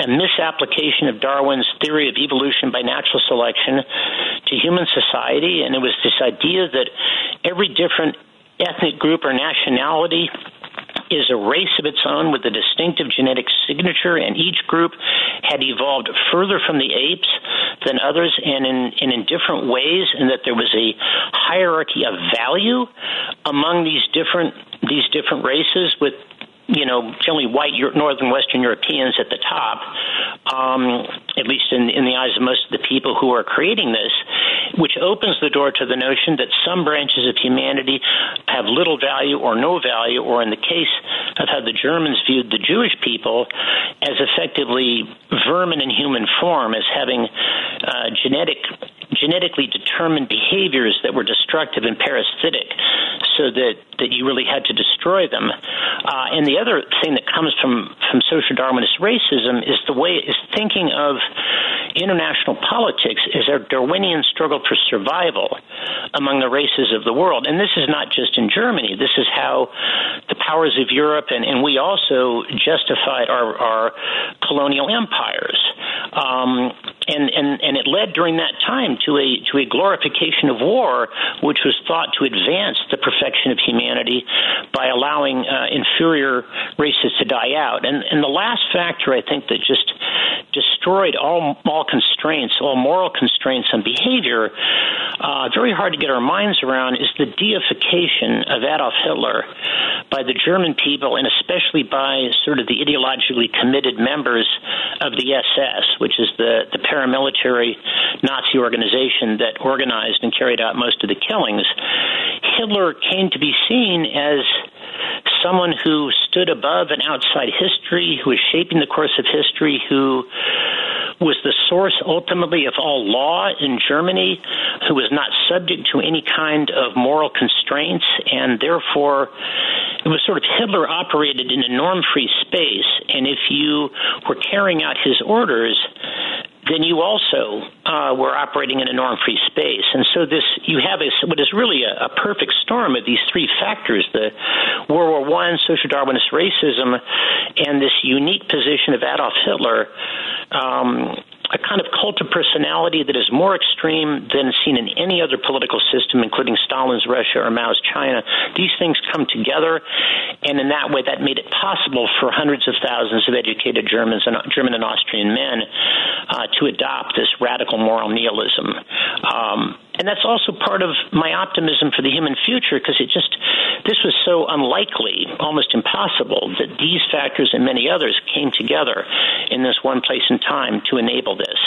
a 0.00 0.06
misapplication 0.06 1.08
of 1.08 1.20
Darwin's 1.20 1.68
theory 1.82 2.08
of 2.08 2.16
evolution 2.16 2.70
by 2.70 2.82
natural 2.82 3.20
selection 3.26 3.82
to 4.46 4.56
human 4.56 4.86
society, 4.94 5.62
and 5.62 5.74
it 5.74 5.82
was 5.82 5.94
this 6.04 6.16
idea 6.22 6.68
that 6.70 6.88
every 7.44 7.68
different 7.68 8.16
ethnic 8.60 8.98
group 8.98 9.24
or 9.24 9.32
nationality 9.32 10.30
is 11.10 11.28
a 11.30 11.36
race 11.36 11.74
of 11.78 11.84
its 11.84 11.98
own 12.06 12.32
with 12.32 12.44
a 12.44 12.50
distinctive 12.50 13.10
genetic 13.10 13.46
signature, 13.66 14.16
and 14.16 14.36
each 14.36 14.66
group 14.66 14.92
had 15.42 15.62
evolved 15.62 16.08
further 16.32 16.60
from 16.64 16.78
the 16.78 16.94
apes 16.94 17.28
than 17.84 17.98
others 17.98 18.38
and 18.44 18.64
in, 18.66 18.92
and 19.00 19.12
in 19.12 19.26
different 19.26 19.68
ways, 19.68 20.06
and 20.18 20.30
that 20.30 20.40
there 20.44 20.54
was 20.54 20.70
a 20.74 20.94
hierarchy 21.32 22.04
of 22.06 22.14
value 22.34 22.86
among 23.44 23.84
these 23.84 24.02
different 24.12 24.54
these 24.88 25.04
different 25.12 25.44
races 25.44 25.94
with 26.00 26.14
you 26.70 26.86
know, 26.86 27.12
generally 27.24 27.46
white 27.46 27.72
northern 27.94 28.30
Western 28.30 28.62
Europeans 28.62 29.18
at 29.18 29.28
the 29.28 29.38
top, 29.42 29.82
um, 30.54 31.02
at 31.36 31.46
least 31.46 31.72
in, 31.72 31.90
in 31.90 32.04
the 32.04 32.14
eyes 32.14 32.36
of 32.36 32.42
most 32.42 32.66
of 32.66 32.72
the 32.72 32.86
people 32.86 33.16
who 33.18 33.34
are 33.34 33.42
creating 33.42 33.90
this, 33.92 34.12
which 34.78 34.94
opens 35.00 35.36
the 35.40 35.50
door 35.50 35.72
to 35.72 35.84
the 35.86 35.96
notion 35.96 36.36
that 36.38 36.46
some 36.64 36.84
branches 36.84 37.26
of 37.26 37.36
humanity 37.36 38.00
have 38.46 38.66
little 38.66 38.98
value 38.98 39.38
or 39.38 39.56
no 39.56 39.80
value, 39.80 40.22
or 40.22 40.42
in 40.42 40.50
the 40.50 40.60
case 40.60 40.94
of 41.38 41.48
how 41.48 41.60
the 41.60 41.74
Germans 41.74 42.22
viewed 42.26 42.50
the 42.50 42.58
Jewish 42.58 42.94
people, 43.02 43.46
as 44.02 44.14
effectively 44.22 45.02
vermin 45.46 45.80
in 45.80 45.90
human 45.90 46.26
form, 46.40 46.74
as 46.74 46.84
having 46.94 47.26
uh, 47.26 48.10
genetic 48.22 48.58
genetically 49.12 49.66
determined 49.66 50.28
behaviors 50.28 50.98
that 51.02 51.14
were 51.14 51.24
destructive 51.24 51.84
and 51.84 51.98
parasitic, 51.98 52.70
so 53.36 53.50
that 53.50 53.74
that 53.98 54.10
you 54.10 54.26
really 54.26 54.44
had 54.44 54.64
to 54.64 54.72
destroy 54.72 55.28
them. 55.28 55.50
Uh, 55.50 56.26
and 56.32 56.46
the 56.46 56.58
other 56.58 56.82
thing 57.02 57.14
that 57.14 57.26
comes 57.26 57.54
from 57.60 57.94
from 58.10 58.20
social 58.30 58.56
Darwinist 58.56 58.98
racism 59.00 59.62
is 59.62 59.78
the 59.86 59.92
way 59.92 60.20
is 60.20 60.36
thinking 60.54 60.90
of 60.94 61.16
international 61.96 62.56
politics 62.56 63.20
as 63.34 63.48
a 63.48 63.58
Darwinian 63.68 64.22
struggle 64.22 64.60
for 64.66 64.76
survival 64.88 65.58
among 66.14 66.40
the 66.40 66.48
races 66.48 66.94
of 66.94 67.04
the 67.04 67.12
world. 67.12 67.46
And 67.46 67.58
this 67.58 67.74
is 67.76 67.88
not 67.88 68.08
just 68.12 68.38
in 68.38 68.50
Germany. 68.52 68.94
This 68.98 69.14
is 69.18 69.26
how 69.34 69.68
the 70.28 70.36
powers 70.36 70.78
of 70.80 70.90
Europe 70.90 71.26
and, 71.30 71.44
and 71.44 71.62
we 71.62 71.78
also 71.78 72.42
justified 72.54 73.28
our, 73.28 73.56
our 73.58 73.92
colonial 74.46 74.88
empires. 74.88 75.58
Um, 76.12 76.72
and, 77.10 77.30
and, 77.30 77.60
and 77.62 77.76
it 77.76 77.86
led 77.86 78.12
during 78.14 78.36
that 78.36 78.54
time 78.66 78.98
to 79.06 79.18
a 79.18 79.42
to 79.52 79.58
a 79.58 79.66
glorification 79.66 80.48
of 80.48 80.60
war, 80.60 81.08
which 81.42 81.58
was 81.64 81.74
thought 81.86 82.14
to 82.18 82.24
advance 82.24 82.78
the 82.90 82.96
perfection 82.96 83.52
of 83.52 83.58
humanity 83.58 84.24
by 84.72 84.86
allowing 84.88 85.44
uh, 85.44 85.66
inferior 85.70 86.44
races 86.78 87.12
to 87.18 87.24
die 87.24 87.54
out. 87.56 87.84
And 87.84 88.04
and 88.04 88.22
the 88.22 88.32
last 88.32 88.62
factor 88.72 89.12
I 89.12 89.22
think 89.22 89.48
that 89.48 89.58
just 89.66 89.92
destroyed 90.52 91.16
all 91.16 91.58
all 91.66 91.84
constraints, 91.84 92.54
all 92.60 92.76
moral 92.76 93.10
constraints 93.10 93.68
on 93.72 93.82
behavior, 93.82 94.50
uh, 95.20 95.52
very 95.54 95.72
hard 95.72 95.92
to 95.92 95.98
get 95.98 96.08
our 96.08 96.20
minds 96.20 96.62
around, 96.62 96.96
is 96.96 97.12
the 97.18 97.28
deification 97.28 98.48
of 98.48 98.64
Adolf 98.64 98.94
Hitler 99.04 99.44
by 100.10 100.24
the 100.24 100.32
German 100.32 100.74
people 100.74 101.16
and 101.16 101.28
especially 101.28 101.84
by 101.84 102.32
sort 102.44 102.58
of 102.58 102.66
the 102.66 102.80
ideologically 102.80 103.52
committed 103.52 104.00
members 104.00 104.48
of 105.00 105.12
the 105.12 105.28
SS, 105.36 106.00
which 106.00 106.16
is 106.18 106.32
the 106.38 106.64
the 106.72 106.80
paramilitary 106.80 107.76
Nazi 108.24 108.58
organization 108.58 109.44
that 109.44 109.60
organized 109.60 110.24
and 110.24 110.32
carried 110.32 110.60
out 110.60 110.74
most 110.74 111.04
of 111.04 111.08
the 111.08 111.20
killings. 111.20 111.68
Hitler 112.56 112.94
came 112.94 113.28
to 113.30 113.38
be 113.38 113.52
seen 113.68 114.08
as 114.08 114.40
someone 115.44 115.72
who 115.84 116.10
stood 116.28 116.48
above 116.48 116.88
and 116.90 117.02
outside 117.04 117.48
history, 117.52 118.20
who 118.22 118.30
was 118.30 118.40
shaping 118.52 118.80
the 118.80 118.86
course 118.86 119.12
of 119.18 119.24
history, 119.28 119.82
who 119.88 120.24
was 121.20 121.36
the 121.44 121.52
source 121.68 122.00
ultimately 122.06 122.64
of 122.64 122.74
all 122.78 123.04
law 123.04 123.50
in 123.60 123.78
Germany, 123.86 124.40
who 124.88 124.94
was 124.94 125.12
not 125.12 125.28
subject 125.48 125.88
to 125.92 126.00
any 126.00 126.24
kind 126.24 126.70
of 126.70 126.96
moral 126.96 127.28
constraints, 127.28 128.06
and 128.32 128.58
therefore 128.58 129.28
it 130.04 130.08
was 130.08 130.22
sort 130.24 130.38
of 130.38 130.44
Hitler 130.58 130.88
operated 130.88 131.52
in 131.52 131.62
a 131.62 131.68
norm 131.76 132.00
free 132.14 132.28
space. 132.40 132.88
And 133.08 133.26
if 133.26 133.38
you 133.50 133.90
were 134.28 134.36
carrying 134.36 134.82
out 134.82 134.96
his 134.96 135.20
orders, 135.20 135.76
then 136.70 136.82
you 136.82 137.00
also 137.00 137.66
uh, 137.84 138.14
were 138.14 138.34
operating 138.34 138.80
in 138.80 138.88
a 138.88 138.92
norm-free 138.92 139.38
space. 139.46 139.84
And 139.92 140.06
so 140.14 140.24
this, 140.24 140.44
you 140.64 140.78
have 140.78 141.00
a, 141.00 141.10
what 141.26 141.40
is 141.40 141.52
really 141.52 141.82
a, 141.82 142.06
a 142.06 142.08
perfect 142.08 142.54
storm 142.62 142.96
of 142.96 143.04
these 143.04 143.18
three 143.32 143.48
factors: 143.60 144.06
the 144.12 144.30
World 144.88 145.10
War 145.10 145.24
One, 145.24 145.58
social 145.66 145.90
Darwinist 145.90 146.30
racism, 146.32 146.98
and 147.56 147.82
this 147.82 147.92
unique 148.02 148.48
position 148.48 148.94
of 148.94 149.02
Adolf 149.02 149.34
Hitler. 149.44 149.88
Um, 150.50 151.16
a 151.50 151.58
kind 151.58 151.80
of 151.80 151.86
cult 151.90 152.20
of 152.20 152.30
personality 152.30 153.02
that 153.02 153.16
is 153.16 153.28
more 153.32 153.54
extreme 153.56 154.28
than 154.30 154.52
seen 154.64 154.76
in 154.76 154.88
any 154.96 155.20
other 155.20 155.36
political 155.36 155.80
system, 155.90 156.22
including 156.22 156.56
Stalin's 156.64 157.06
Russia 157.06 157.42
or 157.42 157.50
Mao's 157.50 157.80
China. 157.82 158.22
These 158.56 158.70
things 158.78 158.96
come 159.12 159.26
together, 159.26 159.82
and 160.46 160.60
in 160.60 160.68
that 160.70 160.90
way, 160.90 161.02
that 161.02 161.20
made 161.20 161.38
it 161.38 161.50
possible 161.50 162.08
for 162.20 162.30
hundreds 162.30 162.68
of 162.68 162.74
thousands 162.78 163.26
of 163.28 163.34
educated 163.34 163.88
Germans 163.90 164.22
and 164.26 164.36
German 164.54 164.74
and 164.74 164.84
Austrian 164.84 165.34
men 165.34 165.66
uh, 166.28 166.46
to 166.58 166.66
adopt 166.66 167.16
this 167.16 167.28
radical 167.40 167.78
moral 167.78 168.08
nihilism. 168.08 168.70
Um, 169.26 169.78
and 169.98 170.06
that's 170.06 170.24
also 170.24 170.52
part 170.52 170.82
of 170.82 170.90
my 171.12 171.32
optimism 171.32 171.90
for 171.94 172.02
the 172.02 172.10
human 172.10 172.36
future 172.46 172.78
because 172.78 172.96
it 173.00 173.10
just 173.10 173.36
this 173.86 173.98
was 174.04 174.14
so 174.24 174.46
unlikely, 174.46 175.26
almost 175.40 175.74
impossible, 175.74 176.54
that 176.58 176.78
these 176.78 177.00
factors 177.10 177.50
and 177.52 177.64
many 177.64 177.88
others 177.88 178.20
came 178.32 178.50
together 178.52 179.06
in 179.50 179.62
this 179.62 179.78
one 179.82 180.00
place 180.00 180.22
and 180.28 180.40
time 180.40 180.82
to 180.90 180.98
enable 180.98 181.36
this. 181.36 181.58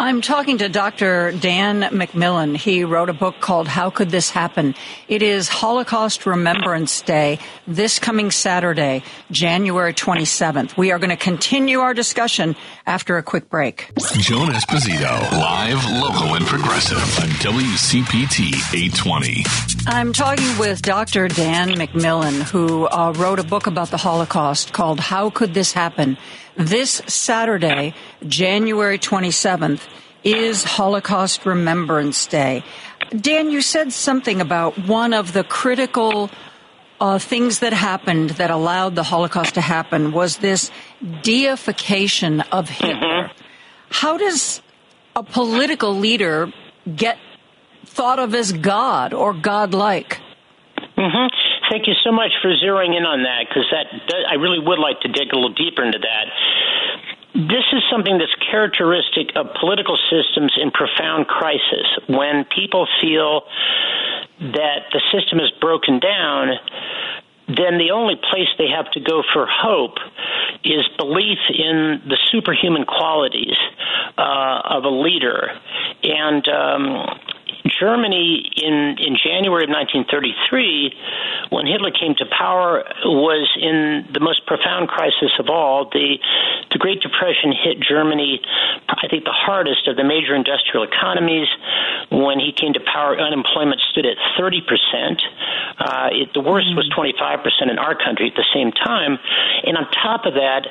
I'm 0.00 0.20
talking 0.20 0.58
to 0.58 0.68
Dr. 0.68 1.32
Dan 1.32 1.82
McMillan. 1.82 2.56
He 2.56 2.84
wrote 2.84 3.08
a 3.08 3.12
book 3.12 3.40
called 3.40 3.66
How 3.66 3.90
Could 3.90 4.10
This 4.10 4.30
Happen? 4.30 4.76
It 5.08 5.22
is 5.22 5.48
Holocaust 5.48 6.24
Remembrance 6.24 7.00
Day 7.00 7.40
this 7.66 7.98
coming 7.98 8.30
Saturday, 8.30 9.02
January 9.32 9.92
27th. 9.92 10.76
We 10.76 10.92
are 10.92 11.00
going 11.00 11.10
to 11.10 11.16
continue 11.16 11.80
our 11.80 11.94
discussion 11.94 12.54
after 12.86 13.16
a 13.16 13.24
quick 13.24 13.50
break. 13.50 13.90
Joan 14.20 14.50
Esposito, 14.50 15.32
live, 15.32 15.84
local, 15.90 16.36
and 16.36 16.46
progressive 16.46 16.98
on 17.18 17.28
WCPT 17.40 18.52
820. 18.72 19.44
I'm 19.88 20.12
talking 20.12 20.58
with 20.58 20.80
Dr. 20.80 21.26
Dan 21.26 21.70
McMillan, 21.70 22.42
who 22.42 22.86
uh, 22.86 23.12
wrote 23.16 23.40
a 23.40 23.44
book 23.44 23.66
about 23.66 23.90
the 23.90 23.96
Holocaust 23.96 24.72
called 24.72 25.00
How 25.00 25.30
Could 25.30 25.54
This 25.54 25.72
Happen? 25.72 26.16
This 26.58 27.00
Saturday, 27.06 27.94
January 28.26 28.98
27th, 28.98 29.80
is 30.24 30.64
Holocaust 30.64 31.46
Remembrance 31.46 32.26
Day. 32.26 32.64
Dan, 33.16 33.50
you 33.50 33.62
said 33.62 33.92
something 33.92 34.40
about 34.40 34.76
one 34.76 35.14
of 35.14 35.32
the 35.32 35.44
critical 35.44 36.30
uh, 37.00 37.18
things 37.18 37.60
that 37.60 37.72
happened 37.72 38.30
that 38.30 38.50
allowed 38.50 38.96
the 38.96 39.04
Holocaust 39.04 39.54
to 39.54 39.60
happen 39.60 40.12
was 40.12 40.38
this 40.38 40.70
deification 41.22 42.40
of 42.52 42.68
Hitler. 42.68 43.30
Mm-hmm. 43.30 43.42
How 43.90 44.18
does 44.18 44.60
a 45.14 45.22
political 45.22 45.94
leader 45.96 46.52
get 46.94 47.18
thought 47.86 48.18
of 48.18 48.34
as 48.34 48.52
God 48.52 49.14
or 49.14 49.32
godlike? 49.32 50.20
Mm-hmm. 50.98 51.27
Thank 51.70 51.86
you 51.86 51.94
so 52.02 52.12
much 52.12 52.32
for 52.40 52.48
zeroing 52.56 52.96
in 52.96 53.04
on 53.04 53.22
that 53.24 53.44
because 53.48 53.66
that, 53.70 53.86
I 54.28 54.34
really 54.34 54.58
would 54.58 54.78
like 54.78 55.00
to 55.00 55.08
dig 55.08 55.32
a 55.32 55.36
little 55.36 55.52
deeper 55.52 55.84
into 55.84 55.98
that. 55.98 56.26
This 57.34 57.64
is 57.72 57.82
something 57.90 58.16
that's 58.16 58.34
characteristic 58.50 59.36
of 59.36 59.52
political 59.60 59.98
systems 60.08 60.52
in 60.56 60.70
profound 60.70 61.28
crisis. 61.28 61.86
When 62.08 62.44
people 62.44 62.88
feel 63.00 63.42
that 64.40 64.88
the 64.92 65.02
system 65.12 65.38
is 65.40 65.52
broken 65.60 66.00
down, 66.00 66.56
then 67.48 67.78
the 67.78 67.92
only 67.92 68.16
place 68.16 68.48
they 68.58 68.68
have 68.68 68.90
to 68.92 69.00
go 69.00 69.22
for 69.32 69.46
hope 69.46 69.96
is 70.64 70.82
belief 70.96 71.38
in 71.48 72.00
the 72.08 72.18
superhuman 72.30 72.84
qualities 72.84 73.56
uh, 74.16 74.60
of 74.64 74.84
a 74.84 74.90
leader. 74.90 75.52
And 76.02 76.48
um, 76.48 77.18
Germany 77.66 78.50
in, 78.56 78.96
in 78.98 79.16
January 79.18 79.64
of 79.64 79.70
1933, 79.70 81.50
when 81.50 81.66
Hitler 81.66 81.90
came 81.90 82.14
to 82.16 82.26
power, 82.30 82.84
was 83.04 83.48
in 83.58 84.06
the 84.12 84.20
most 84.20 84.46
profound 84.46 84.88
crisis 84.88 85.32
of 85.38 85.48
all. 85.50 85.90
The, 85.90 86.18
the 86.70 86.78
Great 86.78 87.00
Depression 87.00 87.52
hit 87.52 87.80
Germany, 87.80 88.40
I 88.88 89.08
think, 89.08 89.24
the 89.24 89.34
hardest 89.34 89.88
of 89.88 89.96
the 89.96 90.04
major 90.04 90.34
industrial 90.34 90.84
economies. 90.86 91.48
When 92.10 92.38
he 92.38 92.52
came 92.52 92.72
to 92.74 92.80
power, 92.80 93.18
unemployment 93.18 93.80
stood 93.90 94.06
at 94.06 94.16
30 94.38 94.62
percent. 94.62 95.22
Uh, 95.78 96.10
the 96.34 96.40
worst 96.40 96.74
was 96.76 96.88
25 96.94 97.42
percent 97.42 97.70
in 97.70 97.78
our 97.78 97.94
country 97.94 98.28
at 98.30 98.36
the 98.36 98.46
same 98.54 98.72
time. 98.72 99.18
And 99.64 99.76
on 99.76 99.90
top 99.90 100.26
of 100.26 100.34
that, 100.34 100.66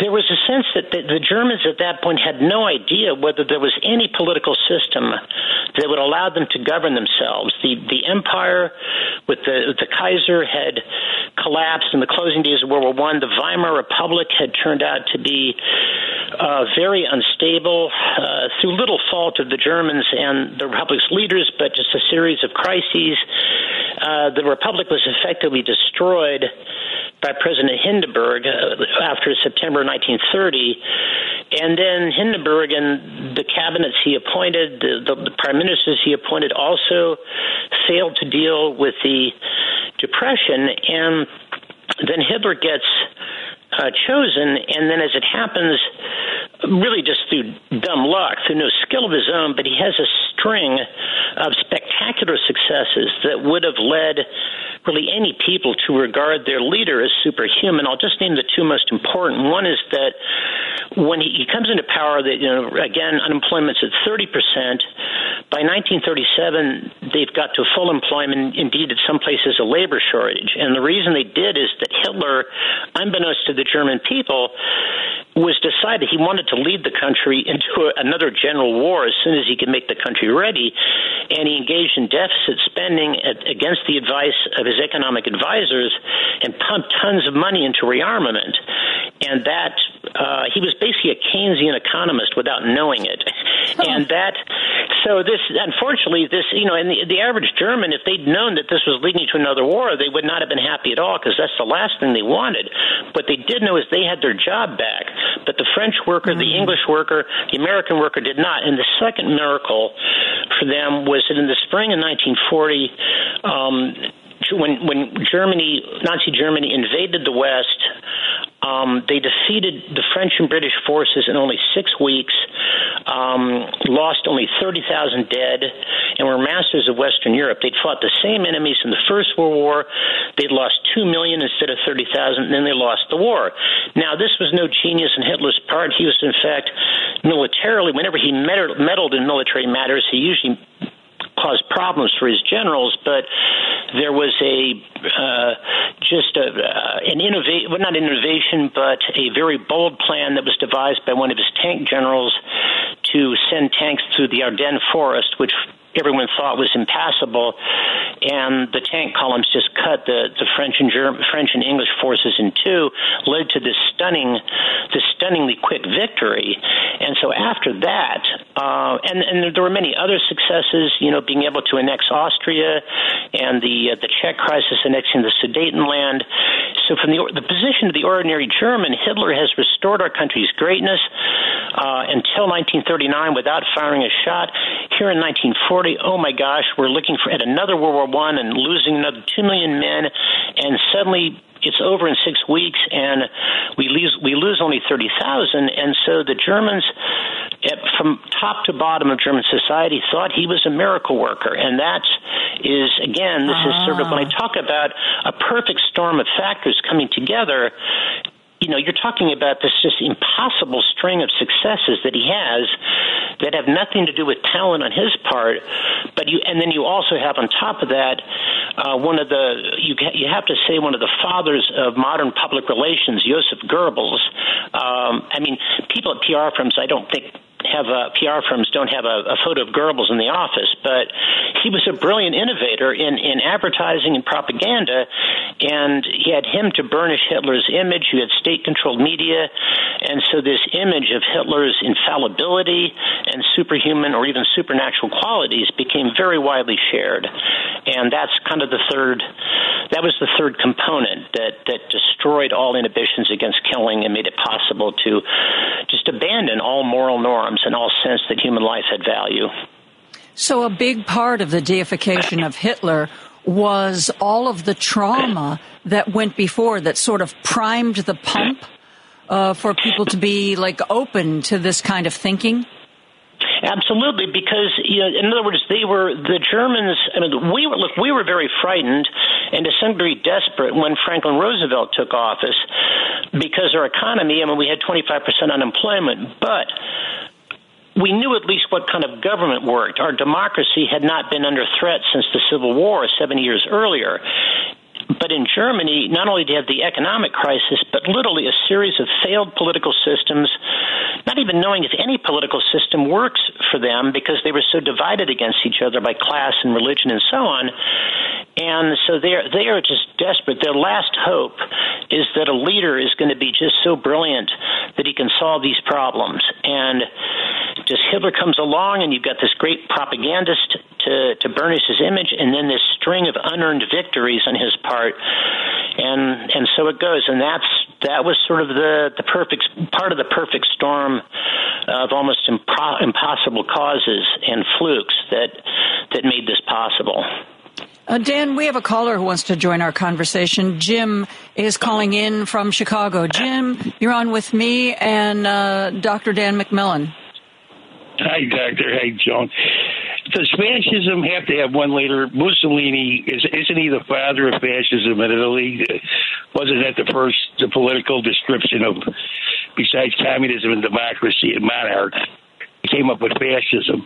there 0.00 0.12
was 0.12 0.24
a 0.32 0.38
sense 0.48 0.64
that 0.72 0.88
the, 0.92 1.20
Germans 1.20 1.66
at 1.68 1.78
that 1.84 2.00
point 2.00 2.20
had 2.20 2.40
no 2.40 2.64
idea 2.64 3.12
whether 3.12 3.44
there 3.44 3.60
was 3.60 3.76
any 3.84 4.08
political 4.08 4.56
system 4.68 5.12
that 5.12 5.86
would 5.88 5.98
allow 5.98 6.30
them 6.30 6.46
to 6.56 6.58
govern 6.64 6.94
themselves. 6.94 7.52
The 7.60 7.76
the 7.88 8.08
empire 8.08 8.72
with 9.28 9.44
the 9.44 9.76
the 9.76 9.88
Kaiser 9.90 10.44
had 10.44 10.80
collapsed 11.36 11.92
in 11.92 12.00
the 12.00 12.08
closing 12.08 12.42
days 12.42 12.62
of 12.62 12.70
World 12.70 12.84
War 12.84 12.96
One. 12.96 13.20
The 13.20 13.28
Weimar 13.28 13.76
Republic 13.76 14.28
had 14.32 14.56
turned 14.56 14.82
out 14.82 15.04
to 15.12 15.18
be 15.18 15.52
uh, 16.38 16.64
very 16.76 17.04
unstable 17.04 17.90
uh, 17.92 18.48
through 18.60 18.76
little 18.80 19.00
fault 19.10 19.40
of 19.40 19.50
the 19.50 19.60
Germans 19.60 20.06
and 20.12 20.58
the 20.58 20.66
Republic's 20.66 21.06
leaders, 21.10 21.50
but 21.58 21.74
just 21.76 21.92
a 21.94 22.00
series 22.08 22.40
of 22.44 22.50
crises. 22.56 23.18
Uh, 24.00 24.30
the 24.30 24.44
Republic 24.44 24.88
was 24.90 25.02
effectively 25.04 25.62
destroyed 25.62 26.44
by 27.22 27.32
President 27.32 27.80
Hindenburg 27.82 28.46
uh, 28.46 29.02
after 29.02 29.34
September 29.42 29.65
1930. 29.72 30.76
And 31.58 31.78
then 31.78 32.10
Hindenburg 32.10 32.72
and 32.72 33.36
the 33.36 33.44
cabinets 33.44 33.96
he 34.04 34.14
appointed, 34.14 34.82
the, 34.82 35.02
the, 35.06 35.30
the 35.30 35.34
prime 35.38 35.58
ministers 35.58 36.00
he 36.04 36.12
appointed, 36.12 36.52
also 36.52 37.16
failed 37.88 38.18
to 38.20 38.28
deal 38.28 38.74
with 38.74 38.94
the 39.02 39.30
Depression. 39.98 40.68
And 40.88 41.26
then 42.04 42.20
Hitler 42.20 42.54
gets 42.54 42.84
uh, 43.72 43.90
chosen, 44.06 44.56
and 44.68 44.90
then 44.90 45.00
as 45.00 45.14
it 45.14 45.24
happens, 45.24 45.80
really 46.64 47.02
just 47.02 47.20
through 47.28 47.54
dumb 47.80 48.06
luck, 48.06 48.38
through 48.46 48.56
no 48.56 48.68
skill 48.82 49.04
of 49.04 49.12
his 49.12 49.28
own, 49.32 49.54
but 49.56 49.66
he 49.66 49.76
has 49.76 49.94
a 49.98 50.08
string 50.32 50.78
of 51.36 51.52
spectacular 51.60 52.38
successes 52.46 53.10
that 53.24 53.42
would 53.44 53.64
have 53.64 53.78
led 53.78 54.24
really 54.86 55.08
any 55.10 55.36
people 55.44 55.74
to 55.86 55.94
regard 55.94 56.46
their 56.46 56.60
leader 56.60 57.02
as 57.02 57.10
superhuman. 57.22 57.86
I'll 57.86 58.00
just 58.00 58.20
name 58.20 58.34
the 58.34 58.46
two 58.56 58.64
most 58.64 58.90
important. 58.90 59.50
One 59.50 59.66
is 59.66 59.78
that 59.90 60.14
when 60.96 61.20
he, 61.20 61.44
comes 61.50 61.68
into 61.70 61.82
power, 61.82 62.22
that 62.22 62.38
you 62.38 62.48
know 62.48 62.68
again 62.78 63.18
unemployment's 63.18 63.82
at 63.82 63.90
30 64.06 64.26
percent. 64.26 64.80
By 65.50 65.62
1937, 65.62 67.14
they've 67.14 67.30
got 67.30 67.54
to 67.54 67.62
full 67.74 67.90
employment. 67.90 68.56
Indeed, 68.56 68.90
at 68.90 68.98
some 69.06 69.18
places, 69.18 69.58
a 69.62 69.66
labor 69.66 70.02
shortage. 70.02 70.54
And 70.58 70.74
the 70.74 70.82
reason 70.82 71.14
they 71.14 71.26
did 71.26 71.54
is 71.54 71.70
that 71.78 71.90
Hitler, 72.02 72.46
unbeknownst 72.94 73.46
to 73.46 73.54
the 73.54 73.62
German 73.62 74.00
people, 74.02 74.50
was 75.36 75.60
decided 75.60 76.08
he 76.08 76.16
wanted 76.16 76.48
to 76.48 76.56
lead 76.56 76.80
the 76.80 76.96
country 76.96 77.44
into 77.44 77.92
another 78.00 78.32
general 78.32 78.72
war 78.72 79.04
as 79.04 79.12
soon 79.20 79.36
as 79.36 79.44
he 79.44 79.52
could 79.52 79.68
make 79.68 79.84
the 79.84 79.94
country 79.94 80.32
ready, 80.32 80.72
and 81.28 81.44
he 81.44 81.60
engaged 81.60 81.92
in 82.00 82.08
deficit 82.08 82.56
spending 82.64 83.20
at, 83.20 83.44
against 83.44 83.84
the 83.84 84.00
advice 84.00 84.36
of 84.56 84.64
his 84.64 84.75
economic 84.82 85.26
advisors 85.26 85.92
and 86.42 86.54
pumped 86.58 86.92
tons 87.00 87.26
of 87.26 87.34
money 87.34 87.64
into 87.64 87.84
rearmament. 87.84 88.56
And 89.22 89.44
that 89.44 89.74
uh, 90.12 90.44
he 90.52 90.60
was 90.60 90.74
basically 90.80 91.16
a 91.16 91.20
Keynesian 91.20 91.76
economist 91.76 92.36
without 92.36 92.64
knowing 92.68 93.06
it, 93.08 93.24
and 93.80 94.06
that 94.12 94.36
so 95.04 95.24
this 95.24 95.40
unfortunately 95.50 96.28
this 96.28 96.44
you 96.52 96.68
know 96.68 96.76
and 96.76 96.90
the, 96.90 97.08
the 97.08 97.20
average 97.24 97.48
German 97.58 97.96
if 97.96 98.04
they'd 98.04 98.28
known 98.28 98.60
that 98.60 98.68
this 98.68 98.84
was 98.84 99.00
leading 99.00 99.24
to 99.32 99.40
another 99.40 99.64
war 99.64 99.96
they 99.96 100.12
would 100.12 100.24
not 100.24 100.44
have 100.44 100.52
been 100.52 100.62
happy 100.62 100.92
at 100.92 101.00
all 101.00 101.16
because 101.16 101.34
that's 101.40 101.54
the 101.56 101.64
last 101.64 101.96
thing 101.98 102.12
they 102.12 102.22
wanted. 102.22 102.68
What 103.16 103.24
they 103.24 103.40
did 103.40 103.64
know 103.64 103.80
is 103.80 103.88
they 103.90 104.04
had 104.04 104.20
their 104.20 104.36
job 104.36 104.76
back 104.76 105.08
but 105.46 105.56
the 105.56 105.66
French 105.74 105.94
worker, 106.06 106.34
mm-hmm. 106.34 106.42
the 106.42 106.52
English 106.58 106.84
worker, 106.88 107.24
the 107.52 107.58
American 107.58 107.98
worker 107.98 108.20
did 108.20 108.36
not. 108.36 108.66
And 108.66 108.76
the 108.76 108.84
second 108.98 109.30
miracle 109.30 109.94
for 110.58 110.66
them 110.66 111.06
was 111.06 111.24
that 111.30 111.38
in 111.38 111.46
the 111.46 111.56
spring 111.70 111.94
of 111.94 112.02
1940, 112.02 112.90
um, 113.46 113.94
when 114.52 114.86
when 114.86 115.14
Germany, 115.30 115.82
Nazi 116.02 116.30
Germany, 116.30 116.74
invaded 116.74 117.24
the 117.24 117.32
West, 117.32 117.80
um, 118.66 119.06
they 119.06 119.22
defeated 119.22 119.94
the 119.94 120.02
French 120.10 120.34
and 120.38 120.48
British 120.48 120.74
forces 120.86 121.28
in 121.28 121.36
only 121.36 121.54
six 121.74 121.94
weeks, 122.00 122.34
um, 123.06 123.62
lost 123.86 124.26
only 124.26 124.48
30,000 124.58 125.28
dead, 125.30 125.62
and 126.18 126.26
were 126.26 126.38
masters 126.38 126.88
of 126.90 126.98
Western 126.98 127.34
Europe. 127.34 127.62
They'd 127.62 127.78
fought 127.78 128.00
the 128.00 128.10
same 128.24 128.42
enemies 128.42 128.76
in 128.82 128.90
the 128.90 128.98
First 129.06 129.38
World 129.38 129.54
War. 129.54 129.86
They'd 130.36 130.50
lost 130.50 130.82
2 130.96 131.04
million 131.04 131.42
instead 131.42 131.70
of 131.70 131.78
30,000, 131.86 132.50
and 132.50 132.52
then 132.52 132.64
they 132.64 132.74
lost 132.74 133.06
the 133.10 133.16
war. 133.16 133.52
Now, 133.94 134.16
this 134.16 134.34
was 134.40 134.50
no 134.50 134.66
genius 134.66 135.14
on 135.14 135.22
Hitler's 135.22 135.60
part. 135.68 135.94
He 135.94 136.04
was, 136.04 136.18
in 136.22 136.34
fact, 136.42 136.70
militarily, 137.22 137.92
whenever 137.92 138.18
he 138.18 138.32
meddled 138.32 139.14
in 139.14 139.26
military 139.26 139.66
matters, 139.66 140.02
he 140.10 140.18
usually 140.18 140.58
caused 141.38 141.64
problems 141.70 142.12
for 142.18 142.28
his 142.28 142.42
generals, 142.42 142.96
but 143.04 143.24
there 143.94 144.12
was 144.12 144.34
a 144.42 144.74
uh, 145.06 145.54
just 146.00 146.36
a, 146.36 146.48
uh, 146.50 146.98
an 147.06 147.20
innovation, 147.20 147.70
well, 147.70 147.78
not 147.78 147.96
innovation, 147.96 148.70
but 148.74 148.98
a 149.14 149.30
very 149.34 149.58
bold 149.58 149.98
plan 149.98 150.34
that 150.34 150.44
was 150.44 150.56
devised 150.58 151.00
by 151.06 151.12
one 151.12 151.30
of 151.30 151.36
his 151.36 151.46
tank 151.62 151.88
generals 151.88 152.34
to 153.12 153.34
send 153.50 153.72
tanks 153.72 154.02
through 154.14 154.28
the 154.28 154.42
Ardennes 154.42 154.82
forest, 154.92 155.38
which 155.38 155.52
everyone 155.98 156.28
thought 156.36 156.58
was 156.58 156.70
impassable, 156.74 157.54
and 158.22 158.72
the 158.72 158.80
tank 158.80 159.14
columns 159.14 159.48
just 159.52 159.74
cut 159.74 160.06
the, 160.06 160.32
the 160.38 160.46
French 160.56 160.76
and 160.80 160.90
German, 160.90 161.22
French 161.30 161.50
and 161.54 161.62
English 161.62 161.90
forces 162.00 162.34
in 162.38 162.52
two, 162.64 162.90
led 163.26 163.48
to 163.50 163.60
this 163.60 163.76
stunning, 163.94 164.38
this 164.92 165.04
stunningly 165.16 165.56
quick 165.60 165.84
victory. 165.84 166.56
And 167.00 167.16
so 167.20 167.32
after 167.32 167.72
that, 167.80 168.22
uh, 168.56 168.98
and 169.04 169.22
and 169.22 169.54
there 169.54 169.62
were 169.62 169.72
many 169.72 169.94
other 169.94 170.18
successes, 170.18 170.92
you 171.00 171.10
know, 171.10 171.20
being 171.20 171.44
able 171.44 171.62
to 171.62 171.76
annex 171.76 172.08
Austria 172.10 172.80
and 173.32 173.60
the 173.60 173.92
uh, 173.92 174.00
the 174.00 174.08
Czech 174.08 174.36
crisis 174.36 174.80
annexing 174.84 175.22
the 175.22 175.32
Sudetenland. 175.44 176.24
So 176.88 176.96
from 176.96 177.12
the 177.12 177.20
the 177.34 177.44
position 177.44 177.88
of 177.88 177.94
the 177.94 178.04
ordinary 178.04 178.48
German, 178.48 178.96
Hitler 178.96 179.32
has 179.34 179.52
restored 179.58 180.00
our 180.00 180.10
country's 180.10 180.50
greatness 180.56 181.00
uh, 181.76 182.08
until 182.08 182.48
1939 182.48 183.34
without 183.34 183.62
firing 183.74 184.02
a 184.02 184.12
shot. 184.24 184.50
Here 184.96 185.10
in 185.12 185.20
1940 185.20 185.85
oh 186.02 186.18
my 186.18 186.32
gosh, 186.32 186.64
we're 186.76 186.88
looking 186.88 187.16
for 187.22 187.30
at 187.30 187.40
another 187.40 187.76
World 187.76 187.94
War 187.94 188.06
One 188.06 188.38
and 188.38 188.52
losing 188.52 188.96
another 188.96 189.22
two 189.34 189.42
million 189.42 189.78
men, 189.78 190.10
and 190.56 190.78
suddenly 190.92 191.40
it's 191.62 191.80
over 191.82 192.08
in 192.08 192.16
six 192.24 192.46
weeks, 192.48 192.78
and 192.90 193.22
we 193.78 193.88
lose 193.88 194.18
we 194.22 194.34
lose 194.34 194.60
only 194.62 194.80
thirty 194.88 195.08
thousand, 195.20 195.70
and 195.70 195.96
so 196.04 196.22
the 196.22 196.34
Germans, 196.34 196.84
from 197.96 198.20
top 198.40 198.64
to 198.66 198.72
bottom 198.72 199.10
of 199.10 199.18
German 199.20 199.44
society, 199.48 200.02
thought 200.10 200.32
he 200.32 200.46
was 200.46 200.64
a 200.66 200.70
miracle 200.70 201.18
worker, 201.18 201.54
and 201.54 201.78
that 201.78 202.02
is 202.60 202.90
again, 203.02 203.46
this 203.46 203.62
is 203.66 203.74
sort 203.86 204.00
of 204.00 204.10
when 204.10 204.24
I 204.24 204.28
ah. 204.28 204.38
talk 204.38 204.56
about 204.56 204.90
a 205.24 205.32
perfect 205.32 205.80
storm 205.90 206.20
of 206.20 206.26
factors 206.36 206.80
coming 206.88 207.08
together 207.12 207.70
you 208.66 208.72
know, 208.74 208.82
you're 208.82 208.98
talking 208.98 209.30
about 209.30 209.62
this 209.62 209.70
just 209.78 210.02
impossible 210.02 210.82
string 210.90 211.22
of 211.22 211.30
successes 211.38 212.02
that 212.02 212.18
he 212.18 212.26
has 212.26 212.66
that 213.38 213.54
have 213.54 213.70
nothing 213.70 214.06
to 214.06 214.12
do 214.12 214.26
with 214.26 214.42
talent 214.42 214.82
on 214.82 214.90
his 214.90 215.14
part, 215.22 215.62
but 216.18 216.26
you 216.26 216.42
and 216.42 216.60
then 216.60 216.74
you 216.74 216.82
also 216.82 217.14
have 217.14 217.38
on 217.38 217.46
top 217.46 217.78
of 217.80 217.94
that 217.94 218.26
uh, 218.74 218.98
one 218.98 219.22
of 219.22 219.28
the 219.28 219.78
you 219.78 219.94
you 220.18 220.26
have 220.26 220.44
to 220.50 220.58
say 220.66 220.82
one 220.82 220.98
of 220.98 221.00
the 221.00 221.12
fathers 221.22 221.70
of 221.78 221.96
modern 221.96 222.32
public 222.32 222.68
relations, 222.68 223.22
Joseph 223.22 223.62
Goebbels. 223.70 224.18
Um, 224.74 225.30
I 225.30 225.38
mean, 225.38 225.58
people 225.94 226.18
at 226.18 226.26
PR 226.26 226.50
firms, 226.58 226.74
I 226.74 226.86
don't 226.86 227.06
think 227.06 227.38
have 227.66 227.86
PR 228.14 228.40
firms 228.48 228.70
don't 228.72 228.88
have 228.88 229.04
a, 229.04 229.34
a 229.34 229.36
photo 229.44 229.62
of 229.66 229.74
Goebbels 229.74 230.10
in 230.10 230.18
the 230.18 230.30
office, 230.30 230.70
but 230.82 231.10
he 231.62 231.70
was 231.70 231.82
a 231.88 231.94
brilliant 231.94 232.34
innovator 232.34 232.92
in, 232.92 233.18
in 233.18 233.40
advertising 233.42 234.14
and 234.14 234.24
propaganda, 234.24 235.06
and 235.60 236.06
he 236.06 236.30
had 236.32 236.46
him 236.46 236.72
to 236.76 236.82
burnish 236.82 237.22
Hitler's 237.28 237.66
image. 237.72 238.10
You 238.12 238.20
had 238.20 238.30
state-controlled 238.38 239.00
media, 239.00 239.48
and 240.02 240.22
so 240.30 240.40
this 240.40 240.62
image 240.72 241.10
of 241.14 241.22
Hitler's 241.22 241.76
infallibility 241.82 242.92
and 243.26 243.42
superhuman 243.56 244.14
or 244.14 244.26
even 244.26 244.44
supernatural 244.54 245.10
qualities 245.10 245.70
became 245.76 246.14
very 246.16 246.38
widely 246.38 246.76
shared, 246.90 247.26
and 247.86 248.12
that's 248.12 248.32
kind 248.48 248.62
of 248.62 248.70
the 248.70 248.82
third. 248.90 249.22
That 249.90 250.02
was 250.02 250.14
the 250.18 250.28
third 250.38 250.58
component 250.58 251.30
that 251.34 251.62
that 251.66 251.80
destroyed 251.90 252.52
all 252.52 252.74
inhibitions 252.74 253.30
against 253.30 253.62
killing 253.70 254.04
and 254.04 254.12
made 254.12 254.26
it 254.26 254.34
possible 254.36 254.92
to 255.04 255.22
just 255.88 256.08
abandon 256.08 256.60
all 256.60 256.82
moral 256.82 257.18
norms 257.18 257.55
and 257.64 257.74
all 257.74 257.90
sense 258.04 258.20
that 258.28 258.40
human 258.40 258.62
life 258.62 258.84
had 258.90 259.00
value. 259.04 259.48
So, 260.34 260.64
a 260.64 260.70
big 260.70 261.06
part 261.06 261.40
of 261.40 261.50
the 261.50 261.62
deification 261.62 262.42
of 262.42 262.56
Hitler 262.56 263.08
was 263.46 264.10
all 264.20 264.48
of 264.48 264.64
the 264.64 264.74
trauma 264.74 265.60
that 265.84 266.12
went 266.12 266.36
before 266.36 266.80
that 266.80 266.98
sort 266.98 267.22
of 267.22 267.34
primed 267.42 267.96
the 267.96 268.14
pump 268.14 268.64
uh, 269.28 269.54
for 269.54 269.74
people 269.74 270.04
to 270.06 270.16
be 270.16 270.56
like 270.56 270.80
open 270.90 271.42
to 271.42 271.58
this 271.58 271.80
kind 271.80 272.06
of 272.06 272.14
thinking? 272.14 272.66
Absolutely, 273.62 274.26
because 274.26 274.72
you 274.84 275.00
know, 275.00 275.08
in 275.08 275.26
other 275.32 275.44
words, 275.44 275.64
they 275.68 275.84
were 275.84 276.14
the 276.14 276.38
Germans. 276.38 276.96
I 277.14 277.20
mean, 277.20 277.52
we 277.52 277.66
were 277.66 277.76
look, 277.76 277.96
we 277.96 278.12
were 278.12 278.24
very 278.24 278.50
frightened 278.62 279.08
and 279.52 279.64
to 279.64 279.72
some 279.80 279.92
degree 279.92 280.14
desperate 280.14 280.74
when 280.74 280.94
Franklin 281.04 281.36
Roosevelt 281.36 281.94
took 281.96 282.12
office 282.12 282.56
because 283.32 283.74
our 283.74 283.86
economy. 283.86 284.42
I 284.42 284.46
mean, 284.46 284.56
we 284.56 284.68
had 284.68 284.78
25 284.86 285.22
percent 285.24 285.50
unemployment, 285.52 286.38
but 286.40 286.68
we 288.00 288.12
knew 288.12 288.36
at 288.36 288.44
least 288.44 288.66
what 288.70 288.90
kind 288.90 289.04
of 289.04 289.22
government 289.22 289.64
worked. 289.64 290.00
Our 290.00 290.12
democracy 290.12 290.86
had 290.90 291.02
not 291.02 291.30
been 291.30 291.44
under 291.44 291.64
threat 291.80 292.00
since 292.12 292.26
the 292.32 292.40
Civil 292.50 292.74
War 292.74 293.08
70 293.18 293.42
years 293.42 293.66
earlier. 293.70 294.20
But 295.08 295.30
in 295.30 295.46
Germany, 295.46 296.08
not 296.10 296.28
only 296.28 296.44
did 296.44 296.52
you 296.52 296.58
have 296.58 296.66
the 296.66 296.82
economic 296.82 297.32
crisis, 297.32 297.78
but 297.92 298.08
literally 298.08 298.46
a 298.46 298.56
series 298.68 298.98
of 298.98 299.06
failed 299.22 299.54
political 299.54 299.94
systems, 300.04 300.50
not 301.26 301.38
even 301.38 301.60
knowing 301.60 301.84
if 301.84 301.94
any 301.98 302.18
political 302.18 302.60
system 302.74 303.08
works 303.08 303.40
for 303.70 303.78
them 303.78 304.10
because 304.12 304.42
they 304.42 304.52
were 304.52 304.64
so 304.72 304.80
divided 304.80 305.30
against 305.30 305.62
each 305.64 305.78
other 305.84 306.00
by 306.00 306.14
class 306.14 306.54
and 306.62 306.74
religion 306.74 307.10
and 307.10 307.22
so 307.30 307.38
on. 307.38 307.70
And 308.56 308.96
so 309.06 309.20
they're 309.20 309.44
they 309.52 309.68
are 309.68 309.84
just 309.84 310.08
desperate. 310.16 310.64
Their 310.64 310.74
last 310.74 311.12
hope 311.12 311.60
is 312.08 312.24
that 312.40 312.48
a 312.48 312.56
leader 312.56 312.96
is 312.96 313.12
going 313.20 313.28
to 313.28 313.36
be 313.36 313.52
just 313.52 313.76
so 313.84 313.96
brilliant 314.00 314.50
that 314.96 315.04
he 315.04 315.12
can 315.12 315.28
solve 315.38 315.60
these 315.60 315.78
problems. 315.84 316.40
And 316.64 317.04
just 317.84 318.00
Hitler 318.10 318.32
comes 318.32 318.58
along, 318.58 319.04
and 319.04 319.12
you've 319.12 319.28
got 319.28 319.36
this 319.44 319.52
great 319.60 319.84
propagandist 319.92 320.72
to 321.04 321.36
to 321.36 321.48
burnish 321.52 321.84
his 321.84 322.00
image, 322.00 322.32
and 322.32 322.48
then 322.56 322.72
this 322.72 322.80
string 322.96 323.28
of 323.28 323.36
unearned 323.36 323.84
victories 323.92 324.40
on 324.48 324.56
his 324.56 324.72
part, 324.88 324.95
and 325.04 326.50
and 326.52 326.68
so 326.76 326.88
it 326.88 326.98
goes. 326.98 327.24
And 327.28 327.40
that's 327.40 327.68
that 328.02 328.24
was 328.24 328.36
sort 328.46 328.62
of 328.62 328.68
the 328.68 329.10
the 329.16 329.22
perfect 329.24 329.64
part 329.92 330.12
of 330.12 330.18
the 330.18 330.28
perfect 330.30 330.66
storm 330.74 331.20
of 331.88 332.10
almost 332.12 332.48
impo- 332.48 333.02
impossible 333.02 333.64
causes 333.64 334.24
and 334.46 334.64
flukes 334.78 335.14
that 335.30 335.50
that 336.12 336.24
made 336.24 336.46
this 336.46 336.60
possible. 336.66 337.24
Uh, 338.08 338.18
Dan, 338.18 338.54
we 338.54 338.66
have 338.66 338.76
a 338.76 338.80
caller 338.80 339.16
who 339.16 339.24
wants 339.24 339.44
to 339.44 339.56
join 339.56 339.82
our 339.82 339.90
conversation. 339.90 340.78
Jim 340.78 341.26
is 341.56 341.76
calling 341.76 342.12
in 342.12 342.46
from 342.46 342.70
Chicago. 342.70 343.26
Jim, 343.26 343.92
you're 343.98 344.12
on 344.12 344.30
with 344.30 344.54
me 344.54 344.94
and 344.94 345.44
uh, 345.44 345.90
Dr. 345.90 346.32
Dan 346.32 346.56
McMillan. 346.56 347.12
Hi, 348.20 348.44
Doctor. 348.48 348.94
Hi, 348.94 349.10
Joan. 349.18 349.50
Does 350.36 350.52
fascism 350.52 351.22
have 351.22 351.46
to 351.46 351.56
have 351.64 351.72
one 351.72 351.96
leader? 351.96 352.28
Mussolini 352.28 353.24
is 353.26 353.42
isn't 353.42 353.78
he 353.78 353.88
the 353.88 354.04
father 354.06 354.48
of 354.48 354.60
fascism 354.60 355.18
in 355.24 355.32
Italy? 355.32 355.80
Wasn't 356.54 356.84
that 356.84 357.02
the 357.02 357.10
first 357.10 357.38
the 357.58 357.68
political 357.72 358.20
description 358.20 358.84
of 358.84 358.96
besides 359.78 360.14
communism 360.20 360.72
and 360.72 360.82
democracy 360.82 361.56
and 361.56 361.64
monarch? 361.64 362.12
Came 362.92 363.08
up 363.08 363.22
with 363.22 363.32
fascism. 363.40 364.04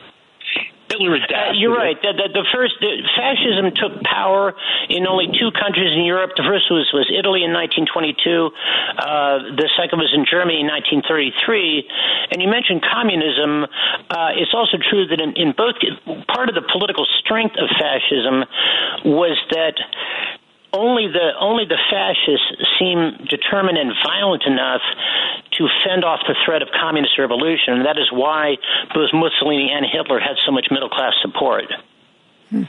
Hitler 0.90 1.16
Uh, 1.16 1.52
you're 1.55 1.74
right. 1.74 1.97
The, 2.02 2.12
the, 2.12 2.43
the 2.43 2.47
first 2.52 2.74
the, 2.81 2.90
fascism 3.14 3.70
took 3.78 4.02
power 4.02 4.55
in 4.90 5.06
only 5.06 5.31
two 5.31 5.55
countries 5.55 5.94
in 5.94 6.05
Europe. 6.05 6.35
The 6.36 6.43
first 6.43 6.66
was 6.66 6.90
was 6.93 7.06
Italy 7.09 7.47
in 7.47 7.55
1922. 7.55 8.51
Uh, 8.98 9.55
the 9.55 9.70
second 9.78 10.02
was 10.02 10.10
in 10.10 10.27
Germany 10.27 10.60
in 10.60 10.68
1933. 10.68 12.35
And 12.35 12.43
you 12.43 12.51
mentioned 12.51 12.82
communism. 12.82 13.70
Uh, 14.10 14.35
it's 14.35 14.52
also 14.52 14.82
true 14.82 15.06
that 15.06 15.22
in, 15.22 15.39
in 15.39 15.55
both 15.55 15.78
part 16.27 16.51
of 16.51 16.59
the 16.59 16.66
political 16.66 17.06
strength 17.22 17.55
of 17.55 17.70
fascism 17.78 18.43
was 19.06 19.39
that 19.55 19.78
only 20.72 21.09
the 21.09 21.32
only 21.38 21.64
the 21.64 21.78
fascists 21.90 22.47
seem 22.78 23.26
determined 23.28 23.78
and 23.78 23.92
violent 24.05 24.44
enough 24.44 24.82
to 25.52 25.68
fend 25.84 26.05
off 26.05 26.20
the 26.26 26.34
threat 26.44 26.62
of 26.62 26.68
communist 26.78 27.18
revolution, 27.18 27.74
and 27.74 27.86
that 27.86 27.98
is 27.98 28.10
why 28.12 28.56
both 28.94 29.10
Mussolini 29.12 29.70
and 29.72 29.84
Hitler 29.84 30.20
had 30.20 30.36
so 30.47 30.52
much 30.52 30.68
middle 30.70 30.88
class 30.88 31.14
support. 31.22 31.64
Hmm. 32.51 32.64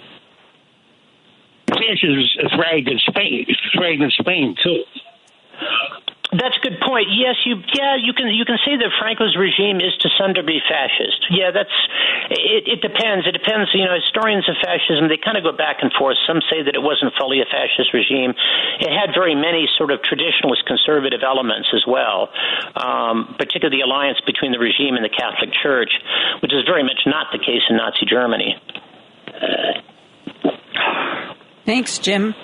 Fascism 1.68 2.24
thrived 2.56 2.88
in 2.90 3.00
Spain, 3.00 3.46
thrived 3.74 4.02
in 4.02 4.12
Spain 4.12 4.56
too. 4.62 4.84
That's 6.32 6.56
a 6.56 6.64
good 6.64 6.80
point. 6.80 7.12
Yes, 7.12 7.36
you 7.44 7.60
yeah 7.76 8.00
you 8.00 8.16
can 8.16 8.32
you 8.32 8.48
can 8.48 8.56
say 8.64 8.80
that 8.80 8.88
Franco's 9.04 9.36
regime 9.36 9.84
is 9.84 9.92
to 10.00 10.08
some 10.16 10.32
degree 10.32 10.64
fascist. 10.64 11.28
Yeah, 11.28 11.52
that's 11.52 11.76
it, 12.32 12.72
it 12.72 12.80
depends. 12.80 13.28
It 13.28 13.36
depends. 13.36 13.68
You 13.76 13.84
know, 13.84 14.00
historians 14.00 14.48
of 14.48 14.56
fascism 14.64 15.12
they 15.12 15.20
kind 15.20 15.36
of 15.36 15.44
go 15.44 15.52
back 15.52 15.84
and 15.84 15.92
forth. 15.92 16.16
Some 16.24 16.40
say 16.48 16.64
that 16.64 16.72
it 16.72 16.80
wasn't 16.80 17.12
fully 17.20 17.44
a 17.44 17.48
fascist 17.52 17.92
regime. 17.92 18.32
It 18.80 18.96
had 18.96 19.12
very 19.12 19.36
many 19.36 19.68
sort 19.76 19.92
of 19.92 20.00
traditionalist 20.08 20.64
conservative 20.64 21.20
elements 21.20 21.68
as 21.76 21.84
well, 21.84 22.32
um, 22.80 23.36
particularly 23.36 23.84
the 23.84 23.84
alliance 23.84 24.24
between 24.24 24.56
the 24.56 24.60
regime 24.64 24.96
and 24.96 25.04
the 25.04 25.12
Catholic 25.12 25.52
Church, 25.60 25.92
which 26.40 26.56
is 26.56 26.64
very 26.64 26.88
much 26.88 27.04
not 27.04 27.28
the 27.36 27.44
case 27.44 27.68
in 27.68 27.76
Nazi 27.76 28.08
Germany. 28.08 28.56
Thanks, 31.68 32.00
Jim. 32.00 32.36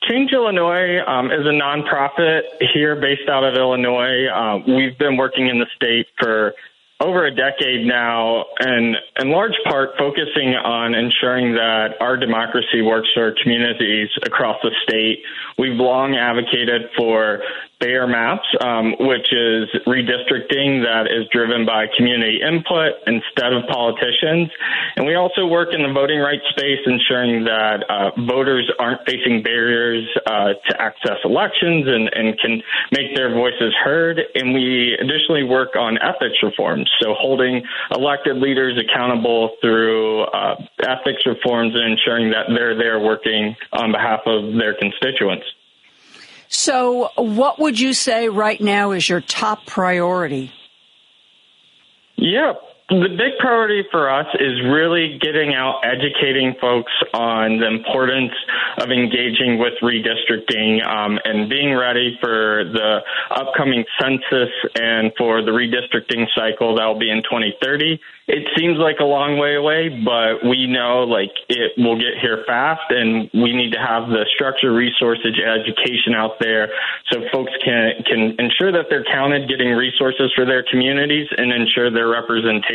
Change 0.09 0.31
Illinois 0.31 0.99
um, 1.05 1.29
is 1.29 1.45
a 1.45 1.51
nonprofit 1.51 2.43
here 2.73 2.95
based 2.95 3.27
out 3.27 3.43
of 3.43 3.55
Illinois. 3.55 4.27
Uh, 4.27 4.59
we've 4.65 4.97
been 4.97 5.17
working 5.17 5.49
in 5.49 5.59
the 5.59 5.65
state 5.75 6.07
for 6.17 6.53
over 7.01 7.25
a 7.25 7.35
decade 7.35 7.85
now, 7.85 8.45
and 8.59 8.95
in 9.19 9.29
large 9.29 9.55
part 9.65 9.89
focusing 9.97 10.55
on 10.55 10.95
ensuring 10.95 11.53
that 11.55 11.95
our 11.99 12.15
democracy 12.15 12.81
works 12.81 13.09
for 13.13 13.35
communities 13.43 14.07
across 14.23 14.55
the 14.63 14.71
state. 14.83 15.21
We've 15.57 15.75
long 15.75 16.15
advocated 16.15 16.91
for 16.95 17.41
fair 17.81 18.07
maps, 18.07 18.47
um, 18.61 18.95
which 18.99 19.31
is 19.31 19.69
redistricting 19.85 20.83
that 20.83 21.07
is 21.09 21.27
driven 21.31 21.65
by 21.65 21.87
community 21.95 22.39
input 22.41 22.93
instead 23.07 23.53
of 23.53 23.67
politicians. 23.67 24.49
And 24.95 25.05
we 25.05 25.15
also 25.15 25.45
work 25.45 25.73
in 25.73 25.81
the 25.83 25.91
voting 25.91 26.19
rights 26.19 26.45
space, 26.49 26.79
ensuring 26.85 27.43
that 27.45 27.83
uh, 27.89 28.11
voters 28.27 28.71
aren't 28.79 29.01
facing 29.05 29.43
barriers 29.43 30.07
uh, 30.25 30.53
to 30.69 30.81
access 30.81 31.17
elections 31.23 31.85
and, 31.87 32.09
and 32.13 32.39
can 32.39 32.63
make 32.91 33.15
their 33.15 33.33
voices 33.33 33.73
heard. 33.83 34.21
And 34.35 34.53
we 34.53 34.97
additionally 34.99 35.43
work 35.43 35.75
on 35.75 35.97
ethics 36.01 36.37
reforms, 36.41 36.89
so 37.01 37.13
holding 37.13 37.63
elected 37.91 38.37
leaders 38.37 38.79
accountable 38.79 39.55
through 39.61 40.23
uh, 40.23 40.55
ethics 40.83 41.25
reforms 41.25 41.73
and 41.75 41.93
ensuring 41.93 42.31
that 42.31 42.47
they're 42.49 42.77
there 42.77 42.99
working 42.99 43.55
on 43.73 43.91
behalf 43.91 44.21
of 44.25 44.53
their 44.55 44.73
constituents. 44.75 45.45
So, 46.57 47.11
what 47.15 47.59
would 47.59 47.77
you 47.77 47.93
say 47.93 48.29
right 48.29 48.59
now 48.59 48.91
is 48.91 49.09
your 49.09 49.19
top 49.19 49.65
priority? 49.65 50.53
Yeah, 52.15 52.53
the 52.89 53.09
big 53.17 53.39
priority 53.39 53.83
for 53.89 54.09
us 54.11 54.27
is 54.35 54.61
really 54.69 55.17
getting 55.19 55.55
out, 55.55 55.81
educating 55.83 56.53
folks 56.61 56.91
on 57.13 57.57
the 57.57 57.65
importance 57.65 58.33
of 58.77 58.91
engaging 58.91 59.57
with 59.57 59.73
redistricting 59.81 60.85
um, 60.85 61.17
and 61.25 61.49
being 61.49 61.75
ready 61.75 62.15
for 62.21 62.63
the 62.63 62.99
upcoming 63.31 63.83
census 63.99 64.53
and 64.75 65.11
for 65.17 65.41
the 65.41 65.49
redistricting 65.49 66.25
cycle 66.35 66.75
that 66.75 66.85
will 66.85 66.99
be 66.99 67.09
in 67.09 67.23
2030 67.23 67.99
it 68.27 68.49
seems 68.57 68.81
like 68.81 68.97
a 68.99 69.05
long 69.05 69.37
way 69.37 69.53
away, 69.53 70.01
but 70.01 70.41
we 70.41 70.65
know 70.65 71.05
like 71.05 71.29
it 71.45 71.77
will 71.77 71.93
get 71.93 72.17
here 72.17 72.41
fast 72.49 72.89
and 72.89 73.29
we 73.37 73.53
need 73.53 73.69
to 73.77 73.77
have 73.77 74.09
the 74.09 74.25
structure, 74.33 74.73
resources, 74.73 75.37
education 75.37 76.17
out 76.17 76.41
there 76.41 76.73
so 77.13 77.21
folks 77.31 77.53
can, 77.61 78.01
can 78.09 78.33
ensure 78.41 78.73
that 78.73 78.89
they're 78.89 79.05
counted, 79.05 79.45
getting 79.47 79.77
resources 79.77 80.33
for 80.33 80.41
their 80.41 80.65
communities 80.65 81.29
and 81.37 81.53
ensure 81.53 81.93
their 81.93 82.09
representation, 82.09 82.65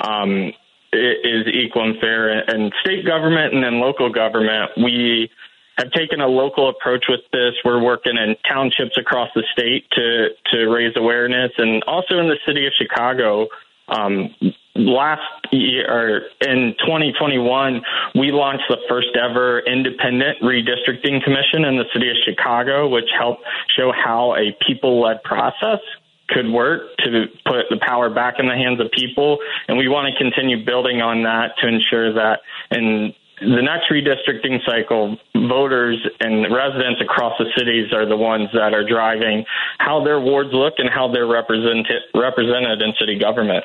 um, 0.00 0.52
is 0.92 1.46
equal 1.52 1.84
and 1.84 1.98
fair 2.00 2.38
and 2.50 2.72
state 2.80 3.06
government 3.06 3.54
and 3.54 3.62
then 3.62 3.80
local 3.80 4.10
government. 4.10 4.70
We 4.76 5.30
have 5.76 5.90
taken 5.92 6.20
a 6.20 6.26
local 6.26 6.68
approach 6.68 7.04
with 7.08 7.20
this. 7.32 7.54
We're 7.64 7.82
working 7.82 8.16
in 8.16 8.36
townships 8.48 8.96
across 8.98 9.28
the 9.34 9.44
state 9.52 9.84
to, 9.92 10.28
to 10.52 10.66
raise 10.68 10.96
awareness 10.96 11.52
and 11.58 11.82
also 11.84 12.18
in 12.18 12.28
the 12.28 12.38
city 12.46 12.66
of 12.66 12.72
Chicago 12.76 13.48
um, 13.88 14.34
last 14.74 15.22
year, 15.50 16.28
in 16.42 16.74
2021, 16.78 17.82
we 18.14 18.30
launched 18.32 18.64
the 18.68 18.76
first 18.88 19.08
ever 19.16 19.60
independent 19.60 20.38
redistricting 20.42 21.22
commission 21.22 21.64
in 21.64 21.76
the 21.76 21.84
city 21.92 22.10
of 22.10 22.16
Chicago, 22.24 22.88
which 22.88 23.08
helped 23.18 23.42
show 23.76 23.92
how 23.92 24.34
a 24.36 24.56
people 24.66 25.00
led 25.00 25.22
process 25.22 25.80
could 26.28 26.48
work 26.48 26.96
to 26.98 27.26
put 27.44 27.66
the 27.70 27.78
power 27.80 28.10
back 28.10 28.34
in 28.38 28.46
the 28.46 28.54
hands 28.54 28.80
of 28.80 28.90
people. 28.92 29.38
And 29.66 29.78
we 29.78 29.88
want 29.88 30.12
to 30.12 30.18
continue 30.22 30.64
building 30.64 31.00
on 31.00 31.22
that 31.22 31.56
to 31.60 31.68
ensure 31.68 32.12
that 32.14 32.40
in 32.70 33.14
the 33.40 33.62
next 33.62 33.90
redistricting 33.90 34.58
cycle, 34.66 35.16
voters 35.34 36.04
and 36.20 36.52
residents 36.52 37.00
across 37.00 37.34
the 37.38 37.46
cities 37.56 37.92
are 37.92 38.06
the 38.06 38.16
ones 38.16 38.48
that 38.52 38.74
are 38.74 38.86
driving 38.86 39.44
how 39.78 40.02
their 40.04 40.20
wards 40.20 40.50
look 40.52 40.74
and 40.78 40.88
how 40.88 41.10
they're 41.10 41.26
represented, 41.26 42.02
represented 42.14 42.82
in 42.82 42.92
city 42.98 43.18
government. 43.18 43.64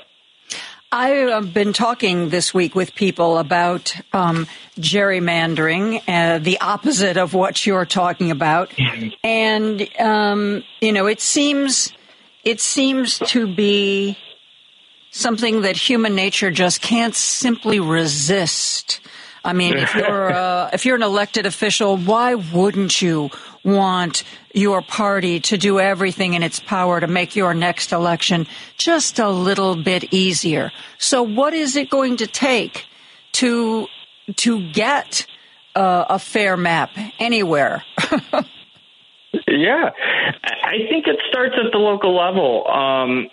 I 0.91 1.09
have 1.09 1.55
been 1.55 1.73
talking 1.73 2.29
this 2.29 2.53
week 2.53 2.75
with 2.75 2.93
people 2.93 3.39
about 3.39 3.95
um, 4.13 4.45
gerrymandering, 4.77 6.03
uh, 6.07 6.37
the 6.37 6.61
opposite 6.61 7.17
of 7.17 7.33
what 7.33 7.65
you're 7.65 7.87
talking 7.87 8.29
about, 8.29 8.71
and 9.23 9.89
um, 9.99 10.63
you 10.81 10.91
know, 10.91 11.07
it 11.07 11.19
seems 11.19 11.91
it 12.43 12.59
seems 12.59 13.19
to 13.19 13.47
be 13.53 14.17
something 15.11 15.61
that 15.61 15.77
human 15.77 16.15
nature 16.15 16.51
just 16.51 16.81
can't 16.81 17.15
simply 17.15 17.79
resist. 17.79 18.99
I 19.45 19.53
mean, 19.53 19.77
if 19.77 19.93
you're 19.95 20.33
uh, 20.33 20.69
if 20.73 20.85
you're 20.85 20.95
an 20.95 21.03
elected 21.03 21.45
official, 21.45 21.97
why 21.97 22.35
wouldn't 22.35 23.01
you 23.01 23.29
want 23.63 24.23
your 24.53 24.81
party 24.81 25.39
to 25.39 25.57
do 25.57 25.79
everything 25.79 26.33
in 26.33 26.43
its 26.43 26.59
power 26.59 26.99
to 26.99 27.07
make 27.07 27.35
your 27.35 27.53
next 27.53 27.91
election 27.91 28.45
just 28.77 29.19
a 29.19 29.29
little 29.29 29.75
bit 29.75 30.13
easier. 30.13 30.71
So 30.97 31.23
what 31.23 31.53
is 31.53 31.75
it 31.75 31.89
going 31.89 32.17
to 32.17 32.27
take 32.27 32.85
to 33.33 33.87
to 34.35 34.71
get 34.71 35.25
uh, 35.75 36.05
a 36.09 36.19
fair 36.19 36.55
map 36.55 36.91
anywhere? 37.19 37.83
yeah, 39.47 39.91
I 40.43 40.85
think 40.89 41.07
it 41.07 41.19
starts 41.29 41.55
at 41.57 41.71
the 41.71 41.77
local 41.77 42.15
level. 42.15 42.67
Um, 42.67 43.29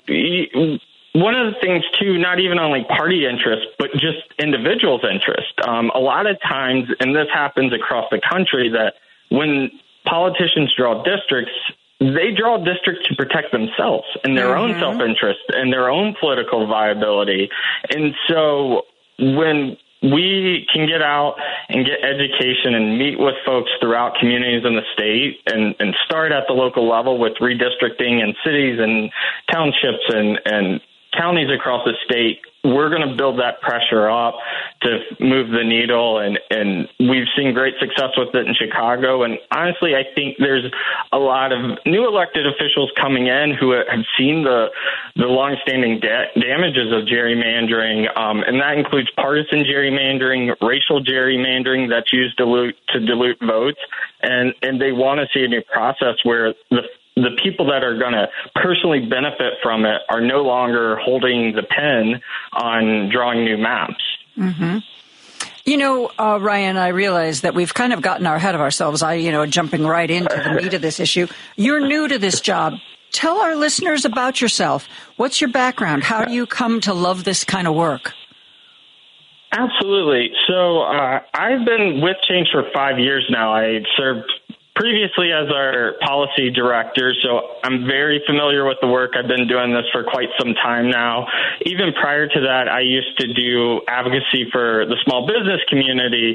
one 1.13 1.35
of 1.35 1.53
the 1.53 1.61
things 1.61 1.85
too, 1.99 2.19
not 2.19 2.39
even 2.41 2.59
on 2.59 2.71
like 2.71 2.89
party 2.89 3.27
interest, 3.27 3.67
but 3.79 3.93
just 3.93 4.19
individuals' 4.39 5.03
interest. 5.05 5.53
Um, 5.67 5.91
a 5.95 5.99
lot 5.99 6.27
of 6.27 6.41
times, 6.41 6.89
and 7.01 7.15
this 7.15 7.29
happens 7.33 7.73
across 7.73 8.07
the 8.11 8.21
country, 8.21 8.71
that 8.71 8.95
when 9.29 9.71
politicians 10.05 10.73
draw 10.77 11.03
districts, 11.03 11.53
they 11.99 12.33
draw 12.35 12.57
districts 12.57 13.07
to 13.09 13.15
protect 13.15 13.53
themselves 13.53 14.07
and 14.25 14.37
their 14.37 14.55
mm-hmm. 14.55 14.73
own 14.73 14.81
self 14.81 15.01
interest 15.01 15.41
and 15.49 15.73
their 15.73 15.91
own 15.91 16.15
political 16.19 16.67
viability. 16.67 17.51
And 17.91 18.15
so 18.29 18.83
when 19.19 19.77
we 20.03 20.67
can 20.73 20.87
get 20.87 21.03
out 21.03 21.37
and 21.69 21.85
get 21.85 22.03
education 22.03 22.75
and 22.75 22.99
meet 22.99 23.19
with 23.19 23.35
folks 23.45 23.71
throughout 23.81 24.15
communities 24.19 24.65
in 24.65 24.75
the 24.75 24.83
state 24.95 25.41
and, 25.47 25.75
and 25.79 25.95
start 26.07 26.33
at 26.33 26.45
the 26.49 26.55
local 26.55 26.89
level 26.89 27.19
with 27.19 27.35
redistricting 27.35 28.23
and 28.23 28.35
cities 28.45 28.79
and 28.81 29.11
townships 29.53 30.05
and, 30.09 30.41
and 30.47 30.81
counties 31.13 31.51
across 31.51 31.85
the 31.85 31.93
state, 32.05 32.41
we're 32.62 32.91
going 32.91 33.09
to 33.09 33.15
build 33.16 33.39
that 33.39 33.61
pressure 33.62 34.11
up 34.11 34.35
to 34.82 34.99
move 35.19 35.51
the 35.51 35.65
needle. 35.65 36.19
And, 36.19 36.39
and 36.51 36.89
we've 36.99 37.27
seen 37.37 37.55
great 37.55 37.74
success 37.81 38.11
with 38.16 38.35
it 38.35 38.47
in 38.47 38.55
Chicago. 38.55 39.23
And 39.23 39.39
honestly, 39.51 39.95
I 39.95 40.05
think 40.15 40.37
there's 40.39 40.70
a 41.12 41.19
lot 41.19 41.53
of 41.53 41.78
new 41.87 42.07
elected 42.07 42.47
officials 42.47 42.91
coming 43.01 43.28
in 43.28 43.55
who 43.59 43.73
have 43.73 44.05
seen 44.19 44.45
the, 44.45 44.69
the 45.16 45.27
longstanding 45.27 46.01
da- 46.01 46.32
damages 46.39 46.93
of 46.93 47.09
gerrymandering. 47.09 48.15
Um, 48.16 48.43
and 48.47 48.61
that 48.61 48.77
includes 48.77 49.11
partisan 49.16 49.65
gerrymandering, 49.65 50.55
racial 50.61 51.03
gerrymandering 51.03 51.89
that's 51.89 52.12
used 52.12 52.37
dilute, 52.37 52.77
to 52.89 53.01
dilute 53.01 53.39
votes. 53.41 53.81
And, 54.23 54.55
and 54.62 54.81
they 54.81 54.93
want 54.93 55.20
to 55.20 55.27
see 55.32 55.45
a 55.45 55.49
new 55.49 55.62
process 55.62 56.16
where 56.24 56.53
the 56.70 56.82
the 57.16 57.37
people 57.43 57.66
that 57.66 57.82
are 57.85 57.99
going 57.99 58.12
to 58.12 58.28
personally 58.55 59.01
benefit 59.07 59.55
from 59.62 59.85
it 59.85 60.03
are 60.09 60.20
no 60.20 60.43
longer 60.43 60.97
holding 60.97 61.55
the 61.55 61.62
pen 61.62 62.20
on 62.53 63.11
drawing 63.11 63.45
new 63.45 63.59
maps. 63.59 64.03
Mm-hmm. 64.37 64.78
You 65.65 65.77
know, 65.77 66.11
uh, 66.19 66.39
Ryan, 66.41 66.77
I 66.77 66.89
realize 66.89 67.43
that 67.43 67.55
we've 67.55 67.73
kind 67.73 67.93
of 67.93 68.01
gotten 68.01 68.27
ahead 68.27 68.55
of 68.55 68.61
ourselves. 68.61 69.03
I, 69.03 69.15
you 69.15 69.31
know, 69.31 69.45
jumping 69.47 69.87
right 69.87 70.11
into 70.11 70.35
the 70.35 70.55
meat 70.55 70.74
of 70.74 70.82
this 70.82 71.01
issue. 71.01 71.27
You're 71.57 71.87
new 71.87 72.09
to 72.09 72.19
this 72.19 72.41
job. 72.41 72.74
tell 73.12 73.41
our 73.41 73.57
listeners 73.57 74.05
about 74.05 74.41
yourself. 74.41 74.89
What's 75.16 75.41
your 75.41 75.51
background? 75.51 76.03
How 76.03 76.24
do 76.24 76.32
you 76.32 76.47
come 76.47 76.81
to 76.82 76.95
love 76.95 77.24
this 77.24 77.45
kind 77.45 77.69
of 77.69 77.74
work? 77.74 78.15
Absolutely. 79.53 80.31
So 80.47 80.82
uh, 80.82 81.20
I've 81.35 81.65
been 81.65 82.01
with 82.01 82.16
Change 82.28 82.49
for 82.53 82.65
five 82.73 82.99
years 82.99 83.27
now. 83.31 83.53
I 83.53 83.81
served 83.97 84.31
previously 84.81 85.28
as 85.31 85.52
our 85.52 85.93
policy 86.01 86.51
director, 86.51 87.12
so 87.23 87.61
I'm 87.62 87.85
very 87.85 88.23
familiar 88.27 88.65
with 88.65 88.78
the 88.81 88.89
work. 88.89 89.12
I've 89.12 89.28
been 89.28 89.47
doing 89.47 89.74
this 89.74 89.85
for 89.93 90.02
quite 90.05 90.28
some 90.39 90.55
time 90.55 90.89
now. 90.89 91.27
Even 91.66 91.93
prior 91.93 92.27
to 92.27 92.40
that, 92.48 92.65
I 92.66 92.81
used 92.81 93.12
to 93.20 93.28
do 93.35 93.82
advocacy 93.86 94.48
for 94.51 94.86
the 94.86 94.97
small 95.05 95.27
business 95.27 95.61
community, 95.69 96.35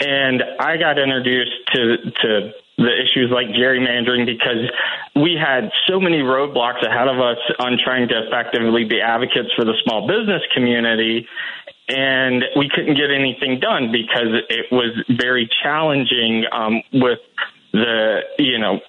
and 0.00 0.42
I 0.58 0.76
got 0.76 0.98
introduced 0.98 1.54
to 1.74 1.96
to 2.22 2.50
the 2.76 2.90
issues 2.90 3.30
like 3.30 3.46
gerrymandering 3.54 4.26
because 4.26 4.66
we 5.14 5.38
had 5.38 5.70
so 5.86 6.00
many 6.00 6.18
roadblocks 6.18 6.82
ahead 6.84 7.06
of 7.06 7.20
us 7.20 7.38
on 7.60 7.78
trying 7.78 8.08
to 8.08 8.26
effectively 8.26 8.82
be 8.82 9.00
advocates 9.00 9.54
for 9.54 9.64
the 9.64 9.74
small 9.84 10.08
business 10.08 10.42
community 10.52 11.28
and 11.88 12.44
we 12.56 12.68
couldn't 12.74 12.96
get 12.96 13.10
anything 13.10 13.60
done 13.60 13.92
because 13.92 14.42
it 14.48 14.72
was 14.72 14.90
very 15.08 15.48
challenging 15.62 16.44
um, 16.50 16.82
with 16.92 17.18
the 17.74 18.20
you 18.38 18.58
know 18.58 18.80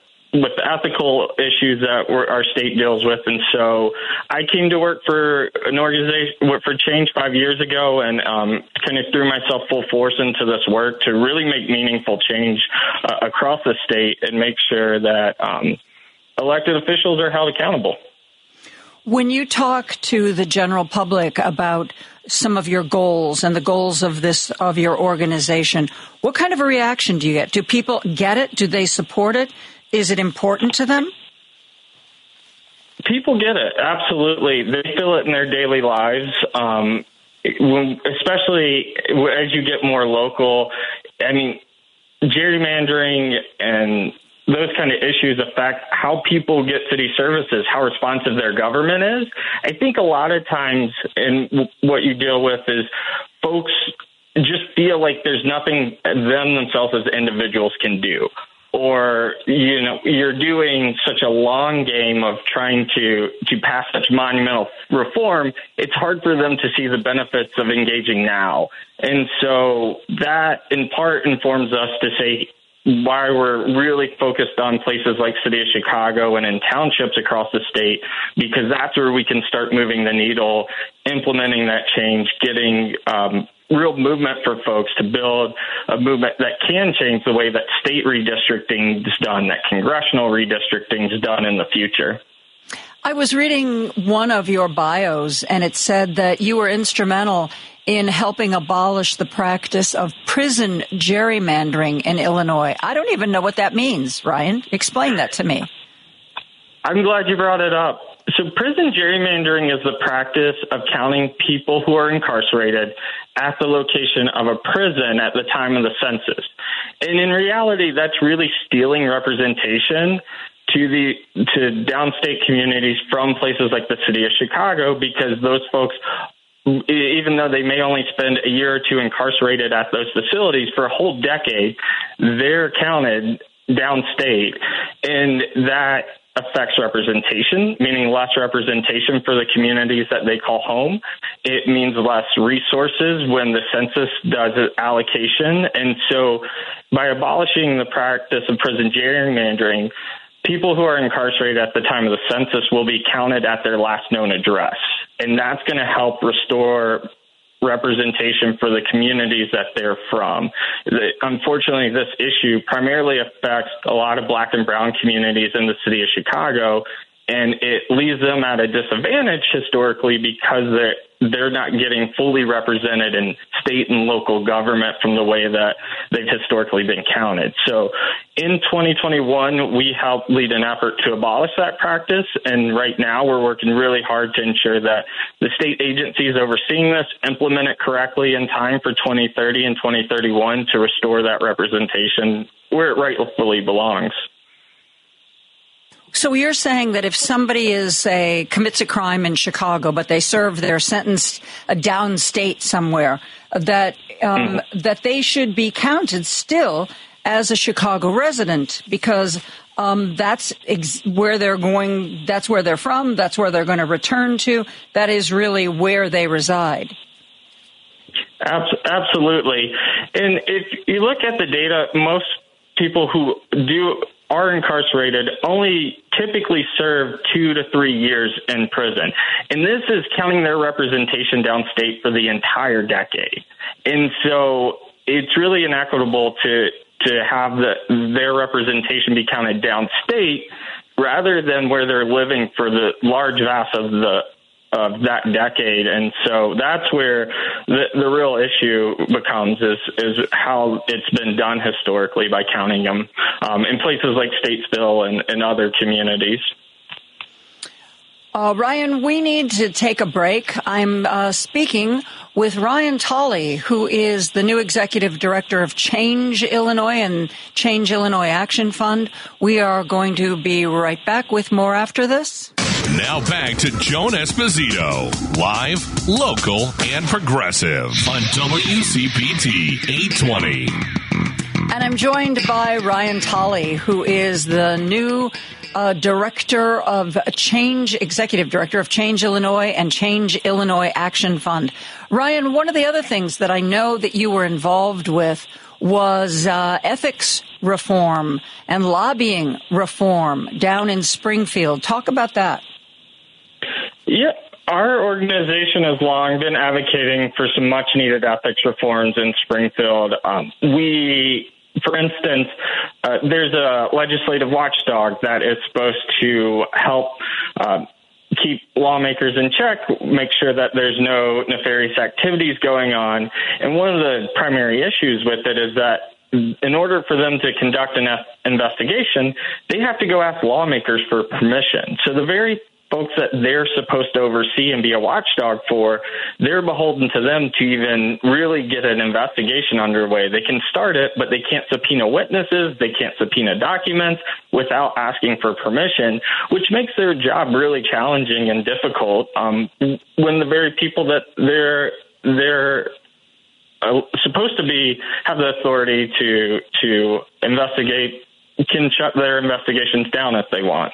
with 0.41 0.52
the 0.57 0.66
ethical 0.68 1.30
issues 1.38 1.82
that 1.82 2.12
our 2.12 2.44
state 2.44 2.78
deals 2.78 3.06
with. 3.06 3.20
And 3.26 3.40
so 3.53 3.91
I 4.30 4.41
came 4.52 4.70
to 4.70 4.80
work 4.80 5.02
for 5.06 5.45
an 5.66 5.80
organization 5.80 6.36
for 6.64 6.76
change 6.76 7.10
five 7.16 7.34
years 7.34 7.62
ago 7.62 8.02
and 8.02 8.20
um, 8.22 8.64
kind 8.86 8.98
of 8.98 9.06
threw 9.12 9.28
myself 9.30 9.64
full 9.70 9.86
force 9.90 10.16
into 10.20 10.45
this 10.45 10.68
work 10.68 11.02
to 11.02 11.12
really 11.12 11.45
make 11.45 11.70
meaningful 11.70 12.20
change 12.20 12.60
uh, 13.03 13.26
across 13.26 13.62
the 13.64 13.76
state 13.86 14.20
and 14.22 14.40
make 14.40 14.56
sure 14.70 14.99
that 14.99 15.36
um, 15.40 15.78
elected 16.40 16.76
officials 16.76 17.20
are 17.20 17.32
held 17.32 17.53
accountable. 17.53 17.95
When 19.03 19.30
you 19.30 19.45
talk 19.45 19.98
to 20.02 20.34
the 20.34 20.45
general 20.45 20.86
public 20.86 21.38
about 21.38 21.94
some 22.28 22.58
of 22.58 22.68
your 22.68 22.84
goals 22.84 23.44
and 23.44 23.56
the 23.56 23.62
goals 23.62 24.04
of 24.04 24.22
this 24.22 24.52
of 24.52 24.78
your 24.78 24.98
organization, 24.98 25.90
what 26.22 26.36
kind 26.36 26.54
of 26.54 26.60
a 26.60 26.66
reaction 26.66 27.20
do 27.20 27.28
you 27.28 27.34
get? 27.34 27.52
Do 27.52 27.64
people 27.64 28.02
get 28.14 28.38
it? 28.38 28.56
Do 28.56 28.68
they 28.68 28.86
support 28.86 29.36
it? 29.36 29.52
Is 29.92 30.12
it 30.12 30.20
important 30.20 30.74
to 30.76 30.86
them? 30.86 31.10
People 33.06 33.40
get 33.40 33.56
it 33.56 33.74
absolutely. 33.80 34.64
They 34.64 34.96
feel 34.98 35.16
it 35.16 35.26
in 35.26 35.32
their 35.32 35.50
daily 35.50 35.82
lives. 35.82 36.34
Um, 36.54 37.06
when, 37.60 38.02
especially 38.20 38.96
as 39.08 39.54
you 39.54 39.62
get 39.62 39.84
more 39.84 40.08
local, 40.08 40.72
I 41.20 41.32
mean, 41.34 41.60
gerrymandering 42.24 43.38
and 43.60 44.14
those 44.48 44.70
kind 44.78 44.92
of 44.92 44.98
issues 45.02 45.40
affect 45.40 45.86
how 45.92 46.22
people 46.28 46.64
get 46.66 46.82
city 46.90 47.12
services, 47.18 47.66
how 47.72 47.84
responsive 47.84 48.36
their 48.38 48.54
government 48.54 49.04
is. 49.04 49.34
I 49.64 49.74
think 49.74 49.98
a 49.98 50.04
lot 50.04 50.32
of 50.32 50.48
times, 50.48 50.92
and 51.16 51.70
what 51.82 52.04
you 52.04 52.14
deal 52.14 52.44
with 52.44 52.62
is 52.68 52.86
folks 53.42 53.72
just 54.38 54.74
feel 54.76 55.00
like 55.00 55.24
there's 55.24 55.46
nothing 55.46 55.98
them 56.04 56.56
themselves 56.56 56.94
as 56.94 57.12
individuals 57.14 57.74
can 57.82 58.02
do 58.02 58.30
or 58.76 59.36
you 59.48 59.82
know 59.82 60.00
you're 60.04 60.38
doing 60.38 60.96
such 61.08 61.22
a 61.22 61.30
long 61.30 61.86
game 61.86 62.24
of 62.24 62.36
trying 62.46 62.86
to 62.94 63.30
to 63.48 63.60
pass 63.62 63.86
such 63.94 64.08
monumental 64.12 64.68
reform 64.92 65.54
it's 65.78 65.94
hard 65.94 66.22
for 66.22 66.36
them 66.36 66.58
to 66.58 66.68
see 66.76 66.88
the 66.88 66.98
benefits 66.98 67.54
of 67.58 67.70
engaging 67.70 68.26
now 68.26 68.68
and 69.00 69.30
so 69.40 70.02
that 70.20 70.64
in 70.72 70.90
part 70.90 71.26
informs 71.26 71.72
us 71.72 71.90
to 72.02 72.10
say 72.20 72.50
why 72.86 73.32
we're 73.32 73.76
really 73.76 74.10
focused 74.20 74.60
on 74.60 74.80
places 74.84 75.18
like 75.20 75.34
city 75.44 75.60
of 75.60 75.68
chicago 75.74 76.36
and 76.36 76.45
in 76.45 76.60
townships 76.72 77.18
across 77.18 77.48
the 77.52 77.60
state 77.70 77.99
because 78.38 78.70
that's 78.70 78.95
where 78.95 79.12
we 79.12 79.26
can 79.26 79.41
start 79.48 79.74
moving 79.74 80.06
the 80.06 80.14
needle 80.14 80.68
implementing 81.06 81.66
that 81.66 81.82
change 81.95 82.30
getting 82.41 82.94
um, 83.07 83.48
real 83.72 83.98
movement 83.98 84.38
for 84.44 84.62
folks 84.64 84.91
to 84.98 85.03
build 85.03 85.56
a 85.90 85.98
movement 85.99 86.34
that 86.38 86.62
can 86.68 86.94
change 86.94 87.24
the 87.26 87.34
way 87.34 87.52
that 87.52 87.64
state 87.82 88.06
redistricting 88.06 89.02
is 89.02 89.18
done 89.22 89.48
that 89.48 89.66
congressional 89.68 90.30
redistricting 90.30 91.12
is 91.12 91.20
done 91.22 91.45
in 91.45 91.57
the 91.57 91.66
future 91.74 92.22
I 93.06 93.14
was 93.14 93.36
reading 93.36 93.90
one 93.90 94.32
of 94.32 94.49
your 94.49 94.68
bios 94.68 95.44
and 95.44 95.64
it 95.64 95.76
said 95.76 96.15
that 96.15 96.41
you 96.41 96.57
were 96.57 96.68
instrumental 96.68 97.52
in 97.86 98.07
helping 98.07 98.56
abolish 98.56 99.18
the 99.18 99.27
practice 99.27 99.94
of 99.94 100.11
prison 100.26 100.82
gerrymandering 100.91 102.02
in 102.02 102.18
Illinois. 102.18 102.76
I 102.82 102.95
don't 102.95 103.11
even 103.11 103.30
know 103.30 103.41
what 103.41 103.57
that 103.57 103.76
means, 103.76 104.26
Ryan. 104.26 104.64
Explain 104.72 105.18
that 105.18 105.34
to 105.34 105.44
me. 105.44 105.69
I'm 106.84 107.03
glad 107.03 107.30
you 107.30 107.38
brought 107.38 107.61
it 107.61 107.76
up. 107.76 108.02
So, 108.36 108.45
prison 108.56 108.91
gerrymandering 108.91 109.72
is 109.72 109.84
the 109.84 110.03
practice 110.03 110.56
of 110.72 110.82
counting 110.91 111.36
people 111.45 111.84
who 111.86 111.94
are 111.94 112.10
incarcerated 112.10 112.90
at 113.36 113.56
the 113.60 113.68
location 113.68 114.30
of 114.34 114.48
a 114.48 114.56
prison 114.73 115.19
at 115.22 115.34
the 115.34 115.44
time 115.53 115.77
of 115.77 115.84
the 115.84 115.94
census. 116.02 116.44
And 117.02 117.19
in 117.19 117.30
reality, 117.30 117.91
that's 117.91 118.19
really 118.19 118.49
stealing 118.65 119.06
representation 119.06 120.22
to 120.76 120.88
the 120.88 121.14
to 121.56 121.86
downstate 121.90 122.46
communities 122.46 122.98
from 123.10 123.34
places 123.36 123.72
like 123.72 123.88
the 123.88 123.98
city 124.06 124.26
of 124.26 124.32
Chicago 124.38 125.00
because 125.00 125.42
those 125.42 125.62
folks 125.72 125.96
even 126.66 127.38
though 127.38 127.50
they 127.50 127.62
may 127.62 127.82
only 127.82 128.04
spend 128.18 128.40
a 128.44 128.50
year 128.50 128.76
or 128.76 128.80
two 128.80 128.98
incarcerated 128.98 129.72
at 129.72 129.88
those 129.92 130.08
facilities 130.14 130.68
for 130.74 130.86
a 130.86 130.90
whole 130.90 131.22
decade, 131.22 131.78
they're 132.18 132.72
counted 132.72 133.42
downstate. 133.70 134.58
And 135.04 135.44
that 135.68 136.06
affects 136.36 136.78
representation, 136.80 137.78
meaning 137.80 138.10
less 138.10 138.30
representation 138.36 139.22
for 139.24 139.36
the 139.36 139.46
communities 139.54 140.06
that 140.10 140.26
they 140.26 140.38
call 140.38 140.62
home. 140.62 141.00
It 141.44 141.68
means 141.68 141.96
less 141.96 142.26
resources 142.36 143.30
when 143.30 143.54
the 143.54 143.62
census 143.72 144.10
does 144.30 144.52
allocation. 144.78 145.66
And 145.74 145.96
so 146.10 146.44
by 146.92 147.08
abolishing 147.08 147.78
the 147.78 147.86
practice 147.86 148.44
of 148.50 148.58
prison 148.58 148.92
gerrymandering, 148.92 149.92
people 150.46 150.76
who 150.76 150.84
are 150.84 150.98
incarcerated 150.98 151.58
at 151.58 151.74
the 151.74 151.82
time 151.82 152.06
of 152.06 152.12
the 152.12 152.22
census 152.30 152.70
will 152.72 152.86
be 152.86 153.04
counted 153.12 153.46
at 153.46 153.60
their 153.64 153.78
last 153.78 154.12
known 154.12 154.32
address. 154.32 154.78
And 155.20 155.38
that's 155.38 155.62
going 155.64 155.78
to 155.78 155.86
help 155.86 156.22
restore 156.22 157.10
representation 157.62 158.58
for 158.60 158.70
the 158.70 158.82
communities 158.92 159.48
that 159.52 159.68
they're 159.76 159.98
from. 160.10 160.52
Unfortunately, 161.22 161.90
this 161.90 162.10
issue 162.20 162.60
primarily 162.68 163.18
affects 163.20 163.72
a 163.86 163.94
lot 163.94 164.20
of 164.20 164.28
black 164.28 164.50
and 164.54 164.66
brown 164.66 164.94
communities 165.02 165.52
in 165.56 165.66
the 165.66 165.74
city 165.84 166.02
of 166.02 166.10
Chicago, 166.14 166.84
and 167.28 167.56
it 167.62 167.84
leaves 167.90 168.22
them 168.22 168.44
at 168.44 168.60
a 168.60 168.68
disadvantage 168.68 169.44
historically 169.52 170.18
because 170.18 170.70
they're 170.72 170.96
they're 171.22 171.52
not 171.52 171.72
getting 171.72 172.14
fully 172.18 172.44
represented 172.44 173.16
in 173.16 173.36
state 173.62 173.90
and 173.90 174.06
local 174.06 174.46
government 174.46 174.98
from 175.02 175.16
the 175.16 175.24
way 175.24 175.48
that 175.48 175.76
they've 176.12 176.28
historically 176.28 176.84
been 176.84 177.04
counted. 177.14 177.54
So 177.66 177.90
in 178.36 178.60
2021, 178.70 179.74
we 179.76 179.96
helped 180.00 180.30
lead 180.30 180.52
an 180.52 180.64
effort 180.64 180.96
to 181.06 181.14
abolish 181.14 181.52
that 181.58 181.80
practice. 181.80 182.26
And 182.44 182.76
right 182.76 183.00
now 183.00 183.26
we're 183.26 183.42
working 183.42 183.70
really 183.70 184.02
hard 184.02 184.34
to 184.36 184.42
ensure 184.44 184.82
that 184.82 185.06
the 185.40 185.50
state 185.56 185.82
agencies 185.82 186.36
overseeing 186.36 186.92
this 186.92 187.08
implement 187.28 187.70
it 187.70 187.80
correctly 187.80 188.36
in 188.36 188.48
time 188.48 188.80
for 188.84 188.92
2030 188.92 189.66
and 189.66 189.76
2031 189.78 190.68
to 190.74 190.80
restore 190.80 191.24
that 191.24 191.42
representation 191.42 192.48
where 192.70 192.92
it 192.92 192.98
rightfully 192.98 193.62
belongs. 193.62 194.14
So 196.16 196.32
you're 196.32 196.54
saying 196.54 196.94
that 196.94 197.04
if 197.04 197.14
somebody 197.14 197.74
is 197.74 197.98
say 197.98 198.48
commits 198.50 198.80
a 198.80 198.86
crime 198.86 199.26
in 199.26 199.36
Chicago, 199.36 199.92
but 199.92 200.08
they 200.08 200.22
serve 200.22 200.62
their 200.62 200.80
sentence 200.80 201.42
a 201.68 201.76
downstate 201.76 202.62
somewhere, 202.62 203.20
that 203.52 203.98
um, 204.24 204.62
mm. 204.62 204.82
that 204.84 205.04
they 205.04 205.22
should 205.22 205.56
be 205.56 205.72
counted 205.72 206.26
still 206.26 206.88
as 207.26 207.52
a 207.52 207.56
Chicago 207.58 208.12
resident 208.12 208.82
because 208.88 209.44
um, 209.78 210.16
that's 210.16 210.54
ex- 210.66 211.06
where 211.06 211.38
they're 211.38 211.58
going. 211.58 212.24
That's 212.26 212.48
where 212.48 212.64
they're 212.64 212.78
from. 212.78 213.18
That's 213.18 213.38
where 213.38 213.52
they're 213.52 213.66
going 213.66 213.80
to 213.80 213.86
return 213.86 214.38
to. 214.40 214.64
That 214.94 215.10
is 215.10 215.34
really 215.34 215.68
where 215.68 216.10
they 216.10 216.28
reside. 216.28 216.96
Absolutely, 218.40 219.74
and 220.14 220.40
if 220.48 220.88
you 220.88 221.02
look 221.02 221.26
at 221.28 221.38
the 221.38 221.46
data, 221.46 221.88
most 221.94 222.26
people 222.78 223.10
who 223.10 223.36
do 223.52 224.02
are 224.30 224.56
incarcerated 224.56 225.30
only 225.44 226.04
typically 226.18 226.66
serve 226.78 227.20
two 227.34 227.54
to 227.54 227.64
three 227.72 227.94
years 227.94 228.38
in 228.48 228.68
prison. 228.70 229.12
And 229.50 229.62
this 229.62 229.82
is 229.90 230.06
counting 230.16 230.44
their 230.44 230.58
representation 230.58 231.44
downstate 231.44 232.02
for 232.02 232.12
the 232.12 232.28
entire 232.28 232.82
decade. 232.86 233.44
And 233.86 234.12
so 234.24 234.80
it's 235.06 235.38
really 235.38 235.64
inequitable 235.64 236.36
to 236.44 236.70
to 237.02 237.24
have 237.30 237.58
the, 237.58 237.74
their 238.16 238.34
representation 238.34 239.14
be 239.14 239.26
counted 239.26 239.62
downstate 239.62 240.44
rather 240.98 241.42
than 241.42 241.70
where 241.70 241.86
they're 241.86 242.06
living 242.06 242.50
for 242.56 242.70
the 242.72 242.92
large 243.04 243.40
vast 243.40 243.76
of 243.76 243.92
the 243.92 244.22
of 244.76 245.02
that 245.02 245.24
decade. 245.32 245.88
And 245.88 246.14
so 246.26 246.56
that's 246.60 246.92
where 246.92 247.28
the, 247.68 247.86
the 247.94 248.08
real 248.08 248.36
issue 248.36 248.96
becomes 249.08 249.62
is, 249.62 249.80
is 249.98 250.28
how 250.32 250.84
it's 250.88 251.10
been 251.12 251.36
done 251.38 251.60
historically 251.60 252.28
by 252.28 252.44
counting 252.44 252.84
them 252.84 253.08
um, 253.42 253.66
in 253.66 253.80
places 253.80 254.16
like 254.16 254.30
Statesville 254.44 255.08
and, 255.08 255.24
and 255.28 255.42
other 255.42 255.72
communities. 255.80 256.40
Uh, 258.34 258.54
Ryan, 258.54 259.02
we 259.02 259.22
need 259.22 259.52
to 259.52 259.70
take 259.70 260.02
a 260.02 260.06
break. 260.06 260.54
I'm 260.68 261.06
uh, 261.06 261.32
speaking 261.32 262.04
with 262.36 262.58
Ryan 262.58 262.98
Tolley, 262.98 263.56
who 263.56 263.88
is 263.88 264.32
the 264.32 264.44
new 264.44 264.60
executive 264.60 265.20
director 265.20 265.64
of 265.64 265.76
Change 265.76 266.44
Illinois 266.44 266.96
and 266.96 267.32
Change 267.54 267.94
Illinois 267.94 268.28
Action 268.28 268.74
Fund. 268.74 269.10
We 269.40 269.62
are 269.62 269.86
going 269.86 270.16
to 270.16 270.36
be 270.36 270.66
right 270.66 271.00
back 271.06 271.32
with 271.32 271.54
more 271.54 271.74
after 271.74 272.08
this. 272.08 272.52
Now 272.94 273.20
back 273.20 273.57
to 273.57 273.72
Joan 273.72 274.12
Esposito, 274.12 275.12
live, 275.38 276.07
local, 276.07 276.72
and 276.84 277.03
progressive 277.07 277.88
on 278.07 278.22
WCPT 278.22 279.90
820. 279.90 280.68
And 281.74 281.84
I'm 281.84 281.95
joined 281.98 282.40
by 282.48 282.78
Ryan 282.78 283.22
Tolley, 283.22 283.74
who 283.74 284.03
is 284.03 284.45
the 284.45 284.78
new 284.78 285.32
uh, 285.74 285.94
director 285.94 286.80
of 286.80 287.18
Change, 287.36 287.95
executive 287.95 288.52
director 288.52 288.80
of 288.80 288.88
Change 288.88 289.24
Illinois 289.24 289.70
and 289.70 289.91
Change 289.91 290.36
Illinois 290.38 290.91
Action 290.95 291.40
Fund. 291.40 291.74
Ryan, 292.12 292.53
one 292.53 292.70
of 292.70 292.76
the 292.76 292.86
other 292.86 293.02
things 293.02 293.40
that 293.40 293.49
I 293.49 293.62
know 293.62 293.98
that 293.98 294.14
you 294.14 294.30
were 294.30 294.45
involved 294.45 295.07
with 295.07 295.48
was 295.80 296.45
uh, 296.45 296.78
ethics 296.84 297.41
reform 297.64 298.41
and 298.68 298.86
lobbying 298.86 299.57
reform 299.72 300.49
down 300.60 300.91
in 300.91 301.02
Springfield. 301.02 301.82
Talk 301.82 302.07
about 302.07 302.36
that. 302.36 302.64
Yeah, 304.06 304.32
our 304.68 305.04
organization 305.04 305.84
has 305.84 306.02
long 306.02 306.40
been 306.40 306.56
advocating 306.56 307.32
for 307.38 307.48
some 307.56 307.70
much 307.70 307.90
needed 307.96 308.24
ethics 308.24 308.62
reforms 308.66 309.16
in 309.18 309.34
Springfield. 309.44 310.14
Um, 310.24 310.52
we 310.62 311.52
for 311.84 311.98
instance, 311.98 312.48
uh, 313.04 313.18
there's 313.30 313.54
a 313.54 313.94
legislative 313.94 314.50
watchdog 314.50 315.20
that 315.22 315.44
is 315.44 315.58
supposed 315.68 316.00
to 316.22 316.64
help 316.74 317.08
uh, 317.60 317.86
keep 318.42 318.62
lawmakers 318.76 319.36
in 319.38 319.52
check, 319.52 319.80
make 320.02 320.30
sure 320.40 320.54
that 320.54 320.72
there's 320.74 320.98
no 321.00 321.44
nefarious 321.48 321.98
activities 321.98 322.58
going 322.60 322.94
on. 322.94 323.30
And 323.60 323.76
one 323.76 323.90
of 323.90 324.00
the 324.00 324.28
primary 324.36 324.82
issues 324.82 325.24
with 325.26 325.46
it 325.46 325.58
is 325.58 325.76
that 325.76 326.16
in 326.62 326.76
order 326.76 327.04
for 327.08 327.18
them 327.18 327.40
to 327.40 327.52
conduct 327.60 327.98
an 327.98 328.08
investigation, 328.46 329.34
they 329.70 329.80
have 329.80 330.00
to 330.00 330.08
go 330.08 330.22
ask 330.22 330.44
lawmakers 330.44 331.02
for 331.10 331.24
permission. 331.24 331.98
So 332.06 332.14
the 332.14 332.26
very 332.26 332.60
folks 332.96 333.12
that 333.18 333.32
they're 333.44 333.68
supposed 333.76 334.14
to 334.14 334.22
oversee 334.22 334.72
and 334.72 334.82
be 334.82 334.94
a 334.94 335.00
watchdog 335.00 335.60
for, 335.68 336.02
they're 336.40 336.62
beholden 336.62 337.10
to 337.14 337.20
them 337.22 337.52
to 337.58 337.64
even 337.64 338.18
really 338.24 338.68
get 338.68 338.86
an 338.86 339.02
investigation 339.02 339.80
underway. 339.80 340.30
They 340.30 340.42
can 340.42 340.62
start 340.70 340.96
it, 340.96 341.12
but 341.18 341.28
they 341.30 341.44
can't 341.50 341.66
subpoena 341.70 342.08
witnesses, 342.08 342.78
they 342.80 342.92
can't 342.98 343.14
subpoena 343.20 343.60
documents 343.60 344.22
without 344.54 344.94
asking 344.96 345.38
for 345.42 345.56
permission, 345.56 346.22
which 346.52 346.72
makes 346.72 346.94
their 346.96 347.14
job 347.14 347.54
really 347.54 347.84
challenging 347.84 348.50
and 348.50 348.64
difficult. 348.64 349.28
Um, 349.36 349.70
when 349.80 350.40
the 350.40 350.48
very 350.48 350.72
people 350.80 351.06
that 351.08 351.28
they're 351.36 351.92
they're 352.24 352.90
uh, 353.82 354.02
supposed 354.24 354.58
to 354.58 354.64
be 354.64 355.00
have 355.26 355.38
the 355.38 355.52
authority 355.60 356.12
to 356.18 356.60
to 356.82 357.20
investigate 357.44 358.24
can 358.70 358.90
shut 358.90 359.14
their 359.16 359.38
investigations 359.38 360.10
down 360.12 360.36
if 360.36 360.46
they 360.52 360.64
want. 360.64 360.94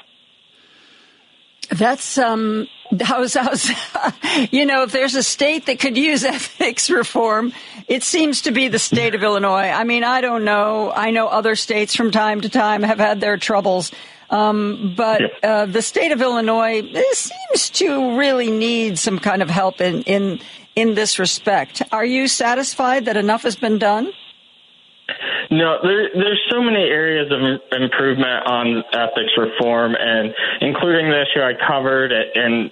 That's 1.71 2.17
um 2.17 2.67
how's 3.01 3.33
how's 3.33 3.69
you 4.51 4.65
know 4.65 4.83
if 4.83 4.91
there's 4.91 5.15
a 5.15 5.23
state 5.23 5.67
that 5.67 5.79
could 5.79 5.97
use 5.97 6.23
ethics 6.25 6.89
reform, 6.89 7.53
it 7.87 8.03
seems 8.03 8.43
to 8.43 8.51
be 8.51 8.67
the 8.67 8.79
state 8.79 9.15
of 9.15 9.23
Illinois. 9.23 9.69
I 9.69 9.83
mean, 9.83 10.03
I 10.03 10.21
don't 10.21 10.43
know. 10.43 10.91
I 10.91 11.11
know 11.11 11.27
other 11.27 11.55
states 11.55 11.95
from 11.95 12.11
time 12.11 12.41
to 12.41 12.49
time 12.49 12.83
have 12.83 12.99
had 12.99 13.21
their 13.21 13.37
troubles. 13.37 13.91
Um, 14.29 14.93
but 14.95 15.43
uh, 15.43 15.65
the 15.65 15.81
state 15.81 16.13
of 16.13 16.21
Illinois 16.21 16.81
seems 17.11 17.69
to 17.71 18.17
really 18.17 18.49
need 18.49 18.97
some 18.97 19.19
kind 19.19 19.41
of 19.41 19.49
help 19.49 19.81
in, 19.81 20.03
in 20.03 20.39
in 20.75 20.95
this 20.95 21.19
respect. 21.19 21.81
Are 21.91 22.05
you 22.05 22.27
satisfied 22.27 23.05
that 23.05 23.17
enough 23.17 23.43
has 23.43 23.57
been 23.57 23.77
done? 23.77 24.13
No, 25.49 25.77
there, 25.83 26.09
there's 26.13 26.41
so 26.49 26.61
many 26.61 26.83
areas 26.83 27.31
of 27.31 27.39
improvement 27.81 28.45
on 28.45 28.83
ethics 28.93 29.33
reform, 29.37 29.95
and 29.99 30.33
including 30.61 31.09
the 31.09 31.21
issue 31.21 31.41
I 31.41 31.53
covered, 31.55 32.11
and 32.11 32.71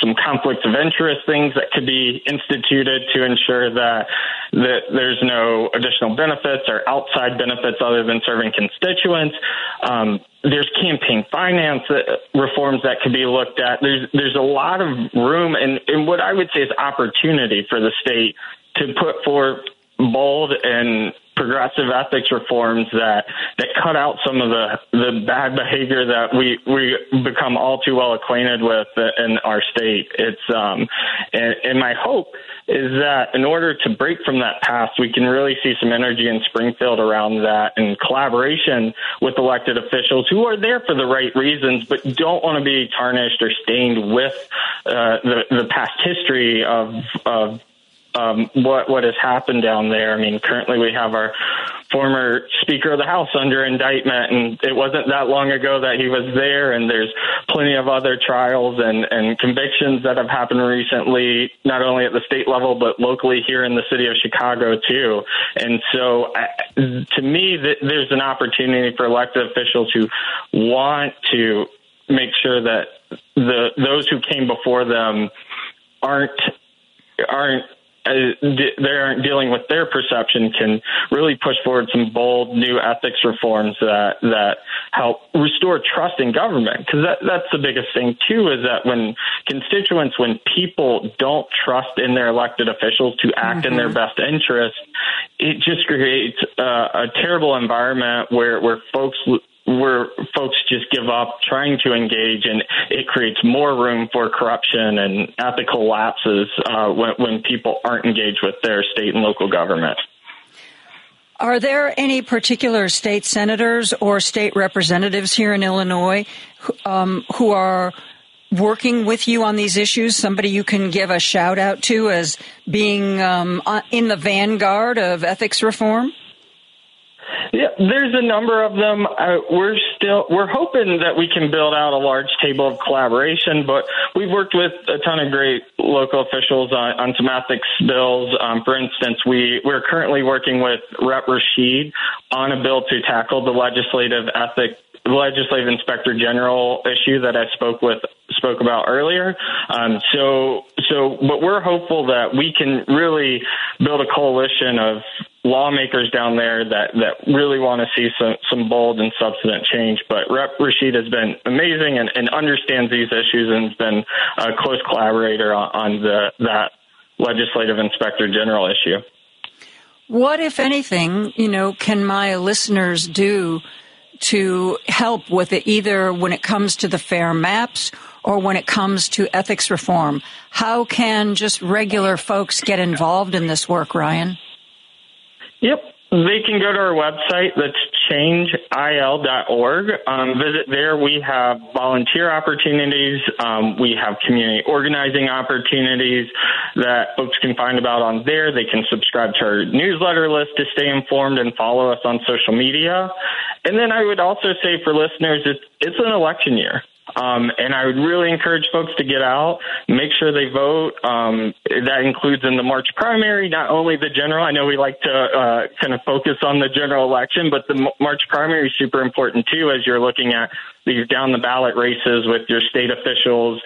some 0.00 0.14
conflicts 0.14 0.64
of 0.64 0.74
interest 0.74 1.26
things 1.26 1.54
that 1.54 1.70
could 1.72 1.86
be 1.86 2.22
instituted 2.26 3.02
to 3.14 3.24
ensure 3.24 3.72
that 3.74 4.06
that 4.52 4.80
there's 4.92 5.18
no 5.22 5.70
additional 5.74 6.16
benefits 6.16 6.64
or 6.66 6.82
outside 6.88 7.38
benefits 7.38 7.78
other 7.80 8.02
than 8.02 8.20
serving 8.26 8.52
constituents. 8.52 9.36
Um, 9.82 10.20
there's 10.42 10.68
campaign 10.80 11.24
finance 11.30 11.82
reforms 12.34 12.82
that 12.82 13.00
could 13.02 13.12
be 13.12 13.26
looked 13.26 13.60
at. 13.60 13.78
There's 13.82 14.08
there's 14.12 14.36
a 14.36 14.42
lot 14.42 14.80
of 14.80 14.88
room 15.14 15.54
and, 15.54 15.80
and 15.86 16.06
what 16.06 16.20
I 16.20 16.32
would 16.32 16.48
say 16.54 16.62
is 16.62 16.70
opportunity 16.78 17.66
for 17.68 17.80
the 17.80 17.92
state 18.00 18.34
to 18.76 18.94
put 18.98 19.22
forth 19.24 19.60
bold 19.98 20.52
and 20.62 21.12
progressive 21.36 21.88
ethics 21.88 22.30
reforms 22.30 22.86
that 22.92 23.24
that 23.58 23.68
cut 23.82 23.96
out 23.96 24.16
some 24.26 24.40
of 24.40 24.50
the 24.50 24.78
the 24.92 25.24
bad 25.26 25.56
behavior 25.56 26.06
that 26.06 26.34
we 26.34 26.58
we 26.66 26.96
become 27.22 27.56
all 27.56 27.78
too 27.80 27.94
well 27.96 28.14
acquainted 28.14 28.62
with 28.62 28.88
in 28.96 29.38
our 29.44 29.62
state. 29.74 30.10
It's 30.18 30.40
um 30.54 30.86
and, 31.32 31.54
and 31.64 31.78
my 31.78 31.94
hope 31.98 32.34
is 32.68 32.92
that 33.00 33.34
in 33.34 33.44
order 33.44 33.74
to 33.74 33.90
break 33.90 34.18
from 34.24 34.38
that 34.38 34.62
past, 34.62 34.92
we 34.98 35.12
can 35.12 35.24
really 35.24 35.56
see 35.62 35.74
some 35.80 35.92
energy 35.92 36.28
in 36.28 36.40
Springfield 36.46 37.00
around 37.00 37.42
that 37.42 37.72
and 37.76 37.98
collaboration 37.98 38.94
with 39.20 39.34
elected 39.38 39.76
officials 39.76 40.28
who 40.28 40.44
are 40.44 40.56
there 40.56 40.78
for 40.80 40.94
the 40.94 41.04
right 41.04 41.34
reasons, 41.34 41.84
but 41.86 42.00
don't 42.14 42.44
want 42.44 42.58
to 42.58 42.64
be 42.64 42.88
tarnished 42.96 43.42
or 43.42 43.50
stained 43.64 44.14
with 44.14 44.34
uh, 44.86 45.18
the, 45.24 45.42
the 45.50 45.64
past 45.68 46.00
history 46.04 46.64
of, 46.64 46.94
of 47.26 47.60
um, 48.14 48.50
what 48.54 48.88
what 48.90 49.04
has 49.04 49.14
happened 49.20 49.62
down 49.62 49.88
there. 49.88 50.12
I 50.12 50.20
mean, 50.20 50.40
currently 50.40 50.78
we 50.78 50.92
have 50.92 51.14
our 51.14 51.32
former 51.92 52.46
Speaker 52.62 52.92
of 52.92 52.98
the 52.98 53.04
House 53.04 53.28
under 53.38 53.64
indictment, 53.64 54.32
and 54.32 54.60
it 54.62 54.74
wasn't 54.74 55.08
that 55.08 55.28
long 55.28 55.50
ago 55.50 55.80
that 55.80 55.96
he 55.98 56.08
was 56.08 56.34
there. 56.34 56.72
And 56.72 56.88
there's 56.88 57.12
plenty 57.48 57.74
of 57.74 57.88
other 57.88 58.18
trials 58.24 58.80
and 58.82 59.06
and 59.10 59.38
convictions 59.38 60.02
that 60.02 60.16
have 60.16 60.28
happened 60.28 60.60
recently, 60.60 61.52
not 61.64 61.82
only 61.82 62.04
at 62.04 62.12
the 62.12 62.20
state 62.26 62.48
level 62.48 62.74
but 62.74 62.98
locally 62.98 63.42
here 63.46 63.64
in 63.64 63.74
the 63.74 63.82
city 63.90 64.06
of 64.06 64.16
Chicago 64.20 64.78
too. 64.88 65.22
And 65.56 65.80
so, 65.92 66.32
to 66.76 67.22
me, 67.22 67.56
there's 67.56 68.10
an 68.10 68.20
opportunity 68.20 68.96
for 68.96 69.06
elected 69.06 69.50
officials 69.50 69.90
who 69.92 70.08
want 70.52 71.14
to 71.32 71.66
make 72.08 72.30
sure 72.42 72.60
that 72.62 72.88
the 73.36 73.68
those 73.76 74.08
who 74.08 74.20
came 74.20 74.46
before 74.46 74.84
them 74.84 75.30
aren't 76.02 76.40
aren't 77.28 77.64
uh, 78.10 78.46
they 78.78 78.90
aren't 78.90 79.22
dealing 79.22 79.50
with 79.50 79.62
their 79.68 79.86
perception 79.86 80.52
can 80.52 80.80
really 81.10 81.36
push 81.36 81.56
forward 81.64 81.88
some 81.92 82.12
bold 82.12 82.56
new 82.56 82.78
ethics 82.78 83.18
reforms 83.24 83.76
that 83.80 84.16
that 84.22 84.58
help 84.92 85.20
restore 85.34 85.80
trust 85.80 86.18
in 86.18 86.32
government 86.32 86.78
because 86.78 87.04
that, 87.04 87.18
that's 87.26 87.46
the 87.52 87.58
biggest 87.58 87.88
thing 87.94 88.16
too 88.28 88.48
is 88.48 88.62
that 88.62 88.84
when 88.84 89.14
constituents 89.46 90.18
when 90.18 90.40
people 90.56 91.10
don't 91.18 91.46
trust 91.64 91.98
in 91.98 92.14
their 92.14 92.28
elected 92.28 92.68
officials 92.68 93.16
to 93.16 93.32
act 93.36 93.60
mm-hmm. 93.60 93.68
in 93.68 93.76
their 93.76 93.88
mm-hmm. 93.88 93.94
best 93.94 94.18
interest 94.18 94.76
it 95.38 95.56
just 95.62 95.86
creates 95.86 96.38
uh, 96.58 96.88
a 96.94 97.06
terrible 97.14 97.56
environment 97.56 98.30
where 98.32 98.60
where 98.60 98.82
folks 98.92 99.18
where 99.66 100.06
folks 100.34 100.56
just 100.68 100.90
give 100.90 101.08
up 101.08 101.38
trying 101.48 101.78
to 101.84 101.92
engage, 101.92 102.44
and 102.44 102.64
it 102.90 103.06
creates 103.06 103.38
more 103.44 103.74
room 103.76 104.08
for 104.12 104.30
corruption 104.30 104.98
and 104.98 105.32
ethical 105.38 105.88
lapses 105.88 106.48
uh, 106.66 106.88
when, 106.88 107.10
when 107.18 107.42
people 107.42 107.80
aren't 107.84 108.04
engaged 108.04 108.40
with 108.42 108.56
their 108.62 108.82
state 108.82 109.14
and 109.14 109.22
local 109.22 109.48
government. 109.48 109.98
Are 111.38 111.58
there 111.58 111.94
any 111.98 112.20
particular 112.20 112.90
state 112.90 113.24
senators 113.24 113.94
or 113.94 114.20
state 114.20 114.54
representatives 114.54 115.32
here 115.32 115.54
in 115.54 115.62
Illinois 115.62 116.26
um, 116.84 117.24
who 117.36 117.52
are 117.52 117.94
working 118.52 119.06
with 119.06 119.26
you 119.26 119.44
on 119.44 119.56
these 119.56 119.78
issues? 119.78 120.16
Somebody 120.16 120.50
you 120.50 120.64
can 120.64 120.90
give 120.90 121.08
a 121.10 121.18
shout 121.18 121.58
out 121.58 121.82
to 121.84 122.10
as 122.10 122.36
being 122.68 123.22
um, 123.22 123.62
in 123.90 124.08
the 124.08 124.16
vanguard 124.16 124.98
of 124.98 125.24
ethics 125.24 125.62
reform? 125.62 126.12
Yeah, 127.52 127.68
there's 127.78 128.14
a 128.14 128.22
number 128.22 128.62
of 128.62 128.74
them. 128.74 129.06
Uh, 129.06 129.38
we're 129.50 129.76
still 129.96 130.26
we're 130.30 130.46
hoping 130.46 130.98
that 131.00 131.16
we 131.16 131.28
can 131.28 131.50
build 131.50 131.74
out 131.74 131.92
a 131.92 131.98
large 131.98 132.30
table 132.42 132.68
of 132.68 132.78
collaboration, 132.80 133.66
but 133.66 133.84
we've 134.14 134.30
worked 134.30 134.54
with 134.54 134.72
a 134.88 134.98
ton 135.04 135.18
of 135.18 135.32
great 135.32 135.62
local 135.78 136.22
officials 136.22 136.72
on, 136.72 136.98
on 137.00 137.14
some 137.16 137.28
ethics 137.28 137.68
bills. 137.86 138.36
Um, 138.40 138.62
for 138.64 138.78
instance, 138.78 139.18
we 139.26 139.60
we're 139.64 139.82
currently 139.82 140.22
working 140.22 140.60
with 140.60 140.80
Rep 141.02 141.26
Rashid 141.28 141.92
on 142.30 142.52
a 142.52 142.62
bill 142.62 142.82
to 142.88 143.00
tackle 143.02 143.44
the 143.44 143.50
legislative 143.50 144.28
ethic 144.34 144.78
legislative 145.10 145.68
inspector 145.68 146.14
general 146.14 146.82
issue 146.86 147.20
that 147.20 147.36
I 147.36 147.44
spoke 147.54 147.82
with 147.82 147.98
spoke 148.30 148.60
about 148.60 148.84
earlier. 148.88 149.36
Um, 149.68 150.00
so 150.12 150.62
so, 150.88 151.18
but 151.20 151.42
we're 151.42 151.60
hopeful 151.60 152.06
that 152.06 152.34
we 152.34 152.54
can 152.56 152.84
really 152.88 153.42
build 153.78 154.00
a 154.00 154.12
coalition 154.12 154.78
of 154.78 155.02
lawmakers 155.44 156.10
down 156.10 156.36
there 156.36 156.64
that, 156.64 156.92
that 156.94 157.26
really 157.26 157.58
want 157.58 157.80
to 157.80 157.86
see 157.96 158.08
some, 158.18 158.36
some 158.50 158.68
bold 158.68 159.00
and 159.00 159.12
substantive 159.18 159.64
change. 159.64 160.00
But 160.08 160.30
Rep. 160.30 160.50
Rashid 160.60 160.94
has 160.94 161.08
been 161.08 161.36
amazing 161.46 161.98
and, 161.98 162.10
and 162.14 162.28
understands 162.30 162.90
these 162.90 163.08
issues 163.08 163.48
and 163.50 163.68
has 163.68 163.76
been 163.76 164.04
a 164.38 164.56
close 164.58 164.80
collaborator 164.88 165.54
on, 165.54 165.70
on 165.72 166.02
the, 166.02 166.32
that 166.40 166.72
legislative 167.18 167.78
inspector 167.78 168.28
general 168.28 168.66
issue. 168.66 168.98
What, 170.08 170.40
if 170.40 170.58
anything, 170.58 171.32
you 171.36 171.48
know, 171.48 171.72
can 171.72 172.04
my 172.04 172.36
listeners 172.36 173.06
do 173.06 173.60
to 174.20 174.78
help 174.88 175.30
with 175.30 175.52
it, 175.52 175.66
either 175.66 176.12
when 176.12 176.32
it 176.32 176.42
comes 176.42 176.76
to 176.76 176.88
the 176.88 176.98
fair 176.98 177.34
maps 177.34 177.90
or 178.22 178.38
when 178.38 178.56
it 178.56 178.66
comes 178.66 179.08
to 179.10 179.28
ethics 179.34 179.70
reform? 179.70 180.22
How 180.50 180.84
can 180.84 181.34
just 181.34 181.62
regular 181.62 182.16
folks 182.16 182.60
get 182.60 182.78
involved 182.78 183.34
in 183.34 183.46
this 183.46 183.68
work, 183.68 183.94
Ryan? 183.94 184.38
Yep. 185.60 185.82
They 186.10 186.42
can 186.44 186.58
go 186.58 186.72
to 186.72 186.78
our 186.78 186.92
website. 186.94 187.54
That's 187.56 187.78
changeil.org. 188.10 189.90
Um, 190.06 190.34
visit 190.38 190.66
there. 190.68 190.96
We 190.96 191.22
have 191.26 191.58
volunteer 191.72 192.30
opportunities. 192.30 193.20
Um, 193.38 193.78
we 193.78 193.96
have 194.02 194.16
community 194.26 194.62
organizing 194.66 195.28
opportunities 195.28 196.28
that 196.76 197.16
folks 197.16 197.38
can 197.38 197.54
find 197.54 197.78
about 197.78 198.02
on 198.02 198.24
there. 198.26 198.52
They 198.52 198.64
can 198.64 198.84
subscribe 198.90 199.34
to 199.34 199.44
our 199.44 199.64
newsletter 199.64 200.30
list 200.30 200.50
to 200.56 200.64
stay 200.76 200.88
informed 200.88 201.38
and 201.38 201.54
follow 201.54 201.90
us 201.92 202.00
on 202.04 202.20
social 202.26 202.56
media. 202.56 203.10
And 203.64 203.78
then 203.78 203.92
I 203.92 204.04
would 204.04 204.20
also 204.20 204.54
say 204.62 204.82
for 204.82 204.94
listeners, 204.94 205.42
it's, 205.44 205.60
it's 205.80 205.96
an 205.98 206.12
election 206.12 206.56
year. 206.56 206.82
Um, 207.16 207.50
and 207.58 207.74
I 207.74 207.86
would 207.86 207.96
really 207.96 208.30
encourage 208.30 208.64
folks 208.72 208.92
to 208.98 209.04
get 209.04 209.22
out, 209.22 209.58
make 209.88 210.12
sure 210.18 210.32
they 210.32 210.52
vote. 210.52 210.92
Um, 211.04 211.54
that 211.68 212.02
includes 212.04 212.44
in 212.44 212.56
the 212.56 212.62
March 212.62 212.88
primary, 212.96 213.48
not 213.48 213.70
only 213.70 213.96
the 213.96 214.10
general. 214.10 214.44
I 214.44 214.52
know 214.52 214.66
we 214.66 214.76
like 214.76 215.00
to 215.02 215.10
uh, 215.10 215.66
kind 215.80 215.94
of 215.94 216.00
focus 216.04 216.38
on 216.42 216.60
the 216.60 216.68
general 216.68 217.04
election, 217.04 217.50
but 217.50 217.66
the 217.68 217.90
March 218.00 218.22
primary 218.28 218.68
is 218.68 218.74
super 218.78 219.02
important 219.02 219.46
too 219.52 219.70
as 219.70 219.86
you're 219.86 220.00
looking 220.00 220.32
at 220.32 220.50
these 220.86 221.06
down 221.08 221.32
the 221.32 221.38
ballot 221.38 221.76
races 221.76 222.26
with 222.26 222.42
your 222.48 222.60
state 222.60 222.90
officials. 222.90 223.60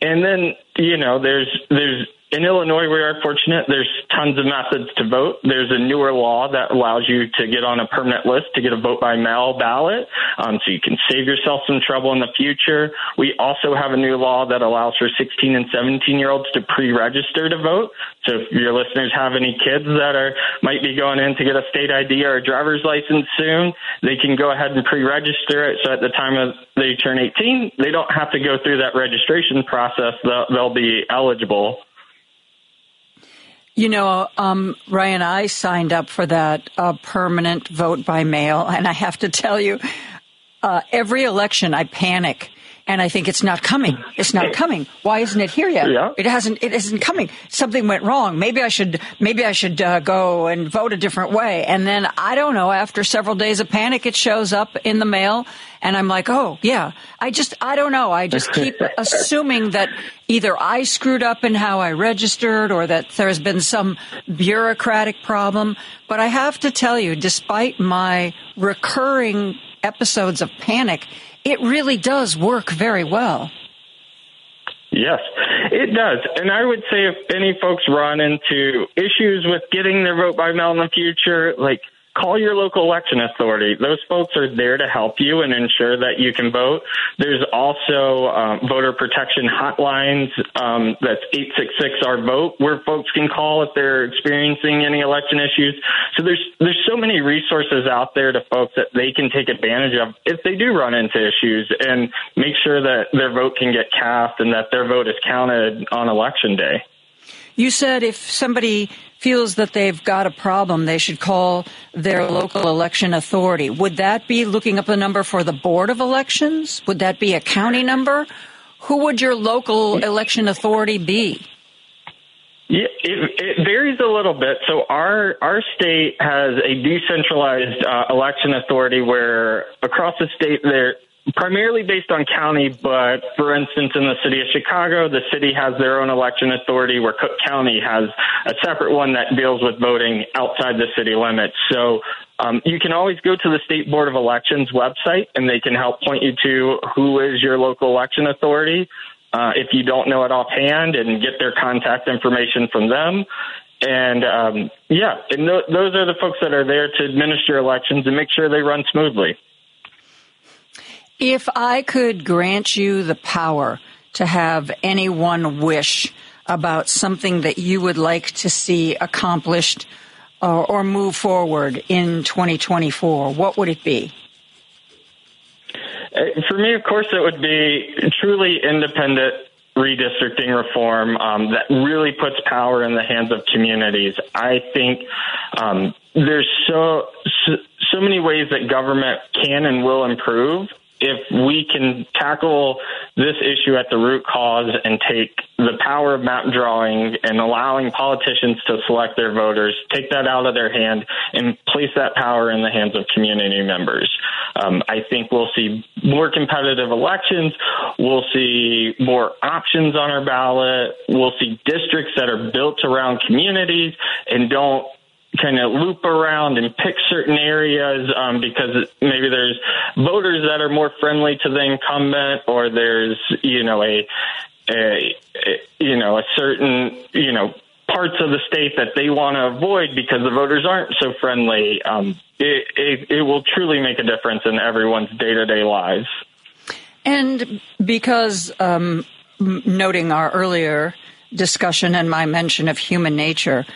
And 0.00 0.24
then, 0.24 0.54
you 0.76 0.96
know, 0.96 1.20
there's, 1.20 1.48
there's, 1.68 2.06
in 2.30 2.44
Illinois, 2.44 2.86
we 2.86 3.02
are 3.02 3.18
fortunate. 3.22 3.66
There's 3.66 3.90
tons 4.14 4.38
of 4.38 4.46
methods 4.46 4.86
to 4.98 5.08
vote. 5.08 5.42
There's 5.42 5.70
a 5.74 5.78
newer 5.78 6.12
law 6.12 6.46
that 6.46 6.70
allows 6.70 7.08
you 7.08 7.26
to 7.26 7.50
get 7.50 7.64
on 7.64 7.80
a 7.80 7.88
permanent 7.88 8.24
list 8.24 8.54
to 8.54 8.62
get 8.62 8.72
a 8.72 8.80
vote 8.80 9.00
by 9.00 9.16
mail 9.16 9.58
ballot, 9.58 10.06
um, 10.38 10.62
so 10.62 10.70
you 10.70 10.78
can 10.78 10.96
save 11.10 11.26
yourself 11.26 11.62
some 11.66 11.80
trouble 11.82 12.12
in 12.12 12.20
the 12.20 12.30
future. 12.36 12.94
We 13.18 13.34
also 13.40 13.74
have 13.74 13.90
a 13.90 13.96
new 13.96 14.14
law 14.14 14.46
that 14.46 14.62
allows 14.62 14.94
for 14.96 15.10
16 15.10 15.56
and 15.56 15.66
17 15.74 16.18
year 16.18 16.30
olds 16.30 16.46
to 16.54 16.62
pre-register 16.62 17.48
to 17.48 17.58
vote. 17.58 17.90
So 18.26 18.38
if 18.38 18.52
your 18.52 18.78
listeners 18.78 19.10
have 19.10 19.34
any 19.34 19.58
kids 19.58 19.84
that 19.84 20.14
are 20.14 20.30
might 20.62 20.82
be 20.82 20.94
going 20.94 21.18
in 21.18 21.34
to 21.34 21.42
get 21.42 21.56
a 21.56 21.66
state 21.70 21.90
ID 21.90 22.22
or 22.22 22.36
a 22.36 22.44
driver's 22.44 22.82
license 22.84 23.26
soon, 23.36 23.72
they 24.02 24.14
can 24.14 24.36
go 24.36 24.52
ahead 24.52 24.70
and 24.70 24.84
pre-register 24.86 25.66
it. 25.66 25.82
So 25.82 25.92
at 25.92 26.00
the 26.00 26.14
time 26.14 26.38
of 26.38 26.54
they 26.76 26.94
turn 26.94 27.18
18, 27.18 27.72
they 27.82 27.90
don't 27.90 28.10
have 28.14 28.30
to 28.30 28.38
go 28.38 28.54
through 28.62 28.78
that 28.78 28.94
registration 28.94 29.64
process. 29.64 30.14
They'll, 30.22 30.46
they'll 30.48 30.74
be 30.74 31.02
eligible. 31.10 31.82
You 33.80 33.88
know, 33.88 34.28
um, 34.36 34.76
Ryan, 34.88 35.22
I 35.22 35.46
signed 35.46 35.94
up 35.94 36.10
for 36.10 36.26
that 36.26 36.68
uh, 36.76 36.92
permanent 37.00 37.66
vote 37.68 38.04
by 38.04 38.24
mail, 38.24 38.66
and 38.68 38.86
I 38.86 38.92
have 38.92 39.16
to 39.20 39.30
tell 39.30 39.58
you, 39.58 39.80
uh, 40.62 40.82
every 40.92 41.24
election 41.24 41.72
I 41.72 41.84
panic 41.84 42.50
and 42.86 43.00
I 43.00 43.08
think 43.08 43.28
it's 43.28 43.42
not 43.42 43.62
coming. 43.62 44.02
It's 44.16 44.34
not 44.34 44.52
coming. 44.52 44.86
Why 45.02 45.20
isn't 45.20 45.40
it 45.40 45.50
here 45.50 45.68
yet? 45.68 45.90
Yeah. 45.90 46.12
It 46.16 46.26
hasn't. 46.26 46.58
It 46.62 46.72
isn't 46.72 47.00
coming. 47.00 47.30
Something 47.48 47.86
went 47.86 48.02
wrong. 48.02 48.38
Maybe 48.38 48.62
I 48.62 48.68
should. 48.68 49.00
Maybe 49.20 49.44
I 49.44 49.52
should 49.52 49.80
uh, 49.80 50.00
go 50.00 50.46
and 50.46 50.68
vote 50.68 50.92
a 50.92 50.96
different 50.96 51.32
way. 51.32 51.64
And 51.64 51.86
then 51.86 52.08
I 52.18 52.34
don't 52.34 52.54
know. 52.54 52.70
After 52.70 53.04
several 53.04 53.34
days 53.34 53.60
of 53.60 53.68
panic, 53.68 54.06
it 54.06 54.16
shows 54.16 54.52
up 54.52 54.76
in 54.84 54.98
the 54.98 55.04
mail, 55.04 55.46
and 55.82 55.96
I'm 55.96 56.08
like, 56.08 56.28
oh 56.28 56.58
yeah. 56.62 56.92
I 57.20 57.30
just. 57.30 57.54
I 57.60 57.76
don't 57.76 57.92
know. 57.92 58.12
I 58.12 58.26
just 58.26 58.52
keep 58.52 58.76
assuming 58.98 59.70
that 59.70 59.88
either 60.28 60.60
I 60.60 60.84
screwed 60.84 61.22
up 61.22 61.44
in 61.44 61.54
how 61.54 61.80
I 61.80 61.92
registered, 61.92 62.72
or 62.72 62.86
that 62.86 63.10
there's 63.10 63.38
been 63.38 63.60
some 63.60 63.98
bureaucratic 64.34 65.22
problem. 65.22 65.76
But 66.08 66.20
I 66.20 66.26
have 66.26 66.58
to 66.60 66.70
tell 66.70 66.98
you, 66.98 67.14
despite 67.14 67.78
my 67.78 68.34
recurring 68.56 69.58
episodes 69.82 70.42
of 70.42 70.50
panic 70.58 71.06
it 71.44 71.60
really 71.60 71.96
does 71.96 72.36
work 72.36 72.70
very 72.70 73.04
well. 73.04 73.50
Yes, 74.90 75.20
it 75.70 75.94
does. 75.94 76.18
And 76.36 76.50
I 76.50 76.64
would 76.64 76.82
say 76.90 77.06
if 77.06 77.16
any 77.34 77.56
folks 77.60 77.84
run 77.88 78.20
into 78.20 78.86
issues 78.96 79.46
with 79.46 79.62
getting 79.70 80.02
their 80.02 80.16
vote 80.16 80.36
by 80.36 80.52
mail 80.52 80.72
in 80.72 80.78
the 80.78 80.88
future, 80.92 81.54
like 81.56 81.80
call 82.16 82.38
your 82.38 82.54
local 82.54 82.82
election 82.82 83.20
authority. 83.20 83.76
Those 83.78 83.98
folks 84.08 84.36
are 84.36 84.54
there 84.54 84.76
to 84.76 84.86
help 84.88 85.16
you 85.18 85.42
and 85.42 85.52
ensure 85.52 85.96
that 85.98 86.18
you 86.18 86.32
can 86.32 86.50
vote. 86.50 86.82
There's 87.18 87.44
also 87.52 88.28
um, 88.28 88.60
voter 88.68 88.92
protection 88.92 89.46
hotlines. 89.46 90.28
Um, 90.60 90.96
that's 91.00 91.22
866 91.32 92.06
our 92.06 92.20
vote 92.20 92.54
where 92.58 92.80
folks 92.84 93.10
can 93.12 93.28
call 93.28 93.62
if 93.62 93.70
they're 93.74 94.04
experiencing 94.04 94.84
any 94.84 95.00
election 95.00 95.38
issues. 95.38 95.80
So 96.16 96.24
there's 96.24 96.42
there's 96.58 96.80
so 96.88 96.96
many 96.96 97.20
resources 97.20 97.86
out 97.90 98.14
there 98.14 98.32
to 98.32 98.40
folks 98.50 98.72
that 98.76 98.88
they 98.94 99.12
can 99.12 99.30
take 99.30 99.48
advantage 99.48 99.94
of 100.00 100.14
if 100.24 100.40
they 100.42 100.56
do 100.56 100.72
run 100.72 100.94
into 100.94 101.16
issues 101.16 101.72
and 101.80 102.12
make 102.36 102.54
sure 102.64 102.82
that 102.82 103.08
their 103.12 103.32
vote 103.32 103.56
can 103.56 103.72
get 103.72 103.86
cast 103.92 104.40
and 104.40 104.52
that 104.52 104.66
their 104.70 104.86
vote 104.86 105.06
is 105.06 105.14
counted 105.24 105.86
on 105.92 106.08
election 106.08 106.56
day. 106.56 106.82
You 107.56 107.70
said 107.70 108.02
if 108.02 108.16
somebody 108.16 108.90
feels 109.20 109.56
that 109.56 109.74
they've 109.74 110.02
got 110.02 110.26
a 110.26 110.30
problem, 110.30 110.86
they 110.86 110.98
should 110.98 111.20
call 111.20 111.66
their 111.92 112.26
local 112.28 112.68
election 112.68 113.12
authority. 113.12 113.68
Would 113.68 113.98
that 113.98 114.26
be 114.26 114.46
looking 114.46 114.78
up 114.78 114.86
the 114.86 114.96
number 114.96 115.22
for 115.22 115.44
the 115.44 115.52
Board 115.52 115.90
of 115.90 116.00
Elections? 116.00 116.82
Would 116.86 117.00
that 117.00 117.20
be 117.20 117.34
a 117.34 117.40
county 117.40 117.82
number? 117.82 118.26
Who 118.84 119.04
would 119.04 119.20
your 119.20 119.34
local 119.34 119.98
election 119.98 120.48
authority 120.48 120.96
be? 120.96 121.46
Yeah, 122.68 122.86
it, 123.02 123.30
it 123.36 123.64
varies 123.64 123.98
a 124.00 124.06
little 124.06 124.32
bit. 124.32 124.56
So 124.68 124.84
our 124.88 125.34
our 125.42 125.60
state 125.74 126.14
has 126.20 126.54
a 126.64 126.74
decentralized 126.82 127.84
uh, 127.84 128.04
election 128.10 128.54
authority 128.54 129.02
where 129.02 129.66
across 129.82 130.14
the 130.20 130.28
state 130.36 130.60
there 130.62 130.94
primarily 131.36 131.82
based 131.82 132.10
on 132.10 132.24
county, 132.24 132.68
but 132.68 133.20
for 133.36 133.54
instance, 133.54 133.92
in 133.94 134.04
the 134.04 134.14
city 134.22 134.40
of 134.40 134.46
Chicago, 134.52 135.08
the 135.08 135.20
city 135.32 135.52
has 135.52 135.74
their 135.78 136.00
own 136.00 136.10
election 136.10 136.52
authority 136.52 136.98
where 136.98 137.14
Cook 137.18 137.32
County 137.46 137.80
has 137.80 138.04
a 138.46 138.54
separate 138.64 138.92
one 138.92 139.12
that 139.14 139.36
deals 139.36 139.62
with 139.62 139.80
voting 139.80 140.24
outside 140.34 140.76
the 140.76 140.86
city 140.96 141.14
limits. 141.14 141.54
So 141.70 142.00
um, 142.38 142.62
you 142.64 142.78
can 142.78 142.92
always 142.92 143.20
go 143.20 143.36
to 143.36 143.48
the 143.50 143.58
State 143.64 143.90
Board 143.90 144.08
of 144.08 144.14
Elections 144.14 144.70
website 144.72 145.26
and 145.34 145.48
they 145.48 145.60
can 145.60 145.74
help 145.74 146.00
point 146.02 146.22
you 146.22 146.32
to 146.42 146.78
who 146.94 147.20
is 147.20 147.42
your 147.42 147.58
local 147.58 147.88
election 147.88 148.26
authority. 148.26 148.88
Uh, 149.32 149.52
if 149.54 149.68
you 149.72 149.82
don't 149.82 150.08
know 150.08 150.24
it 150.24 150.32
offhand 150.32 150.96
and 150.96 151.22
get 151.22 151.38
their 151.38 151.52
contact 151.52 152.08
information 152.08 152.68
from 152.72 152.88
them. 152.88 153.24
And 153.82 154.24
um, 154.24 154.70
yeah, 154.88 155.16
and 155.30 155.48
th- 155.48 155.64
those 155.68 155.94
are 155.94 156.04
the 156.04 156.14
folks 156.20 156.38
that 156.42 156.52
are 156.52 156.64
there 156.64 156.88
to 156.88 157.04
administer 157.04 157.56
elections 157.56 158.06
and 158.06 158.16
make 158.16 158.28
sure 158.30 158.48
they 158.48 158.60
run 158.60 158.84
smoothly. 158.90 159.38
If 161.20 161.50
I 161.54 161.82
could 161.82 162.24
grant 162.24 162.76
you 162.76 163.02
the 163.02 163.14
power 163.14 163.78
to 164.14 164.24
have 164.24 164.70
any 164.82 165.10
one 165.10 165.60
wish 165.60 166.14
about 166.46 166.88
something 166.88 167.42
that 167.42 167.58
you 167.58 167.82
would 167.82 167.98
like 167.98 168.30
to 168.32 168.48
see 168.48 168.96
accomplished 168.96 169.86
or, 170.40 170.64
or 170.64 170.82
move 170.82 171.14
forward 171.14 171.84
in 171.88 172.24
2024, 172.24 173.34
what 173.34 173.58
would 173.58 173.68
it 173.68 173.84
be? 173.84 174.12
Uh, 176.16 176.40
for 176.48 176.56
me, 176.56 176.72
of 176.72 176.82
course, 176.84 177.06
it 177.12 177.20
would 177.20 177.42
be 177.42 177.94
truly 178.20 178.58
independent 178.62 179.34
redistricting 179.76 180.56
reform 180.56 181.18
um, 181.18 181.52
that 181.52 181.68
really 181.68 182.12
puts 182.12 182.36
power 182.46 182.82
in 182.82 182.94
the 182.94 183.02
hands 183.02 183.30
of 183.30 183.44
communities. 183.44 184.14
I 184.34 184.62
think 184.72 185.02
um, 185.56 185.94
there's 186.14 186.48
so, 186.66 187.08
so 187.46 187.56
so 187.92 188.00
many 188.00 188.20
ways 188.20 188.48
that 188.50 188.68
government 188.68 189.20
can 189.32 189.66
and 189.66 189.84
will 189.84 190.04
improve, 190.04 190.68
if 191.00 191.18
we 191.30 191.66
can 191.70 192.06
tackle 192.14 192.78
this 193.16 193.36
issue 193.40 193.76
at 193.76 193.86
the 193.90 193.96
root 193.96 194.24
cause 194.26 194.70
and 194.84 195.00
take 195.08 195.34
the 195.56 195.78
power 195.82 196.14
of 196.14 196.22
map 196.22 196.44
drawing 196.52 197.16
and 197.22 197.40
allowing 197.40 197.90
politicians 197.90 198.62
to 198.66 198.78
select 198.86 199.16
their 199.16 199.32
voters, 199.32 199.74
take 199.92 200.10
that 200.10 200.26
out 200.26 200.46
of 200.46 200.54
their 200.54 200.72
hand 200.72 201.06
and 201.32 201.56
place 201.66 201.90
that 201.96 202.14
power 202.14 202.50
in 202.50 202.62
the 202.62 202.70
hands 202.70 202.94
of 202.94 203.06
community 203.14 203.62
members. 203.62 204.10
Um, 204.62 204.82
I 204.88 205.00
think 205.08 205.30
we'll 205.30 205.50
see 205.54 205.84
more 206.02 206.30
competitive 206.30 206.90
elections. 206.90 207.52
We'll 207.98 208.24
see 208.32 208.94
more 208.98 209.32
options 209.42 209.96
on 209.96 210.10
our 210.10 210.24
ballot. 210.24 210.92
We'll 211.08 211.32
see 211.38 211.60
districts 211.64 212.12
that 212.16 212.28
are 212.28 212.50
built 212.52 212.80
around 212.84 213.20
communities 213.26 213.94
and 214.28 214.50
don't 214.50 214.86
kind 215.40 215.58
of 215.58 215.70
loop 215.72 216.04
around 216.04 216.58
and 216.58 216.76
pick 216.76 216.96
certain 217.08 217.36
areas 217.36 218.10
um, 218.16 218.40
because 218.40 218.88
maybe 219.00 219.28
there's 219.28 219.58
voters 219.96 220.42
that 220.48 220.60
are 220.60 220.68
more 220.68 220.90
friendly 221.00 221.38
to 221.42 221.48
the 221.48 221.60
incumbent, 221.60 222.42
or 222.48 222.70
there's 222.70 223.18
you 223.42 223.62
know 223.62 223.82
a, 223.82 224.06
a, 224.70 225.14
you 225.78 225.96
know 225.96 226.18
a 226.18 226.22
certain 226.36 226.98
you 227.12 227.32
know 227.32 227.54
parts 227.92 228.14
of 228.20 228.30
the 228.30 228.38
state 228.46 228.76
that 228.76 228.94
they 228.94 229.10
want 229.10 229.36
to 229.36 229.56
avoid 229.56 229.90
because 229.94 230.22
the 230.22 230.30
voters 230.30 230.64
aren't 230.66 230.94
so 231.00 231.12
friendly, 231.20 231.82
um, 231.82 232.16
it, 232.38 232.66
it, 232.76 233.10
it 233.10 233.22
will 233.22 233.42
truly 233.42 233.80
make 233.80 233.98
a 233.98 234.02
difference 234.02 234.42
in 234.44 234.58
everyone's 234.58 235.10
day 235.18 235.34
to 235.34 235.46
day 235.46 235.64
lives. 235.64 236.06
And 237.04 237.60
because 237.84 238.52
um, 238.60 239.04
noting 239.38 240.12
our 240.12 240.30
earlier 240.30 240.94
discussion 241.34 241.94
and 241.94 242.10
my 242.10 242.26
mention 242.26 242.68
of 242.68 242.78
human 242.78 243.16
nature, 243.16 243.66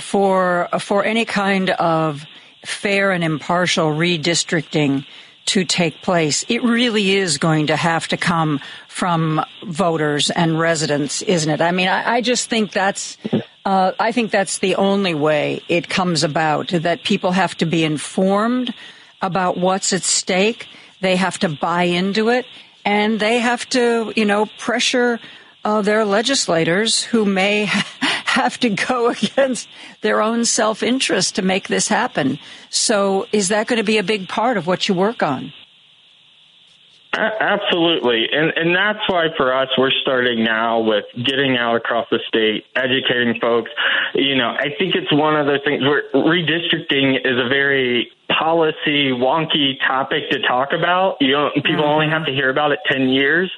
for 0.00 0.68
for 0.78 1.04
any 1.04 1.24
kind 1.24 1.70
of 1.70 2.24
fair 2.64 3.12
and 3.12 3.24
impartial 3.24 3.88
redistricting 3.88 5.04
to 5.44 5.64
take 5.64 6.02
place, 6.02 6.44
it 6.48 6.62
really 6.62 7.16
is 7.16 7.38
going 7.38 7.66
to 7.66 7.76
have 7.76 8.06
to 8.08 8.16
come 8.16 8.60
from 8.86 9.44
voters 9.64 10.30
and 10.30 10.58
residents, 10.58 11.20
isn't 11.22 11.50
it? 11.50 11.60
I 11.60 11.72
mean, 11.72 11.88
I, 11.88 12.16
I 12.16 12.20
just 12.20 12.48
think 12.48 12.72
that's. 12.72 13.18
Uh, 13.64 13.92
I 14.00 14.10
think 14.10 14.32
that's 14.32 14.58
the 14.58 14.74
only 14.74 15.14
way 15.14 15.62
it 15.68 15.88
comes 15.88 16.24
about. 16.24 16.68
That 16.68 17.04
people 17.04 17.32
have 17.32 17.56
to 17.58 17.66
be 17.66 17.84
informed 17.84 18.74
about 19.20 19.56
what's 19.56 19.92
at 19.92 20.02
stake. 20.02 20.66
They 21.00 21.16
have 21.16 21.38
to 21.40 21.48
buy 21.48 21.84
into 21.84 22.28
it, 22.28 22.46
and 22.84 23.20
they 23.20 23.38
have 23.38 23.68
to, 23.70 24.12
you 24.16 24.24
know, 24.24 24.46
pressure 24.58 25.20
uh, 25.64 25.82
their 25.82 26.04
legislators 26.04 27.02
who 27.02 27.24
may 27.24 27.68
have 28.32 28.58
to 28.60 28.70
go 28.70 29.10
against 29.10 29.68
their 30.00 30.20
own 30.20 30.44
self 30.44 30.82
interest 30.82 31.36
to 31.36 31.42
make 31.42 31.68
this 31.68 31.88
happen. 31.88 32.38
So, 32.70 33.26
is 33.32 33.48
that 33.48 33.66
going 33.66 33.78
to 33.78 33.84
be 33.84 33.98
a 33.98 34.02
big 34.02 34.28
part 34.28 34.56
of 34.56 34.66
what 34.66 34.88
you 34.88 34.94
work 34.94 35.22
on? 35.22 35.52
Absolutely. 37.14 38.26
And 38.32 38.54
and 38.56 38.74
that's 38.74 39.06
why 39.06 39.26
for 39.36 39.54
us 39.54 39.68
we're 39.76 39.90
starting 40.00 40.44
now 40.44 40.80
with 40.80 41.04
getting 41.14 41.58
out 41.58 41.76
across 41.76 42.06
the 42.10 42.20
state, 42.26 42.64
educating 42.74 43.38
folks. 43.38 43.70
You 44.14 44.34
know, 44.34 44.48
I 44.48 44.74
think 44.78 44.94
it's 44.94 45.12
one 45.12 45.36
of 45.36 45.46
those 45.46 45.60
things 45.62 45.82
where 45.82 46.04
redistricting 46.14 47.16
is 47.16 47.38
a 47.38 47.48
very 47.50 48.10
policy 48.30 49.10
wonky 49.10 49.78
topic 49.86 50.30
to 50.30 50.40
talk 50.40 50.72
about. 50.72 51.18
You 51.20 51.32
know, 51.32 51.50
people 51.54 51.72
mm-hmm. 51.72 51.82
only 51.82 52.08
have 52.08 52.24
to 52.24 52.32
hear 52.32 52.48
about 52.48 52.72
it 52.72 52.78
10 52.90 53.10
years, 53.10 53.52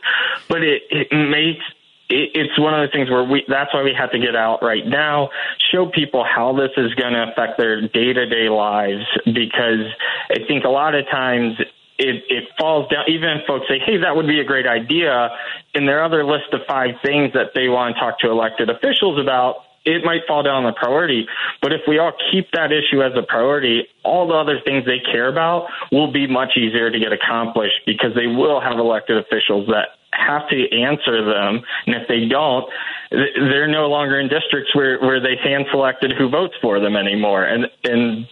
but 0.49 0.65
it, 0.65 0.83
it 0.91 1.13
makes 1.13 1.65
it's 2.09 2.59
one 2.59 2.75
of 2.75 2.87
the 2.87 2.93
things 2.93 3.11
where 3.11 3.25
we 3.25 3.45
that's 3.49 3.73
why 3.73 3.83
we 3.83 3.95
have 3.97 4.11
to 4.13 4.19
get 4.19 4.37
out 4.37 4.63
right 4.63 4.87
now 4.87 5.31
show 5.73 5.87
people 5.87 6.25
how 6.25 6.53
this 6.53 6.71
is 6.77 6.95
going 6.95 7.13
to 7.13 7.33
affect 7.33 7.59
their 7.59 7.81
day-to-day 7.89 8.49
lives 8.49 9.05
because 9.25 9.89
i 10.31 10.39
think 10.47 10.65
a 10.65 10.69
lot 10.69 10.95
of 10.95 11.07
times 11.11 11.57
it, 11.97 12.25
it 12.29 12.45
falls 12.59 12.89
down 12.91 13.05
even 13.09 13.39
folks 13.47 13.67
say 13.69 13.79
hey 13.79 13.97
that 13.97 14.15
would 14.15 14.27
be 14.27 14.41
a 14.41 14.45
great 14.45 14.67
idea 14.67 15.31
in 15.75 15.87
their 15.87 16.05
other 16.05 16.25
list 16.25 16.53
of 16.53 16.61
five 16.69 16.91
things 17.03 17.33
that 17.33 17.53
they 17.55 17.69
want 17.69 17.95
to 17.95 18.01
talk 18.01 18.19
to 18.19 18.31
elected 18.31 18.69
officials 18.69 19.19
about 19.19 19.65
it 19.85 20.05
might 20.05 20.23
fall 20.27 20.43
down 20.43 20.65
on 20.65 20.73
the 20.73 20.73
priority. 20.73 21.27
But 21.61 21.73
if 21.73 21.83
we 21.87 21.99
all 21.99 22.13
keep 22.33 22.51
that 22.53 22.73
issue 22.73 23.03
as 23.03 23.13
a 23.17 23.23
priority, 23.23 23.87
all 24.03 24.27
the 24.27 24.35
other 24.35 24.59
things 24.65 24.87
they 24.87 24.99
care 24.99 25.29
about 25.29 25.69
will 25.93 26.11
be 26.11 26.27
much 26.27 26.57
easier 26.57 26.91
to 26.91 26.99
get 26.99 27.13
accomplished 27.13 27.85
because 27.85 28.15
they 28.15 28.27
will 28.27 28.61
have 28.61 28.79
elected 28.79 29.19
officials 29.19 29.67
that 29.69 30.01
have 30.17 30.49
to 30.49 30.71
answer 30.73 31.25
them. 31.25 31.63
And 31.87 31.97
if 31.97 32.09
they 32.09 32.27
don't, 32.27 32.65
they're 33.11 33.69
no 33.69 33.87
longer 33.87 34.19
in 34.19 34.29
districts 34.29 34.75
where, 34.75 34.99
where 35.01 35.21
they 35.21 35.37
hand 35.43 35.67
selected 35.71 36.13
who 36.17 36.29
votes 36.29 36.55
for 36.61 36.81
them 36.81 36.97
anymore. 36.97 37.45
And, 37.45 37.67
and 37.85 38.27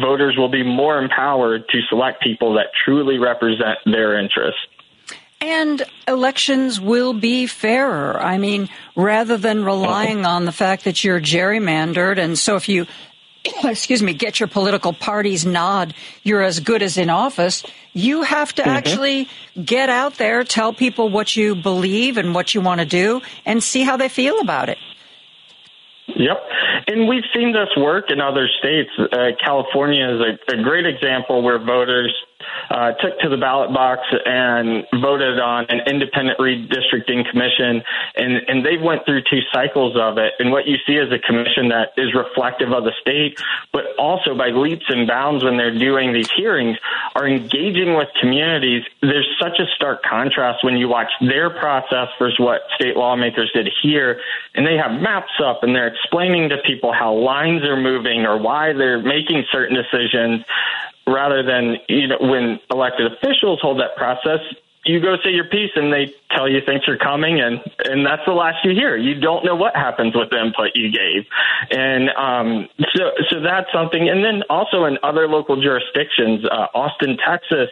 voters 0.00 0.36
will 0.36 0.48
be 0.48 0.62
more 0.62 0.98
empowered 0.98 1.68
to 1.68 1.80
select 1.88 2.22
people 2.22 2.54
that 2.54 2.66
truly 2.84 3.18
represent 3.18 3.78
their 3.84 4.18
interests. 4.18 4.60
And 5.40 5.84
elections 6.08 6.80
will 6.80 7.12
be 7.12 7.46
fairer. 7.46 8.20
I 8.20 8.38
mean, 8.38 8.68
rather 8.96 9.36
than 9.36 9.64
relying 9.64 10.26
on 10.26 10.46
the 10.46 10.52
fact 10.52 10.82
that 10.84 11.04
you're 11.04 11.20
gerrymandered, 11.20 12.18
and 12.18 12.36
so 12.36 12.56
if 12.56 12.68
you 12.68 12.86
excuse 13.64 14.02
me, 14.02 14.14
get 14.14 14.40
your 14.40 14.48
political 14.48 14.92
party's 14.92 15.46
nod, 15.46 15.94
you're 16.22 16.42
as 16.42 16.60
good 16.60 16.82
as 16.82 16.98
in 16.98 17.10
office. 17.10 17.64
You 17.92 18.22
have 18.22 18.54
to 18.54 18.62
mm-hmm. 18.62 18.70
actually 18.70 19.28
get 19.62 19.88
out 19.88 20.14
there, 20.14 20.44
tell 20.44 20.72
people 20.72 21.08
what 21.08 21.36
you 21.36 21.54
believe 21.54 22.16
and 22.16 22.34
what 22.34 22.54
you 22.54 22.60
want 22.60 22.80
to 22.80 22.86
do, 22.86 23.20
and 23.44 23.62
see 23.62 23.82
how 23.82 23.96
they 23.96 24.08
feel 24.08 24.40
about 24.40 24.68
it. 24.68 24.78
Yep. 26.08 26.38
And 26.86 27.06
we've 27.06 27.24
seen 27.34 27.52
this 27.52 27.68
work 27.76 28.10
in 28.10 28.20
other 28.20 28.48
states. 28.58 28.90
Uh, 28.98 29.32
California 29.44 30.08
is 30.14 30.20
a, 30.20 30.58
a 30.58 30.62
great 30.62 30.86
example 30.86 31.42
where 31.42 31.58
voters 31.58 32.14
uh, 32.70 32.92
took 32.92 33.18
to 33.20 33.28
the 33.28 33.36
ballot 33.36 33.72
box 33.72 34.02
and 34.24 34.86
voted 35.00 35.40
on 35.40 35.66
an 35.68 35.80
independent 35.86 36.38
redistricting 36.38 37.28
commission, 37.30 37.82
and 38.16 38.42
and 38.48 38.64
they 38.64 38.76
went 38.76 39.04
through 39.04 39.22
two 39.22 39.40
cycles 39.52 39.96
of 39.96 40.18
it. 40.18 40.34
And 40.38 40.52
what 40.52 40.66
you 40.66 40.76
see 40.86 40.94
is 40.94 41.10
a 41.12 41.18
commission 41.18 41.68
that 41.68 41.92
is 41.96 42.14
reflective 42.14 42.72
of 42.72 42.84
the 42.84 42.92
state, 43.00 43.40
but 43.72 43.84
also 43.98 44.36
by 44.36 44.48
leaps 44.48 44.84
and 44.88 45.06
bounds 45.06 45.42
when 45.44 45.56
they're 45.56 45.76
doing 45.76 46.12
these 46.12 46.30
hearings 46.30 46.78
are 47.14 47.26
engaging 47.26 47.94
with 47.94 48.08
communities. 48.20 48.84
There's 49.00 49.28
such 49.40 49.58
a 49.58 49.66
stark 49.74 50.02
contrast 50.02 50.62
when 50.62 50.76
you 50.76 50.88
watch 50.88 51.10
their 51.20 51.50
process 51.50 52.08
versus 52.18 52.38
what 52.38 52.62
state 52.74 52.96
lawmakers 52.96 53.50
did 53.52 53.68
here, 53.82 54.20
and 54.54 54.66
they 54.66 54.76
have 54.76 55.00
maps 55.00 55.32
up 55.44 55.62
and 55.62 55.74
they're 55.74 55.88
explaining 55.88 56.50
to 56.50 56.58
people 56.58 56.92
how 56.92 57.14
lines 57.14 57.64
are 57.64 57.76
moving 57.76 58.26
or 58.26 58.38
why 58.38 58.72
they're 58.72 59.02
making 59.02 59.44
certain 59.50 59.76
decisions 59.76 60.44
rather 61.08 61.42
than 61.42 61.76
you 61.88 62.08
know 62.08 62.18
when 62.20 62.60
elected 62.70 63.12
officials 63.12 63.60
hold 63.60 63.80
that 63.80 63.96
process 63.96 64.40
you 64.84 65.00
go 65.00 65.16
say 65.22 65.30
your 65.30 65.44
piece 65.44 65.70
and 65.76 65.92
they 65.92 66.14
tell 66.30 66.48
you 66.48 66.60
thanks 66.64 66.88
are 66.88 66.96
coming 66.96 67.40
and 67.40 67.60
and 67.84 68.06
that's 68.06 68.22
the 68.26 68.32
last 68.32 68.64
you 68.64 68.72
hear. 68.72 68.96
You 68.96 69.20
don't 69.20 69.44
know 69.44 69.54
what 69.54 69.76
happens 69.76 70.14
with 70.14 70.30
the 70.30 70.40
input 70.40 70.70
you 70.74 70.90
gave. 70.90 71.26
And 71.70 72.10
um 72.10 72.68
so 72.96 73.10
so 73.28 73.40
that's 73.40 73.70
something. 73.72 74.08
And 74.08 74.24
then 74.24 74.42
also 74.48 74.84
in 74.84 74.98
other 75.02 75.28
local 75.28 75.60
jurisdictions 75.60 76.44
uh, 76.44 76.66
austin 76.74 77.18
texas 77.18 77.68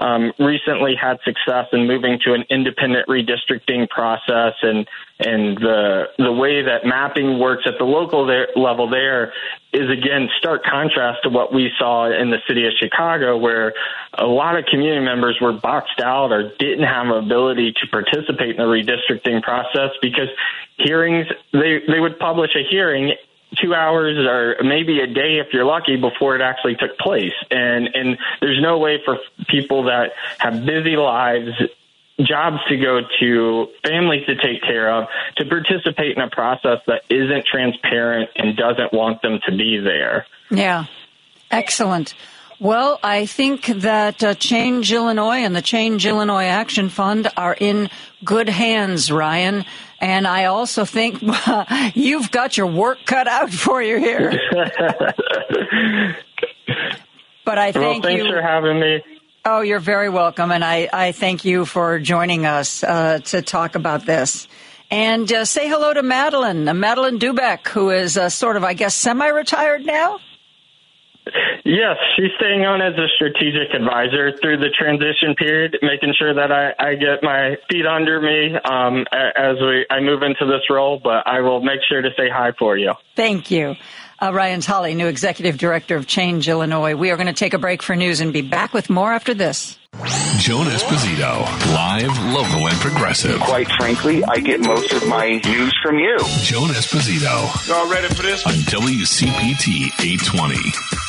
um, 0.00 0.32
recently 0.38 0.94
had 0.94 1.18
success 1.24 1.66
in 1.72 1.86
moving 1.86 2.18
to 2.24 2.34
an 2.34 2.44
independent 2.50 3.08
redistricting 3.08 3.88
process 3.88 4.54
and 4.62 4.86
and 5.20 5.58
the 5.58 6.04
the 6.18 6.32
way 6.32 6.62
that 6.62 6.86
mapping 6.86 7.40
works 7.40 7.64
at 7.66 7.74
the 7.78 7.84
local 7.84 8.24
there, 8.26 8.48
level 8.54 8.88
there 8.88 9.32
is 9.72 9.90
again 9.90 10.28
stark 10.38 10.62
contrast 10.64 11.24
to 11.24 11.28
what 11.28 11.52
we 11.52 11.70
saw 11.78 12.10
in 12.10 12.30
the 12.30 12.38
city 12.46 12.66
of 12.66 12.72
Chicago 12.78 13.36
where 13.36 13.74
a 14.14 14.26
lot 14.26 14.56
of 14.56 14.64
community 14.66 15.04
members 15.04 15.36
were 15.40 15.52
boxed 15.52 16.00
out 16.00 16.30
or 16.30 16.52
didn't 16.58 16.86
have 16.86 17.08
ability 17.08 17.72
to 17.72 17.86
participate 17.88 18.50
in 18.50 18.56
the 18.56 18.62
redistricting 18.62 19.42
process 19.42 19.90
because 20.00 20.28
hearings 20.76 21.26
they 21.52 21.80
they 21.88 21.98
would 21.98 22.18
publish 22.18 22.50
a 22.54 22.62
hearing 22.70 23.12
two 23.56 23.74
hours 23.74 24.18
or 24.18 24.56
maybe 24.62 25.00
a 25.00 25.06
day 25.06 25.38
if 25.38 25.52
you're 25.52 25.64
lucky 25.64 25.96
before 25.96 26.36
it 26.36 26.42
actually 26.42 26.76
took 26.76 26.98
place. 26.98 27.32
And 27.50 27.88
and 27.94 28.18
there's 28.40 28.60
no 28.60 28.78
way 28.78 29.00
for 29.04 29.18
people 29.48 29.84
that 29.84 30.12
have 30.38 30.64
busy 30.64 30.96
lives 30.96 31.52
jobs 32.20 32.58
to 32.68 32.76
go 32.76 33.00
to, 33.20 33.68
families 33.84 34.26
to 34.26 34.34
take 34.34 34.62
care 34.62 34.92
of, 34.92 35.08
to 35.36 35.44
participate 35.44 36.16
in 36.16 36.22
a 36.22 36.28
process 36.28 36.80
that 36.86 37.02
isn't 37.08 37.46
transparent 37.46 38.30
and 38.36 38.56
doesn't 38.56 38.92
want 38.92 39.22
them 39.22 39.38
to 39.46 39.56
be 39.56 39.78
there. 39.78 40.26
Yeah. 40.50 40.86
Excellent. 41.50 42.14
Well, 42.60 42.98
I 43.04 43.26
think 43.26 43.66
that 43.66 44.24
uh, 44.24 44.34
Change 44.34 44.92
Illinois 44.92 45.44
and 45.44 45.54
the 45.54 45.62
Change 45.62 46.04
Illinois 46.06 46.46
Action 46.46 46.88
Fund 46.88 47.28
are 47.36 47.54
in 47.54 47.88
good 48.24 48.48
hands, 48.48 49.12
Ryan. 49.12 49.64
And 50.00 50.26
I 50.26 50.44
also 50.46 50.84
think 50.84 51.22
you've 51.94 52.30
got 52.30 52.56
your 52.56 52.68
work 52.68 52.98
cut 53.04 53.26
out 53.26 53.50
for 53.50 53.82
you 53.82 53.98
here. 53.98 54.30
but 57.44 57.58
I 57.58 57.72
thank 57.72 58.02
well, 58.04 58.10
thanks 58.10 58.24
you. 58.24 58.30
for 58.30 58.40
having 58.40 58.78
me. 58.78 59.02
Oh, 59.44 59.60
you're 59.60 59.80
very 59.80 60.08
welcome. 60.08 60.52
And 60.52 60.64
I, 60.64 60.88
I 60.92 61.12
thank 61.12 61.44
you 61.44 61.64
for 61.64 61.98
joining 61.98 62.46
us 62.46 62.84
uh, 62.84 63.20
to 63.26 63.42
talk 63.42 63.74
about 63.74 64.04
this. 64.04 64.46
And 64.90 65.30
uh, 65.32 65.44
say 65.44 65.68
hello 65.68 65.92
to 65.92 66.02
Madeleine, 66.02 66.68
uh, 66.68 66.74
Madeleine 66.74 67.18
Doubek, 67.18 67.66
who 67.68 67.90
is 67.90 68.16
uh, 68.16 68.30
sort 68.30 68.56
of, 68.56 68.64
I 68.64 68.74
guess, 68.74 68.94
semi 68.94 69.26
retired 69.26 69.84
now. 69.84 70.18
Yes, 71.64 71.96
she's 72.16 72.30
staying 72.36 72.64
on 72.64 72.80
as 72.80 72.94
a 72.94 73.06
strategic 73.16 73.74
advisor 73.74 74.32
through 74.40 74.58
the 74.58 74.70
transition 74.70 75.34
period, 75.36 75.78
making 75.82 76.14
sure 76.18 76.34
that 76.34 76.50
I, 76.50 76.72
I 76.78 76.94
get 76.94 77.22
my 77.22 77.56
feet 77.70 77.86
under 77.86 78.20
me 78.20 78.54
um, 78.64 79.04
as 79.12 79.56
we 79.60 79.86
I 79.90 80.00
move 80.00 80.22
into 80.22 80.46
this 80.46 80.68
role. 80.70 81.00
But 81.02 81.26
I 81.26 81.40
will 81.40 81.60
make 81.60 81.80
sure 81.88 82.02
to 82.02 82.10
say 82.16 82.28
hi 82.30 82.52
for 82.58 82.76
you. 82.76 82.94
Thank 83.16 83.50
you. 83.50 83.76
Uh, 84.20 84.32
Ryan 84.32 84.60
Tolley, 84.60 84.94
new 84.94 85.06
executive 85.06 85.58
director 85.58 85.94
of 85.94 86.08
Change 86.08 86.48
Illinois. 86.48 86.96
We 86.96 87.10
are 87.10 87.16
going 87.16 87.28
to 87.28 87.32
take 87.32 87.54
a 87.54 87.58
break 87.58 87.82
for 87.82 87.94
news 87.94 88.20
and 88.20 88.32
be 88.32 88.42
back 88.42 88.74
with 88.74 88.90
more 88.90 89.12
after 89.12 89.32
this. 89.32 89.78
Joan 90.38 90.66
Esposito, 90.66 91.44
live, 91.72 92.34
local, 92.34 92.68
and 92.68 92.76
progressive. 92.78 93.40
Quite 93.40 93.68
frankly, 93.78 94.24
I 94.24 94.38
get 94.38 94.60
most 94.60 94.92
of 94.92 95.06
my 95.08 95.40
news 95.44 95.76
from 95.82 95.98
you. 95.98 96.16
Joan 96.42 96.68
Esposito. 96.70 97.68
Y'all 97.68 97.90
ready 97.90 98.08
for 98.08 98.22
this? 98.22 98.44
On 98.46 98.52
WCPT 98.52 99.86
820. 100.00 101.07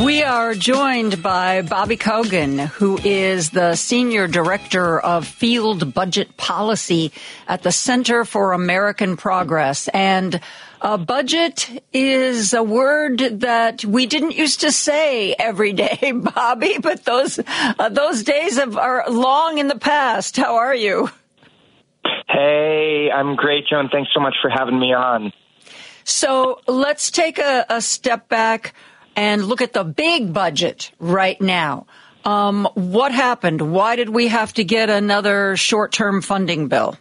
We 0.00 0.22
are 0.22 0.54
joined 0.54 1.22
by 1.22 1.60
Bobby 1.60 1.98
Kogan, 1.98 2.68
who 2.68 2.98
is 3.04 3.50
the 3.50 3.74
Senior 3.74 4.26
Director 4.26 4.98
of 4.98 5.26
Field 5.26 5.92
Budget 5.92 6.38
Policy 6.38 7.12
at 7.46 7.62
the 7.62 7.72
Center 7.72 8.24
for 8.24 8.54
American 8.54 9.18
Progress. 9.18 9.88
And 9.88 10.40
a 10.80 10.96
budget 10.96 11.84
is 11.92 12.54
a 12.54 12.62
word 12.62 13.18
that 13.40 13.84
we 13.84 14.06
didn't 14.06 14.34
used 14.34 14.62
to 14.62 14.72
say 14.72 15.34
every 15.34 15.74
day, 15.74 16.12
Bobby, 16.14 16.78
but 16.78 17.04
those, 17.04 17.38
uh, 17.46 17.90
those 17.90 18.22
days 18.22 18.56
have, 18.56 18.78
are 18.78 19.04
long 19.10 19.58
in 19.58 19.68
the 19.68 19.78
past. 19.78 20.38
How 20.38 20.56
are 20.56 20.74
you? 20.74 21.10
Hey, 22.30 23.10
I'm 23.14 23.36
great, 23.36 23.66
Joan. 23.68 23.90
Thanks 23.92 24.10
so 24.14 24.20
much 24.20 24.36
for 24.40 24.48
having 24.48 24.80
me 24.80 24.94
on. 24.94 25.34
So 26.04 26.60
let's 26.66 27.10
take 27.10 27.38
a, 27.38 27.66
a 27.68 27.82
step 27.82 28.30
back 28.30 28.74
and 29.16 29.44
look 29.44 29.62
at 29.62 29.72
the 29.72 29.84
big 29.84 30.32
budget 30.32 30.90
right 30.98 31.40
now. 31.40 31.86
Um, 32.24 32.68
what 32.74 33.12
happened? 33.12 33.60
Why 33.72 33.96
did 33.96 34.08
we 34.08 34.28
have 34.28 34.52
to 34.54 34.64
get 34.64 34.90
another 34.90 35.56
short 35.56 35.92
term 35.92 36.22
funding 36.22 36.68
bill? 36.68 36.96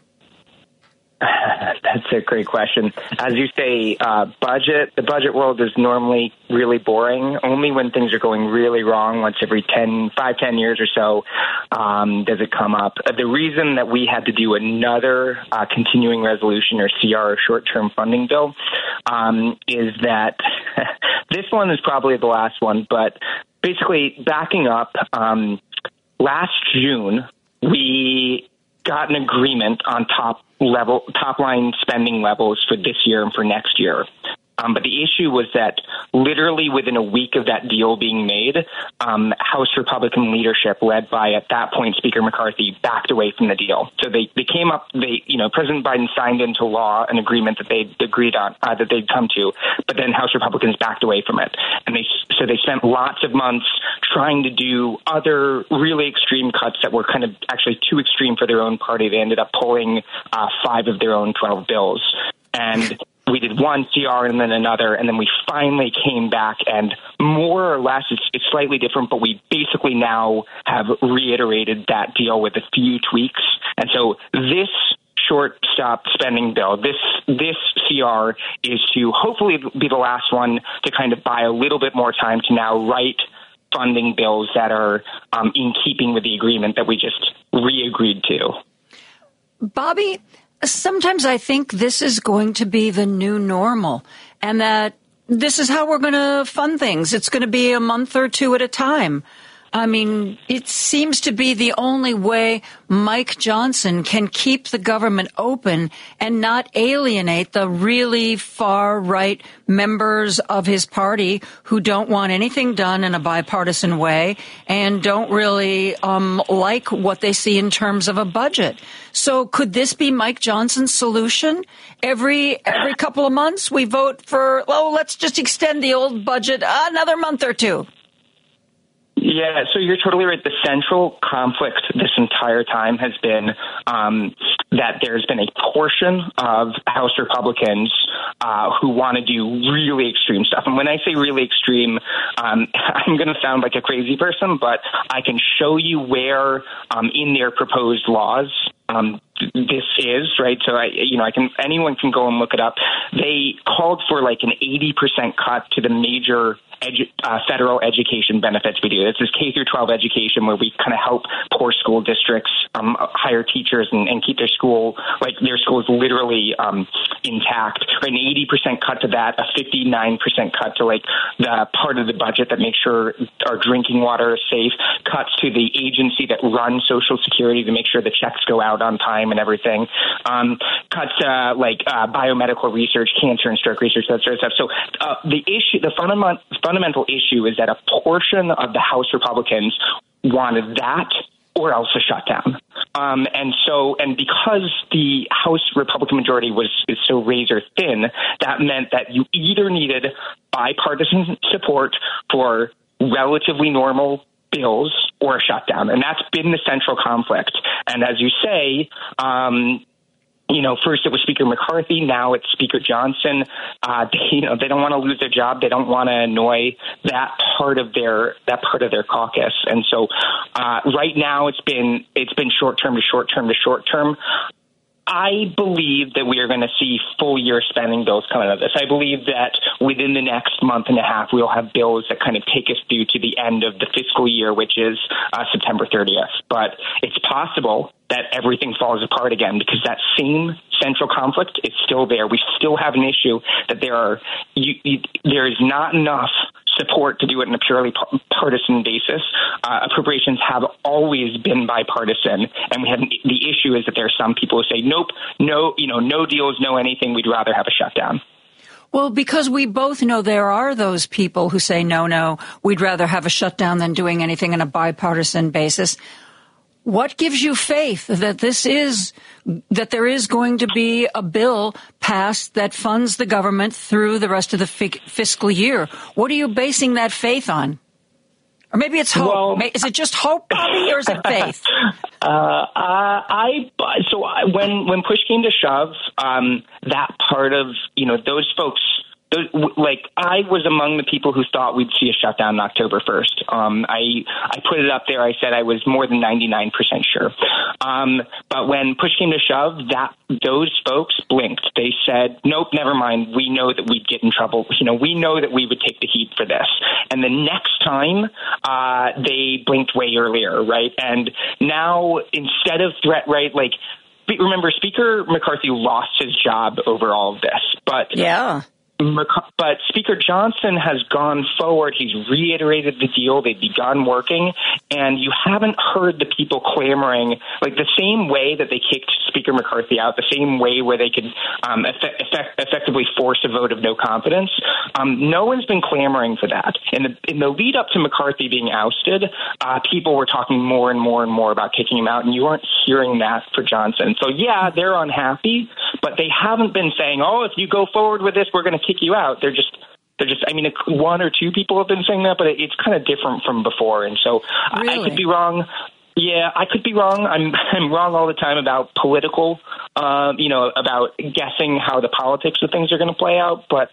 That's 1.83 2.05
a 2.11 2.21
great 2.21 2.47
question. 2.47 2.91
As 3.19 3.33
you 3.33 3.45
say, 3.55 3.95
uh, 3.99 4.25
budget, 4.41 4.93
the 4.95 5.03
budget 5.03 5.35
world 5.35 5.61
is 5.61 5.69
normally 5.77 6.33
really 6.49 6.79
boring. 6.79 7.37
Only 7.43 7.71
when 7.71 7.91
things 7.91 8.11
are 8.13 8.19
going 8.19 8.45
really 8.45 8.81
wrong, 8.81 9.21
once 9.21 9.35
every 9.41 9.61
10, 9.61 10.11
5, 10.17 10.37
10 10.37 10.57
years 10.57 10.81
or 10.81 10.87
so, 10.87 11.23
um, 11.77 12.23
does 12.25 12.39
it 12.41 12.51
come 12.51 12.73
up. 12.73 12.93
Uh, 13.05 13.11
the 13.15 13.27
reason 13.27 13.75
that 13.75 13.87
we 13.87 14.09
had 14.11 14.25
to 14.25 14.31
do 14.31 14.55
another 14.55 15.37
uh, 15.51 15.65
continuing 15.71 16.23
resolution 16.23 16.79
or 16.79 16.89
CR, 16.89 17.39
short 17.45 17.65
term 17.71 17.91
funding 17.95 18.27
bill, 18.27 18.55
um, 19.05 19.57
is 19.67 19.93
that 20.01 20.37
this 21.29 21.45
one 21.51 21.69
is 21.69 21.79
probably 21.83 22.17
the 22.17 22.25
last 22.25 22.55
one, 22.61 22.87
but 22.89 23.17
basically 23.61 24.17
backing 24.25 24.67
up, 24.67 24.93
um, 25.13 25.59
last 26.19 26.53
June, 26.73 27.27
we 27.61 28.49
got 28.83 29.09
an 29.09 29.21
agreement 29.21 29.81
on 29.85 30.05
top 30.07 30.41
level, 30.59 31.03
top 31.13 31.39
line 31.39 31.73
spending 31.81 32.21
levels 32.21 32.63
for 32.67 32.77
this 32.77 32.97
year 33.05 33.23
and 33.23 33.33
for 33.33 33.43
next 33.43 33.79
year. 33.79 34.05
Um, 34.61 34.73
but 34.73 34.83
the 34.83 35.03
issue 35.03 35.29
was 35.31 35.47
that 35.53 35.81
literally 36.13 36.69
within 36.69 36.95
a 36.95 37.01
week 37.01 37.35
of 37.35 37.45
that 37.47 37.67
deal 37.67 37.97
being 37.97 38.27
made, 38.27 38.57
um, 38.99 39.33
House 39.39 39.69
Republican 39.75 40.31
leadership, 40.31 40.81
led 40.81 41.09
by 41.09 41.33
at 41.33 41.47
that 41.49 41.73
point 41.73 41.95
Speaker 41.95 42.21
McCarthy, 42.21 42.77
backed 42.81 43.11
away 43.11 43.33
from 43.35 43.47
the 43.47 43.55
deal. 43.55 43.89
So 44.03 44.09
they, 44.09 44.29
they 44.35 44.45
came 44.45 44.69
up, 44.71 44.87
they 44.93 45.23
you 45.25 45.37
know 45.37 45.49
President 45.49 45.85
Biden 45.85 46.07
signed 46.15 46.41
into 46.41 46.65
law 46.65 47.05
an 47.09 47.17
agreement 47.17 47.57
that 47.57 47.69
they 47.69 47.89
agreed 48.03 48.35
on 48.35 48.55
uh, 48.61 48.75
that 48.75 48.87
they'd 48.89 49.07
come 49.07 49.27
to, 49.35 49.51
but 49.87 49.97
then 49.97 50.11
House 50.11 50.33
Republicans 50.33 50.75
backed 50.77 51.03
away 51.03 51.23
from 51.25 51.39
it, 51.39 51.55
and 51.87 51.95
they 51.95 52.05
so 52.37 52.45
they 52.45 52.57
spent 52.57 52.83
lots 52.83 53.23
of 53.23 53.33
months 53.33 53.65
trying 54.13 54.43
to 54.43 54.49
do 54.49 54.97
other 55.07 55.65
really 55.71 56.07
extreme 56.07 56.51
cuts 56.51 56.77
that 56.83 56.91
were 56.91 57.03
kind 57.03 57.23
of 57.23 57.31
actually 57.49 57.79
too 57.89 57.99
extreme 57.99 58.35
for 58.35 58.45
their 58.45 58.61
own 58.61 58.77
party. 58.77 59.09
They 59.09 59.17
ended 59.17 59.39
up 59.39 59.51
pulling 59.59 60.01
uh, 60.31 60.47
five 60.63 60.87
of 60.87 60.99
their 60.99 61.13
own 61.13 61.33
twelve 61.33 61.67
bills. 61.67 62.01
And 62.53 62.99
we 63.29 63.39
did 63.39 63.59
one 63.59 63.85
CR 63.93 64.25
and 64.25 64.39
then 64.39 64.51
another, 64.51 64.95
and 64.95 65.07
then 65.07 65.17
we 65.17 65.27
finally 65.47 65.91
came 66.03 66.29
back 66.29 66.57
and 66.65 66.95
more 67.19 67.73
or 67.73 67.79
less 67.79 68.03
it's, 68.11 68.21
it's 68.33 68.45
slightly 68.51 68.77
different, 68.77 69.09
but 69.09 69.21
we 69.21 69.41
basically 69.49 69.93
now 69.93 70.43
have 70.65 70.87
reiterated 71.01 71.85
that 71.87 72.13
deal 72.15 72.41
with 72.41 72.55
a 72.55 72.61
few 72.73 72.99
tweaks. 73.09 73.41
And 73.77 73.89
so 73.93 74.15
this 74.33 74.69
short 75.27 75.63
stop 75.73 76.03
spending 76.13 76.53
bill. 76.53 76.77
This 76.77 76.95
this 77.27 77.55
CR 77.87 78.31
is 78.63 78.81
to 78.95 79.11
hopefully 79.15 79.57
be 79.79 79.87
the 79.87 79.95
last 79.95 80.33
one 80.33 80.59
to 80.83 80.91
kind 80.91 81.13
of 81.13 81.23
buy 81.23 81.41
a 81.43 81.51
little 81.51 81.79
bit 81.79 81.95
more 81.95 82.11
time 82.11 82.41
to 82.47 82.53
now 82.53 82.89
write 82.89 83.21
funding 83.73 84.15
bills 84.17 84.49
that 84.55 84.71
are 84.71 85.03
um, 85.31 85.51
in 85.55 85.73
keeping 85.85 86.13
with 86.13 86.23
the 86.23 86.35
agreement 86.35 86.75
that 86.75 86.87
we 86.87 86.95
just 86.95 87.33
re-agreed 87.53 88.23
to. 88.23 88.49
Bobby, 89.61 90.19
sometimes 90.63 91.25
I 91.25 91.37
think 91.37 91.73
this 91.73 92.01
is 92.01 92.19
going 92.19 92.53
to 92.53 92.65
be 92.65 92.89
the 92.91 93.05
new 93.05 93.39
normal 93.39 94.05
and 94.41 94.61
that 94.61 94.95
this 95.27 95.59
is 95.59 95.69
how 95.69 95.87
we're 95.87 95.99
going 95.99 96.13
to 96.13 96.43
fund 96.45 96.79
things. 96.79 97.13
It's 97.13 97.29
going 97.29 97.41
to 97.41 97.47
be 97.47 97.71
a 97.71 97.79
month 97.79 98.15
or 98.15 98.27
two 98.27 98.53
at 98.55 98.61
a 98.61 98.67
time. 98.67 99.23
I 99.73 99.85
mean, 99.85 100.37
it 100.49 100.67
seems 100.67 101.21
to 101.21 101.31
be 101.31 101.53
the 101.53 101.73
only 101.77 102.13
way 102.13 102.61
Mike 102.89 103.37
Johnson 103.37 104.03
can 104.03 104.27
keep 104.27 104.67
the 104.67 104.77
government 104.77 105.29
open 105.37 105.91
and 106.19 106.41
not 106.41 106.69
alienate 106.75 107.53
the 107.53 107.69
really 107.69 108.35
far 108.35 108.99
right 108.99 109.41
members 109.67 110.39
of 110.39 110.65
his 110.65 110.85
party 110.85 111.41
who 111.63 111.79
don't 111.79 112.09
want 112.09 112.33
anything 112.33 112.75
done 112.75 113.05
in 113.05 113.15
a 113.15 113.19
bipartisan 113.19 113.97
way 113.97 114.35
and 114.67 115.01
don't 115.01 115.31
really 115.31 115.95
um, 115.97 116.43
like 116.49 116.91
what 116.91 117.21
they 117.21 117.31
see 117.31 117.57
in 117.57 117.69
terms 117.69 118.09
of 118.09 118.17
a 118.17 118.25
budget. 118.25 118.77
So, 119.13 119.45
could 119.45 119.71
this 119.71 119.93
be 119.93 120.11
Mike 120.11 120.41
Johnson's 120.41 120.93
solution? 120.93 121.63
Every 122.03 122.65
every 122.65 122.95
couple 122.95 123.25
of 123.25 123.31
months, 123.31 123.71
we 123.71 123.85
vote 123.85 124.25
for 124.25 124.65
oh, 124.67 124.91
let's 124.93 125.15
just 125.15 125.39
extend 125.39 125.81
the 125.81 125.93
old 125.93 126.25
budget 126.25 126.61
another 126.65 127.15
month 127.15 127.41
or 127.41 127.53
two. 127.53 127.87
Yeah, 129.21 129.65
so 129.71 129.77
you're 129.77 130.01
totally 130.03 130.25
right. 130.25 130.43
The 130.43 130.51
central 130.65 131.19
conflict 131.23 131.79
this 131.93 132.09
entire 132.17 132.63
time 132.63 132.97
has 132.97 133.15
been 133.21 133.51
um, 133.85 134.33
that 134.71 134.97
there's 135.03 135.23
been 135.27 135.39
a 135.39 135.45
portion 135.73 136.21
of 136.39 136.69
House 136.87 137.11
Republicans 137.19 137.93
uh, 138.41 138.71
who 138.81 138.89
want 138.89 139.17
to 139.17 139.23
do 139.23 139.71
really 139.71 140.09
extreme 140.09 140.43
stuff. 140.43 140.63
And 140.65 140.75
when 140.75 140.87
I 140.87 140.97
say 141.05 141.13
really 141.13 141.43
extreme, 141.43 141.99
um, 142.37 142.67
I'm 142.73 143.15
going 143.15 143.27
to 143.27 143.39
sound 143.43 143.61
like 143.61 143.75
a 143.75 143.81
crazy 143.81 144.17
person, 144.17 144.57
but 144.59 144.79
I 145.11 145.21
can 145.21 145.39
show 145.59 145.77
you 145.77 145.99
where 145.99 146.63
um, 146.89 147.11
in 147.13 147.35
their 147.35 147.51
proposed 147.51 148.05
laws 148.07 148.49
um, 148.89 149.21
this 149.39 149.83
is 149.97 150.39
right. 150.39 150.57
So 150.65 150.73
I, 150.73 150.89
you 150.93 151.17
know, 151.17 151.23
I 151.23 151.31
can 151.31 151.49
anyone 151.59 151.95
can 151.95 152.11
go 152.11 152.27
and 152.27 152.37
look 152.37 152.53
it 152.53 152.59
up. 152.59 152.75
They 153.13 153.55
called 153.65 154.03
for 154.07 154.21
like 154.21 154.39
an 154.41 154.51
80% 154.61 155.33
cut 155.35 155.69
to 155.71 155.81
the 155.81 155.89
major 155.89 156.57
edu- 156.81 157.09
uh, 157.23 157.39
federal 157.47 157.81
education 157.81 158.41
benefits 158.41 158.79
we 158.83 158.89
do. 158.89 159.03
This 159.03 159.15
is 159.19 159.31
K 159.31 159.51
through 159.53 159.65
12 159.65 159.89
education 159.89 160.45
where 160.45 160.55
we 160.55 160.73
kind 160.77 160.93
of 160.93 160.99
help 161.03 161.23
poor 161.53 161.71
school 161.71 162.01
districts 162.01 162.51
um, 162.75 162.95
hire 162.99 163.43
teachers 163.43 163.87
and, 163.91 164.07
and, 164.07 164.21
keep 164.21 164.37
their 164.37 164.47
school 164.47 164.95
like 165.19 165.33
their 165.41 165.57
schools 165.57 165.85
literally 165.89 166.53
um, 166.59 166.87
intact. 167.23 167.83
An 168.03 168.13
80% 168.13 168.79
cut 168.79 169.01
to 169.01 169.07
that, 169.09 169.39
a 169.39 169.45
59% 169.57 170.19
cut 170.53 170.75
to 170.77 170.85
like 170.85 171.01
the 171.39 171.67
part 171.73 171.97
of 171.97 172.05
the 172.05 172.13
budget 172.13 172.49
that 172.49 172.59
makes 172.59 172.77
sure 172.77 173.15
our 173.47 173.57
drinking 173.57 174.01
water 174.01 174.35
is 174.35 174.41
safe. 174.49 174.71
Cuts 175.05 175.35
to 175.41 175.49
the 175.49 175.71
agency 175.73 176.27
that 176.29 176.39
runs 176.43 176.85
Social 176.87 177.17
Security 177.23 177.63
to 177.63 177.71
make 177.71 177.87
sure 177.87 178.01
the 178.01 178.11
checks 178.11 178.45
go 178.45 178.61
out 178.61 178.81
on 178.81 178.99
time 178.99 179.30
and 179.31 179.39
everything. 179.39 179.87
Um, 180.25 180.57
cuts 180.89 181.13
uh, 181.25 181.55
like 181.55 181.81
uh, 181.87 182.07
biomedical 182.07 182.73
research, 182.73 183.09
cancer 183.19 183.49
and 183.49 183.57
stroke 183.57 183.81
research, 183.81 184.05
that 184.09 184.21
sort 184.21 184.35
of 184.35 184.39
stuff. 184.39 184.53
So 184.57 184.67
uh, 184.99 185.15
the 185.23 185.41
issue, 185.47 185.79
the 185.79 185.91
fundamental 185.97 186.41
fundamental 186.63 187.05
issue 187.07 187.45
is 187.45 187.57
that 187.57 187.69
a 187.69 187.77
portion 188.03 188.51
of 188.51 188.73
the 188.73 188.79
House 188.79 189.13
Republicans 189.13 189.77
wanted 190.23 190.77
that 190.77 191.09
or 191.55 191.73
else 191.73 191.89
a 191.95 191.99
shutdown. 191.99 192.57
Um, 192.95 193.27
and 193.33 193.53
so, 193.65 193.95
and 193.99 194.15
because 194.15 194.71
the 194.91 195.27
House 195.31 195.71
Republican 195.75 196.17
majority 196.17 196.51
was 196.51 196.69
is 196.87 196.97
so 197.07 197.23
razor 197.23 197.61
thin, 197.77 198.05
that 198.41 198.59
meant 198.59 198.91
that 198.91 199.11
you 199.11 199.25
either 199.33 199.69
needed 199.69 200.07
bipartisan 200.51 201.37
support 201.51 201.95
for 202.31 202.71
relatively 202.99 203.69
normal 203.69 204.25
bills 204.51 204.93
or 205.19 205.37
a 205.37 205.41
shutdown, 205.41 205.89
and 205.89 206.03
that's 206.03 206.21
been 206.31 206.51
the 206.51 206.59
central 206.65 206.97
conflict. 207.01 207.57
And 207.91 208.03
as 208.03 208.19
you 208.19 208.29
say, 208.43 208.89
um, 209.17 209.85
you 210.49 210.61
know, 210.61 210.77
first 210.83 211.05
it 211.05 211.11
was 211.11 211.21
Speaker 211.21 211.45
McCarthy, 211.45 212.01
now 212.01 212.33
it's 212.33 212.45
Speaker 212.51 212.79
Johnson. 212.79 213.45
Uh, 213.81 214.05
they, 214.11 214.35
you 214.35 214.41
know, 214.41 214.55
they 214.59 214.67
don't 214.67 214.81
want 214.81 214.91
to 214.91 214.97
lose 214.97 215.19
their 215.19 215.29
job. 215.29 215.61
They 215.61 215.69
don't 215.69 215.87
want 215.87 216.09
to 216.09 216.13
annoy 216.13 216.75
that 217.05 217.39
part 217.57 217.77
of 217.77 217.93
their 217.93 218.35
that 218.47 218.61
part 218.61 218.83
of 218.83 218.91
their 218.91 219.03
caucus. 219.03 219.53
And 219.65 219.85
so, 219.89 220.07
uh, 220.55 220.81
right 220.85 221.15
now 221.15 221.47
it's 221.47 221.61
been 221.61 222.05
it's 222.15 222.33
been 222.33 222.49
short 222.51 222.79
term 222.81 222.95
to 222.95 223.01
short 223.01 223.29
term 223.33 223.47
to 223.47 223.53
short 223.53 223.87
term. 223.89 224.17
I 225.11 225.51
believe 225.57 226.13
that 226.13 226.23
we 226.23 226.39
are 226.39 226.47
going 226.47 226.61
to 226.61 226.71
see 226.79 226.97
full 227.19 227.37
year 227.37 227.61
spending 227.67 228.05
bills 228.05 228.25
coming 228.31 228.47
out 228.47 228.53
of 228.53 228.59
this. 228.61 228.71
I 228.75 228.85
believe 228.85 229.25
that 229.25 229.59
within 229.81 230.13
the 230.13 230.21
next 230.21 230.63
month 230.63 230.85
and 230.87 230.97
a 230.97 231.03
half, 231.03 231.29
we'll 231.33 231.51
have 231.51 231.73
bills 231.73 232.05
that 232.07 232.21
kind 232.21 232.37
of 232.37 232.45
take 232.45 232.71
us 232.71 232.79
through 232.87 233.05
to 233.11 233.19
the 233.19 233.37
end 233.37 233.65
of 233.65 233.77
the 233.77 233.87
fiscal 233.93 234.25
year, 234.25 234.53
which 234.53 234.77
is 234.77 234.97
uh, 235.33 235.43
September 235.51 235.85
30th. 235.85 236.31
But 236.49 236.79
it's 237.03 237.17
possible 237.27 237.91
that 238.09 238.31
everything 238.31 238.73
falls 238.79 239.03
apart 239.03 239.33
again 239.33 239.59
because 239.59 239.83
that 239.83 239.97
same 240.17 240.55
central 240.81 241.09
conflict 241.11 241.59
is 241.63 241.73
still 241.83 242.07
there. 242.07 242.25
We 242.25 242.39
still 242.55 242.77
have 242.77 242.93
an 242.93 243.03
issue 243.03 243.41
that 243.67 243.81
there 243.81 243.95
are 243.95 244.21
you, 244.55 244.75
you, 244.83 244.99
there 245.25 245.45
is 245.45 245.57
not 245.59 245.93
enough 245.93 246.31
support 246.81 247.19
to 247.19 247.27
do 247.27 247.41
it 247.41 247.47
on 247.47 247.53
a 247.53 247.59
purely 247.59 247.93
partisan 248.33 248.81
basis. 248.81 249.21
Uh, 249.63 249.85
appropriations 249.85 250.39
have 250.41 250.63
always 250.83 251.37
been 251.37 251.67
bipartisan, 251.67 252.47
and 252.71 252.81
we 252.81 252.89
have 252.89 252.99
the 252.99 253.39
issue 253.49 253.77
is 253.77 253.85
that 253.85 253.93
there 253.95 254.05
are 254.05 254.17
some 254.17 254.33
people 254.33 254.61
who 254.61 254.67
say, 254.75 254.81
"Nope, 254.81 255.07
no, 255.39 255.73
you 255.77 255.87
know, 255.87 255.99
no 255.99 256.25
deals, 256.25 256.57
no 256.59 256.77
anything. 256.77 257.13
We'd 257.13 257.27
rather 257.27 257.53
have 257.53 257.67
a 257.67 257.71
shutdown." 257.71 258.21
Well, 258.91 259.09
because 259.09 259.49
we 259.49 259.67
both 259.67 260.01
know 260.01 260.21
there 260.21 260.51
are 260.51 260.75
those 260.75 261.07
people 261.07 261.49
who 261.49 261.59
say, 261.59 261.81
no, 261.81 262.07
no, 262.07 262.39
we'd 262.61 262.81
rather 262.81 263.07
have 263.07 263.25
a 263.25 263.29
shutdown 263.29 263.77
than 263.77 263.93
doing 263.93 264.21
anything 264.21 264.53
on 264.53 264.59
a 264.59 264.65
bipartisan 264.65 265.51
basis. 265.51 265.95
What 266.83 267.15
gives 267.17 267.41
you 267.41 267.53
faith 267.53 268.07
that 268.07 268.39
this 268.39 268.65
is, 268.65 269.13
that 269.69 269.91
there 269.91 270.07
is 270.07 270.25
going 270.25 270.59
to 270.59 270.67
be 270.73 271.07
a 271.13 271.21
bill 271.21 271.75
passed 271.99 272.55
that 272.55 272.73
funds 272.73 273.17
the 273.17 273.27
government 273.27 273.75
through 273.75 274.17
the 274.17 274.27
rest 274.29 274.53
of 274.53 274.59
the 274.59 274.67
fi- 274.67 274.99
fiscal 275.05 275.51
year? 275.51 275.87
What 276.15 276.31
are 276.31 276.33
you 276.33 276.47
basing 276.47 276.95
that 276.95 277.11
faith 277.11 277.49
on? 277.49 277.79
Or 278.73 278.77
maybe 278.79 278.99
it's 278.99 279.11
hope. 279.11 279.59
Well- 279.59 279.69
is 279.75 279.83
it 279.83 279.93
just 279.93 280.15
hope, 280.15 280.49
Bobby, 280.49 280.91
or 280.91 280.99
is 280.99 281.09
it 281.09 281.19
faith? 281.25 281.61
Uh, 282.21 282.25
uh, 282.25 282.65
I 282.75 283.71
so 284.09 284.23
I, 284.23 284.45
when 284.45 284.87
when 284.87 285.01
push 285.07 285.19
came 285.27 285.43
to 285.43 285.51
shove, 285.51 285.93
um, 286.17 286.63
that 286.83 287.09
part 287.29 287.53
of 287.53 287.67
you 287.95 288.05
know 288.05 288.17
those 288.25 288.51
folks. 288.57 288.81
Like 289.31 290.03
I 290.17 290.43
was 290.49 290.65
among 290.65 290.97
the 290.97 291.07
people 291.09 291.31
who 291.31 291.43
thought 291.53 291.75
we'd 291.75 291.91
see 291.99 292.09
a 292.09 292.13
shutdown 292.13 292.59
on 292.59 292.67
October 292.67 292.99
1st. 292.99 293.47
Um, 293.47 293.85
I 293.87 294.27
I 294.27 294.59
put 294.67 294.79
it 294.79 294.91
up 294.91 295.03
there. 295.07 295.21
I 295.21 295.33
said 295.39 295.53
I 295.53 295.63
was 295.63 295.81
more 295.87 296.05
than 296.05 296.19
99% 296.19 296.71
sure. 297.07 297.31
Um, 297.79 298.21
but 298.49 298.67
when 298.67 298.95
push 298.99 299.11
came 299.17 299.31
to 299.31 299.39
shove, 299.39 299.87
that 299.89 300.15
those 300.43 300.71
folks 300.85 301.15
blinked. 301.29 301.63
They 301.75 301.91
said, 302.05 302.39
"Nope, 302.43 302.69
never 302.73 302.93
mind. 302.93 303.33
We 303.33 303.49
know 303.49 303.71
that 303.71 303.87
we'd 303.87 304.05
get 304.05 304.21
in 304.21 304.31
trouble. 304.31 304.65
You 304.79 304.85
know, 304.85 304.95
we 304.95 305.15
know 305.15 305.39
that 305.39 305.51
we 305.51 305.65
would 305.65 305.79
take 305.79 305.99
the 306.01 306.07
heat 306.11 306.31
for 306.35 306.45
this." 306.45 306.67
And 307.09 307.23
the 307.23 307.29
next 307.29 307.79
time, 307.83 308.29
uh, 308.63 309.21
they 309.23 309.63
blinked 309.65 309.95
way 309.95 310.15
earlier, 310.17 310.61
right? 310.63 310.91
And 310.97 311.31
now 311.61 312.19
instead 312.33 312.81
of 312.81 312.93
threat, 313.01 313.23
right, 313.27 313.55
like 313.55 313.71
remember 314.27 314.71
Speaker 314.71 315.23
McCarthy 315.27 315.69
lost 315.69 316.11
his 316.19 316.35
job 316.43 316.77
over 316.85 317.11
all 317.11 317.35
of 317.35 317.41
this, 317.41 317.61
but 317.85 318.07
yeah. 318.15 318.61
But 319.57 319.77
Speaker 319.87 320.15
Johnson 320.15 320.75
has 320.77 321.03
gone 321.09 321.45
forward. 321.57 321.95
He's 321.97 322.13
reiterated 322.29 322.99
the 322.99 323.07
deal. 323.07 323.41
They've 323.41 323.59
begun 323.59 324.05
working, 324.05 324.53
and 324.89 325.19
you 325.19 325.31
haven't 325.31 325.75
heard 325.79 326.19
the 326.19 326.25
people 326.25 326.61
clamoring 326.61 327.39
like 327.61 327.75
the 327.75 327.89
same 327.97 328.29
way 328.29 328.55
that 328.55 328.69
they 328.69 328.79
kicked 328.79 329.11
Speaker 329.27 329.53
McCarthy 329.53 329.99
out, 329.99 330.15
the 330.15 330.27
same 330.31 330.59
way 330.59 330.81
where 330.81 330.97
they 330.97 331.09
could 331.09 331.25
um, 331.63 331.85
effect, 331.85 332.21
effect, 332.21 332.59
effectively 332.59 333.05
force 333.17 333.39
a 333.43 333.49
vote 333.49 333.71
of 333.71 333.81
no 333.81 333.95
confidence. 333.95 334.51
Um, 334.95 335.29
no 335.29 335.45
one's 335.45 335.65
been 335.65 335.81
clamoring 335.81 336.37
for 336.37 336.47
that. 336.49 336.77
In 336.91 337.03
the 337.03 337.17
in 337.27 337.39
the 337.39 337.49
lead 337.49 337.75
up 337.75 337.87
to 337.93 337.99
McCarthy 337.99 338.49
being 338.49 338.69
ousted, 338.69 339.25
uh, 339.61 339.79
people 339.89 340.15
were 340.15 340.25
talking 340.25 340.59
more 340.59 340.91
and 340.91 340.99
more 340.99 341.23
and 341.23 341.31
more 341.31 341.51
about 341.51 341.71
kicking 341.73 341.97
him 341.97 342.07
out, 342.07 342.25
and 342.25 342.33
you 342.33 342.45
aren't 342.45 342.65
hearing 342.85 343.19
that 343.19 343.43
for 343.53 343.63
Johnson. 343.63 344.15
So 344.21 344.29
yeah, 344.29 344.69
they're 344.75 344.95
unhappy, 344.95 345.69
but 346.01 346.17
they 346.17 346.27
haven't 346.29 346.73
been 346.73 346.91
saying, 346.97 347.21
"Oh, 347.21 347.43
if 347.43 347.53
you 347.57 347.67
go 347.67 347.87
forward 347.93 348.21
with 348.21 348.35
this, 348.35 348.47
we're 348.53 348.63
going 348.63 348.77
to 348.77 348.85
kick 348.85 348.90
you 349.01 349.15
out." 349.15 349.37
They're 349.41 349.55
just 349.55 349.77
they're 350.19 350.27
just 350.29 350.43
i 350.47 350.53
mean 350.53 350.71
one 350.87 351.19
or 351.21 351.31
two 351.31 351.51
people 351.51 351.79
have 351.79 351.87
been 351.87 352.03
saying 352.07 352.21
that 352.23 352.35
but 352.37 352.45
it's 352.45 352.75
kind 352.83 352.95
of 352.95 353.05
different 353.05 353.41
from 353.43 353.63
before 353.63 354.05
and 354.05 354.19
so 354.23 354.41
I- 354.71 354.83
i 354.87 354.95
could 355.03 355.15
be 355.15 355.25
wrong 355.25 355.65
yeah 356.15 356.49
i 356.55 356.65
could 356.69 356.83
be 356.83 356.93
wrong. 356.93 357.25
I'm 357.25 357.53
i'm 357.71 357.91
wrong 357.91 358.15
all 358.15 358.27
the 358.27 358.33
time 358.33 358.57
about 358.57 358.93
political 358.95 359.59
um 359.95 360.37
you 360.39 360.49
know 360.49 360.71
about 360.75 361.17
guessing 361.17 361.79
how 361.79 362.01
the 362.01 362.09
politics 362.09 362.59
of 362.61 362.71
things 362.71 362.91
are 362.91 362.97
going 362.97 363.09
to 363.09 363.17
play 363.17 363.37
out 363.37 363.65
but 363.69 363.89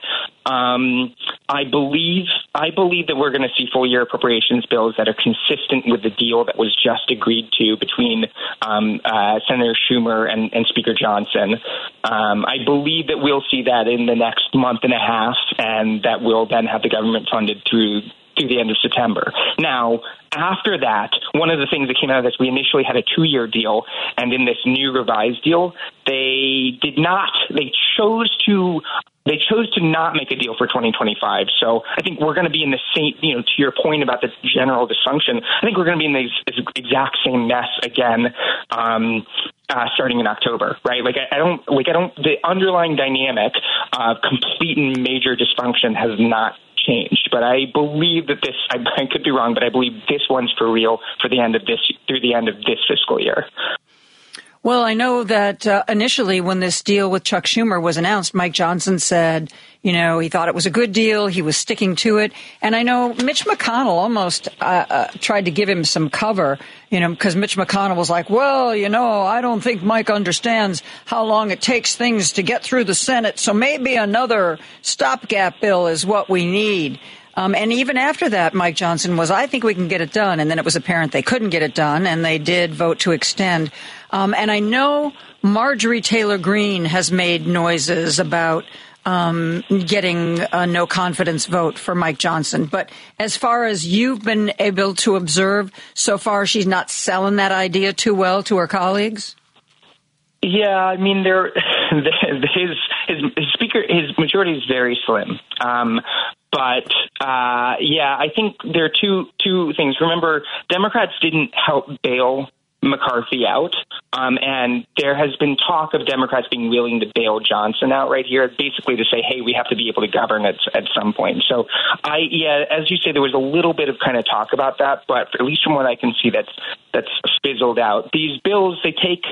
um 0.46 1.14
i 1.48 1.64
believe 1.64 2.26
i 2.54 2.70
believe 2.70 3.08
that 3.08 3.16
we're 3.16 3.30
going 3.30 3.42
to 3.42 3.54
see 3.56 3.66
full 3.72 3.86
year 3.88 4.02
appropriations 4.02 4.66
bills 4.66 4.94
that 4.98 5.08
are 5.08 5.14
consistent 5.14 5.84
with 5.86 6.02
the 6.02 6.10
deal 6.10 6.44
that 6.44 6.56
was 6.56 6.74
just 6.74 7.10
agreed 7.10 7.50
to 7.52 7.76
between 7.76 8.26
um 8.62 9.00
uh 9.04 9.40
senator 9.48 9.74
schumer 9.74 10.30
and, 10.30 10.52
and 10.54 10.66
speaker 10.66 10.94
johnson. 10.94 11.56
Um 12.04 12.44
i 12.46 12.58
believe 12.64 13.08
that 13.08 13.18
we'll 13.18 13.44
see 13.50 13.62
that 13.62 13.86
in 13.88 14.06
the 14.06 14.14
next 14.14 14.54
month 14.54 14.80
and 14.82 14.92
a 14.92 14.98
half 14.98 15.36
and 15.58 16.02
that 16.02 16.22
we'll 16.22 16.46
then 16.46 16.66
have 16.66 16.82
the 16.82 16.88
government 16.88 17.28
funded 17.30 17.62
through 17.68 18.02
through 18.38 18.48
the 18.48 18.60
end 18.60 18.70
of 18.70 18.76
September. 18.80 19.32
Now, 19.58 20.00
after 20.32 20.78
that, 20.78 21.10
one 21.32 21.50
of 21.50 21.58
the 21.58 21.66
things 21.70 21.88
that 21.88 21.96
came 22.00 22.10
out 22.10 22.18
of 22.18 22.24
this, 22.24 22.34
we 22.38 22.48
initially 22.48 22.84
had 22.84 22.96
a 22.96 23.02
two 23.02 23.24
year 23.24 23.46
deal, 23.46 23.84
and 24.16 24.32
in 24.32 24.44
this 24.44 24.58
new 24.64 24.92
revised 24.92 25.42
deal, 25.42 25.74
they 26.06 26.78
did 26.80 26.98
not, 26.98 27.30
they 27.50 27.72
chose 27.96 28.34
to. 28.46 28.80
They 29.28 29.36
chose 29.36 29.70
to 29.74 29.84
not 29.84 30.14
make 30.14 30.32
a 30.32 30.36
deal 30.36 30.56
for 30.56 30.66
2025. 30.66 31.46
So 31.60 31.82
I 31.84 32.00
think 32.00 32.18
we're 32.18 32.34
going 32.34 32.46
to 32.46 32.52
be 32.52 32.62
in 32.62 32.70
the 32.70 32.80
same, 32.96 33.12
you 33.20 33.36
know, 33.36 33.42
to 33.42 33.56
your 33.58 33.72
point 33.72 34.02
about 34.02 34.22
the 34.22 34.28
general 34.42 34.88
dysfunction, 34.88 35.44
I 35.44 35.66
think 35.66 35.76
we're 35.76 35.84
going 35.84 35.98
to 35.98 36.02
be 36.02 36.06
in 36.06 36.16
the 36.16 36.28
exact 36.74 37.18
same 37.24 37.46
mess 37.46 37.68
again 37.82 38.34
um, 38.70 39.26
uh, 39.68 39.84
starting 39.94 40.20
in 40.20 40.26
October, 40.26 40.78
right? 40.82 41.04
Like 41.04 41.16
I, 41.16 41.36
I 41.36 41.38
don't, 41.38 41.60
like 41.68 41.88
I 41.88 41.92
don't, 41.92 42.14
the 42.16 42.36
underlying 42.42 42.96
dynamic 42.96 43.52
of 43.92 44.16
complete 44.26 44.78
and 44.78 45.02
major 45.02 45.36
dysfunction 45.36 45.94
has 45.94 46.18
not 46.18 46.54
changed. 46.88 47.28
But 47.30 47.42
I 47.42 47.66
believe 47.72 48.28
that 48.28 48.40
this, 48.42 48.56
I, 48.70 48.78
I 48.96 49.06
could 49.10 49.24
be 49.24 49.30
wrong, 49.30 49.52
but 49.52 49.62
I 49.62 49.68
believe 49.68 49.92
this 50.08 50.22
one's 50.30 50.52
for 50.56 50.70
real 50.70 51.00
for 51.20 51.28
the 51.28 51.40
end 51.40 51.54
of 51.54 51.66
this, 51.66 51.80
through 52.06 52.20
the 52.20 52.34
end 52.34 52.48
of 52.48 52.56
this 52.56 52.78
fiscal 52.88 53.20
year. 53.20 53.44
Well, 54.64 54.82
I 54.82 54.94
know 54.94 55.22
that 55.22 55.66
uh, 55.68 55.84
initially 55.88 56.40
when 56.40 56.58
this 56.58 56.82
deal 56.82 57.08
with 57.10 57.22
Chuck 57.22 57.44
Schumer 57.44 57.80
was 57.80 57.96
announced, 57.96 58.34
Mike 58.34 58.52
Johnson 58.52 58.98
said, 58.98 59.52
you 59.82 59.92
know, 59.92 60.18
he 60.18 60.28
thought 60.28 60.48
it 60.48 60.54
was 60.54 60.66
a 60.66 60.70
good 60.70 60.92
deal. 60.92 61.28
He 61.28 61.42
was 61.42 61.56
sticking 61.56 61.94
to 61.96 62.18
it. 62.18 62.32
And 62.60 62.74
I 62.74 62.82
know 62.82 63.14
Mitch 63.14 63.44
McConnell 63.44 63.86
almost 63.86 64.48
uh, 64.60 64.64
uh, 64.90 65.08
tried 65.20 65.44
to 65.44 65.52
give 65.52 65.68
him 65.68 65.84
some 65.84 66.10
cover, 66.10 66.58
you 66.90 66.98
know, 66.98 67.10
because 67.10 67.36
Mitch 67.36 67.56
McConnell 67.56 67.96
was 67.96 68.10
like, 68.10 68.28
well, 68.28 68.74
you 68.74 68.88
know, 68.88 69.22
I 69.22 69.40
don't 69.42 69.60
think 69.60 69.84
Mike 69.84 70.10
understands 70.10 70.82
how 71.04 71.24
long 71.24 71.52
it 71.52 71.60
takes 71.60 71.94
things 71.94 72.32
to 72.32 72.42
get 72.42 72.64
through 72.64 72.84
the 72.84 72.94
Senate. 72.94 73.38
So 73.38 73.54
maybe 73.54 73.94
another 73.94 74.58
stopgap 74.82 75.60
bill 75.60 75.86
is 75.86 76.04
what 76.04 76.28
we 76.28 76.44
need. 76.44 76.98
Um, 77.38 77.54
and 77.54 77.72
even 77.72 77.96
after 77.96 78.28
that, 78.30 78.52
Mike 78.52 78.74
Johnson 78.74 79.16
was, 79.16 79.30
I 79.30 79.46
think 79.46 79.62
we 79.62 79.72
can 79.72 79.86
get 79.86 80.00
it 80.00 80.12
done. 80.12 80.40
And 80.40 80.50
then 80.50 80.58
it 80.58 80.64
was 80.64 80.74
apparent 80.74 81.12
they 81.12 81.22
couldn't 81.22 81.50
get 81.50 81.62
it 81.62 81.72
done, 81.72 82.04
and 82.04 82.24
they 82.24 82.38
did 82.38 82.74
vote 82.74 82.98
to 83.00 83.12
extend. 83.12 83.70
Um, 84.10 84.34
and 84.34 84.50
I 84.50 84.58
know 84.58 85.12
Marjorie 85.40 86.00
Taylor 86.00 86.36
Greene 86.36 86.84
has 86.84 87.12
made 87.12 87.46
noises 87.46 88.18
about 88.18 88.64
um, 89.06 89.62
getting 89.68 90.40
a 90.50 90.66
no 90.66 90.88
confidence 90.88 91.46
vote 91.46 91.78
for 91.78 91.94
Mike 91.94 92.18
Johnson. 92.18 92.66
But 92.66 92.90
as 93.20 93.36
far 93.36 93.66
as 93.66 93.86
you've 93.86 94.24
been 94.24 94.50
able 94.58 94.96
to 94.96 95.14
observe, 95.14 95.70
so 95.94 96.18
far 96.18 96.44
she's 96.44 96.66
not 96.66 96.90
selling 96.90 97.36
that 97.36 97.52
idea 97.52 97.92
too 97.92 98.16
well 98.16 98.42
to 98.42 98.56
her 98.56 98.66
colleagues. 98.66 99.36
Yeah, 100.42 100.76
I 100.76 100.96
mean, 100.96 101.24
there, 101.24 101.52
his 101.90 102.44
his 102.54 103.20
his 103.36 103.52
speaker 103.52 103.82
his 103.88 104.16
majority 104.16 104.52
is 104.52 104.64
very 104.68 104.98
slim. 105.04 105.40
Um, 105.60 106.00
but 106.50 106.90
uh, 107.20 107.76
yeah, 107.80 108.16
I 108.16 108.28
think 108.34 108.56
there 108.72 108.84
are 108.84 108.92
two 109.00 109.26
two 109.42 109.72
things. 109.76 109.96
Remember, 110.00 110.44
Democrats 110.68 111.12
didn't 111.20 111.52
help 111.54 111.86
bail 112.02 112.48
McCarthy 112.82 113.46
out, 113.46 113.74
um, 114.18 114.38
and 114.42 114.84
there 114.96 115.14
has 115.14 115.36
been 115.36 115.56
talk 115.56 115.94
of 115.94 116.04
Democrats 116.06 116.48
being 116.50 116.70
willing 116.70 117.00
to 117.00 117.06
bail 117.14 117.38
Johnson 117.38 117.92
out 117.92 118.10
right 118.10 118.26
here, 118.26 118.50
basically 118.58 118.96
to 118.96 119.04
say, 119.04 119.22
hey, 119.22 119.40
we 119.42 119.52
have 119.52 119.68
to 119.68 119.76
be 119.76 119.88
able 119.88 120.02
to 120.02 120.08
govern 120.08 120.44
at 120.44 120.56
at 120.74 120.84
some 120.98 121.12
point. 121.12 121.44
So 121.48 121.66
I 122.02 122.18
yeah, 122.30 122.64
as 122.70 122.90
you 122.90 122.96
say, 122.96 123.12
there 123.12 123.22
was 123.22 123.34
a 123.34 123.38
little 123.38 123.74
bit 123.74 123.88
of 123.88 123.96
kind 124.04 124.16
of 124.16 124.24
talk 124.24 124.52
about 124.52 124.78
that, 124.78 125.04
but 125.06 125.28
at 125.38 125.44
least 125.44 125.62
from 125.62 125.74
what 125.74 125.86
I 125.86 125.94
can 125.94 126.14
see, 126.20 126.30
that's 126.30 126.50
that's 126.92 127.10
fizzled 127.44 127.78
out. 127.78 128.10
These 128.12 128.40
bills 128.42 128.78
they 128.82 128.92
take 128.92 129.22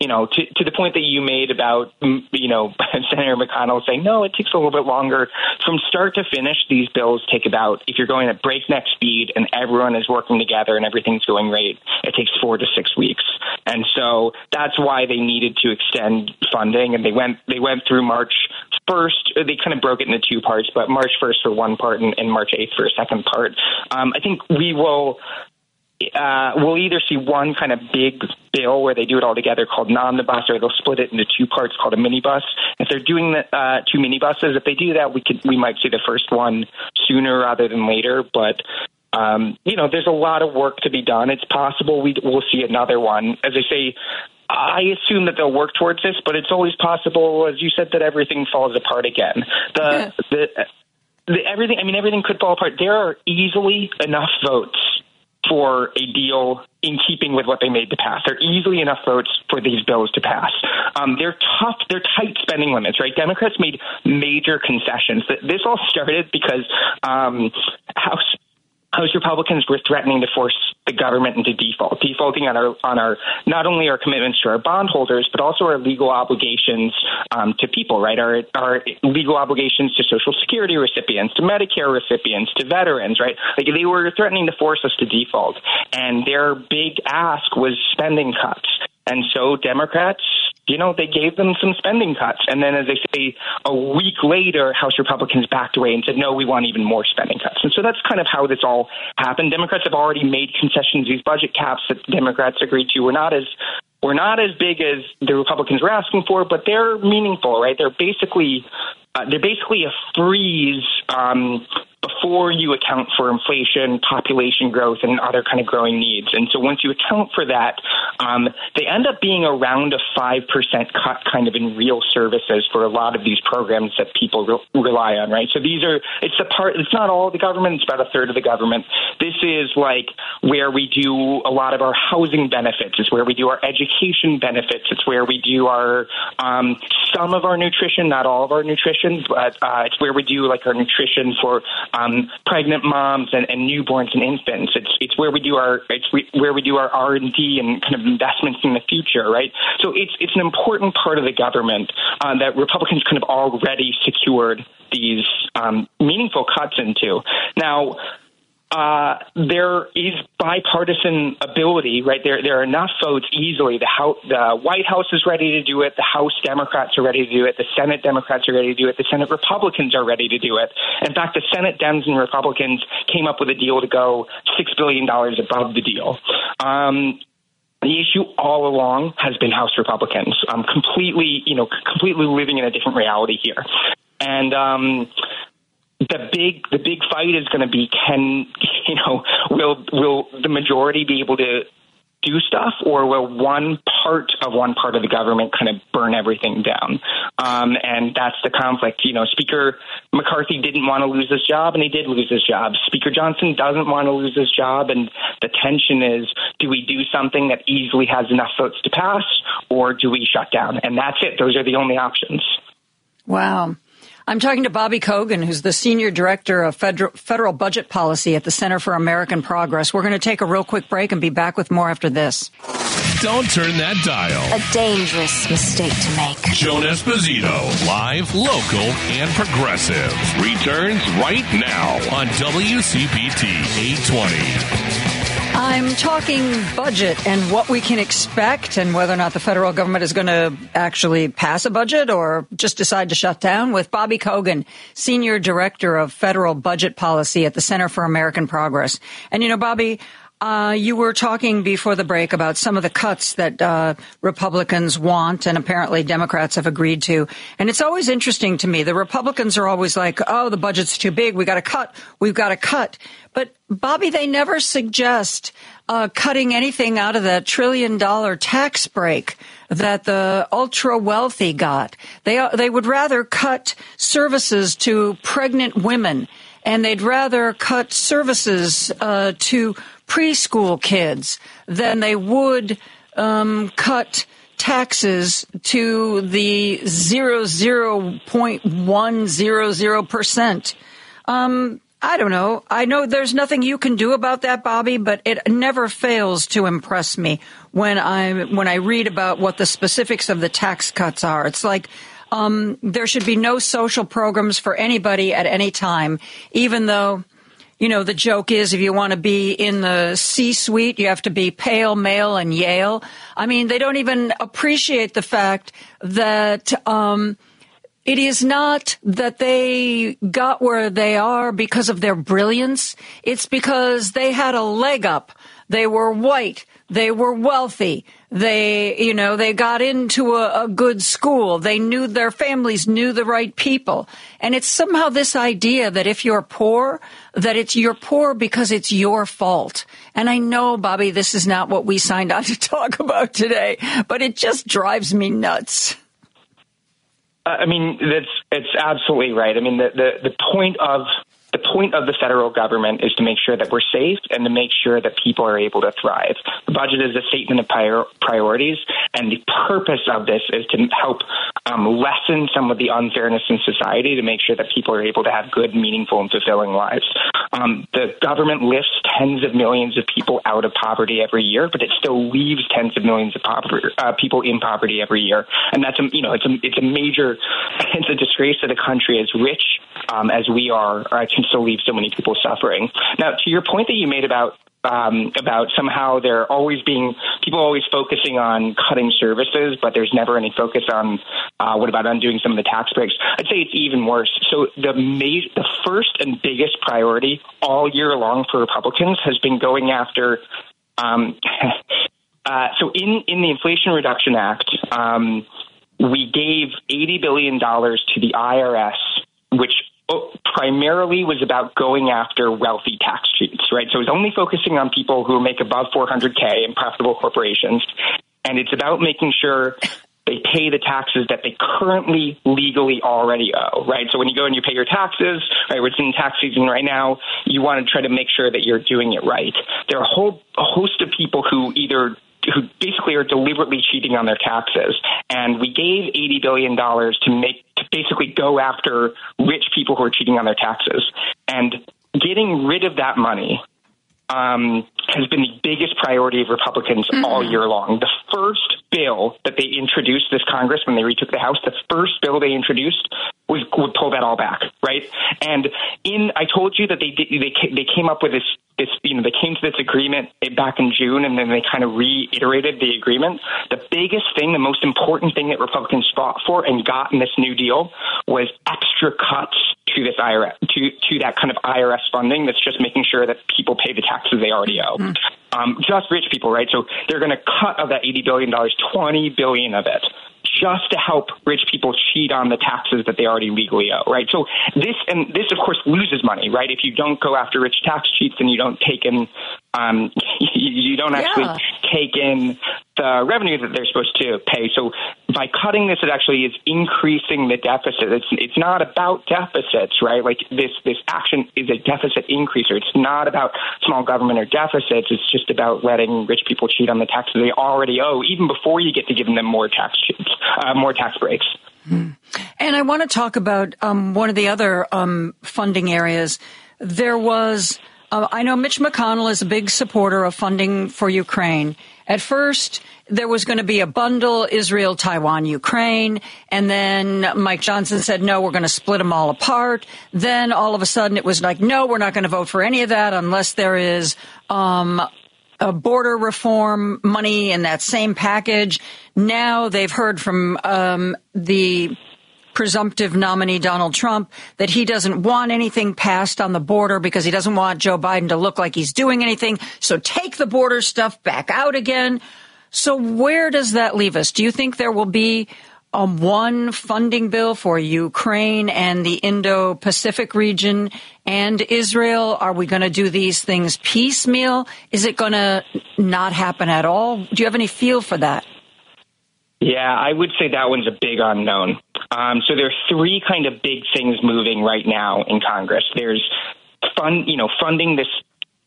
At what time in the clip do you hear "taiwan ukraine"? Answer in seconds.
524.96-526.22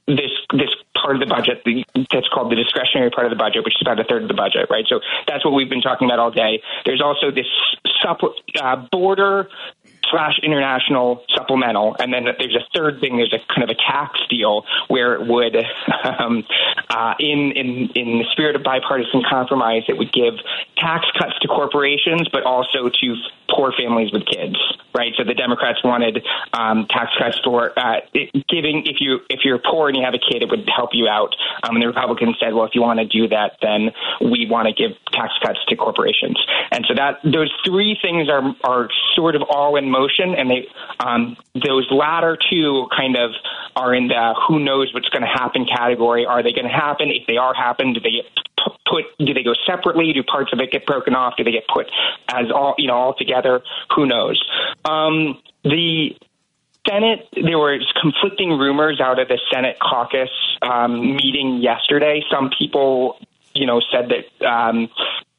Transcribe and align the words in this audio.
this 0.08 0.32
this 0.52 0.70
part 0.96 1.16
of 1.16 1.20
the 1.20 1.28
budget 1.28 1.64
that's 2.12 2.28
called 2.30 2.52
the 2.52 2.56
discretionary 2.56 3.12
part 3.12 3.28
of 3.28 3.30
the 3.30 3.38
budget, 3.38 3.64
which 3.64 3.76
is 3.76 3.82
about 3.82 4.00
a 4.00 4.04
third 4.04 4.24
of 4.24 4.28
the 4.28 4.34
budget, 4.34 4.68
right? 4.70 4.86
So 4.88 5.00
that's 5.28 5.46
what 5.46 5.54
we've 5.54 5.70
been 5.70 5.82
talking 5.82 6.08
about 6.08 6.20
all 6.20 6.32
day. 6.32 6.62
There's 6.86 7.02
also 7.02 7.32
this 7.32 7.46
supp- 8.04 8.34
uh, 8.60 8.88
border 8.92 9.48
slash 10.12 10.40
international 10.44 11.24
supplemental, 11.36 11.96
and 12.00 12.14
then 12.14 12.26
there's 12.26 12.56
a 12.56 12.66
third 12.76 13.00
thing. 13.00 13.18
There's 13.18 13.34
a 13.34 13.54
kind 13.54 13.64
of 13.64 13.70
a 13.70 13.76
tax 13.76 14.20
deal 14.30 14.66
where 14.88 15.16
it 15.16 15.28
would, 15.28 15.56
um, 16.04 16.44
uh, 16.90 17.14
in 17.20 17.52
in 17.56 17.90
in 17.96 18.20
the 18.20 18.26
spirit 18.32 18.56
of 18.56 18.64
bipartisan 18.64 19.24
compromise, 19.30 19.84
it 19.88 19.98
would 19.98 20.12
give 20.12 20.36
tax 20.78 21.06
cuts 21.18 21.38
to 21.42 21.48
corporations, 21.48 22.28
but 22.32 22.44
also 22.44 22.90
to 22.90 23.16
poor 23.56 23.74
families 23.78 24.12
with 24.12 24.26
kids, 24.26 24.56
right? 24.96 25.14
So 25.18 25.24
the 25.24 25.34
Democrats 25.34 25.84
wanted 25.84 26.26
um, 26.54 26.88
tax 26.90 27.12
cuts 27.18 27.40
for 27.44 27.72
uh, 27.78 28.02
giving 28.48 28.84
if 28.86 28.98
you 29.00 29.20
if 29.30 29.42
you're 29.44 29.60
poor 29.60 29.88
and 29.88 29.98
you 29.98 30.04
have 30.04 30.14
a 30.14 30.20
kid, 30.20 30.44
it 30.44 30.50
would 30.50 30.70
help 30.70 30.92
you 30.94 31.08
out. 31.08 31.36
Um, 31.64 31.76
and 31.76 31.84
the 31.84 31.88
Republicans 31.88 32.38
said, 32.40 32.54
well, 32.54 32.66
if 32.66 32.76
you 32.76 32.82
want 32.82 33.00
to 33.00 33.06
do 33.06 33.28
that, 33.30 33.58
then 33.62 33.92
we 34.22 34.48
want 34.50 34.68
to 34.68 34.74
give 34.74 34.98
tax 35.12 35.34
cuts 35.44 35.60
to 35.68 35.76
corporations. 35.76 36.38
And 36.72 36.86
so 36.88 36.94
that 36.96 37.20
those 37.24 37.52
three 37.66 37.98
things 38.02 38.30
are 38.30 38.56
are 38.64 38.90
sort 39.16 39.36
of 39.36 39.44
all 39.50 39.76
in 39.76 39.90
motion, 39.90 40.36
and 40.36 40.50
they 40.50 40.68
um, 41.00 41.38
those 41.54 41.88
latter 41.92 42.38
two 42.50 42.88
kind 42.96 43.18
of 43.18 43.32
are 43.76 43.94
in 43.94 44.08
the 44.08 44.36
who 44.48 44.60
knows 44.60 44.94
what's 44.94 45.10
going 45.10 45.24
to 45.24 45.28
happen 45.28 45.66
category. 45.66 46.26
Are 46.26 46.44
they 46.44 46.52
going 46.52 46.68
to 46.68 46.74
happen? 46.74 47.10
If 47.10 47.28
they 47.28 47.38
are 47.38 47.54
happen, 47.54 47.94
do 47.94 48.00
they 48.00 48.24
put? 48.88 49.06
Do 49.20 49.34
they 49.34 49.44
go 49.44 49.54
separately? 49.66 50.12
Do 50.14 50.24
parts 50.24 50.52
of 50.54 50.60
it 50.60 50.72
get 50.72 50.86
broken 50.86 51.16
off? 51.16 51.36
Do 51.38 51.44
they 51.44 51.52
get 51.52 51.68
put 51.68 51.88
as 52.28 52.52
all 52.52 52.76
you 52.78 52.88
know 52.88 52.96
all 52.96 53.14
together? 53.14 53.62
Who 53.96 54.06
knows? 54.06 54.42
Um, 54.86 55.42
the 55.64 56.16
Senate, 56.88 57.28
there 57.34 57.60
were 57.60 57.78
conflicting 58.02 58.58
rumors 58.58 59.00
out 59.02 59.20
of 59.20 59.28
the 59.28 59.40
Senate 59.52 59.78
caucus 59.80 60.30
um, 60.62 61.16
meeting 61.16 61.60
yesterday. 61.62 62.24
Some 62.32 62.50
people, 62.58 63.18
you 63.54 63.66
know, 63.66 63.82
said 63.92 64.10
that 64.10 64.46
um, 64.48 64.90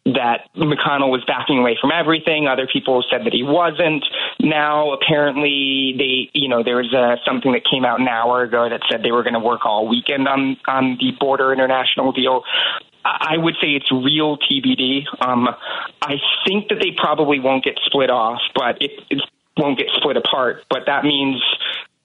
that 0.07 0.49
McConnell 0.57 1.11
was 1.11 1.23
backing 1.27 1.59
away 1.59 1.77
from 1.81 1.91
everything. 1.93 2.47
Other 2.49 2.67
people 2.67 3.05
said 3.11 3.27
that 3.27 3.33
he 3.33 3.43
wasn't. 3.43 4.05
now 4.41 4.93
apparently 4.93 5.95
they, 5.97 6.31
you 6.33 6.49
know, 6.49 6.63
there 6.63 6.77
was 6.77 6.93
uh, 6.95 7.17
something 7.25 7.53
that 7.53 7.63
came 7.71 7.85
out 7.85 8.01
an 8.01 8.09
hour 8.09 8.43
ago 8.43 8.69
that 8.69 8.81
said 8.91 9.03
they 9.03 9.13
were 9.13 9.23
going 9.23 9.35
to 9.35 9.41
work 9.41 9.67
all 9.67 9.89
weekend 9.89 10.27
on 10.27 10.57
on 10.67 10.97
the 10.99 11.13
border 11.21 11.53
international 11.53 12.13
deal. 12.13 12.43
I 13.05 13.37
would 13.37 13.55
say 13.63 13.69
it's 13.69 13.91
real 13.91 14.37
TBD. 14.37 15.05
Um, 15.21 15.49
I 16.03 16.17
think 16.47 16.69
that 16.69 16.81
they 16.81 16.93
probably 16.97 17.41
won't 17.41 17.65
get 17.65 17.79
split 17.85 18.11
off, 18.11 18.41
but 18.55 18.77
it, 18.83 18.91
it 19.09 19.23
won't 19.57 19.79
get 19.79 19.89
split 19.97 20.17
apart. 20.17 20.65
But 20.69 20.81
that 20.87 21.05
means 21.05 21.43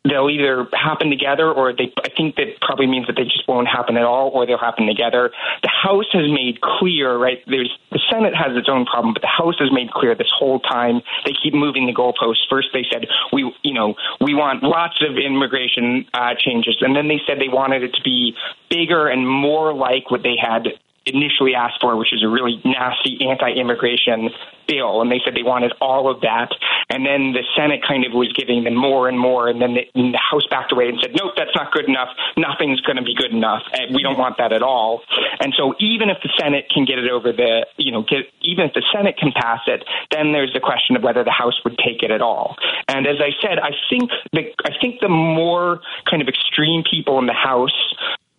they'll 0.07 0.30
either 0.30 0.68
happen 0.73 1.10
together 1.10 1.52
or 1.52 1.73
they 1.73 1.91
I 2.03 2.10
think 2.15 2.36
that 2.36 2.61
probably 2.61 2.88
means 2.88 3.07
that 3.07 3.15
they 3.15 3.23
just 3.23 3.48
won't 3.48 3.68
happen 3.68 3.98
at 3.98 4.03
all 4.03 4.30
or 4.30 4.45
they'll 4.45 4.57
happen 4.57 4.88
together. 4.88 5.32
The 5.64 5.69
House 5.69 6.06
has 6.14 6.30
made 6.32 6.61
clear, 6.61 7.18
right, 7.18 7.41
there's 7.48 7.72
the 7.91 7.99
Senate 8.10 8.36
has 8.36 8.56
its 8.56 8.69
own 8.69 8.86
problem, 8.86 9.14
but 9.14 9.22
the 9.22 9.32
House 9.32 9.56
has 9.60 9.72
made 9.72 9.91
clear 9.91 10.15
this 10.15 10.32
whole 10.34 10.60
time 10.60 11.02
they 11.26 11.34
keep 11.34 11.53
moving 11.53 11.88
the 11.88 11.94
goalposts. 11.94 12.48
First 12.49 12.69
they 12.73 12.86
said 12.91 13.07
we 13.34 13.52
you 13.64 13.73
know, 13.73 13.95
we 14.22 14.34
want 14.34 14.64
lots 14.64 15.02
of 15.02 15.18
immigration 15.18 16.06
uh, 16.14 16.36
changes 16.38 16.77
and 16.82 16.95
then 16.95 17.07
they 17.07 17.19
said 17.27 17.40
they 17.40 17.49
wanted 17.49 17.84
it 17.84 17.94
to 17.95 18.02
be 18.02 18.36
bigger 18.69 19.07
and 19.07 19.27
more 19.27 19.73
like 19.73 20.11
what 20.11 20.23
they 20.23 20.36
had 20.40 20.68
initially 21.06 21.56
asked 21.56 21.80
for, 21.82 21.95
which 21.95 22.14
is 22.14 22.23
a 22.23 22.27
really 22.27 22.61
nasty 22.65 23.18
anti-immigration 23.22 24.30
bill, 24.68 25.02
and 25.02 25.11
they 25.11 25.22
said 25.23 25.36
they 25.36 25.44
wanted 25.44 25.73
all 25.80 26.10
of 26.10 26.22
that. 26.22 26.49
And 26.90 27.06
then 27.06 27.34
the 27.34 27.44
Senate 27.56 27.82
kind 27.86 28.06
of 28.06 28.14
was 28.14 28.32
giving 28.34 28.64
them 28.64 28.76
more 28.76 29.07
and 29.07 29.19
more, 29.19 29.48
and 29.48 29.61
then 29.61 29.76
the, 29.76 29.86
and 29.94 30.14
the 30.14 30.22
House 30.22 30.45
backed 30.49 30.72
away 30.72 30.90
and 30.90 30.98
said, 31.02 31.11
"Nope, 31.15 31.34
that's 31.38 31.56
not 31.56 31.72
good 31.72 31.86
enough. 31.86 32.10
Nothing's 32.38 32.82
going 32.82 32.98
to 32.98 33.03
be 33.03 33.15
good 33.15 33.32
enough. 33.32 33.61
And 33.73 33.94
we 33.94 34.02
don't 34.02 34.18
want 34.18 34.38
that 34.38 34.52
at 34.52 34.61
all." 34.61 35.02
And 35.40 35.53
so, 35.57 35.73
even 35.80 36.10
if 36.10 36.18
the 36.23 36.30
Senate 36.38 36.69
can 36.73 36.86
get 36.86 36.99
it 36.99 37.10
over 37.10 37.32
the, 37.32 37.65
you 37.77 37.91
know, 37.91 38.02
get, 38.02 38.26
even 38.41 38.65
if 38.65 38.73
the 38.73 38.84
Senate 38.94 39.18
can 39.18 39.32
pass 39.32 39.61
it, 39.68 39.84
then 40.11 40.32
there's 40.32 40.53
the 40.53 40.60
question 40.60 40.95
of 40.95 41.03
whether 41.03 41.23
the 41.23 41.32
House 41.32 41.60
would 41.64 41.77
take 41.77 42.03
it 42.03 42.11
at 42.11 42.22
all. 42.22 42.56
And 42.88 43.06
as 43.07 43.18
I 43.19 43.32
said, 43.41 43.60
I 43.60 43.72
think 43.90 44.10
the 44.34 44.53
I 44.65 44.72
think 44.82 44.99
the 45.02 45.10
more 45.10 45.82
kind 46.10 46.22
of 46.22 46.27
extreme 46.27 46.84
people 46.90 47.19
in 47.19 47.26
the 47.26 47.34
House 47.34 47.94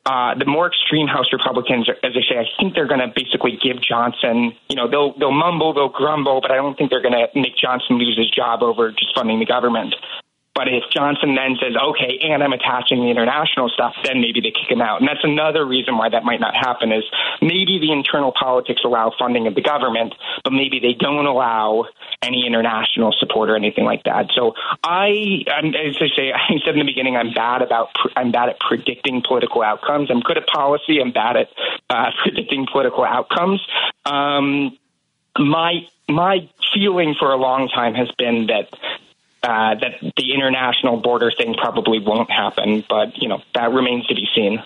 uh, 0.07 0.39
the 0.39 0.47
more 0.47 0.69
extreme 0.69 1.09
House 1.09 1.33
Republicans, 1.33 1.91
as 1.91 2.13
I 2.15 2.23
say, 2.31 2.39
I 2.39 2.47
think 2.61 2.75
they're 2.75 2.87
going 2.87 3.01
to 3.01 3.13
basically 3.15 3.59
give 3.61 3.83
Johnson, 3.83 4.55
you 4.69 4.77
know, 4.77 4.89
they'll 4.89 5.19
they'll 5.19 5.33
mumble, 5.35 5.75
they'll 5.75 5.89
grumble, 5.89 6.41
but 6.41 6.53
I 6.53 6.57
don't 6.57 6.79
think 6.79 6.91
they're 6.91 7.03
going 7.03 7.19
to 7.19 7.27
make 7.35 7.57
Johnson 7.61 7.99
lose 7.99 8.17
his 8.17 8.31
job 8.31 8.63
over 8.63 8.93
just 8.93 9.13
funding 9.17 9.41
the 9.41 9.47
government. 9.47 9.97
But 10.57 10.69
if 10.69 10.85
Johnson 10.91 11.37
then 11.37 11.61
says, 11.61 11.77
okay, 11.77 12.17
and 12.33 12.43
I'm 12.43 12.55
attaching 12.55 13.05
the 13.05 13.11
international 13.11 13.69
stuff, 13.69 13.93
then 14.03 14.23
maybe 14.25 14.41
they 14.41 14.57
kick 14.57 14.73
him 14.73 14.81
out. 14.81 15.01
And 15.01 15.09
that's 15.09 15.21
another 15.23 15.67
reason 15.67 15.99
why 15.99 16.09
that 16.09 16.25
might 16.25 16.41
not 16.41 16.57
happen 16.57 16.93
is 16.93 17.05
maybe 17.43 17.79
the 17.79 17.93
internal 17.93 18.33
politics 18.33 18.81
allow 18.83 19.13
funding 19.19 19.47
of 19.47 19.55
the 19.55 19.61
government, 19.61 20.15
but 20.45 20.55
maybe 20.55 20.81
they 20.81 20.95
don't 20.99 21.27
allow 21.27 21.85
any 22.23 22.47
international 22.47 23.13
support 23.21 23.51
or 23.51 23.57
anything 23.57 23.85
like 23.85 24.05
that. 24.05 24.33
So 24.35 24.55
I, 24.83 25.45
as 25.47 26.01
I 26.01 26.09
say, 26.17 26.33
I 26.35 26.57
said 26.65 26.73
in 26.73 26.81
the 26.81 26.89
beginning, 26.89 27.17
I'm 27.17 27.35
bad 27.35 27.61
about, 27.61 27.89
I'm 28.17 28.33
bad 28.33 28.49
at 28.49 28.59
predicting 28.59 29.21
political 29.21 29.61
outcomes. 29.61 30.11
I'm 30.11 30.21
good 30.21 30.39
at 30.39 30.47
policy. 30.47 31.01
I'm 31.05 31.13
bad 31.13 31.37
at 31.37 31.49
uh, 31.91 32.13
predicting 32.23 32.67
political 32.73 33.05
outcomes. 33.05 33.61
Um, 34.07 34.79
my 35.39 35.85
my 36.09 36.49
feeling 36.73 37.15
for 37.19 37.33
a 37.33 37.37
long 37.37 37.69
time 37.69 37.95
has 37.95 38.09
been 38.17 38.47
that 38.47 38.69
uh, 39.47 39.75
that 39.77 40.01
the 40.17 40.35
international 40.35 40.97
border 40.97 41.31
thing 41.31 41.55
probably 41.55 42.01
won't 42.01 42.31
happen, 42.31 42.85
but 42.89 43.17
you 43.17 43.29
know 43.29 43.41
that 43.55 43.73
remains 43.73 44.07
to 44.07 44.15
be 44.15 44.27
seen. 44.35 44.63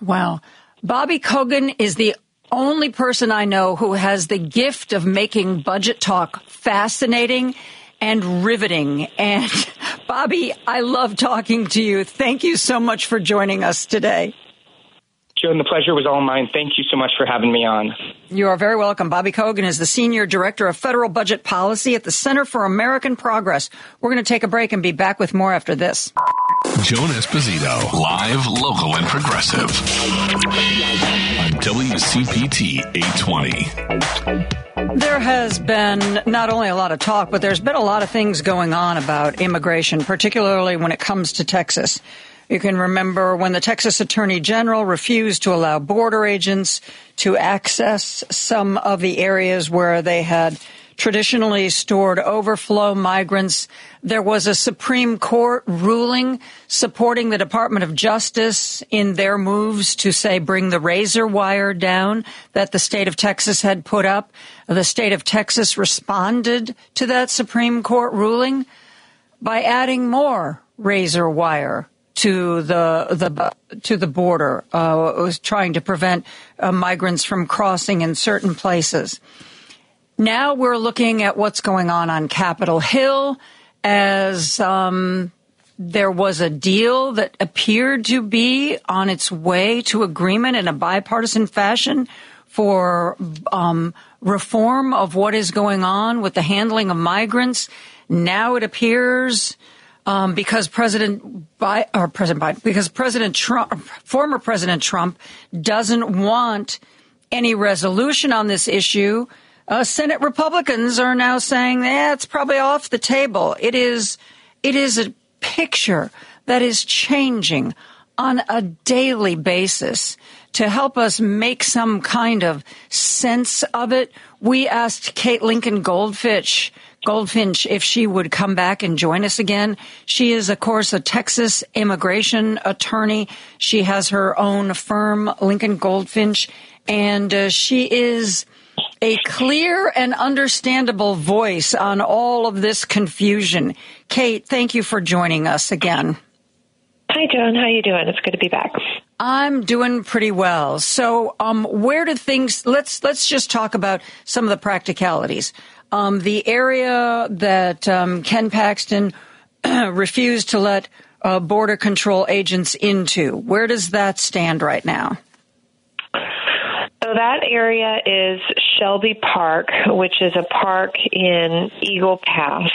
Wow, 0.00 0.40
Bobby 0.82 1.18
Kogan 1.18 1.74
is 1.78 1.96
the 1.96 2.14
only 2.52 2.90
person 2.90 3.32
I 3.32 3.44
know 3.44 3.76
who 3.76 3.94
has 3.94 4.28
the 4.28 4.38
gift 4.38 4.92
of 4.92 5.04
making 5.04 5.62
budget 5.62 6.00
talk 6.00 6.42
fascinating 6.44 7.54
and 8.00 8.44
riveting. 8.44 9.06
And 9.18 9.50
Bobby, 10.08 10.52
I 10.66 10.80
love 10.80 11.16
talking 11.16 11.66
to 11.68 11.82
you. 11.82 12.04
Thank 12.04 12.44
you 12.44 12.56
so 12.56 12.80
much 12.80 13.06
for 13.06 13.18
joining 13.20 13.64
us 13.64 13.86
today. 13.86 14.34
Joan, 15.40 15.56
the 15.56 15.64
pleasure 15.64 15.94
was 15.94 16.04
all 16.06 16.20
mine. 16.20 16.50
Thank 16.52 16.72
you 16.76 16.84
so 16.90 16.98
much 16.98 17.12
for 17.16 17.24
having 17.24 17.50
me 17.50 17.64
on. 17.64 17.94
You 18.28 18.48
are 18.48 18.58
very 18.58 18.76
welcome. 18.76 19.08
Bobby 19.08 19.32
Kogan 19.32 19.64
is 19.64 19.78
the 19.78 19.86
Senior 19.86 20.26
Director 20.26 20.66
of 20.66 20.76
Federal 20.76 21.08
Budget 21.08 21.44
Policy 21.44 21.94
at 21.94 22.04
the 22.04 22.10
Center 22.10 22.44
for 22.44 22.66
American 22.66 23.16
Progress. 23.16 23.70
We're 24.00 24.10
going 24.10 24.22
to 24.22 24.28
take 24.28 24.42
a 24.42 24.48
break 24.48 24.74
and 24.74 24.82
be 24.82 24.92
back 24.92 25.18
with 25.18 25.32
more 25.32 25.54
after 25.54 25.74
this. 25.74 26.12
Joan 26.82 27.08
Esposito, 27.08 27.90
live, 27.94 28.46
local, 28.46 28.94
and 28.96 29.06
progressive 29.06 29.70
on 31.40 31.52
WCPT 31.62 32.80
820. 32.94 34.98
There 34.98 35.20
has 35.20 35.58
been 35.58 36.20
not 36.26 36.50
only 36.50 36.68
a 36.68 36.74
lot 36.74 36.92
of 36.92 36.98
talk, 36.98 37.30
but 37.30 37.40
there's 37.40 37.60
been 37.60 37.76
a 37.76 37.82
lot 37.82 38.02
of 38.02 38.10
things 38.10 38.42
going 38.42 38.74
on 38.74 38.98
about 38.98 39.40
immigration, 39.40 40.04
particularly 40.04 40.76
when 40.76 40.92
it 40.92 40.98
comes 40.98 41.32
to 41.34 41.44
Texas. 41.44 42.00
You 42.50 42.58
can 42.58 42.76
remember 42.76 43.36
when 43.36 43.52
the 43.52 43.60
Texas 43.60 44.00
Attorney 44.00 44.40
General 44.40 44.84
refused 44.84 45.44
to 45.44 45.54
allow 45.54 45.78
border 45.78 46.26
agents 46.26 46.80
to 47.18 47.36
access 47.36 48.24
some 48.28 48.76
of 48.76 48.98
the 48.98 49.18
areas 49.18 49.70
where 49.70 50.02
they 50.02 50.24
had 50.24 50.58
traditionally 50.96 51.70
stored 51.70 52.18
overflow 52.18 52.92
migrants. 52.96 53.68
There 54.02 54.20
was 54.20 54.48
a 54.48 54.56
Supreme 54.56 55.16
Court 55.16 55.62
ruling 55.68 56.40
supporting 56.66 57.30
the 57.30 57.38
Department 57.38 57.84
of 57.84 57.94
Justice 57.94 58.82
in 58.90 59.14
their 59.14 59.38
moves 59.38 59.94
to 59.96 60.10
say 60.10 60.40
bring 60.40 60.70
the 60.70 60.80
razor 60.80 61.28
wire 61.28 61.72
down 61.72 62.24
that 62.54 62.72
the 62.72 62.80
state 62.80 63.06
of 63.06 63.14
Texas 63.14 63.62
had 63.62 63.84
put 63.84 64.04
up. 64.04 64.32
The 64.66 64.82
state 64.82 65.12
of 65.12 65.22
Texas 65.22 65.78
responded 65.78 66.74
to 66.96 67.06
that 67.06 67.30
Supreme 67.30 67.84
Court 67.84 68.12
ruling 68.12 68.66
by 69.40 69.62
adding 69.62 70.08
more 70.08 70.60
razor 70.78 71.30
wire 71.30 71.88
to 72.16 72.62
the 72.62 73.06
the 73.10 73.80
to 73.82 73.96
the 73.96 74.06
border. 74.06 74.64
Uh, 74.72 75.12
was 75.16 75.38
trying 75.38 75.74
to 75.74 75.80
prevent 75.80 76.26
uh, 76.58 76.72
migrants 76.72 77.24
from 77.24 77.46
crossing 77.46 78.02
in 78.02 78.14
certain 78.14 78.54
places. 78.54 79.20
Now 80.18 80.54
we're 80.54 80.76
looking 80.76 81.22
at 81.22 81.36
what's 81.36 81.60
going 81.60 81.88
on 81.88 82.10
on 82.10 82.28
Capitol 82.28 82.80
Hill 82.80 83.38
as 83.82 84.60
um, 84.60 85.32
there 85.78 86.10
was 86.10 86.42
a 86.42 86.50
deal 86.50 87.12
that 87.12 87.34
appeared 87.40 88.04
to 88.04 88.20
be 88.20 88.76
on 88.86 89.08
its 89.08 89.32
way 89.32 89.80
to 89.82 90.02
agreement 90.02 90.56
in 90.56 90.68
a 90.68 90.74
bipartisan 90.74 91.46
fashion 91.46 92.06
for 92.44 93.16
um, 93.50 93.94
reform 94.20 94.92
of 94.92 95.14
what 95.14 95.34
is 95.34 95.50
going 95.52 95.84
on 95.84 96.20
with 96.20 96.34
the 96.34 96.42
handling 96.42 96.90
of 96.90 96.98
migrants. 96.98 97.70
Now 98.10 98.56
it 98.56 98.62
appears 98.62 99.56
um, 100.06 100.34
because 100.34 100.68
President 100.68 101.58
Bi- 101.58 101.86
or 101.94 102.08
President 102.08 102.42
Biden, 102.42 102.62
because 102.62 102.88
President 102.88 103.34
Trump, 103.34 103.80
former 104.04 104.38
President 104.38 104.82
Trump, 104.82 105.18
doesn't 105.60 106.18
want 106.18 106.80
any 107.30 107.54
resolution 107.54 108.32
on 108.32 108.46
this 108.46 108.66
issue. 108.66 109.26
Uh, 109.68 109.84
Senate 109.84 110.20
Republicans 110.20 110.98
are 110.98 111.14
now 111.14 111.38
saying, 111.38 111.84
"Yeah, 111.84 112.12
it's 112.12 112.26
probably 112.26 112.58
off 112.58 112.90
the 112.90 112.98
table." 112.98 113.56
It 113.60 113.74
is, 113.74 114.18
it 114.62 114.74
is 114.74 114.98
a 114.98 115.12
picture 115.40 116.10
that 116.46 116.62
is 116.62 116.84
changing 116.84 117.74
on 118.18 118.42
a 118.48 118.62
daily 118.62 119.34
basis. 119.34 120.16
To 120.54 120.68
help 120.68 120.98
us 120.98 121.20
make 121.20 121.62
some 121.62 122.00
kind 122.00 122.42
of 122.42 122.64
sense 122.88 123.62
of 123.72 123.92
it, 123.92 124.12
we 124.40 124.66
asked 124.66 125.14
Kate 125.14 125.42
Lincoln 125.42 125.82
Goldfinch 125.82 126.72
Goldfinch 127.04 127.66
if 127.66 127.82
she 127.82 128.06
would 128.06 128.30
come 128.30 128.54
back 128.54 128.82
and 128.82 128.98
join 128.98 129.24
us 129.24 129.38
again. 129.38 129.78
She 130.04 130.32
is, 130.32 130.50
of 130.50 130.60
course, 130.60 130.92
a 130.92 131.00
Texas 131.00 131.64
immigration 131.74 132.60
attorney. 132.64 133.28
She 133.56 133.82
has 133.84 134.10
her 134.10 134.38
own 134.38 134.74
firm, 134.74 135.32
Lincoln 135.40 135.78
Goldfinch, 135.78 136.48
and 136.86 137.32
uh, 137.32 137.48
she 137.48 137.90
is 137.90 138.44
a 139.00 139.16
clear 139.24 139.90
and 139.96 140.12
understandable 140.12 141.14
voice 141.14 141.74
on 141.74 142.02
all 142.02 142.46
of 142.46 142.60
this 142.60 142.84
confusion. 142.84 143.74
Kate, 144.08 144.46
thank 144.46 144.74
you 144.74 144.82
for 144.82 145.00
joining 145.00 145.46
us 145.46 145.72
again. 145.72 146.18
Hi, 147.10 147.26
Joan. 147.32 147.54
How 147.54 147.66
you 147.66 147.82
doing? 147.82 148.08
It's 148.08 148.20
good 148.20 148.32
to 148.32 148.38
be 148.38 148.48
back. 148.48 148.72
I'm 149.18 149.62
doing 149.62 150.04
pretty 150.04 150.30
well. 150.30 150.78
So, 150.78 151.34
um, 151.40 151.64
where 151.64 152.04
do 152.04 152.14
things? 152.14 152.64
Let's 152.64 153.02
let's 153.02 153.28
just 153.28 153.50
talk 153.50 153.74
about 153.74 154.00
some 154.24 154.44
of 154.44 154.50
the 154.50 154.56
practicalities. 154.56 155.52
Um, 155.92 156.20
the 156.20 156.46
area 156.46 157.26
that 157.30 157.88
um, 157.88 158.22
Ken 158.22 158.50
Paxton 158.50 159.12
refused 159.64 160.50
to 160.50 160.58
let 160.58 160.88
uh, 161.22 161.40
border 161.40 161.76
control 161.76 162.26
agents 162.28 162.74
into, 162.74 163.36
where 163.36 163.66
does 163.66 163.90
that 163.90 164.18
stand 164.18 164.62
right 164.62 164.84
now? 164.84 165.18
So 167.02 167.14
that 167.14 167.40
area 167.50 167.96
is 168.04 168.40
Shelby 168.78 169.14
Park, 169.14 169.68
which 169.86 170.14
is 170.20 170.32
a 170.36 170.44
park 170.44 170.92
in 171.10 171.70
Eagle 171.82 172.20
Pass. 172.22 172.70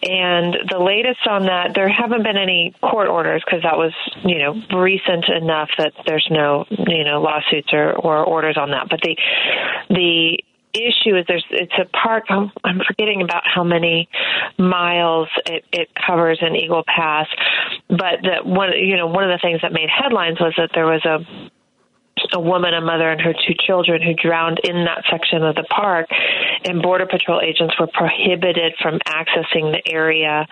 And 0.00 0.56
the 0.70 0.78
latest 0.78 1.26
on 1.28 1.46
that, 1.46 1.74
there 1.74 1.88
haven't 1.88 2.22
been 2.22 2.36
any 2.36 2.74
court 2.80 3.08
orders 3.08 3.42
because 3.44 3.62
that 3.64 3.76
was, 3.76 3.92
you 4.24 4.38
know, 4.38 4.54
recent 4.78 5.26
enough 5.28 5.70
that 5.76 5.92
there's 6.06 6.26
no, 6.30 6.66
you 6.70 7.04
know, 7.04 7.20
lawsuits 7.20 7.68
or, 7.72 7.92
or 7.94 8.24
orders 8.24 8.56
on 8.56 8.70
that. 8.70 8.86
But 8.88 9.00
the 9.02 9.16
the 9.90 10.38
issue 10.74 11.16
is 11.16 11.24
there's 11.26 11.44
it's 11.50 11.72
a 11.78 11.84
park. 11.96 12.24
I'm, 12.28 12.50
I'm 12.64 12.80
forgetting 12.86 13.22
about 13.22 13.42
how 13.44 13.64
many 13.64 14.08
miles 14.58 15.28
it, 15.46 15.64
it 15.72 15.88
covers 16.06 16.38
in 16.40 16.56
Eagle 16.56 16.84
Pass. 16.86 17.26
But 17.88 18.22
the 18.22 18.36
one 18.42 18.70
you 18.78 18.96
know 18.96 19.06
one 19.06 19.24
of 19.24 19.30
the 19.30 19.40
things 19.42 19.60
that 19.62 19.72
made 19.72 19.88
headlines 19.90 20.38
was 20.40 20.54
that 20.56 20.70
there 20.74 20.86
was 20.86 21.04
a 21.04 21.50
a 22.32 22.40
woman, 22.40 22.74
a 22.74 22.80
mother, 22.80 23.10
and 23.10 23.20
her 23.20 23.32
two 23.32 23.54
children 23.66 24.02
who 24.02 24.12
drowned 24.12 24.60
in 24.64 24.84
that 24.84 25.04
section 25.10 25.44
of 25.44 25.54
the 25.54 25.64
park, 25.64 26.08
and 26.64 26.82
Border 26.82 27.06
Patrol 27.06 27.40
agents 27.40 27.74
were 27.78 27.86
prohibited 27.86 28.74
from 28.82 28.98
accessing 29.06 29.72
the 29.72 29.82
area 29.86 30.46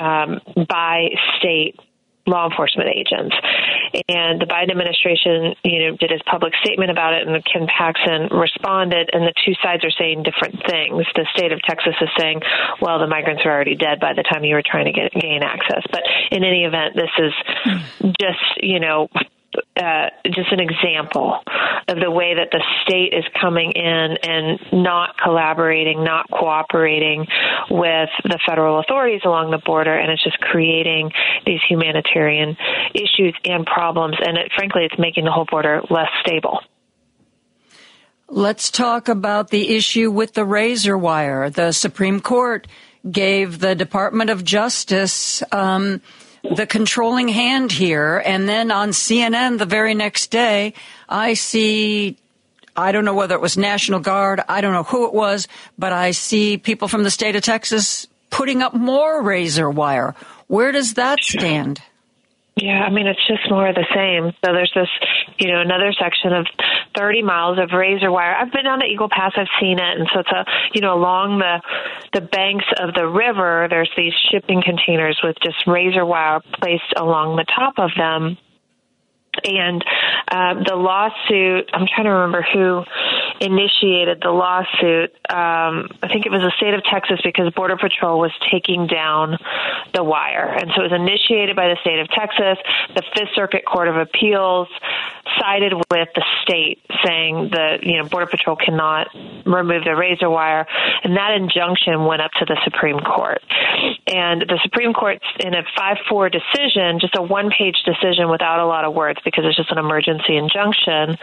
um, 0.00 0.40
by 0.68 1.10
state 1.38 1.78
law 2.26 2.48
enforcement 2.48 2.88
agents. 2.88 3.34
And 4.08 4.40
the 4.40 4.46
Biden 4.46 4.70
administration, 4.70 5.54
you 5.62 5.78
know, 5.80 5.96
did 5.96 6.10
his 6.10 6.22
public 6.30 6.52
statement 6.62 6.90
about 6.90 7.14
it, 7.14 7.26
and 7.26 7.44
Ken 7.44 7.66
Paxton 7.66 8.28
responded, 8.32 9.10
and 9.12 9.22
the 9.22 9.34
two 9.44 9.54
sides 9.62 9.84
are 9.84 9.90
saying 9.90 10.22
different 10.24 10.60
things. 10.66 11.04
The 11.14 11.26
state 11.34 11.52
of 11.52 11.60
Texas 11.62 11.94
is 12.00 12.08
saying, 12.18 12.40
well, 12.80 12.98
the 12.98 13.06
migrants 13.06 13.42
are 13.44 13.52
already 13.52 13.76
dead 13.76 14.00
by 14.00 14.14
the 14.14 14.22
time 14.22 14.44
you 14.44 14.54
were 14.54 14.64
trying 14.64 14.86
to 14.86 14.92
get 14.92 15.12
gain 15.12 15.42
access. 15.42 15.82
But 15.90 16.02
in 16.30 16.44
any 16.44 16.64
event, 16.64 16.96
this 16.96 17.12
is 17.18 17.32
just, 18.20 18.44
you 18.60 18.80
know, 18.80 19.08
uh, 19.76 20.10
just 20.26 20.52
an 20.52 20.60
example 20.60 21.38
of 21.88 21.98
the 22.00 22.10
way 22.10 22.34
that 22.34 22.48
the 22.50 22.62
state 22.82 23.12
is 23.12 23.24
coming 23.40 23.72
in 23.72 24.16
and 24.22 24.58
not 24.72 25.16
collaborating, 25.22 26.04
not 26.04 26.30
cooperating 26.30 27.26
with 27.70 28.08
the 28.24 28.38
federal 28.46 28.80
authorities 28.80 29.22
along 29.24 29.50
the 29.50 29.60
border, 29.64 29.94
and 29.94 30.10
it's 30.10 30.22
just 30.22 30.38
creating 30.40 31.10
these 31.46 31.60
humanitarian 31.68 32.56
issues 32.94 33.34
and 33.44 33.66
problems. 33.66 34.16
And 34.24 34.38
it, 34.38 34.52
frankly, 34.56 34.84
it's 34.84 34.98
making 34.98 35.24
the 35.24 35.32
whole 35.32 35.46
border 35.50 35.82
less 35.90 36.08
stable. 36.20 36.60
Let's 38.28 38.70
talk 38.70 39.08
about 39.08 39.50
the 39.50 39.76
issue 39.76 40.10
with 40.10 40.32
the 40.32 40.44
razor 40.44 40.96
wire. 40.96 41.50
The 41.50 41.72
Supreme 41.72 42.20
Court 42.20 42.66
gave 43.08 43.58
the 43.58 43.74
Department 43.74 44.30
of 44.30 44.42
Justice. 44.44 45.42
Um, 45.52 46.00
the 46.54 46.66
controlling 46.66 47.28
hand 47.28 47.72
here. 47.72 48.22
And 48.24 48.48
then 48.48 48.70
on 48.70 48.90
CNN 48.90 49.58
the 49.58 49.66
very 49.66 49.94
next 49.94 50.30
day, 50.30 50.74
I 51.08 51.34
see 51.34 52.16
I 52.76 52.92
don't 52.92 53.04
know 53.04 53.14
whether 53.14 53.34
it 53.34 53.40
was 53.40 53.56
National 53.56 54.00
Guard, 54.00 54.40
I 54.48 54.60
don't 54.60 54.72
know 54.72 54.82
who 54.82 55.06
it 55.06 55.14
was, 55.14 55.46
but 55.78 55.92
I 55.92 56.10
see 56.10 56.58
people 56.58 56.88
from 56.88 57.04
the 57.04 57.10
state 57.10 57.36
of 57.36 57.42
Texas 57.42 58.08
putting 58.30 58.62
up 58.62 58.74
more 58.74 59.22
razor 59.22 59.70
wire. 59.70 60.16
Where 60.48 60.72
does 60.72 60.94
that 60.94 61.20
stand? 61.20 61.80
Yeah, 62.56 62.86
I 62.86 62.90
mean, 62.90 63.08
it's 63.08 63.26
just 63.26 63.50
more 63.50 63.66
of 63.66 63.74
the 63.74 63.86
same. 63.92 64.30
So 64.44 64.52
there's 64.52 64.70
this, 64.74 64.88
you 65.38 65.50
know, 65.50 65.60
another 65.60 65.92
section 65.92 66.32
of 66.32 66.46
30 66.96 67.22
miles 67.22 67.58
of 67.58 67.76
razor 67.76 68.12
wire. 68.12 68.32
I've 68.36 68.52
been 68.52 68.64
down 68.64 68.78
to 68.78 68.86
Eagle 68.86 69.08
Pass. 69.08 69.32
I've 69.36 69.50
seen 69.60 69.80
it. 69.80 69.98
And 69.98 70.08
so 70.14 70.20
it's 70.20 70.30
a, 70.30 70.44
you 70.72 70.80
know, 70.80 70.94
along 70.94 71.40
the, 71.40 71.60
the 72.12 72.20
banks 72.20 72.66
of 72.78 72.94
the 72.94 73.08
river, 73.08 73.66
there's 73.68 73.90
these 73.96 74.12
shipping 74.30 74.62
containers 74.62 75.20
with 75.24 75.34
just 75.42 75.66
razor 75.66 76.06
wire 76.06 76.40
placed 76.60 76.94
along 76.96 77.36
the 77.36 77.44
top 77.44 77.74
of 77.78 77.90
them 77.96 78.38
and 79.42 79.84
uh, 80.30 80.54
the 80.64 80.76
lawsuit, 80.76 81.70
I'm 81.72 81.86
trying 81.86 82.04
to 82.04 82.10
remember 82.10 82.46
who 82.52 82.84
initiated 83.40 84.20
the 84.22 84.30
lawsuit. 84.30 85.12
Um, 85.28 85.88
I 86.02 86.08
think 86.08 86.26
it 86.26 86.32
was 86.32 86.42
the 86.42 86.52
state 86.56 86.74
of 86.74 86.82
Texas 86.84 87.20
because 87.22 87.52
Border 87.54 87.76
Patrol 87.76 88.20
was 88.20 88.32
taking 88.50 88.86
down 88.86 89.38
the 89.92 90.04
wire. 90.04 90.48
And 90.48 90.70
so 90.74 90.82
it 90.82 90.90
was 90.90 91.00
initiated 91.00 91.56
by 91.56 91.68
the 91.68 91.76
state 91.80 91.98
of 91.98 92.08
Texas. 92.08 92.58
The 92.94 93.02
Fifth 93.14 93.34
Circuit 93.34 93.64
Court 93.64 93.88
of 93.88 93.96
Appeals 93.96 94.68
sided 95.38 95.72
with 95.74 96.08
the 96.14 96.24
state 96.42 96.78
saying 97.04 97.50
that, 97.52 97.82
you 97.82 97.98
know, 97.98 98.08
Border 98.08 98.26
Patrol 98.26 98.56
cannot 98.56 99.08
remove 99.46 99.84
the 99.84 99.94
razor 99.96 100.30
wire. 100.30 100.66
And 101.02 101.16
that 101.16 101.32
injunction 101.32 102.04
went 102.04 102.22
up 102.22 102.30
to 102.38 102.44
the 102.44 102.58
Supreme 102.64 102.98
Court. 103.00 103.42
And 104.06 104.42
the 104.42 104.58
Supreme 104.62 104.92
Court, 104.92 105.22
in 105.40 105.54
a 105.54 105.62
5 105.76 105.96
4 106.08 106.30
decision, 106.30 107.00
just 107.00 107.16
a 107.16 107.22
one 107.22 107.50
page 107.50 107.76
decision 107.84 108.30
without 108.30 108.60
a 108.60 108.66
lot 108.66 108.84
of 108.84 108.94
words, 108.94 109.18
because 109.24 109.44
it's 109.46 109.56
just 109.56 109.70
an 109.70 109.78
emergency 109.78 110.36
injunction, 110.36 111.16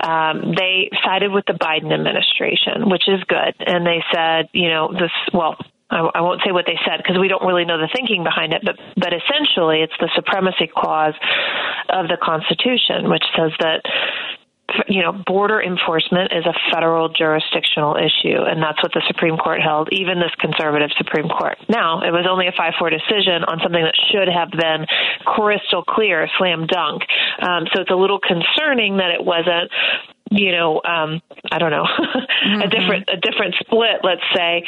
um, 0.00 0.54
they 0.54 0.90
sided 1.04 1.32
with 1.32 1.44
the 1.46 1.54
Biden 1.54 1.92
administration, 1.92 2.90
which 2.90 3.08
is 3.08 3.22
good. 3.24 3.54
And 3.66 3.86
they 3.86 4.02
said, 4.12 4.48
you 4.52 4.68
know, 4.68 4.92
this, 4.92 5.12
well, 5.32 5.56
I, 5.94 6.20
won't 6.20 6.40
say 6.44 6.52
what 6.52 6.66
they 6.66 6.78
said 6.84 6.98
because 6.98 7.18
we 7.18 7.28
don't 7.28 7.44
really 7.46 7.64
know 7.64 7.78
the 7.78 7.88
thinking 7.94 8.24
behind 8.24 8.52
it, 8.52 8.62
but 8.64 8.76
but 8.96 9.12
essentially 9.14 9.80
it's 9.80 9.94
the 10.00 10.10
supremacy 10.14 10.68
clause 10.68 11.14
of 11.88 12.08
the 12.08 12.18
Constitution, 12.20 13.08
which 13.08 13.24
says 13.36 13.52
that 13.60 13.82
you 14.88 15.02
know, 15.02 15.12
border 15.12 15.60
enforcement 15.62 16.32
is 16.32 16.44
a 16.46 16.54
federal 16.72 17.08
jurisdictional 17.08 17.96
issue, 17.96 18.42
and 18.42 18.62
that's 18.62 18.82
what 18.82 18.92
the 18.92 19.02
Supreme 19.06 19.36
Court 19.36 19.60
held, 19.60 19.88
even 19.92 20.18
this 20.18 20.34
conservative 20.40 20.90
Supreme 20.96 21.28
Court. 21.28 21.58
Now, 21.68 22.00
it 22.00 22.10
was 22.10 22.26
only 22.28 22.48
a 22.48 22.52
5 22.56 22.72
4 22.78 22.90
decision 22.90 23.44
on 23.44 23.60
something 23.62 23.82
that 23.82 23.94
should 24.10 24.28
have 24.28 24.50
been 24.50 24.86
crystal 25.24 25.84
clear, 25.84 26.28
slam 26.38 26.66
dunk. 26.66 27.02
Um, 27.40 27.68
so 27.74 27.82
it's 27.82 27.90
a 27.90 27.96
little 27.96 28.18
concerning 28.18 28.96
that 28.98 29.10
it 29.12 29.22
wasn't 29.22 29.70
you 30.36 30.52
know, 30.52 30.80
um, 30.84 31.22
I 31.50 31.58
don't 31.58 31.70
know, 31.70 31.84
mm-hmm. 31.98 32.60
a 32.60 32.68
different 32.68 33.08
a 33.08 33.16
different 33.16 33.54
split, 33.60 34.00
let's 34.02 34.24
say, 34.34 34.64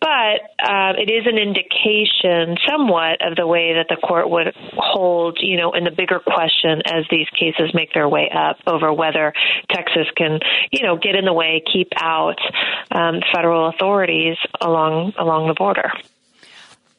but 0.00 0.40
uh, 0.64 0.92
it 0.96 1.10
is 1.10 1.26
an 1.26 1.38
indication, 1.38 2.56
somewhat, 2.68 3.24
of 3.24 3.36
the 3.36 3.46
way 3.46 3.74
that 3.74 3.86
the 3.88 3.96
court 3.96 4.30
would 4.30 4.54
hold, 4.76 5.38
you 5.40 5.56
know, 5.56 5.72
in 5.72 5.84
the 5.84 5.90
bigger 5.90 6.20
question 6.20 6.82
as 6.86 7.04
these 7.10 7.28
cases 7.38 7.72
make 7.74 7.92
their 7.92 8.08
way 8.08 8.30
up 8.34 8.56
over 8.66 8.92
whether 8.92 9.32
Texas 9.70 10.06
can, 10.16 10.40
you 10.70 10.82
know, 10.82 10.96
get 10.96 11.14
in 11.14 11.24
the 11.24 11.32
way, 11.32 11.62
keep 11.70 11.88
out 11.96 12.38
um, 12.90 13.20
federal 13.34 13.68
authorities 13.68 14.36
along 14.60 15.12
along 15.18 15.48
the 15.48 15.54
border. 15.54 15.90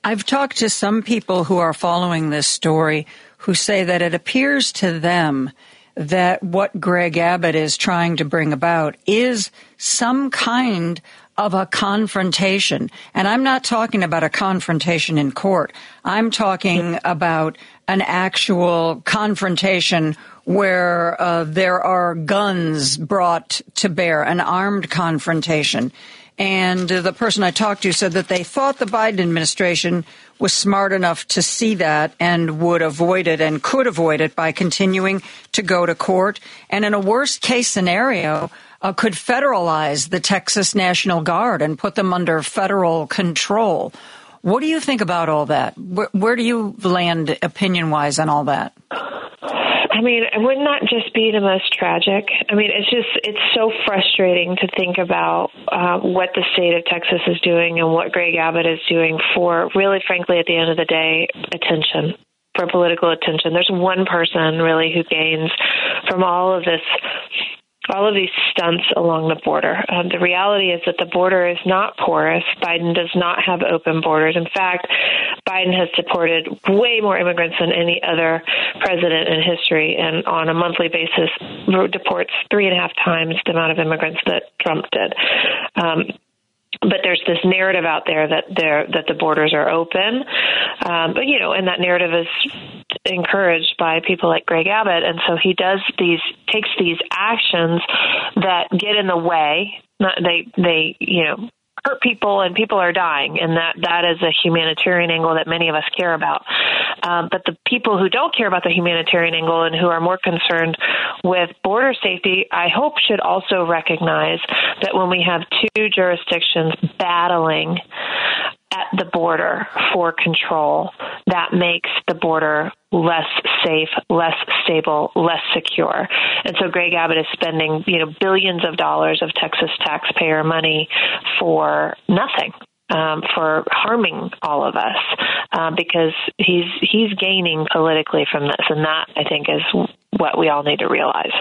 I've 0.04 0.26
talked 0.26 0.58
to 0.58 0.70
some 0.70 1.04
people 1.04 1.44
who 1.44 1.58
are 1.58 1.74
following 1.74 2.30
this 2.30 2.48
story 2.48 3.06
who 3.38 3.54
say 3.54 3.84
that 3.84 4.02
it 4.02 4.14
appears 4.14 4.72
to 4.74 5.00
them 5.00 5.52
that 5.96 6.42
what 6.44 6.80
Greg 6.80 7.18
Abbott 7.18 7.56
is 7.56 7.78
trying 7.78 8.18
to 8.18 8.26
bring 8.26 8.54
about 8.54 8.96
is 9.06 9.52
some 9.78 10.32
kind 10.32 11.02
of 11.38 11.54
a 11.54 11.66
confrontation. 11.66 12.90
And 13.14 13.28
I'm 13.28 13.44
not 13.44 13.64
talking 13.64 14.04
about 14.04 14.24
a 14.24 14.30
confrontation 14.30 15.18
in 15.18 15.32
court. 15.32 15.74
I'm 16.04 16.30
talking 16.30 17.00
about 17.04 17.58
an 17.88 18.02
actual 18.02 19.02
confrontation 19.06 20.16
where 20.44 21.20
uh, 21.22 21.44
there 21.46 21.82
are 21.82 22.16
guns 22.16 22.98
brought 22.98 23.62
to 23.76 23.90
bear, 23.90 24.24
an 24.24 24.40
armed 24.40 24.90
confrontation. 24.90 25.92
And 26.42 26.90
the 26.90 27.14
person 27.14 27.44
I 27.44 27.52
talked 27.52 27.84
to 27.84 27.94
said 27.94 28.14
that 28.14 28.28
they 28.28 28.42
thought 28.42 28.80
the 28.80 28.88
Biden 28.88 29.20
administration 29.20 30.06
was 30.40 30.52
smart 30.54 30.92
enough 30.92 31.28
to 31.28 31.44
see 31.44 31.76
that 31.76 32.16
and 32.20 32.60
would 32.60 32.82
avoid 32.82 33.28
it 33.28 33.40
and 33.42 33.62
could 33.62 33.86
avoid 33.86 34.22
it 34.22 34.36
by 34.36 34.52
continuing 34.52 35.22
to 35.52 35.62
go 35.62 35.86
to 35.86 35.94
court. 35.94 36.40
And 36.68 36.84
in 36.84 36.96
a 36.96 37.00
worst 37.00 37.42
case 37.42 37.68
scenario, 37.68 38.50
uh, 38.82 38.92
could 38.92 39.14
federalize 39.14 40.10
the 40.10 40.20
Texas 40.20 40.74
National 40.74 41.22
Guard 41.22 41.62
and 41.62 41.78
put 41.78 41.94
them 41.94 42.12
under 42.12 42.42
federal 42.42 43.06
control. 43.06 43.94
What 44.42 44.62
do 44.62 44.66
you 44.66 44.80
think 44.80 45.02
about 45.02 45.30
all 45.30 45.46
that? 45.46 45.78
Where, 45.78 46.10
where 46.12 46.36
do 46.36 46.42
you 46.42 46.76
land 46.82 47.38
opinion 47.44 47.92
wise 47.92 48.18
on 48.18 48.30
all 48.30 48.46
that? 48.46 48.74
I 49.92 50.02
mean, 50.02 50.24
would 50.36 50.58
not 50.58 50.82
just 50.88 51.14
be 51.14 51.32
the 51.32 51.42
most 51.42 51.74
tragic? 51.74 52.30
I 52.50 52.56
mean, 52.56 52.72
it's 52.72 52.90
just, 52.90 53.12
it's 53.24 53.46
so 53.54 53.72
frustrating 53.86 54.56
to 54.56 54.68
think 54.78 54.98
about 54.98 55.52
uh, 55.68 56.00
what 56.00 56.30
the 56.34 56.46
state 56.54 56.76
of 56.76 56.86
Texas 56.86 57.20
is 57.28 57.40
doing 57.42 57.80
and 57.80 57.92
what 57.92 58.12
Greg 58.12 58.36
Abbott 58.36 58.66
is 58.66 58.80
doing 58.88 59.20
for 59.36 59.70
really, 59.76 60.00
frankly, 60.08 60.40
at 60.40 60.46
the 60.46 60.56
end 60.56 60.72
of 60.72 60.78
the 60.78 60.86
day, 60.86 61.28
attention 61.54 62.16
for 62.56 62.68
political 62.68 63.12
attention. 63.12 63.54
There's 63.54 63.72
one 63.72 64.06
person 64.06 64.60
really 64.60 64.94
who 64.94 65.04
gains 65.04 65.52
from 66.10 66.24
all 66.24 66.56
of 66.56 66.64
this 66.64 66.82
all 67.92 68.08
of 68.08 68.16
these 68.16 68.32
stunts 68.52 68.86
along 68.96 69.28
the 69.28 69.40
border. 69.44 69.84
Um, 69.90 70.10
the 70.10 70.20
reality 70.20 70.72
is 70.72 70.82
that 70.86 70.96
the 70.98 71.06
border 71.06 71.48
is 71.48 71.58
not 71.66 71.98
porous. 71.98 72.44
Biden 72.62 72.96
does 72.96 73.12
not 73.16 73.44
have 73.44 73.62
open 73.62 74.02
borders. 74.02 74.36
In 74.36 74.48
fact, 74.54 74.88
Biden 75.48 75.78
has 75.78 75.90
deported 75.96 76.48
way 76.68 77.00
more 77.02 77.18
immigrants 77.18 77.58
than 77.60 77.72
any 77.72 78.02
other 78.02 78.42
president 78.80 79.28
in 79.28 79.42
history, 79.44 79.98
and 80.00 80.26
on 80.26 80.50
a 80.50 80.54
monthly 80.54 80.88
basis, 80.88 81.30
deports 81.92 82.32
three 82.50 82.68
and 82.68 82.78
a 82.78 82.80
half 82.80 82.92
times 83.04 83.36
the 83.46 83.52
amount 83.52 83.72
of 83.72 83.80
immigrants 83.80 84.20
that 84.26 84.44
Trump 84.60 84.86
did. 84.92 85.14
Um, 85.76 86.06
but 86.82 87.02
there's 87.04 87.22
this 87.28 87.38
narrative 87.44 87.86
out 87.86 88.04
there 88.08 88.28
that 88.28 88.46
there 88.56 88.88
that 88.88 89.06
the 89.08 89.14
borders 89.14 89.54
are 89.54 89.70
open, 89.70 90.24
um, 90.84 91.14
but 91.14 91.28
you 91.28 91.38
know, 91.38 91.52
and 91.52 91.68
that 91.68 91.80
narrative 91.80 92.12
is 92.14 92.81
encouraged 93.06 93.76
by 93.80 94.00
people 94.06 94.30
like 94.30 94.46
Greg 94.46 94.68
Abbott, 94.68 95.04
and 95.04 95.20
so 95.28 95.38
he 95.42 95.54
does 95.54 95.80
these 95.98 96.20
takes 96.52 96.70
these 96.80 96.98
actions 97.12 97.82
that 98.36 98.68
get 98.72 98.96
in 98.96 99.08
the 99.08 99.18
way. 99.18 99.82
Not, 100.00 100.18
they 100.22 100.48
they 100.58 100.96
you 101.00 101.24
know 101.24 101.50
hurt 101.84 102.02
people 102.02 102.42
and 102.42 102.54
people 102.56 102.78
are 102.78 102.94
dying, 102.94 103.40
and 103.40 103.58
that 103.58 103.76
that 103.82 104.06
is 104.06 104.22
a 104.22 104.32
humanitarian 104.44 105.10
angle 105.10 105.36
that 105.36 105.48
many 105.48 105.70
of 105.70 105.76
us 105.76 105.84
care 105.98 106.14
about. 106.14 106.44
Um, 107.04 107.30
but 107.32 107.42
the 107.46 107.58
people 107.68 107.98
who 107.98 108.10
don't 108.10 108.36
care 108.36 108.48
about 108.48 108.64
the 108.64 108.70
humanitarian 108.70 109.34
angle 109.34 109.64
and 109.64 109.76
who 109.76 109.88
are 109.88 110.00
more 110.00 110.20
concerned 110.24 110.78
with 111.24 111.50
border 111.64 111.94
safety, 112.04 112.46
I 112.52 112.68
hope 112.70 113.00
should 113.00 113.20
also 113.20 113.66
recognize 113.66 114.40
that 114.82 114.94
when 114.94 115.10
we 115.10 115.26
have 115.28 115.42
two 115.76 115.90
jurisdictions 115.90 116.74
battling 117.00 117.80
at 118.72 118.88
the 118.98 119.06
border 119.06 119.68
for 119.94 120.14
control, 120.14 120.92
that 121.28 121.50
makes 121.54 121.90
the 122.08 122.16
border 122.16 122.72
less 122.92 123.28
safe, 123.66 123.90
less 124.10 124.36
stable, 124.64 125.12
less 125.16 125.42
secure. 125.54 126.08
And 126.44 126.56
so 126.60 126.70
Greg 126.70 126.94
Abbott 126.94 127.18
is 127.18 127.26
spending, 127.34 127.84
you 127.88 128.00
know, 128.00 128.14
billions 128.20 128.66
of 128.66 128.78
dollars 128.78 129.22
of 129.22 129.34
Texas 129.34 129.70
taxpayer 129.86 130.44
money 130.44 130.90
for 131.40 131.96
nothing. 132.08 132.54
Um, 132.94 133.22
for 133.34 133.64
harming 133.72 134.32
all 134.42 134.68
of 134.68 134.76
us, 134.76 134.98
uh, 135.54 135.72
because 135.78 136.12
he's 136.38 136.66
he's 136.82 137.14
gaining 137.14 137.66
politically 137.72 138.26
from 138.30 138.44
this, 138.44 138.66
and 138.68 138.84
that 138.84 139.06
I 139.16 139.24
think 139.30 139.48
is 139.48 139.62
what 140.18 140.38
we 140.38 140.50
all 140.50 140.64
need 140.64 140.80
to 140.80 140.90
realize. 140.90 141.32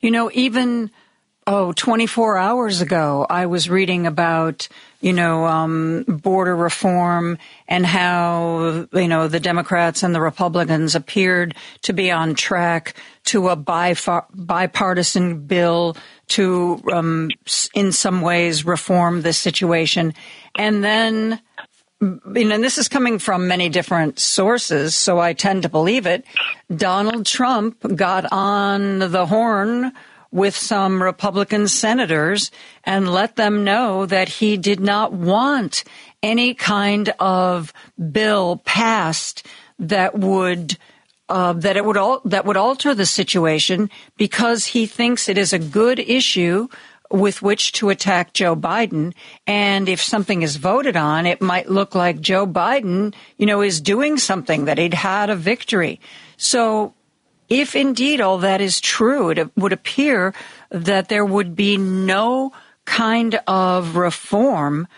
You 0.00 0.10
know, 0.10 0.32
even 0.34 0.90
oh, 1.46 1.72
24 1.72 2.38
hours 2.38 2.80
ago, 2.80 3.26
I 3.28 3.46
was 3.46 3.68
reading 3.68 4.06
about 4.06 4.68
you 5.02 5.12
know, 5.12 5.44
um, 5.44 6.04
border 6.04 6.54
reform 6.54 7.36
and 7.66 7.84
how, 7.84 8.86
you 8.92 9.08
know, 9.08 9.26
the 9.26 9.40
Democrats 9.40 10.04
and 10.04 10.14
the 10.14 10.20
Republicans 10.20 10.94
appeared 10.94 11.56
to 11.82 11.92
be 11.92 12.12
on 12.12 12.34
track 12.34 12.94
to 13.24 13.48
a 13.48 13.56
bipartisan 13.56 15.40
bill 15.40 15.96
to, 16.28 16.80
um, 16.92 17.30
in 17.74 17.90
some 17.90 18.22
ways, 18.22 18.64
reform 18.64 19.22
the 19.22 19.32
situation. 19.32 20.14
And 20.54 20.84
then, 20.84 21.40
you 22.00 22.44
know, 22.44 22.54
and 22.54 22.64
this 22.64 22.78
is 22.78 22.88
coming 22.88 23.18
from 23.18 23.48
many 23.48 23.68
different 23.68 24.20
sources, 24.20 24.94
so 24.94 25.18
I 25.18 25.32
tend 25.32 25.64
to 25.64 25.68
believe 25.68 26.06
it. 26.06 26.24
Donald 26.74 27.26
Trump 27.26 27.76
got 27.96 28.32
on 28.32 29.00
the 29.00 29.26
horn 29.26 29.92
with 30.32 30.56
some 30.56 31.02
Republican 31.02 31.68
senators 31.68 32.50
and 32.84 33.12
let 33.12 33.36
them 33.36 33.62
know 33.62 34.06
that 34.06 34.28
he 34.28 34.56
did 34.56 34.80
not 34.80 35.12
want 35.12 35.84
any 36.22 36.54
kind 36.54 37.12
of 37.20 37.72
bill 38.10 38.56
passed 38.64 39.46
that 39.78 40.18
would 40.18 40.76
uh, 41.28 41.52
that 41.52 41.76
it 41.76 41.84
would 41.84 41.96
al- 41.96 42.20
that 42.24 42.44
would 42.44 42.56
alter 42.56 42.94
the 42.94 43.06
situation 43.06 43.90
because 44.16 44.66
he 44.66 44.86
thinks 44.86 45.28
it 45.28 45.38
is 45.38 45.52
a 45.52 45.58
good 45.58 45.98
issue 45.98 46.68
with 47.10 47.42
which 47.42 47.72
to 47.72 47.90
attack 47.90 48.32
Joe 48.32 48.56
Biden. 48.56 49.14
And 49.46 49.88
if 49.88 50.02
something 50.02 50.42
is 50.42 50.56
voted 50.56 50.96
on, 50.96 51.26
it 51.26 51.42
might 51.42 51.70
look 51.70 51.94
like 51.94 52.20
Joe 52.20 52.46
Biden, 52.46 53.14
you 53.36 53.46
know, 53.46 53.60
is 53.60 53.80
doing 53.80 54.16
something 54.16 54.64
that 54.64 54.78
he'd 54.78 54.94
had 54.94 55.30
a 55.30 55.36
victory. 55.36 56.00
So 56.36 56.94
if 57.52 57.76
indeed 57.76 58.22
all 58.22 58.38
that 58.38 58.62
is 58.62 58.80
true, 58.80 59.28
it 59.30 59.54
would 59.58 59.74
appear 59.74 60.32
that 60.70 61.10
there 61.10 61.24
would 61.24 61.54
be 61.54 61.76
no 61.76 62.52
kind 62.86 63.38
of 63.46 63.94
reform 63.94 64.88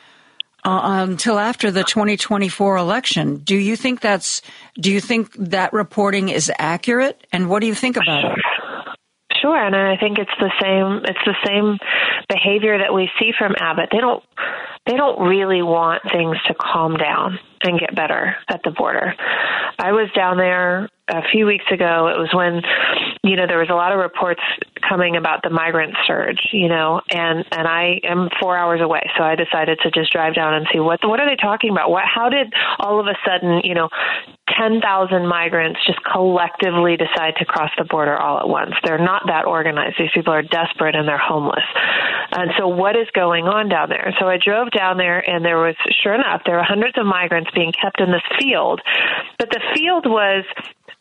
uh, 0.65 1.05
until 1.05 1.39
after 1.39 1.73
the 1.73 1.83
2024 1.83 2.77
election. 2.77 3.39
Do 3.39 3.57
you 3.57 3.75
think 3.75 4.01
that's? 4.01 4.41
Do 4.81 4.93
you 4.93 5.01
think 5.01 5.33
that 5.51 5.73
reporting 5.73 6.29
is 6.29 6.51
accurate? 6.57 7.27
And 7.33 7.51
what 7.51 7.61
do 7.61 7.67
you 7.67 7.75
think 7.75 7.97
about 7.97 8.25
it? 8.25 8.39
Sure, 9.43 9.59
and 9.59 9.75
I 9.75 9.97
think 9.99 10.19
it's 10.19 10.31
the 10.39 10.53
same. 10.63 11.05
It's 11.05 11.19
the 11.27 11.37
same 11.45 11.77
behavior 12.29 12.79
that 12.79 12.95
we 12.95 13.11
see 13.19 13.33
from 13.37 13.55
Abbott. 13.59 13.89
They 13.91 13.99
don't. 13.99 14.23
They 14.87 14.97
don't 14.97 15.27
really 15.27 15.63
want 15.63 16.03
things 16.05 16.37
to 16.47 16.55
calm 16.55 16.97
down 16.99 17.39
and 17.63 17.81
get 17.81 17.97
better 17.97 18.37
at 18.49 18.61
the 18.63 18.71
border. 18.71 19.15
I 19.79 19.93
was 19.93 20.09
down 20.15 20.37
there 20.37 20.89
a 21.09 21.23
few 21.31 21.47
weeks 21.47 21.65
ago. 21.71 22.09
It 22.09 22.19
was 22.19 22.31
when, 22.33 22.63
you 23.23 23.37
know, 23.37 23.47
there 23.47 23.59
was 23.59 23.69
a 23.71 23.75
lot 23.75 23.93
of 23.93 23.99
reports 23.99 24.41
coming 24.89 25.17
about 25.17 25.43
the 25.43 25.51
migrant 25.51 25.95
surge, 26.07 26.49
you 26.53 26.69
know, 26.69 27.01
and 27.11 27.45
and 27.53 27.69
I 27.69 28.01
am 28.05 28.29
four 28.41 28.57
hours 28.57 28.81
away, 28.81 29.03
so 29.17 29.23
I 29.23 29.35
decided 29.35 29.79
to 29.83 29.91
just 29.91 30.13
drive 30.13 30.35
down 30.35 30.55
and 30.55 30.67
see 30.73 30.81
what 30.81 31.01
what 31.03 31.21
are 31.21 31.29
they 31.29 31.37
talking 31.37 31.71
about? 31.71 31.91
What 31.91 32.05
how 32.05 32.29
did 32.29 32.53
all 32.79 33.01
of 33.01 33.07
a 33.07 33.17
sudden, 33.25 33.61
you 33.65 33.75
know, 33.75 33.89
ten 34.49 34.81
thousand 34.81 35.29
migrants 35.29 35.81
just 35.87 36.01
collectively 36.05 36.97
decide 36.97 37.37
to 37.39 37.45
cross 37.45 37.71
the 37.77 37.85
border 37.85 38.17
all 38.17 38.39
at 38.39 38.49
once? 38.49 38.75
They're 38.85 38.99
not 38.99 39.23
that 39.27 39.45
organized. 39.45 39.97
These 39.99 40.13
people 40.15 40.33
are 40.33 40.43
desperate 40.43 40.95
and 40.95 41.07
they're 41.07 41.19
homeless. 41.19 41.65
And 42.33 42.51
so, 42.59 42.69
what 42.69 42.97
is 42.97 43.09
going 43.15 43.45
on 43.45 43.69
down 43.69 43.91
there? 43.91 44.15
So 44.19 44.27
I 44.27 44.39
drove 44.43 44.71
down 44.71 44.97
there, 44.97 45.19
and 45.19 45.45
there 45.45 45.59
was, 45.59 45.77
sure 46.03 46.15
enough, 46.15 46.43
there 46.45 46.57
were 46.57 46.65
hundreds 46.65 46.99
of 46.99 47.07
migrants 47.07 47.51
being 47.55 47.73
kept 47.73 48.01
in 48.01 48.11
this 48.11 48.25
field, 48.39 48.81
but 49.39 49.51
the 49.51 49.61
field 49.75 50.07
was 50.07 50.45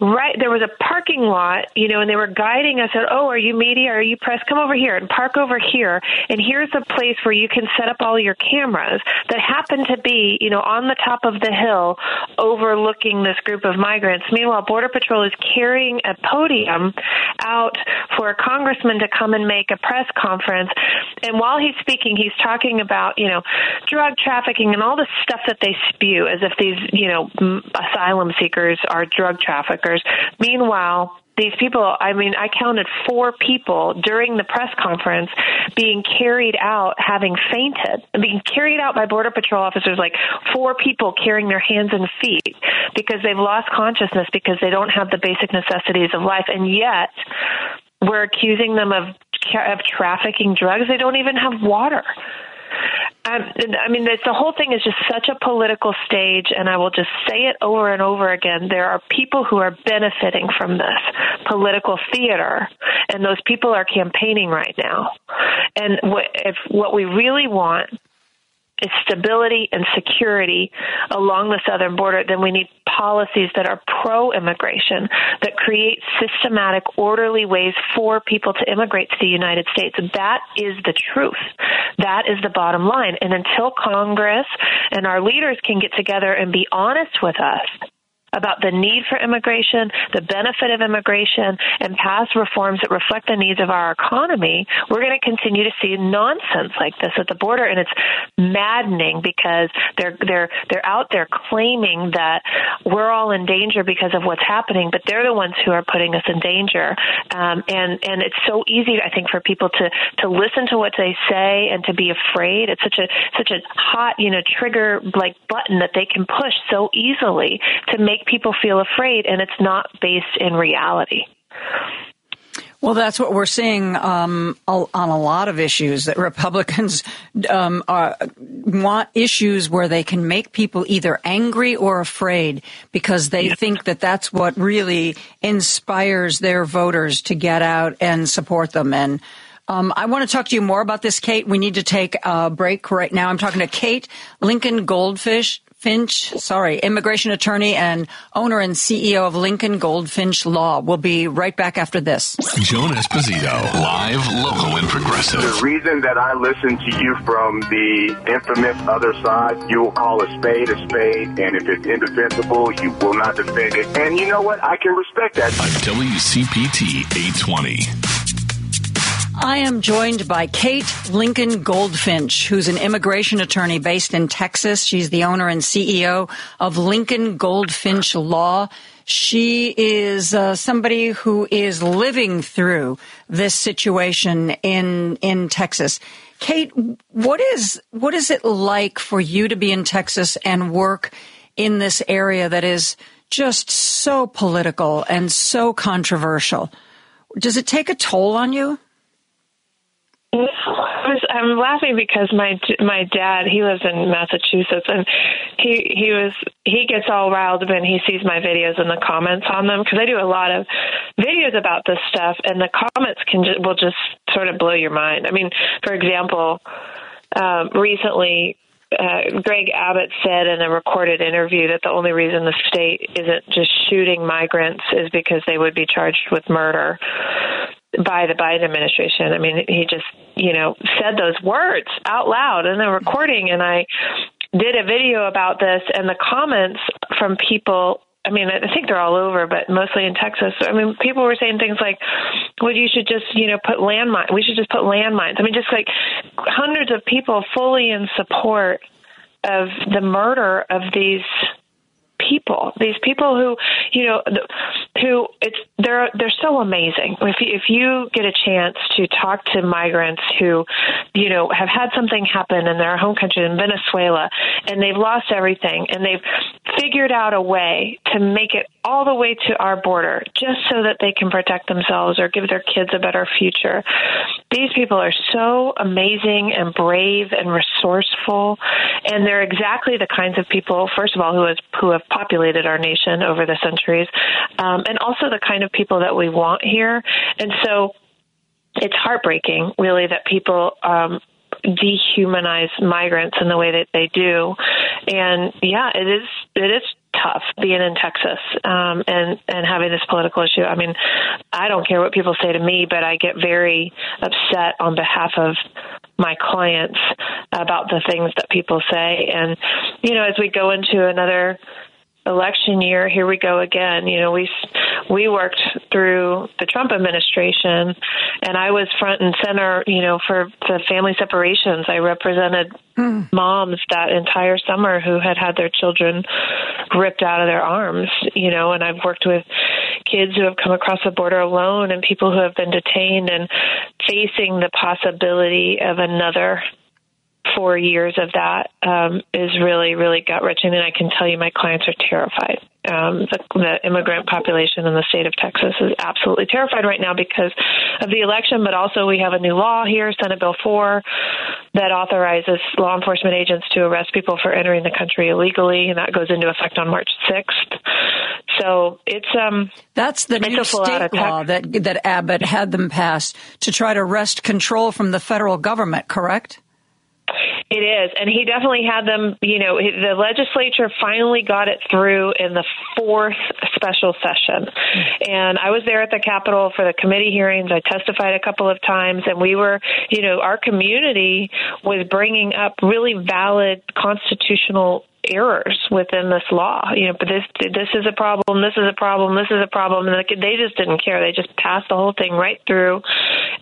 right 0.04 0.36
there 0.38 0.52
was 0.52 0.62
a 0.62 0.84
parking 0.84 1.22
lot 1.22 1.66
you 1.76 1.88
know 1.88 2.02
and 2.02 2.10
they 2.10 2.16
were 2.16 2.28
guiding 2.28 2.80
us 2.80 2.90
at 2.94 3.08
oh 3.10 3.28
are 3.28 3.38
you 3.38 3.56
media? 3.56 3.92
Are 3.92 4.02
you 4.02 4.18
press? 4.18 4.40
Come 4.50 4.58
over 4.58 4.76
here 4.76 4.96
and 4.96 5.08
park 5.08 5.38
over 5.38 5.58
here. 5.58 6.02
And 6.30 6.42
here's 6.42 6.70
a 6.76 6.84
place 6.94 7.16
where 7.24 7.34
you 7.34 7.48
can 7.48 7.64
set 7.80 7.88
up 7.88 7.98
all 8.02 8.20
your 8.20 8.36
cameras 8.36 9.02
that 9.30 9.40
happen 9.40 9.86
to 9.86 10.02
be 10.02 10.38
you 10.42 10.50
know 10.50 10.60
on 10.60 10.88
the 10.88 10.96
top 11.04 11.22
of 11.24 11.40
the 11.40 11.52
hill 11.52 11.98
overlooking 12.38 13.24
this 13.24 13.38
group 13.44 13.64
of 13.64 13.78
migrants. 13.78 14.26
Meanwhile 14.32 14.66
border 14.68 14.90
patrol 14.90 15.24
is 15.24 15.32
carrying 15.56 16.02
a 16.06 16.16
podium 16.32 16.94
out 17.40 17.78
for 18.18 18.30
a 18.30 18.36
congressman 18.36 19.00
to 19.00 19.08
come 19.08 19.34
and 19.34 19.48
make 19.48 19.72
a 19.72 19.78
press 19.78 20.08
conference. 20.18 20.70
And 21.24 21.40
while 21.40 21.60
he's 21.60 21.76
speaking 21.80 22.18
he's 22.18 22.36
talking 22.42 22.82
about 22.82 23.18
you 23.18 23.30
know 23.30 23.42
drug 23.88 24.18
trafficking 24.18 24.74
and 24.74 24.84
all 24.84 24.96
the 24.96 25.08
stuff 25.24 25.42
that 25.48 25.58
they 25.62 25.76
spew 25.90 26.28
as 26.28 26.40
if 26.42 26.54
these 26.60 26.78
you 26.92 27.08
know 27.08 27.30
asylum 27.74 28.32
seekers 28.40 28.80
are 28.90 29.06
drug 29.06 29.40
traffickers 29.40 29.93
Meanwhile, 30.40 31.11
these 31.38 31.53
people, 31.60 31.95
I 31.99 32.14
mean, 32.14 32.34
I 32.36 32.48
counted 32.48 32.88
four 33.07 33.34
people 33.34 33.95
during 33.95 34.38
the 34.38 34.44
press 34.44 34.70
conference 34.78 35.32
being 35.76 36.03
carried 36.03 36.56
out 36.60 36.94
having 36.99 37.36
fainted, 37.52 38.06
being 38.14 38.41
carried 38.45 38.80
out 38.80 38.94
by 38.94 39.07
Border 39.07 39.32
Patrol 39.32 39.64
officers, 39.64 39.98
like 39.98 40.14
four 40.53 40.76
people 40.76 41.14
carrying 41.14 41.48
their 41.48 41.60
hands 41.60 41.90
and 41.91 42.07
feet 42.22 42.56
because 42.95 43.22
they've 43.24 43.38
lost 43.38 43.68
consciousness 43.70 44.28
because 44.32 44.57
they 44.61 44.70
don't 44.70 44.90
have 44.90 45.10
the 45.10 45.18
basic 45.18 45.52
necessities 45.52 46.11
of 46.14 46.22
life. 46.22 46.45
And 46.48 46.70
yet, 46.72 47.10
we're 48.02 48.24
accusing 48.24 48.76
them 48.76 48.91
of, 48.91 49.10
of 49.10 49.80
trafficking 49.84 50.56
drugs. 50.60 50.84
They 50.88 50.98
don't 50.98 51.15
even 51.15 51.36
have 51.36 51.61
water. 51.64 52.03
Um, 53.26 53.41
I 53.86 53.90
mean, 53.90 54.04
the 54.04 54.34
whole 54.34 54.54
thing 54.56 54.74
is 54.74 54.84
just 54.84 54.98
such 55.10 55.30
a 55.30 55.44
political 55.44 55.94
stage, 56.06 56.48
and 56.56 56.68
I 56.68 56.76
will 56.76 56.90
just 56.90 57.10
say 57.30 57.48
it 57.48 57.56
over 57.62 57.91
and 57.91 58.02
over 58.02 58.30
again. 58.30 58.68
There 58.70 58.90
are 58.90 59.02
people 59.10 59.45
who 59.45 59.58
are 59.58 59.72
benefiting 59.86 60.50
from 60.58 60.78
this 60.78 61.02
political 61.50 61.98
theater, 62.12 62.68
and 63.14 63.24
those 63.24 63.40
people 63.45 63.74
are 63.74 63.86
campaigning 63.86 64.50
right 64.50 64.76
now. 64.78 65.12
And 65.76 66.00
what, 66.04 66.26
if 66.36 66.58
what 66.70 66.94
we 66.94 67.06
really 67.06 67.48
want 67.48 67.90
stability 69.06 69.70
and 69.72 69.86
security 69.96 70.72
along 71.12 71.50
the 71.50 71.62
southern 71.68 71.96
border, 71.96 72.24
then 72.28 72.42
we 72.42 72.52
need 72.52 72.68
policies 72.86 73.50
that 73.56 73.68
are 73.68 73.82
pro 74.02 74.32
immigration, 74.32 75.08
that 75.42 75.56
create 75.56 76.00
systematic, 76.20 76.84
orderly 76.98 77.46
ways 77.46 77.74
for 77.96 78.22
people 78.22 78.54
to 78.54 78.72
immigrate 78.72 79.10
to 79.10 79.18
the 79.20 79.28
United 79.28 79.66
States. 79.76 79.96
That 80.14 80.40
is 80.58 80.76
the 80.86 80.94
truth. 80.94 81.34
That 81.98 82.24
is 82.28 82.38
the 82.42 82.50
bottom 82.50 82.86
line. 82.86 83.16
And 83.22 83.34
until 83.34 83.72
Congress 83.72 84.48
and 84.92 85.08
our 85.08 85.22
leaders 85.22 85.58
can 85.64 85.80
get 85.80 85.92
together 85.96 86.34
and 86.34 86.52
be 86.52 86.68
honest 86.72 87.18
with 87.22 87.40
us 87.40 87.90
about 88.34 88.62
the 88.62 88.72
need 88.72 89.04
for 89.10 89.18
immigration, 89.18 89.92
the 90.14 90.22
benefit 90.22 90.72
of 90.72 90.82
immigration, 90.82 91.58
and 91.80 91.96
pass 91.96 92.28
reforms 92.36 92.80
that 92.82 92.92
reflect 92.92 93.28
the 93.28 93.36
needs 93.36 93.62
of 93.62 93.70
our 93.70 93.92
economy, 93.92 94.66
we're 94.90 95.02
going 95.02 95.18
to 95.18 95.26
continue 95.26 95.64
to 95.64 95.72
see 95.82 95.96
nonsense 95.98 96.74
like 96.80 96.94
this 97.02 97.12
at 97.18 97.28
the 97.28 97.36
border, 97.36 97.64
and 97.64 97.80
it's 97.80 97.94
maddening 98.38 99.22
because 99.22 99.70
they're 99.98 100.18
they're 100.26 100.50
they're 100.70 100.86
out 100.86 101.08
there 101.12 101.28
claiming 101.50 102.12
that 102.14 102.42
we're 102.86 103.10
all 103.10 103.32
in 103.32 103.46
danger 103.46 103.84
because 103.84 104.12
of 104.14 104.24
what's 104.24 104.44
happening, 104.46 104.90
but 104.92 105.02
they're 105.08 105.24
the 105.24 105.34
ones 105.34 105.54
who 105.66 105.72
are 105.72 105.84
putting 105.84 106.16
us 106.16 106.24
in 106.28 106.40
danger, 106.40 106.96
um, 107.32 107.64
and 107.68 108.00
and 108.04 108.22
it's 108.22 108.36
so 108.48 108.64
easy, 108.68 108.98
I 109.04 109.10
think, 109.10 109.30
for 109.30 109.40
people 109.40 109.70
to 109.70 109.90
to 110.20 110.30
listen 110.30 110.68
to 110.70 110.78
what 110.78 110.94
they 110.98 111.16
say 111.30 111.70
and 111.72 111.84
to 111.86 111.94
be 111.94 112.12
afraid. 112.12 112.70
It's 112.70 112.82
such 112.82 112.98
a 112.98 113.08
such 113.38 113.52
a 113.52 113.62
hot, 113.76 114.16
you 114.18 114.32
know, 114.32 114.42
trigger 114.60 115.02
like 115.16 115.36
button 115.48 115.80
that 115.80 115.92
they 115.94 116.06
can 116.06 116.26
push 116.26 116.54
so 116.70 116.90
easily 116.94 117.60
to 117.90 117.98
make 117.98 118.23
people 118.26 118.54
feel 118.62 118.80
afraid, 118.80 119.26
and 119.26 119.41
it's 119.41 119.60
not 119.60 119.88
based 120.02 120.38
in 120.40 120.54
reality. 120.54 121.24
Well, 122.82 122.95
that's 122.95 123.18
what 123.18 123.34
we're 123.34 123.45
seeing 123.45 123.95
um, 123.95 124.58
on 124.68 124.88
a 124.94 125.18
lot 125.18 125.48
of 125.48 125.58
issues 125.58 126.04
that 126.06 126.18
Republicans 126.18 127.02
um, 127.50 127.82
are, 127.88 128.18
want 128.38 129.08
issues 129.14 129.70
where 129.70 129.88
they 129.88 130.04
can 130.04 130.28
make 130.28 130.52
people 130.52 130.84
either 130.90 131.18
angry 131.24 131.78
or 131.78 132.02
afraid 132.02 132.62
because 132.91 133.30
they 133.30 133.48
yeah. 133.48 133.56
think 133.56 133.86
that 133.86 134.02
that's 134.02 134.34
what 134.34 134.58
really 134.58 135.16
inspires 135.41 136.40
their 136.40 136.66
voters 136.66 137.22
to 137.22 137.36
get 137.36 137.62
out 137.62 137.95
and 138.02 138.28
support 138.28 138.74
them. 138.74 138.94
And 138.94 139.22
Um, 139.70 139.94
I 139.95 140.08
want 140.08 140.28
to 140.28 140.32
talk 140.32 140.50
to 140.50 140.56
you 140.56 140.62
more 140.62 140.82
about 140.82 141.02
this, 141.02 141.22
Kate. 141.22 141.48
We 141.48 141.58
need 141.58 141.76
to 141.76 141.84
take 141.84 142.18
a 142.24 142.50
break 142.50 142.91
right 142.91 143.14
now. 143.14 143.30
I'm 143.30 143.38
talking 143.38 143.62
to 143.62 143.68
Kate 143.68 144.10
Lincoln 144.41 144.84
Goldfish. 144.84 145.62
Finch, 145.84 146.32
sorry, 146.40 146.80
immigration 146.80 147.32
attorney 147.32 147.76
and 147.76 148.08
owner 148.34 148.62
and 148.62 148.74
CEO 148.74 149.28
of 149.28 149.36
Lincoln 149.36 149.80
Goldfinch 149.80 150.46
Law. 150.46 150.80
We'll 150.80 150.96
be 150.96 151.28
right 151.28 151.54
back 151.54 151.78
after 151.78 152.00
this. 152.00 152.38
Joan 152.62 152.92
Esposito, 152.92 153.62
live, 153.74 154.26
local, 154.32 154.78
and 154.78 154.88
progressive. 154.88 155.42
The 155.42 155.60
reason 155.62 156.00
that 156.00 156.18
I 156.18 156.36
listen 156.36 156.78
to 156.78 157.04
you 157.04 157.18
from 157.26 157.60
the 157.60 158.16
infamous 158.30 158.78
other 158.88 159.12
side, 159.26 159.70
you 159.70 159.82
will 159.82 159.92
call 159.92 160.24
a 160.24 160.38
spade 160.38 160.70
a 160.70 160.88
spade, 160.88 161.28
and 161.38 161.58
if 161.58 161.68
it's 161.68 161.86
indefensible, 161.86 162.72
you 162.76 162.92
will 163.02 163.16
not 163.16 163.36
defend 163.36 163.76
it. 163.76 163.98
And 163.98 164.18
you 164.18 164.30
know 164.30 164.42
what? 164.42 164.64
I 164.64 164.78
can 164.78 164.94
respect 164.94 165.36
that. 165.36 165.52
On 165.60 165.68
WCPT 165.84 167.00
820. 167.12 168.12
I 169.36 169.58
am 169.58 169.82
joined 169.82 170.28
by 170.28 170.48
Kate 170.48 170.86
Lincoln 171.10 171.64
Goldfinch, 171.64 172.48
who's 172.48 172.68
an 172.68 172.78
immigration 172.78 173.42
attorney 173.42 173.80
based 173.80 174.14
in 174.14 174.28
Texas. 174.28 174.84
She's 174.84 175.10
the 175.10 175.24
owner 175.24 175.48
and 175.48 175.62
CEO 175.62 176.30
of 176.60 176.78
Lincoln 176.78 177.38
Goldfinch 177.38 178.16
Law. 178.16 178.70
She 179.06 179.74
is 179.76 180.34
uh, 180.34 180.56
somebody 180.56 181.10
who 181.10 181.48
is 181.50 181.82
living 181.82 182.42
through 182.42 182.98
this 183.28 183.56
situation 183.56 184.52
in 184.62 185.18
in 185.18 185.50
Texas. 185.50 186.00
Kate, 186.40 186.72
what 187.10 187.42
is 187.42 187.82
what 187.92 188.14
is 188.14 188.30
it 188.30 188.46
like 188.46 189.00
for 189.00 189.20
you 189.20 189.48
to 189.48 189.56
be 189.56 189.72
in 189.72 189.84
Texas 189.84 190.36
and 190.46 190.72
work 190.72 191.12
in 191.58 191.80
this 191.80 192.04
area 192.08 192.50
that 192.50 192.64
is 192.64 192.96
just 193.30 193.72
so 193.72 194.28
political 194.28 195.04
and 195.10 195.32
so 195.32 195.74
controversial? 195.74 196.72
Does 197.40 197.58
it 197.58 197.66
take 197.66 197.90
a 197.90 197.96
toll 197.96 198.38
on 198.38 198.54
you? 198.54 198.78
I'm 200.34 201.58
laughing 201.58 201.96
because 201.96 202.32
my 202.34 202.60
my 202.80 203.04
dad 203.12 203.46
he 203.46 203.64
lives 203.64 203.82
in 203.84 204.10
Massachusetts 204.10 204.88
and 204.88 205.06
he 205.60 205.94
he 205.96 206.12
was 206.12 206.34
he 206.66 206.86
gets 206.88 207.06
all 207.08 207.30
riled 207.30 207.70
when 207.70 207.84
he 207.84 208.00
sees 208.08 208.24
my 208.24 208.40
videos 208.40 208.80
and 208.82 208.90
the 208.90 209.02
comments 209.06 209.46
on 209.52 209.68
them 209.68 209.82
because 209.84 210.00
I 210.02 210.06
do 210.06 210.18
a 210.18 210.26
lot 210.26 210.52
of 210.52 210.66
videos 211.20 211.56
about 211.56 211.84
this 211.86 212.00
stuff 212.10 212.38
and 212.44 212.60
the 212.60 212.70
comments 212.74 213.22
can 213.28 213.44
just, 213.44 213.60
will 213.60 213.76
just 213.76 213.98
sort 214.32 214.48
of 214.48 214.58
blow 214.58 214.74
your 214.74 214.92
mind. 214.92 215.28
I 215.28 215.32
mean, 215.32 215.52
for 215.84 215.94
example, 215.94 216.60
um, 217.36 217.70
recently 217.76 218.58
uh, 218.92 219.42
Greg 219.44 219.70
Abbott 219.70 220.12
said 220.24 220.48
in 220.48 220.62
a 220.62 220.70
recorded 220.70 221.22
interview 221.22 221.68
that 221.68 221.82
the 221.84 221.90
only 221.90 222.12
reason 222.12 222.46
the 222.46 222.56
state 222.68 223.10
isn't 223.16 223.46
just 223.50 223.72
shooting 223.90 224.26
migrants 224.26 224.84
is 224.94 225.10
because 225.10 225.44
they 225.46 225.58
would 225.58 225.76
be 225.76 225.86
charged 225.88 226.30
with 226.32 226.48
murder 226.50 227.00
by 227.98 228.26
the 228.28 228.34
Biden 228.34 228.64
administration. 228.64 229.34
I 229.34 229.38
mean, 229.38 229.65
he 229.68 229.86
just, 229.90 230.06
you 230.36 230.53
know, 230.53 230.76
said 230.99 231.18
those 231.18 231.40
words 231.44 231.88
out 232.06 232.28
loud 232.28 232.65
in 232.65 232.82
a 232.82 232.91
recording. 232.91 233.49
And 233.52 233.61
I 233.61 233.86
did 234.52 234.76
a 234.76 234.84
video 234.84 235.28
about 235.28 235.60
this, 235.60 235.82
and 235.94 236.07
the 236.07 236.15
comments 236.20 236.80
from 237.20 237.38
people 237.38 238.02
I 238.26 238.30
mean, 238.30 238.48
I 238.48 238.74
think 238.74 238.88
they're 238.88 238.99
all 238.99 239.18
over, 239.18 239.48
but 239.48 239.68
mostly 239.68 240.06
in 240.06 240.14
Texas. 240.14 240.53
I 240.61 240.72
mean, 240.72 240.95
people 241.02 241.24
were 241.24 241.36
saying 241.38 241.60
things 241.60 241.78
like, 241.82 241.99
"Well, 242.61 242.72
you 242.72 242.88
should 242.88 243.06
just, 243.06 243.26
you 243.36 243.48
know, 243.48 243.60
put 243.65 243.80
landmines. 243.80 244.34
We 244.34 244.41
should 244.44 244.56
just 244.56 244.70
put 244.70 244.80
landmines." 244.80 245.40
I 245.40 245.44
mean, 245.44 245.53
just 245.53 245.72
like 245.74 245.88
hundreds 246.38 246.90
of 246.90 247.03
people 247.03 247.44
fully 247.53 247.91
in 247.91 248.07
support 248.15 248.80
of 249.44 249.68
the 249.91 249.99
murder 249.99 250.65
of 250.70 250.84
these 250.94 251.26
people. 252.30 252.72
These 252.80 252.95
people 253.04 253.36
who, 253.36 253.58
you 253.98 254.06
know, 254.08 254.22
who 255.02 255.28
it's 255.41 255.58
they're 255.78 256.10
they're 256.18 256.34
so 256.41 256.58
amazing. 256.60 257.18
If 257.22 257.36
you, 257.40 257.48
if 257.56 257.64
you 257.70 258.10
get 258.14 258.26
a 258.26 258.34
chance 258.45 258.78
to 258.98 259.08
talk 259.08 259.45
to 259.54 259.62
migrants 259.62 260.22
who, 260.40 260.66
you 261.14 261.30
know, 261.30 261.50
have 261.50 261.70
had 261.70 261.90
something 261.95 262.26
happen 262.26 262.68
in 262.68 262.78
their 262.78 262.98
home 262.98 263.16
country 263.16 263.45
in 263.45 263.58
Venezuela 263.58 264.30
and 264.68 264.82
they've 264.82 264.95
lost 264.95 265.32
everything 265.32 265.88
and 265.90 266.04
they've 266.04 266.24
figured 266.80 267.12
out 267.12 267.34
a 267.34 267.41
way 267.41 268.00
to 268.14 268.20
make 268.20 268.54
it 268.54 268.68
all 268.84 269.06
the 269.06 269.14
way 269.14 269.36
to 269.48 269.56
our 269.58 269.82
border 269.82 270.24
just 270.36 270.60
so 270.70 270.84
that 270.84 270.98
they 271.00 271.14
can 271.16 271.30
protect 271.30 271.68
themselves 271.68 272.20
or 272.20 272.28
give 272.28 272.48
their 272.50 272.62
kids 272.62 272.90
a 272.94 273.00
better 273.00 273.28
future. 273.40 273.84
These 274.52 274.72
people 274.76 274.98
are 274.98 275.14
so 275.32 275.74
amazing 275.78 276.54
and 276.56 276.74
brave 276.74 277.28
and 277.32 277.50
resourceful 277.50 278.58
and 279.06 279.26
they're 279.26 279.41
exactly 279.41 279.98
the 279.98 280.08
kinds 280.08 280.38
of 280.38 280.48
people 280.50 280.90
first 280.95 281.16
of 281.16 281.22
all 281.22 281.34
who 281.34 281.48
has 281.48 281.58
who 281.80 281.91
have 281.91 282.02
populated 282.14 282.65
our 282.65 282.77
nation 282.77 283.23
over 283.23 283.45
the 283.45 283.57
centuries, 283.64 284.07
um, 284.60 284.84
and 284.88 284.99
also 284.99 285.30
the 285.30 285.40
kind 285.45 285.64
of 285.64 285.72
people 285.72 285.99
that 285.99 286.15
we 286.15 286.30
want 286.30 286.64
here. 286.64 287.02
And 287.40 287.52
so 287.64 287.91
it's 288.76 288.95
heartbreaking, 288.95 289.73
really, 289.77 290.07
that 290.07 290.26
people 290.26 290.72
um, 290.84 291.19
dehumanize 291.65 292.69
migrants 292.81 293.38
in 293.40 293.48
the 293.48 293.57
way 293.57 293.72
that 293.72 293.88
they 293.94 294.10
do. 294.14 294.56
And 295.07 295.53
yeah, 295.61 295.91
it 295.94 296.07
is 296.07 296.27
it 296.56 296.72
is 296.72 296.84
tough 297.14 297.44
being 297.61 297.81
in 297.81 297.95
Texas 297.95 298.40
um, 298.64 299.03
and 299.07 299.40
and 299.48 299.65
having 299.65 299.91
this 299.91 300.02
political 300.10 300.44
issue. 300.44 300.64
I 300.64 300.76
mean, 300.76 300.94
I 301.52 301.68
don't 301.68 301.88
care 301.88 302.02
what 302.02 302.14
people 302.14 302.35
say 302.41 302.52
to 302.52 302.60
me, 302.60 302.88
but 302.90 303.03
I 303.03 303.18
get 303.18 303.35
very 303.35 303.94
upset 304.22 304.76
on 304.80 304.95
behalf 304.95 305.31
of 305.38 305.56
my 306.18 306.35
clients 306.40 306.99
about 307.52 307.90
the 307.90 308.02
things 308.10 308.31
that 308.38 308.49
people 308.49 308.81
say. 308.91 309.30
And 309.34 309.57
you 310.02 310.15
know, 310.15 310.23
as 310.23 310.35
we 310.40 310.49
go 310.49 310.72
into 310.72 311.07
another 311.07 311.60
election 312.26 312.82
year, 312.82 313.10
here 313.10 313.28
we 313.28 313.38
go 313.38 313.60
again. 313.60 314.08
You 314.08 314.20
know, 314.20 314.32
we 314.32 314.50
we 315.10 315.28
worked 315.28 315.62
through 315.91 316.48
the 316.60 316.66
Trump 316.66 316.91
administration, 316.91 317.95
and 318.41 318.58
I 318.58 318.72
was 318.72 318.88
front 319.00 319.22
and 319.22 319.36
center. 319.44 319.84
You 319.88 320.02
know, 320.02 320.20
for 320.26 320.48
the 320.62 320.80
family 320.88 321.16
separations, 321.18 321.86
I 321.88 321.98
represented 321.98 322.72
mm. 322.98 323.32
moms 323.34 323.80
that 323.90 324.12
entire 324.12 324.58
summer 324.58 325.00
who 325.00 325.20
had 325.20 325.38
had 325.38 325.56
their 325.58 325.70
children 325.70 326.24
ripped 326.95 327.22
out 327.22 327.41
of 327.41 327.48
their 327.48 327.62
arms. 327.62 328.10
You 328.36 328.52
know, 328.52 328.72
and 328.72 328.84
I've 328.84 329.04
worked 329.04 329.26
with 329.26 329.44
kids 330.10 330.36
who 330.36 330.44
have 330.44 330.56
come 330.62 330.72
across 330.72 331.00
the 331.04 331.12
border 331.12 331.40
alone, 331.40 331.91
and 331.91 332.02
people 332.02 332.32
who 332.32 332.41
have 332.41 332.56
been 332.56 332.72
detained 332.72 333.30
and 333.30 333.50
facing 334.08 334.60
the 334.60 334.70
possibility 334.72 335.80
of 335.82 335.98
another 336.00 336.64
four 337.56 337.78
years 337.78 338.18
of 338.18 338.32
that 338.34 338.72
um, 338.88 339.22
is 339.34 339.52
really, 339.61 339.95
really 339.95 340.24
gut 340.26 340.44
wrenching. 340.44 340.74
And 340.74 340.84
I 340.84 340.91
can 340.95 341.10
tell 341.18 341.28
you, 341.28 341.38
my 341.38 341.52
clients 341.53 341.86
are 341.88 341.95
terrified. 342.10 342.60
Um, 342.84 343.28
the, 343.32 343.40
the 343.56 343.88
immigrant 343.88 344.28
population 344.28 344.86
in 344.86 344.94
the 344.94 345.06
state 345.07 345.26
of 345.26 345.34
Texas 345.40 345.72
is 345.80 345.91
absolutely 345.99 346.48
terrified 346.48 346.84
right 346.84 346.99
now 346.99 347.14
because 347.14 347.52
of 348.02 348.10
the 348.10 348.20
election, 348.20 348.64
but 348.64 348.74
also 348.74 349.07
we 349.07 349.20
have 349.24 349.32
a 349.32 349.40
new 349.40 349.56
law 349.56 349.86
here, 349.86 350.11
Senate 350.22 350.40
Bill 350.40 350.56
4, 350.61 351.02
that 351.76 351.91
authorizes 351.91 352.60
law 352.78 352.95
enforcement 352.95 353.36
agents 353.36 353.65
to 353.72 353.82
arrest 353.82 354.14
people 354.14 354.38
for 354.41 354.52
entering 354.52 354.84
the 354.84 354.91
country 354.98 355.30
illegally, 355.30 355.90
and 355.90 355.98
that 355.98 356.11
goes 356.11 356.28
into 356.30 356.49
effect 356.49 356.78
on 356.78 356.90
March 356.90 357.10
6th. 357.32 357.80
So 358.60 358.99
it's 359.07 359.28
um 359.40 359.72
that's 359.95 360.26
the 360.26 360.40
new 360.40 360.64
state 360.64 361.14
law 361.14 361.44
that 361.44 361.84
that 361.84 362.06
Abbott 362.06 362.44
had 362.44 362.72
them 362.72 362.90
pass 362.90 363.34
to 363.61 363.72
try 363.72 363.94
to 363.94 364.03
wrest 364.03 364.44
control 364.44 364.91
from 364.91 365.11
the 365.11 365.20
federal 365.20 365.57
government, 365.57 366.07
correct? 366.07 366.60
It 367.74 367.82
is, 367.82 368.12
and 368.20 368.30
he 368.30 368.45
definitely 368.45 368.86
had 368.86 369.08
them. 369.08 369.36
You 369.41 369.58
know, 369.58 369.78
the 369.82 370.14
legislature 370.14 370.94
finally 371.02 371.41
got 371.41 371.68
it 371.68 371.80
through 371.90 372.34
in 372.38 372.54
the 372.54 372.64
fourth 372.95 373.34
special 373.74 374.14
session, 374.22 374.69
and 375.27 375.58
I 375.58 375.72
was 375.72 375.82
there 375.84 376.03
at 376.03 376.11
the 376.11 376.22
Capitol 376.24 376.72
for 376.76 376.85
the 376.85 376.93
committee 376.93 377.32
hearings. 377.32 377.72
I 377.74 377.82
testified 377.82 378.35
a 378.35 378.40
couple 378.40 378.69
of 378.69 378.80
times, 378.85 379.24
and 379.26 379.42
we 379.42 379.56
were, 379.56 379.80
you 380.11 380.22
know, 380.22 380.40
our 380.40 380.60
community 380.61 381.50
was 381.84 382.06
bringing 382.11 382.53
up 382.53 382.76
really 382.84 383.16
valid 383.16 383.82
constitutional 383.98 385.06
errors 385.27 385.80
within 385.90 386.30
this 386.30 386.43
law. 386.52 386.92
You 386.93 387.08
know, 387.08 387.16
but 387.18 387.27
this 387.27 387.43
this 387.74 387.90
is 387.95 388.06
a 388.06 388.16
problem. 388.16 388.61
This 388.61 388.77
is 388.77 388.85
a 388.85 388.93
problem. 388.95 389.35
This 389.35 389.50
is 389.50 389.64
a 389.64 389.72
problem. 389.72 390.08
And 390.08 390.24
they 390.30 390.58
just 390.61 390.77
didn't 390.77 391.03
care. 391.03 391.19
They 391.26 391.32
just 391.32 391.56
passed 391.58 391.90
the 391.90 391.95
whole 391.95 392.14
thing 392.14 392.34
right 392.34 392.61
through. 392.68 392.98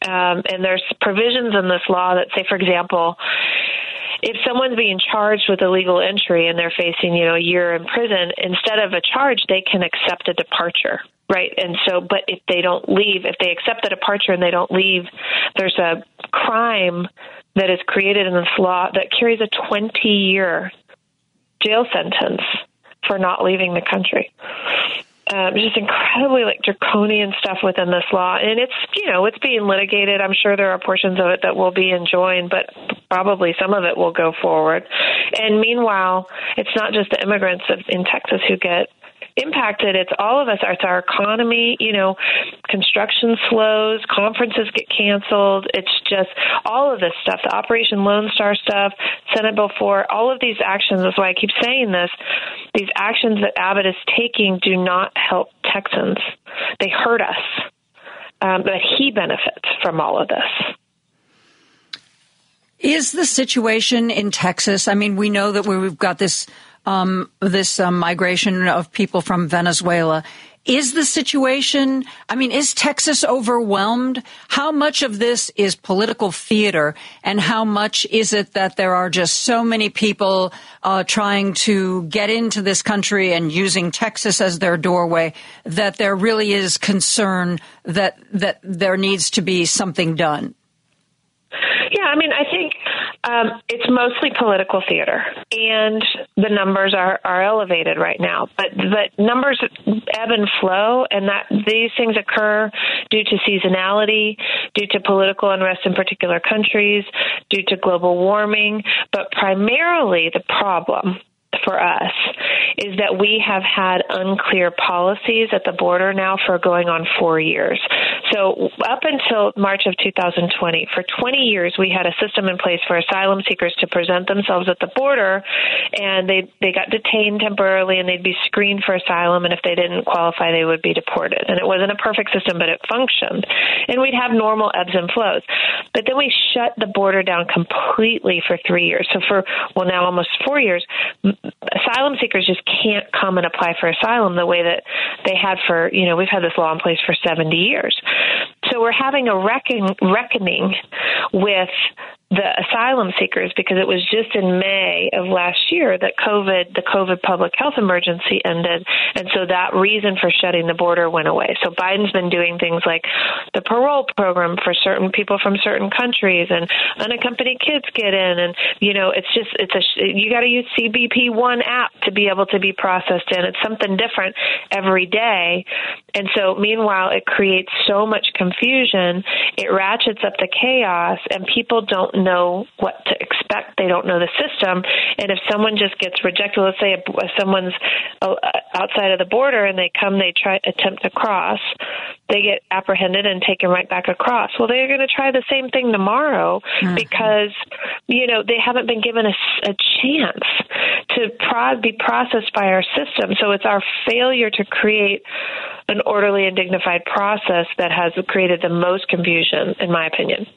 Um, 0.03 0.43
and 0.51 0.59
there's 0.59 0.83
provisions 0.99 1.56
in 1.56 1.69
this 1.69 1.88
law 1.88 2.15
that 2.15 2.27
say, 2.35 2.43
for 2.49 2.57
example, 2.57 3.15
if 4.22 4.38
someone's 4.45 4.75
being 4.75 5.00
charged 5.00 5.45
with 5.50 5.61
illegal 5.61 6.00
entry 6.00 6.48
and 6.48 6.58
they're 6.58 6.74
facing, 6.75 7.16
you 7.16 7.25
know, 7.25 7.35
a 7.35 7.40
year 7.40 7.74
in 7.75 7.85
prison, 7.85 8.32
instead 8.38 8.80
of 8.80 8.93
a 8.93 9.01
charge, 9.01 9.43
they 9.50 9.61
can 9.61 9.82
accept 9.83 10.27
a 10.27 10.33
departure. 10.33 11.01
Right. 11.32 11.53
And 11.58 11.77
so, 11.88 12.01
but 12.01 12.25
if 12.27 12.40
they 12.48 12.61
don't 12.61 12.90
leave, 12.90 13.25
if 13.25 13.35
they 13.40 13.51
accept 13.51 13.83
the 13.83 13.90
departure 13.90 14.33
and 14.33 14.43
they 14.43 14.51
don't 14.51 14.72
leave, 14.72 15.06
there's 15.58 15.77
a 15.80 16.03
crime 16.32 17.08
that 17.56 17.69
is 17.69 17.80
created 17.88 18.27
in 18.27 18.33
this 18.33 18.50
law 18.59 18.90
that 18.93 19.08
carries 19.17 19.40
a 19.40 19.48
20 19.69 20.08
year 20.08 20.72
jail 21.64 21.85
sentence 21.93 22.41
for 23.08 23.17
not 23.17 23.43
leaving 23.43 23.74
the 23.74 23.82
country. 23.82 24.33
Um, 25.32 25.53
just 25.56 25.77
incredibly 25.77 26.43
like 26.43 26.60
draconian 26.61 27.32
stuff 27.40 27.60
within 27.64 27.88
this 27.88 28.03
law, 28.11 28.35
and 28.35 28.60
it's 28.60 28.74
you 28.95 29.10
know 29.10 29.26
it's 29.26 29.38
being 29.40 29.64
litigated. 29.64 30.19
I'm 30.19 30.34
sure 30.34 30.58
there 30.58 30.72
are 30.72 30.80
portions 30.80 31.19
of 31.19 31.27
it 31.27 31.40
that 31.43 31.56
will 31.56 31.72
be 31.72 31.92
enjoined, 31.92 32.50
but 32.50 32.68
probably 33.10 33.56
some 33.60 33.74
of 33.74 33.85
it 33.85 33.95
will 33.95 34.11
go 34.11 34.34
forward. 34.42 34.84
And 35.40 35.61
meanwhile, 35.61 36.27
it's 36.58 36.76
not 36.76 36.92
just 36.92 37.11
the 37.11 37.22
immigrants 37.24 37.64
in 37.88 38.03
Texas 38.03 38.42
who 38.48 38.58
get 38.58 38.88
impacted. 39.38 39.95
It's 39.95 40.11
all 40.18 40.42
of 40.42 40.48
us. 40.48 40.60
It's 40.61 40.84
our 40.84 41.00
economy. 41.00 41.77
You 41.80 41.93
know, 41.93 42.16
construction 42.69 43.35
slows, 43.50 44.01
conferences 44.10 44.69
get 44.76 44.85
canceled. 44.90 45.68
It's 45.74 45.92
just 46.10 46.30
all 46.66 46.93
of 46.93 47.00
this 47.00 47.14
stuff. 47.24 47.40
The 47.43 47.56
Operation 47.56 48.03
Lone 48.03 48.30
Star 48.34 48.56
stuff, 48.56 48.93
Senate 49.35 49.56
Bill 49.56 49.72
4, 49.77 50.11
all 50.11 50.32
of 50.32 50.40
these 50.42 50.58
actions. 50.64 51.01
That's 51.01 51.18
why 51.18 51.30
I 51.30 51.34
keep 51.34 51.51
saying 51.61 51.92
this. 51.92 52.10
These 52.76 52.90
actions 52.95 53.40
that 53.42 53.53
Abbott 53.58 53.85
is 53.85 53.95
taking 54.18 54.60
do 54.61 54.77
not 54.77 55.11
help 55.16 55.50
Texans. 55.72 56.18
They 56.80 56.90
hurt 56.90 57.22
us. 57.22 57.69
Um, 58.42 58.64
but 58.64 58.82
he 58.98 59.11
benefits 59.11 59.69
from 59.84 60.01
all 60.01 60.19
of 60.19 60.27
this. 60.27 60.76
Is 62.80 63.11
the 63.11 63.26
situation 63.26 64.10
in 64.10 64.32
Texas? 64.32 64.88
I 64.88 64.95
mean, 64.95 65.16
we 65.16 65.30
know 65.30 65.51
that 65.51 65.68
we've 65.68 65.98
got 65.98 66.18
this 66.18 66.48
um, 66.85 67.30
this 67.40 67.80
um, 67.80 68.00
migration 68.00 68.68
of 68.68 68.92
people 68.92 69.22
from 69.22 69.48
Venezuela. 69.48 70.24
Is 70.64 70.93
the 70.93 71.06
situation, 71.06 72.06
I 72.30 72.35
mean, 72.35 72.51
is 72.51 72.76
Texas 72.76 73.24
overwhelmed? 73.24 74.22
How 74.48 74.72
much 74.72 75.01
of 75.01 75.18
this 75.18 75.50
is 75.56 75.76
political 75.76 76.32
theater 76.32 76.93
and 77.24 77.42
how 77.42 77.66
much 77.66 78.06
is 78.11 78.32
it 78.32 78.53
that 78.53 78.76
there 78.76 78.93
are 78.93 79.10
just 79.10 79.40
so 79.40 79.64
many 79.64 79.90
people 79.90 80.53
uh, 80.84 81.03
trying 81.03 81.56
to 81.66 82.03
get 82.03 82.30
into 82.30 82.61
this 82.61 82.84
country 82.84 83.34
and 83.34 83.51
using 83.51 83.90
Texas 83.90 84.40
as 84.40 84.60
their 84.60 84.77
doorway 84.77 85.34
that 85.64 85.98
there 85.98 86.16
really 86.16 86.53
is 86.53 86.77
concern 86.77 87.58
that, 87.82 88.19
that 88.32 88.60
there 88.61 88.98
needs 88.98 89.32
to 89.32 89.42
be 89.42 89.66
something 89.66 90.14
done? 90.16 90.53
Yeah, 91.92 92.06
I 92.06 92.16
mean, 92.16 92.32
I 92.32 92.43
think 92.50 92.70
um, 93.32 93.61
it's 93.69 93.88
mostly 93.90 94.32
political 94.38 94.84
theater, 94.88 95.24
and 95.51 96.03
the 96.35 96.50
numbers 96.50 96.93
are, 96.93 97.19
are 97.24 97.43
elevated 97.43 97.98
right 97.98 98.19
now. 98.19 98.48
But 98.58 98.76
but 98.76 99.24
numbers 99.24 99.61
ebb 99.64 100.30
and 100.30 100.50
flow, 100.60 101.06
and 101.10 101.30
that 101.30 101.48
these 101.50 101.92
things 101.98 102.16
occur 102.18 102.69
due 103.10 103.24
to 103.24 103.38
seasonality, 103.48 104.38
due 104.76 104.88
to 104.92 105.00
political 105.00 105.50
unrest 105.51 105.82
in 105.85 105.93
particular 105.93 106.40
countries, 106.40 107.06
due 107.50 107.64
to 107.68 107.77
global 107.77 108.16
warming. 108.18 108.84
But 109.14 109.32
primarily, 109.32 110.30
the 110.34 110.42
problem 110.42 111.19
for 111.63 111.81
us 111.81 112.13
is 112.77 112.97
that 112.97 113.19
we 113.19 113.43
have 113.45 113.63
had 113.63 114.03
unclear 114.09 114.71
policies 114.71 115.49
at 115.51 115.63
the 115.65 115.73
border 115.73 116.13
now 116.13 116.38
for 116.45 116.57
going 116.57 116.88
on 116.88 117.05
four 117.19 117.39
years. 117.39 117.80
So, 118.31 118.69
up 118.88 119.01
until 119.03 119.51
March 119.57 119.83
of 119.85 119.95
2020, 119.97 120.88
for 120.93 121.03
20 121.03 121.38
years, 121.38 121.75
we 121.77 121.91
had 121.91 122.05
a 122.05 122.15
system 122.19 122.47
in 122.47 122.57
place 122.57 122.80
for 122.88 122.97
asylum 122.97 123.41
seekers 123.47 123.75
to 123.80 123.88
present 123.88 124.27
themselves 124.27 124.69
at 124.69 124.80
the 124.80 124.89
border, 124.95 125.43
and 125.93 126.30
they 126.30 126.51
they 126.61 126.71
got 126.71 126.89
detained 126.89 127.41
temporarily, 127.41 127.99
and 127.99 128.07
they'd 128.07 128.23
be 128.23 128.35
screened 128.45 128.83
for 128.85 128.95
asylum, 128.95 129.43
and 129.45 129.53
if 129.53 129.59
they 129.63 129.75
didn't 129.75 130.05
qualify, 130.05 130.51
they 130.51 130.63
would 130.63 130.81
be 130.81 130.93
deported. 130.93 131.43
And 131.47 131.59
it 131.59 131.65
wasn't 131.65 131.91
a 131.91 131.99
perfect 131.99 132.31
system, 132.31 132.57
but 132.57 132.69
it 132.69 132.80
functioned, 132.88 133.45
and 133.88 134.01
we'd 134.01 134.15
have 134.15 134.31
normal 134.31 134.71
ebbs 134.73 134.95
and 134.95 135.11
flows. 135.11 135.41
But 135.93 136.05
then 136.07 136.17
we 136.17 136.31
shut 136.53 136.73
the 136.77 136.88
border 136.88 137.23
down 137.23 137.47
completely 137.51 138.41
for 138.47 138.57
three 138.65 138.85
years. 138.85 139.07
So 139.11 139.19
for 139.27 139.43
well 139.75 139.85
now 139.85 140.05
almost 140.05 140.30
four 140.45 140.59
years, 140.59 140.85
asylum 141.43 142.15
seekers 142.19 142.45
just 142.45 142.61
can't 142.65 143.05
come 143.11 143.37
and 143.37 143.45
apply 143.45 143.75
for 143.79 143.89
asylum 143.89 144.35
the 144.35 144.45
way 144.45 144.63
that 144.63 144.83
they 145.25 145.35
had 145.35 145.57
for, 145.65 145.91
you 145.93 146.05
know, 146.05 146.15
we've 146.15 146.29
had 146.29 146.43
this 146.43 146.53
law 146.57 146.71
in 146.71 146.79
place 146.79 146.99
for 147.05 147.15
70 147.27 147.55
years. 147.55 147.99
So 148.72 148.82
we're 148.82 148.91
having 148.91 149.27
a 149.27 149.38
reckon, 149.38 149.95
reckoning 150.01 150.74
with 151.33 151.69
the 152.32 152.64
asylum 152.64 153.11
seekers 153.19 153.51
because 153.58 153.75
it 153.75 153.85
was 153.85 154.00
just 154.08 154.33
in 154.40 154.58
May 154.58 155.11
of 155.11 155.27
last 155.27 155.67
year 155.69 156.00
that 156.00 156.16
COVID, 156.16 156.74
the 156.74 156.82
COVID 156.82 157.22
public 157.22 157.51
health 157.58 157.74
emergency 157.77 158.40
ended. 158.45 158.88
And 159.16 159.27
so 159.35 159.45
that 159.45 159.75
reason 159.75 160.16
for 160.16 160.32
shutting 160.32 160.66
the 160.66 160.74
border 160.74 161.09
went 161.09 161.27
away. 161.27 161.58
So 161.61 161.72
Biden's 161.72 162.14
been 162.14 162.30
doing 162.30 162.58
things 162.58 162.83
like 162.85 163.03
the 163.53 163.61
parole 163.61 164.08
program 164.16 164.56
for 164.64 164.74
certain 164.74 165.11
people 165.11 165.40
from 165.43 165.58
certain 165.61 165.90
countries 165.91 166.48
and 166.50 166.72
unaccompanied 167.03 167.59
kids 167.59 167.83
get 167.93 168.14
in. 168.16 168.40
And, 168.40 168.56
you 168.80 168.93
know, 168.93 169.11
it's 169.11 169.27
just, 169.35 169.51
it's 169.59 169.75
a, 169.75 169.83
you 170.00 170.32
got 170.32 170.40
to 170.40 170.48
use 170.48 170.66
CBP 170.80 171.35
One 171.35 171.61
app 171.61 171.91
to 172.03 172.14
be 172.14 172.32
able 172.32 172.45
to 172.48 172.59
be 172.59 172.72
processed 172.72 173.27
in. 173.35 173.43
It's 173.43 173.59
something 173.61 173.98
different 173.98 174.38
every 174.72 175.06
day. 175.06 175.66
And 176.16 176.30
so 176.33 176.56
meanwhile, 176.56 177.11
it 177.11 177.25
creates 177.25 177.72
so 177.85 178.08
much 178.08 178.32
confusion. 178.35 178.60
It 179.57 179.72
ratchets 179.72 180.22
up 180.25 180.33
the 180.38 180.48
chaos 180.48 181.19
and 181.30 181.45
people 181.45 181.81
don't 181.81 182.23
know 182.23 182.65
what 182.80 182.95
to 183.06 183.15
expect. 183.19 183.77
They 183.77 183.88
don't 183.88 184.06
know 184.06 184.19
the 184.19 184.30
system. 184.38 184.83
And 185.17 185.31
if 185.31 185.40
someone 185.49 185.77
just 185.77 185.98
gets 185.99 186.23
rejected, 186.23 186.61
let's 186.61 186.80
say 186.80 187.03
someone's 187.40 187.73
uh, 188.22 188.35
outside 188.73 189.11
of 189.11 189.19
the 189.19 189.25
border 189.25 189.65
and 189.65 189.77
they 189.77 189.91
come, 189.99 190.19
they 190.19 190.33
try 190.35 190.59
attempt 190.65 191.03
to 191.03 191.09
cross, 191.09 191.59
they 192.30 192.41
get 192.41 192.61
apprehended 192.72 193.25
and 193.25 193.41
taken 193.41 193.69
right 193.69 193.90
back 193.90 194.07
across. 194.07 194.51
Well, 194.57 194.67
they're 194.67 194.88
going 194.88 195.01
to 195.01 195.07
try 195.07 195.31
the 195.31 195.43
same 195.49 195.69
thing 195.69 195.91
tomorrow 195.91 196.61
mm-hmm. 196.81 196.95
because 196.95 197.53
you 198.07 198.27
know 198.27 198.43
they 198.45 198.57
haven't 198.64 198.88
been 198.88 199.01
given 199.01 199.25
a, 199.25 199.33
a 199.69 199.75
chance 200.01 200.45
to 201.09 201.30
pro- 201.40 201.80
be 201.81 201.93
processed 201.98 202.53
by 202.53 202.67
our 202.67 202.83
system. 202.83 203.35
So 203.40 203.51
it's 203.51 203.65
our 203.65 203.81
failure 204.07 204.49
to 204.49 204.65
create 204.65 205.23
an 205.88 206.01
orderly 206.06 206.45
and 206.45 206.56
dignified 206.56 207.03
process 207.06 207.65
that 207.77 207.91
has 207.91 208.14
created 208.27 208.50
the 208.61 208.69
most 208.69 209.07
confusion, 209.07 209.75
in 209.80 209.91
my 209.91 210.07
opinion. 210.07 210.47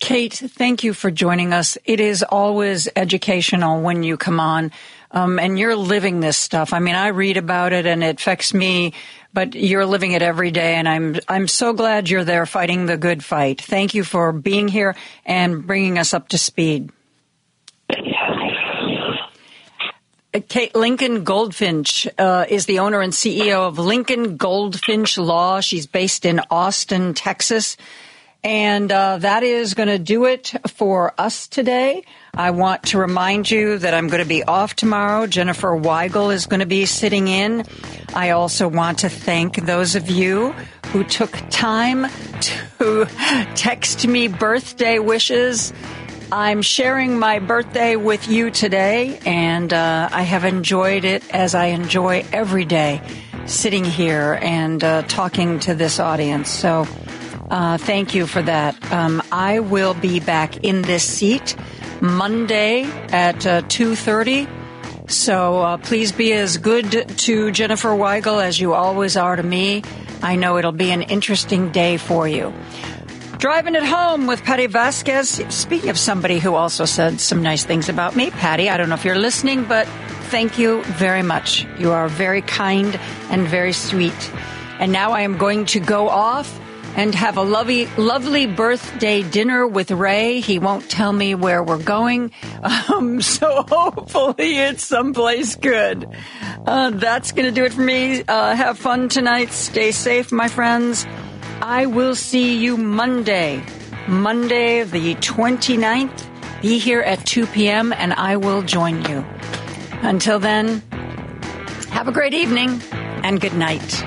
Kate, 0.00 0.32
thank 0.32 0.82
you 0.82 0.94
for 0.94 1.10
joining 1.10 1.52
us. 1.52 1.76
It 1.84 2.00
is 2.00 2.22
always 2.22 2.88
educational 2.96 3.82
when 3.82 4.02
you 4.02 4.16
come 4.16 4.40
on. 4.40 4.72
Um, 5.12 5.38
and 5.38 5.58
you're 5.58 5.76
living 5.76 6.20
this 6.20 6.38
stuff. 6.38 6.72
I 6.72 6.78
mean, 6.78 6.94
I 6.94 7.08
read 7.08 7.36
about 7.36 7.72
it 7.72 7.84
and 7.84 8.02
it 8.02 8.20
affects 8.20 8.54
me, 8.54 8.94
but 9.34 9.54
you're 9.54 9.84
living 9.84 10.12
it 10.12 10.22
every 10.22 10.52
day. 10.52 10.74
And 10.76 10.88
I'm, 10.88 11.16
I'm 11.28 11.48
so 11.48 11.72
glad 11.72 12.08
you're 12.08 12.24
there 12.24 12.46
fighting 12.46 12.86
the 12.86 12.96
good 12.96 13.22
fight. 13.22 13.60
Thank 13.60 13.94
you 13.94 14.04
for 14.04 14.32
being 14.32 14.68
here 14.68 14.94
and 15.26 15.66
bringing 15.66 15.98
us 15.98 16.14
up 16.14 16.28
to 16.28 16.38
speed. 16.38 16.90
Kate 20.48 20.76
Lincoln 20.76 21.24
Goldfinch 21.24 22.06
uh, 22.16 22.44
is 22.48 22.66
the 22.66 22.78
owner 22.78 23.00
and 23.00 23.12
CEO 23.12 23.66
of 23.66 23.78
Lincoln 23.80 24.36
Goldfinch 24.36 25.18
Law. 25.18 25.60
She's 25.60 25.88
based 25.88 26.24
in 26.24 26.40
Austin, 26.50 27.14
Texas. 27.14 27.76
And 28.44 28.90
uh, 28.90 29.18
that 29.18 29.42
is 29.42 29.74
going 29.74 29.88
to 29.88 29.98
do 29.98 30.24
it 30.24 30.52
for 30.68 31.12
us 31.18 31.48
today. 31.48 32.04
I 32.32 32.52
want 32.52 32.84
to 32.84 32.98
remind 32.98 33.50
you 33.50 33.76
that 33.78 33.92
I'm 33.92 34.06
going 34.06 34.22
to 34.22 34.28
be 34.28 34.44
off 34.44 34.76
tomorrow. 34.76 35.26
Jennifer 35.26 35.70
Weigel 35.70 36.32
is 36.32 36.46
going 36.46 36.60
to 36.60 36.66
be 36.66 36.86
sitting 36.86 37.26
in. 37.26 37.64
I 38.14 38.30
also 38.30 38.68
want 38.68 39.00
to 39.00 39.08
thank 39.08 39.56
those 39.56 39.96
of 39.96 40.08
you 40.08 40.52
who 40.86 41.04
took 41.04 41.32
time 41.50 42.06
to 42.40 43.06
text 43.56 44.06
me 44.06 44.28
birthday 44.28 45.00
wishes. 45.00 45.72
I'm 46.32 46.62
sharing 46.62 47.18
my 47.18 47.40
birthday 47.40 47.96
with 47.96 48.28
you 48.28 48.52
today, 48.52 49.18
and 49.26 49.72
uh, 49.72 50.08
I 50.12 50.22
have 50.22 50.44
enjoyed 50.44 51.04
it 51.04 51.28
as 51.34 51.56
I 51.56 51.66
enjoy 51.66 52.24
every 52.32 52.64
day 52.64 53.02
sitting 53.46 53.84
here 53.84 54.38
and 54.40 54.82
uh, 54.84 55.02
talking 55.02 55.58
to 55.60 55.74
this 55.74 55.98
audience. 55.98 56.48
So, 56.48 56.86
uh, 57.50 57.78
thank 57.78 58.14
you 58.14 58.28
for 58.28 58.42
that. 58.42 58.92
Um, 58.92 59.20
I 59.32 59.58
will 59.58 59.94
be 59.94 60.20
back 60.20 60.58
in 60.58 60.82
this 60.82 61.02
seat 61.02 61.56
Monday 62.00 62.84
at 62.84 63.44
uh, 63.44 63.62
two 63.62 63.96
thirty. 63.96 64.46
So 65.08 65.58
uh, 65.58 65.76
please 65.78 66.12
be 66.12 66.32
as 66.32 66.58
good 66.58 67.18
to 67.18 67.50
Jennifer 67.50 67.88
Weigel 67.88 68.40
as 68.40 68.60
you 68.60 68.74
always 68.74 69.16
are 69.16 69.34
to 69.34 69.42
me. 69.42 69.82
I 70.22 70.36
know 70.36 70.58
it'll 70.58 70.70
be 70.70 70.92
an 70.92 71.02
interesting 71.02 71.72
day 71.72 71.96
for 71.96 72.28
you. 72.28 72.54
Driving 73.40 73.74
it 73.74 73.84
home 73.84 74.26
with 74.26 74.44
Patti 74.44 74.66
Vasquez. 74.66 75.42
Speaking 75.48 75.88
of 75.88 75.98
somebody 75.98 76.38
who 76.38 76.54
also 76.54 76.84
said 76.84 77.22
some 77.22 77.42
nice 77.42 77.64
things 77.64 77.88
about 77.88 78.14
me, 78.14 78.28
Patty, 78.30 78.68
I 78.68 78.76
don't 78.76 78.90
know 78.90 78.96
if 78.96 79.04
you're 79.06 79.18
listening, 79.18 79.64
but 79.64 79.86
thank 80.28 80.58
you 80.58 80.82
very 80.84 81.22
much. 81.22 81.66
You 81.78 81.92
are 81.92 82.06
very 82.06 82.42
kind 82.42 83.00
and 83.30 83.48
very 83.48 83.72
sweet. 83.72 84.30
And 84.78 84.92
now 84.92 85.12
I 85.12 85.22
am 85.22 85.38
going 85.38 85.64
to 85.66 85.80
go 85.80 86.10
off 86.10 86.60
and 86.96 87.14
have 87.14 87.38
a 87.38 87.42
lovely, 87.42 87.86
lovely 87.96 88.44
birthday 88.44 89.22
dinner 89.22 89.66
with 89.66 89.90
Ray. 89.90 90.40
He 90.40 90.58
won't 90.58 90.90
tell 90.90 91.10
me 91.10 91.34
where 91.34 91.62
we're 91.62 91.82
going, 91.82 92.32
um, 92.92 93.22
so 93.22 93.64
hopefully 93.66 94.58
it's 94.58 94.84
someplace 94.84 95.56
good. 95.56 96.06
Uh, 96.66 96.90
that's 96.90 97.32
going 97.32 97.46
to 97.46 97.52
do 97.52 97.64
it 97.64 97.72
for 97.72 97.80
me. 97.80 98.22
Uh, 98.22 98.54
have 98.54 98.78
fun 98.78 99.08
tonight. 99.08 99.50
Stay 99.50 99.92
safe, 99.92 100.30
my 100.30 100.48
friends. 100.48 101.06
I 101.62 101.86
will 101.86 102.14
see 102.14 102.56
you 102.56 102.76
Monday, 102.76 103.62
Monday 104.08 104.82
the 104.82 105.14
29th. 105.16 106.62
Be 106.62 106.78
here 106.78 107.00
at 107.00 107.24
2 107.26 107.46
p.m. 107.46 107.92
and 107.92 108.14
I 108.14 108.36
will 108.36 108.62
join 108.62 109.04
you. 109.04 109.24
Until 110.02 110.38
then, 110.38 110.82
have 111.90 112.08
a 112.08 112.12
great 112.12 112.32
evening 112.32 112.80
and 112.92 113.40
good 113.40 113.54
night. 113.54 114.02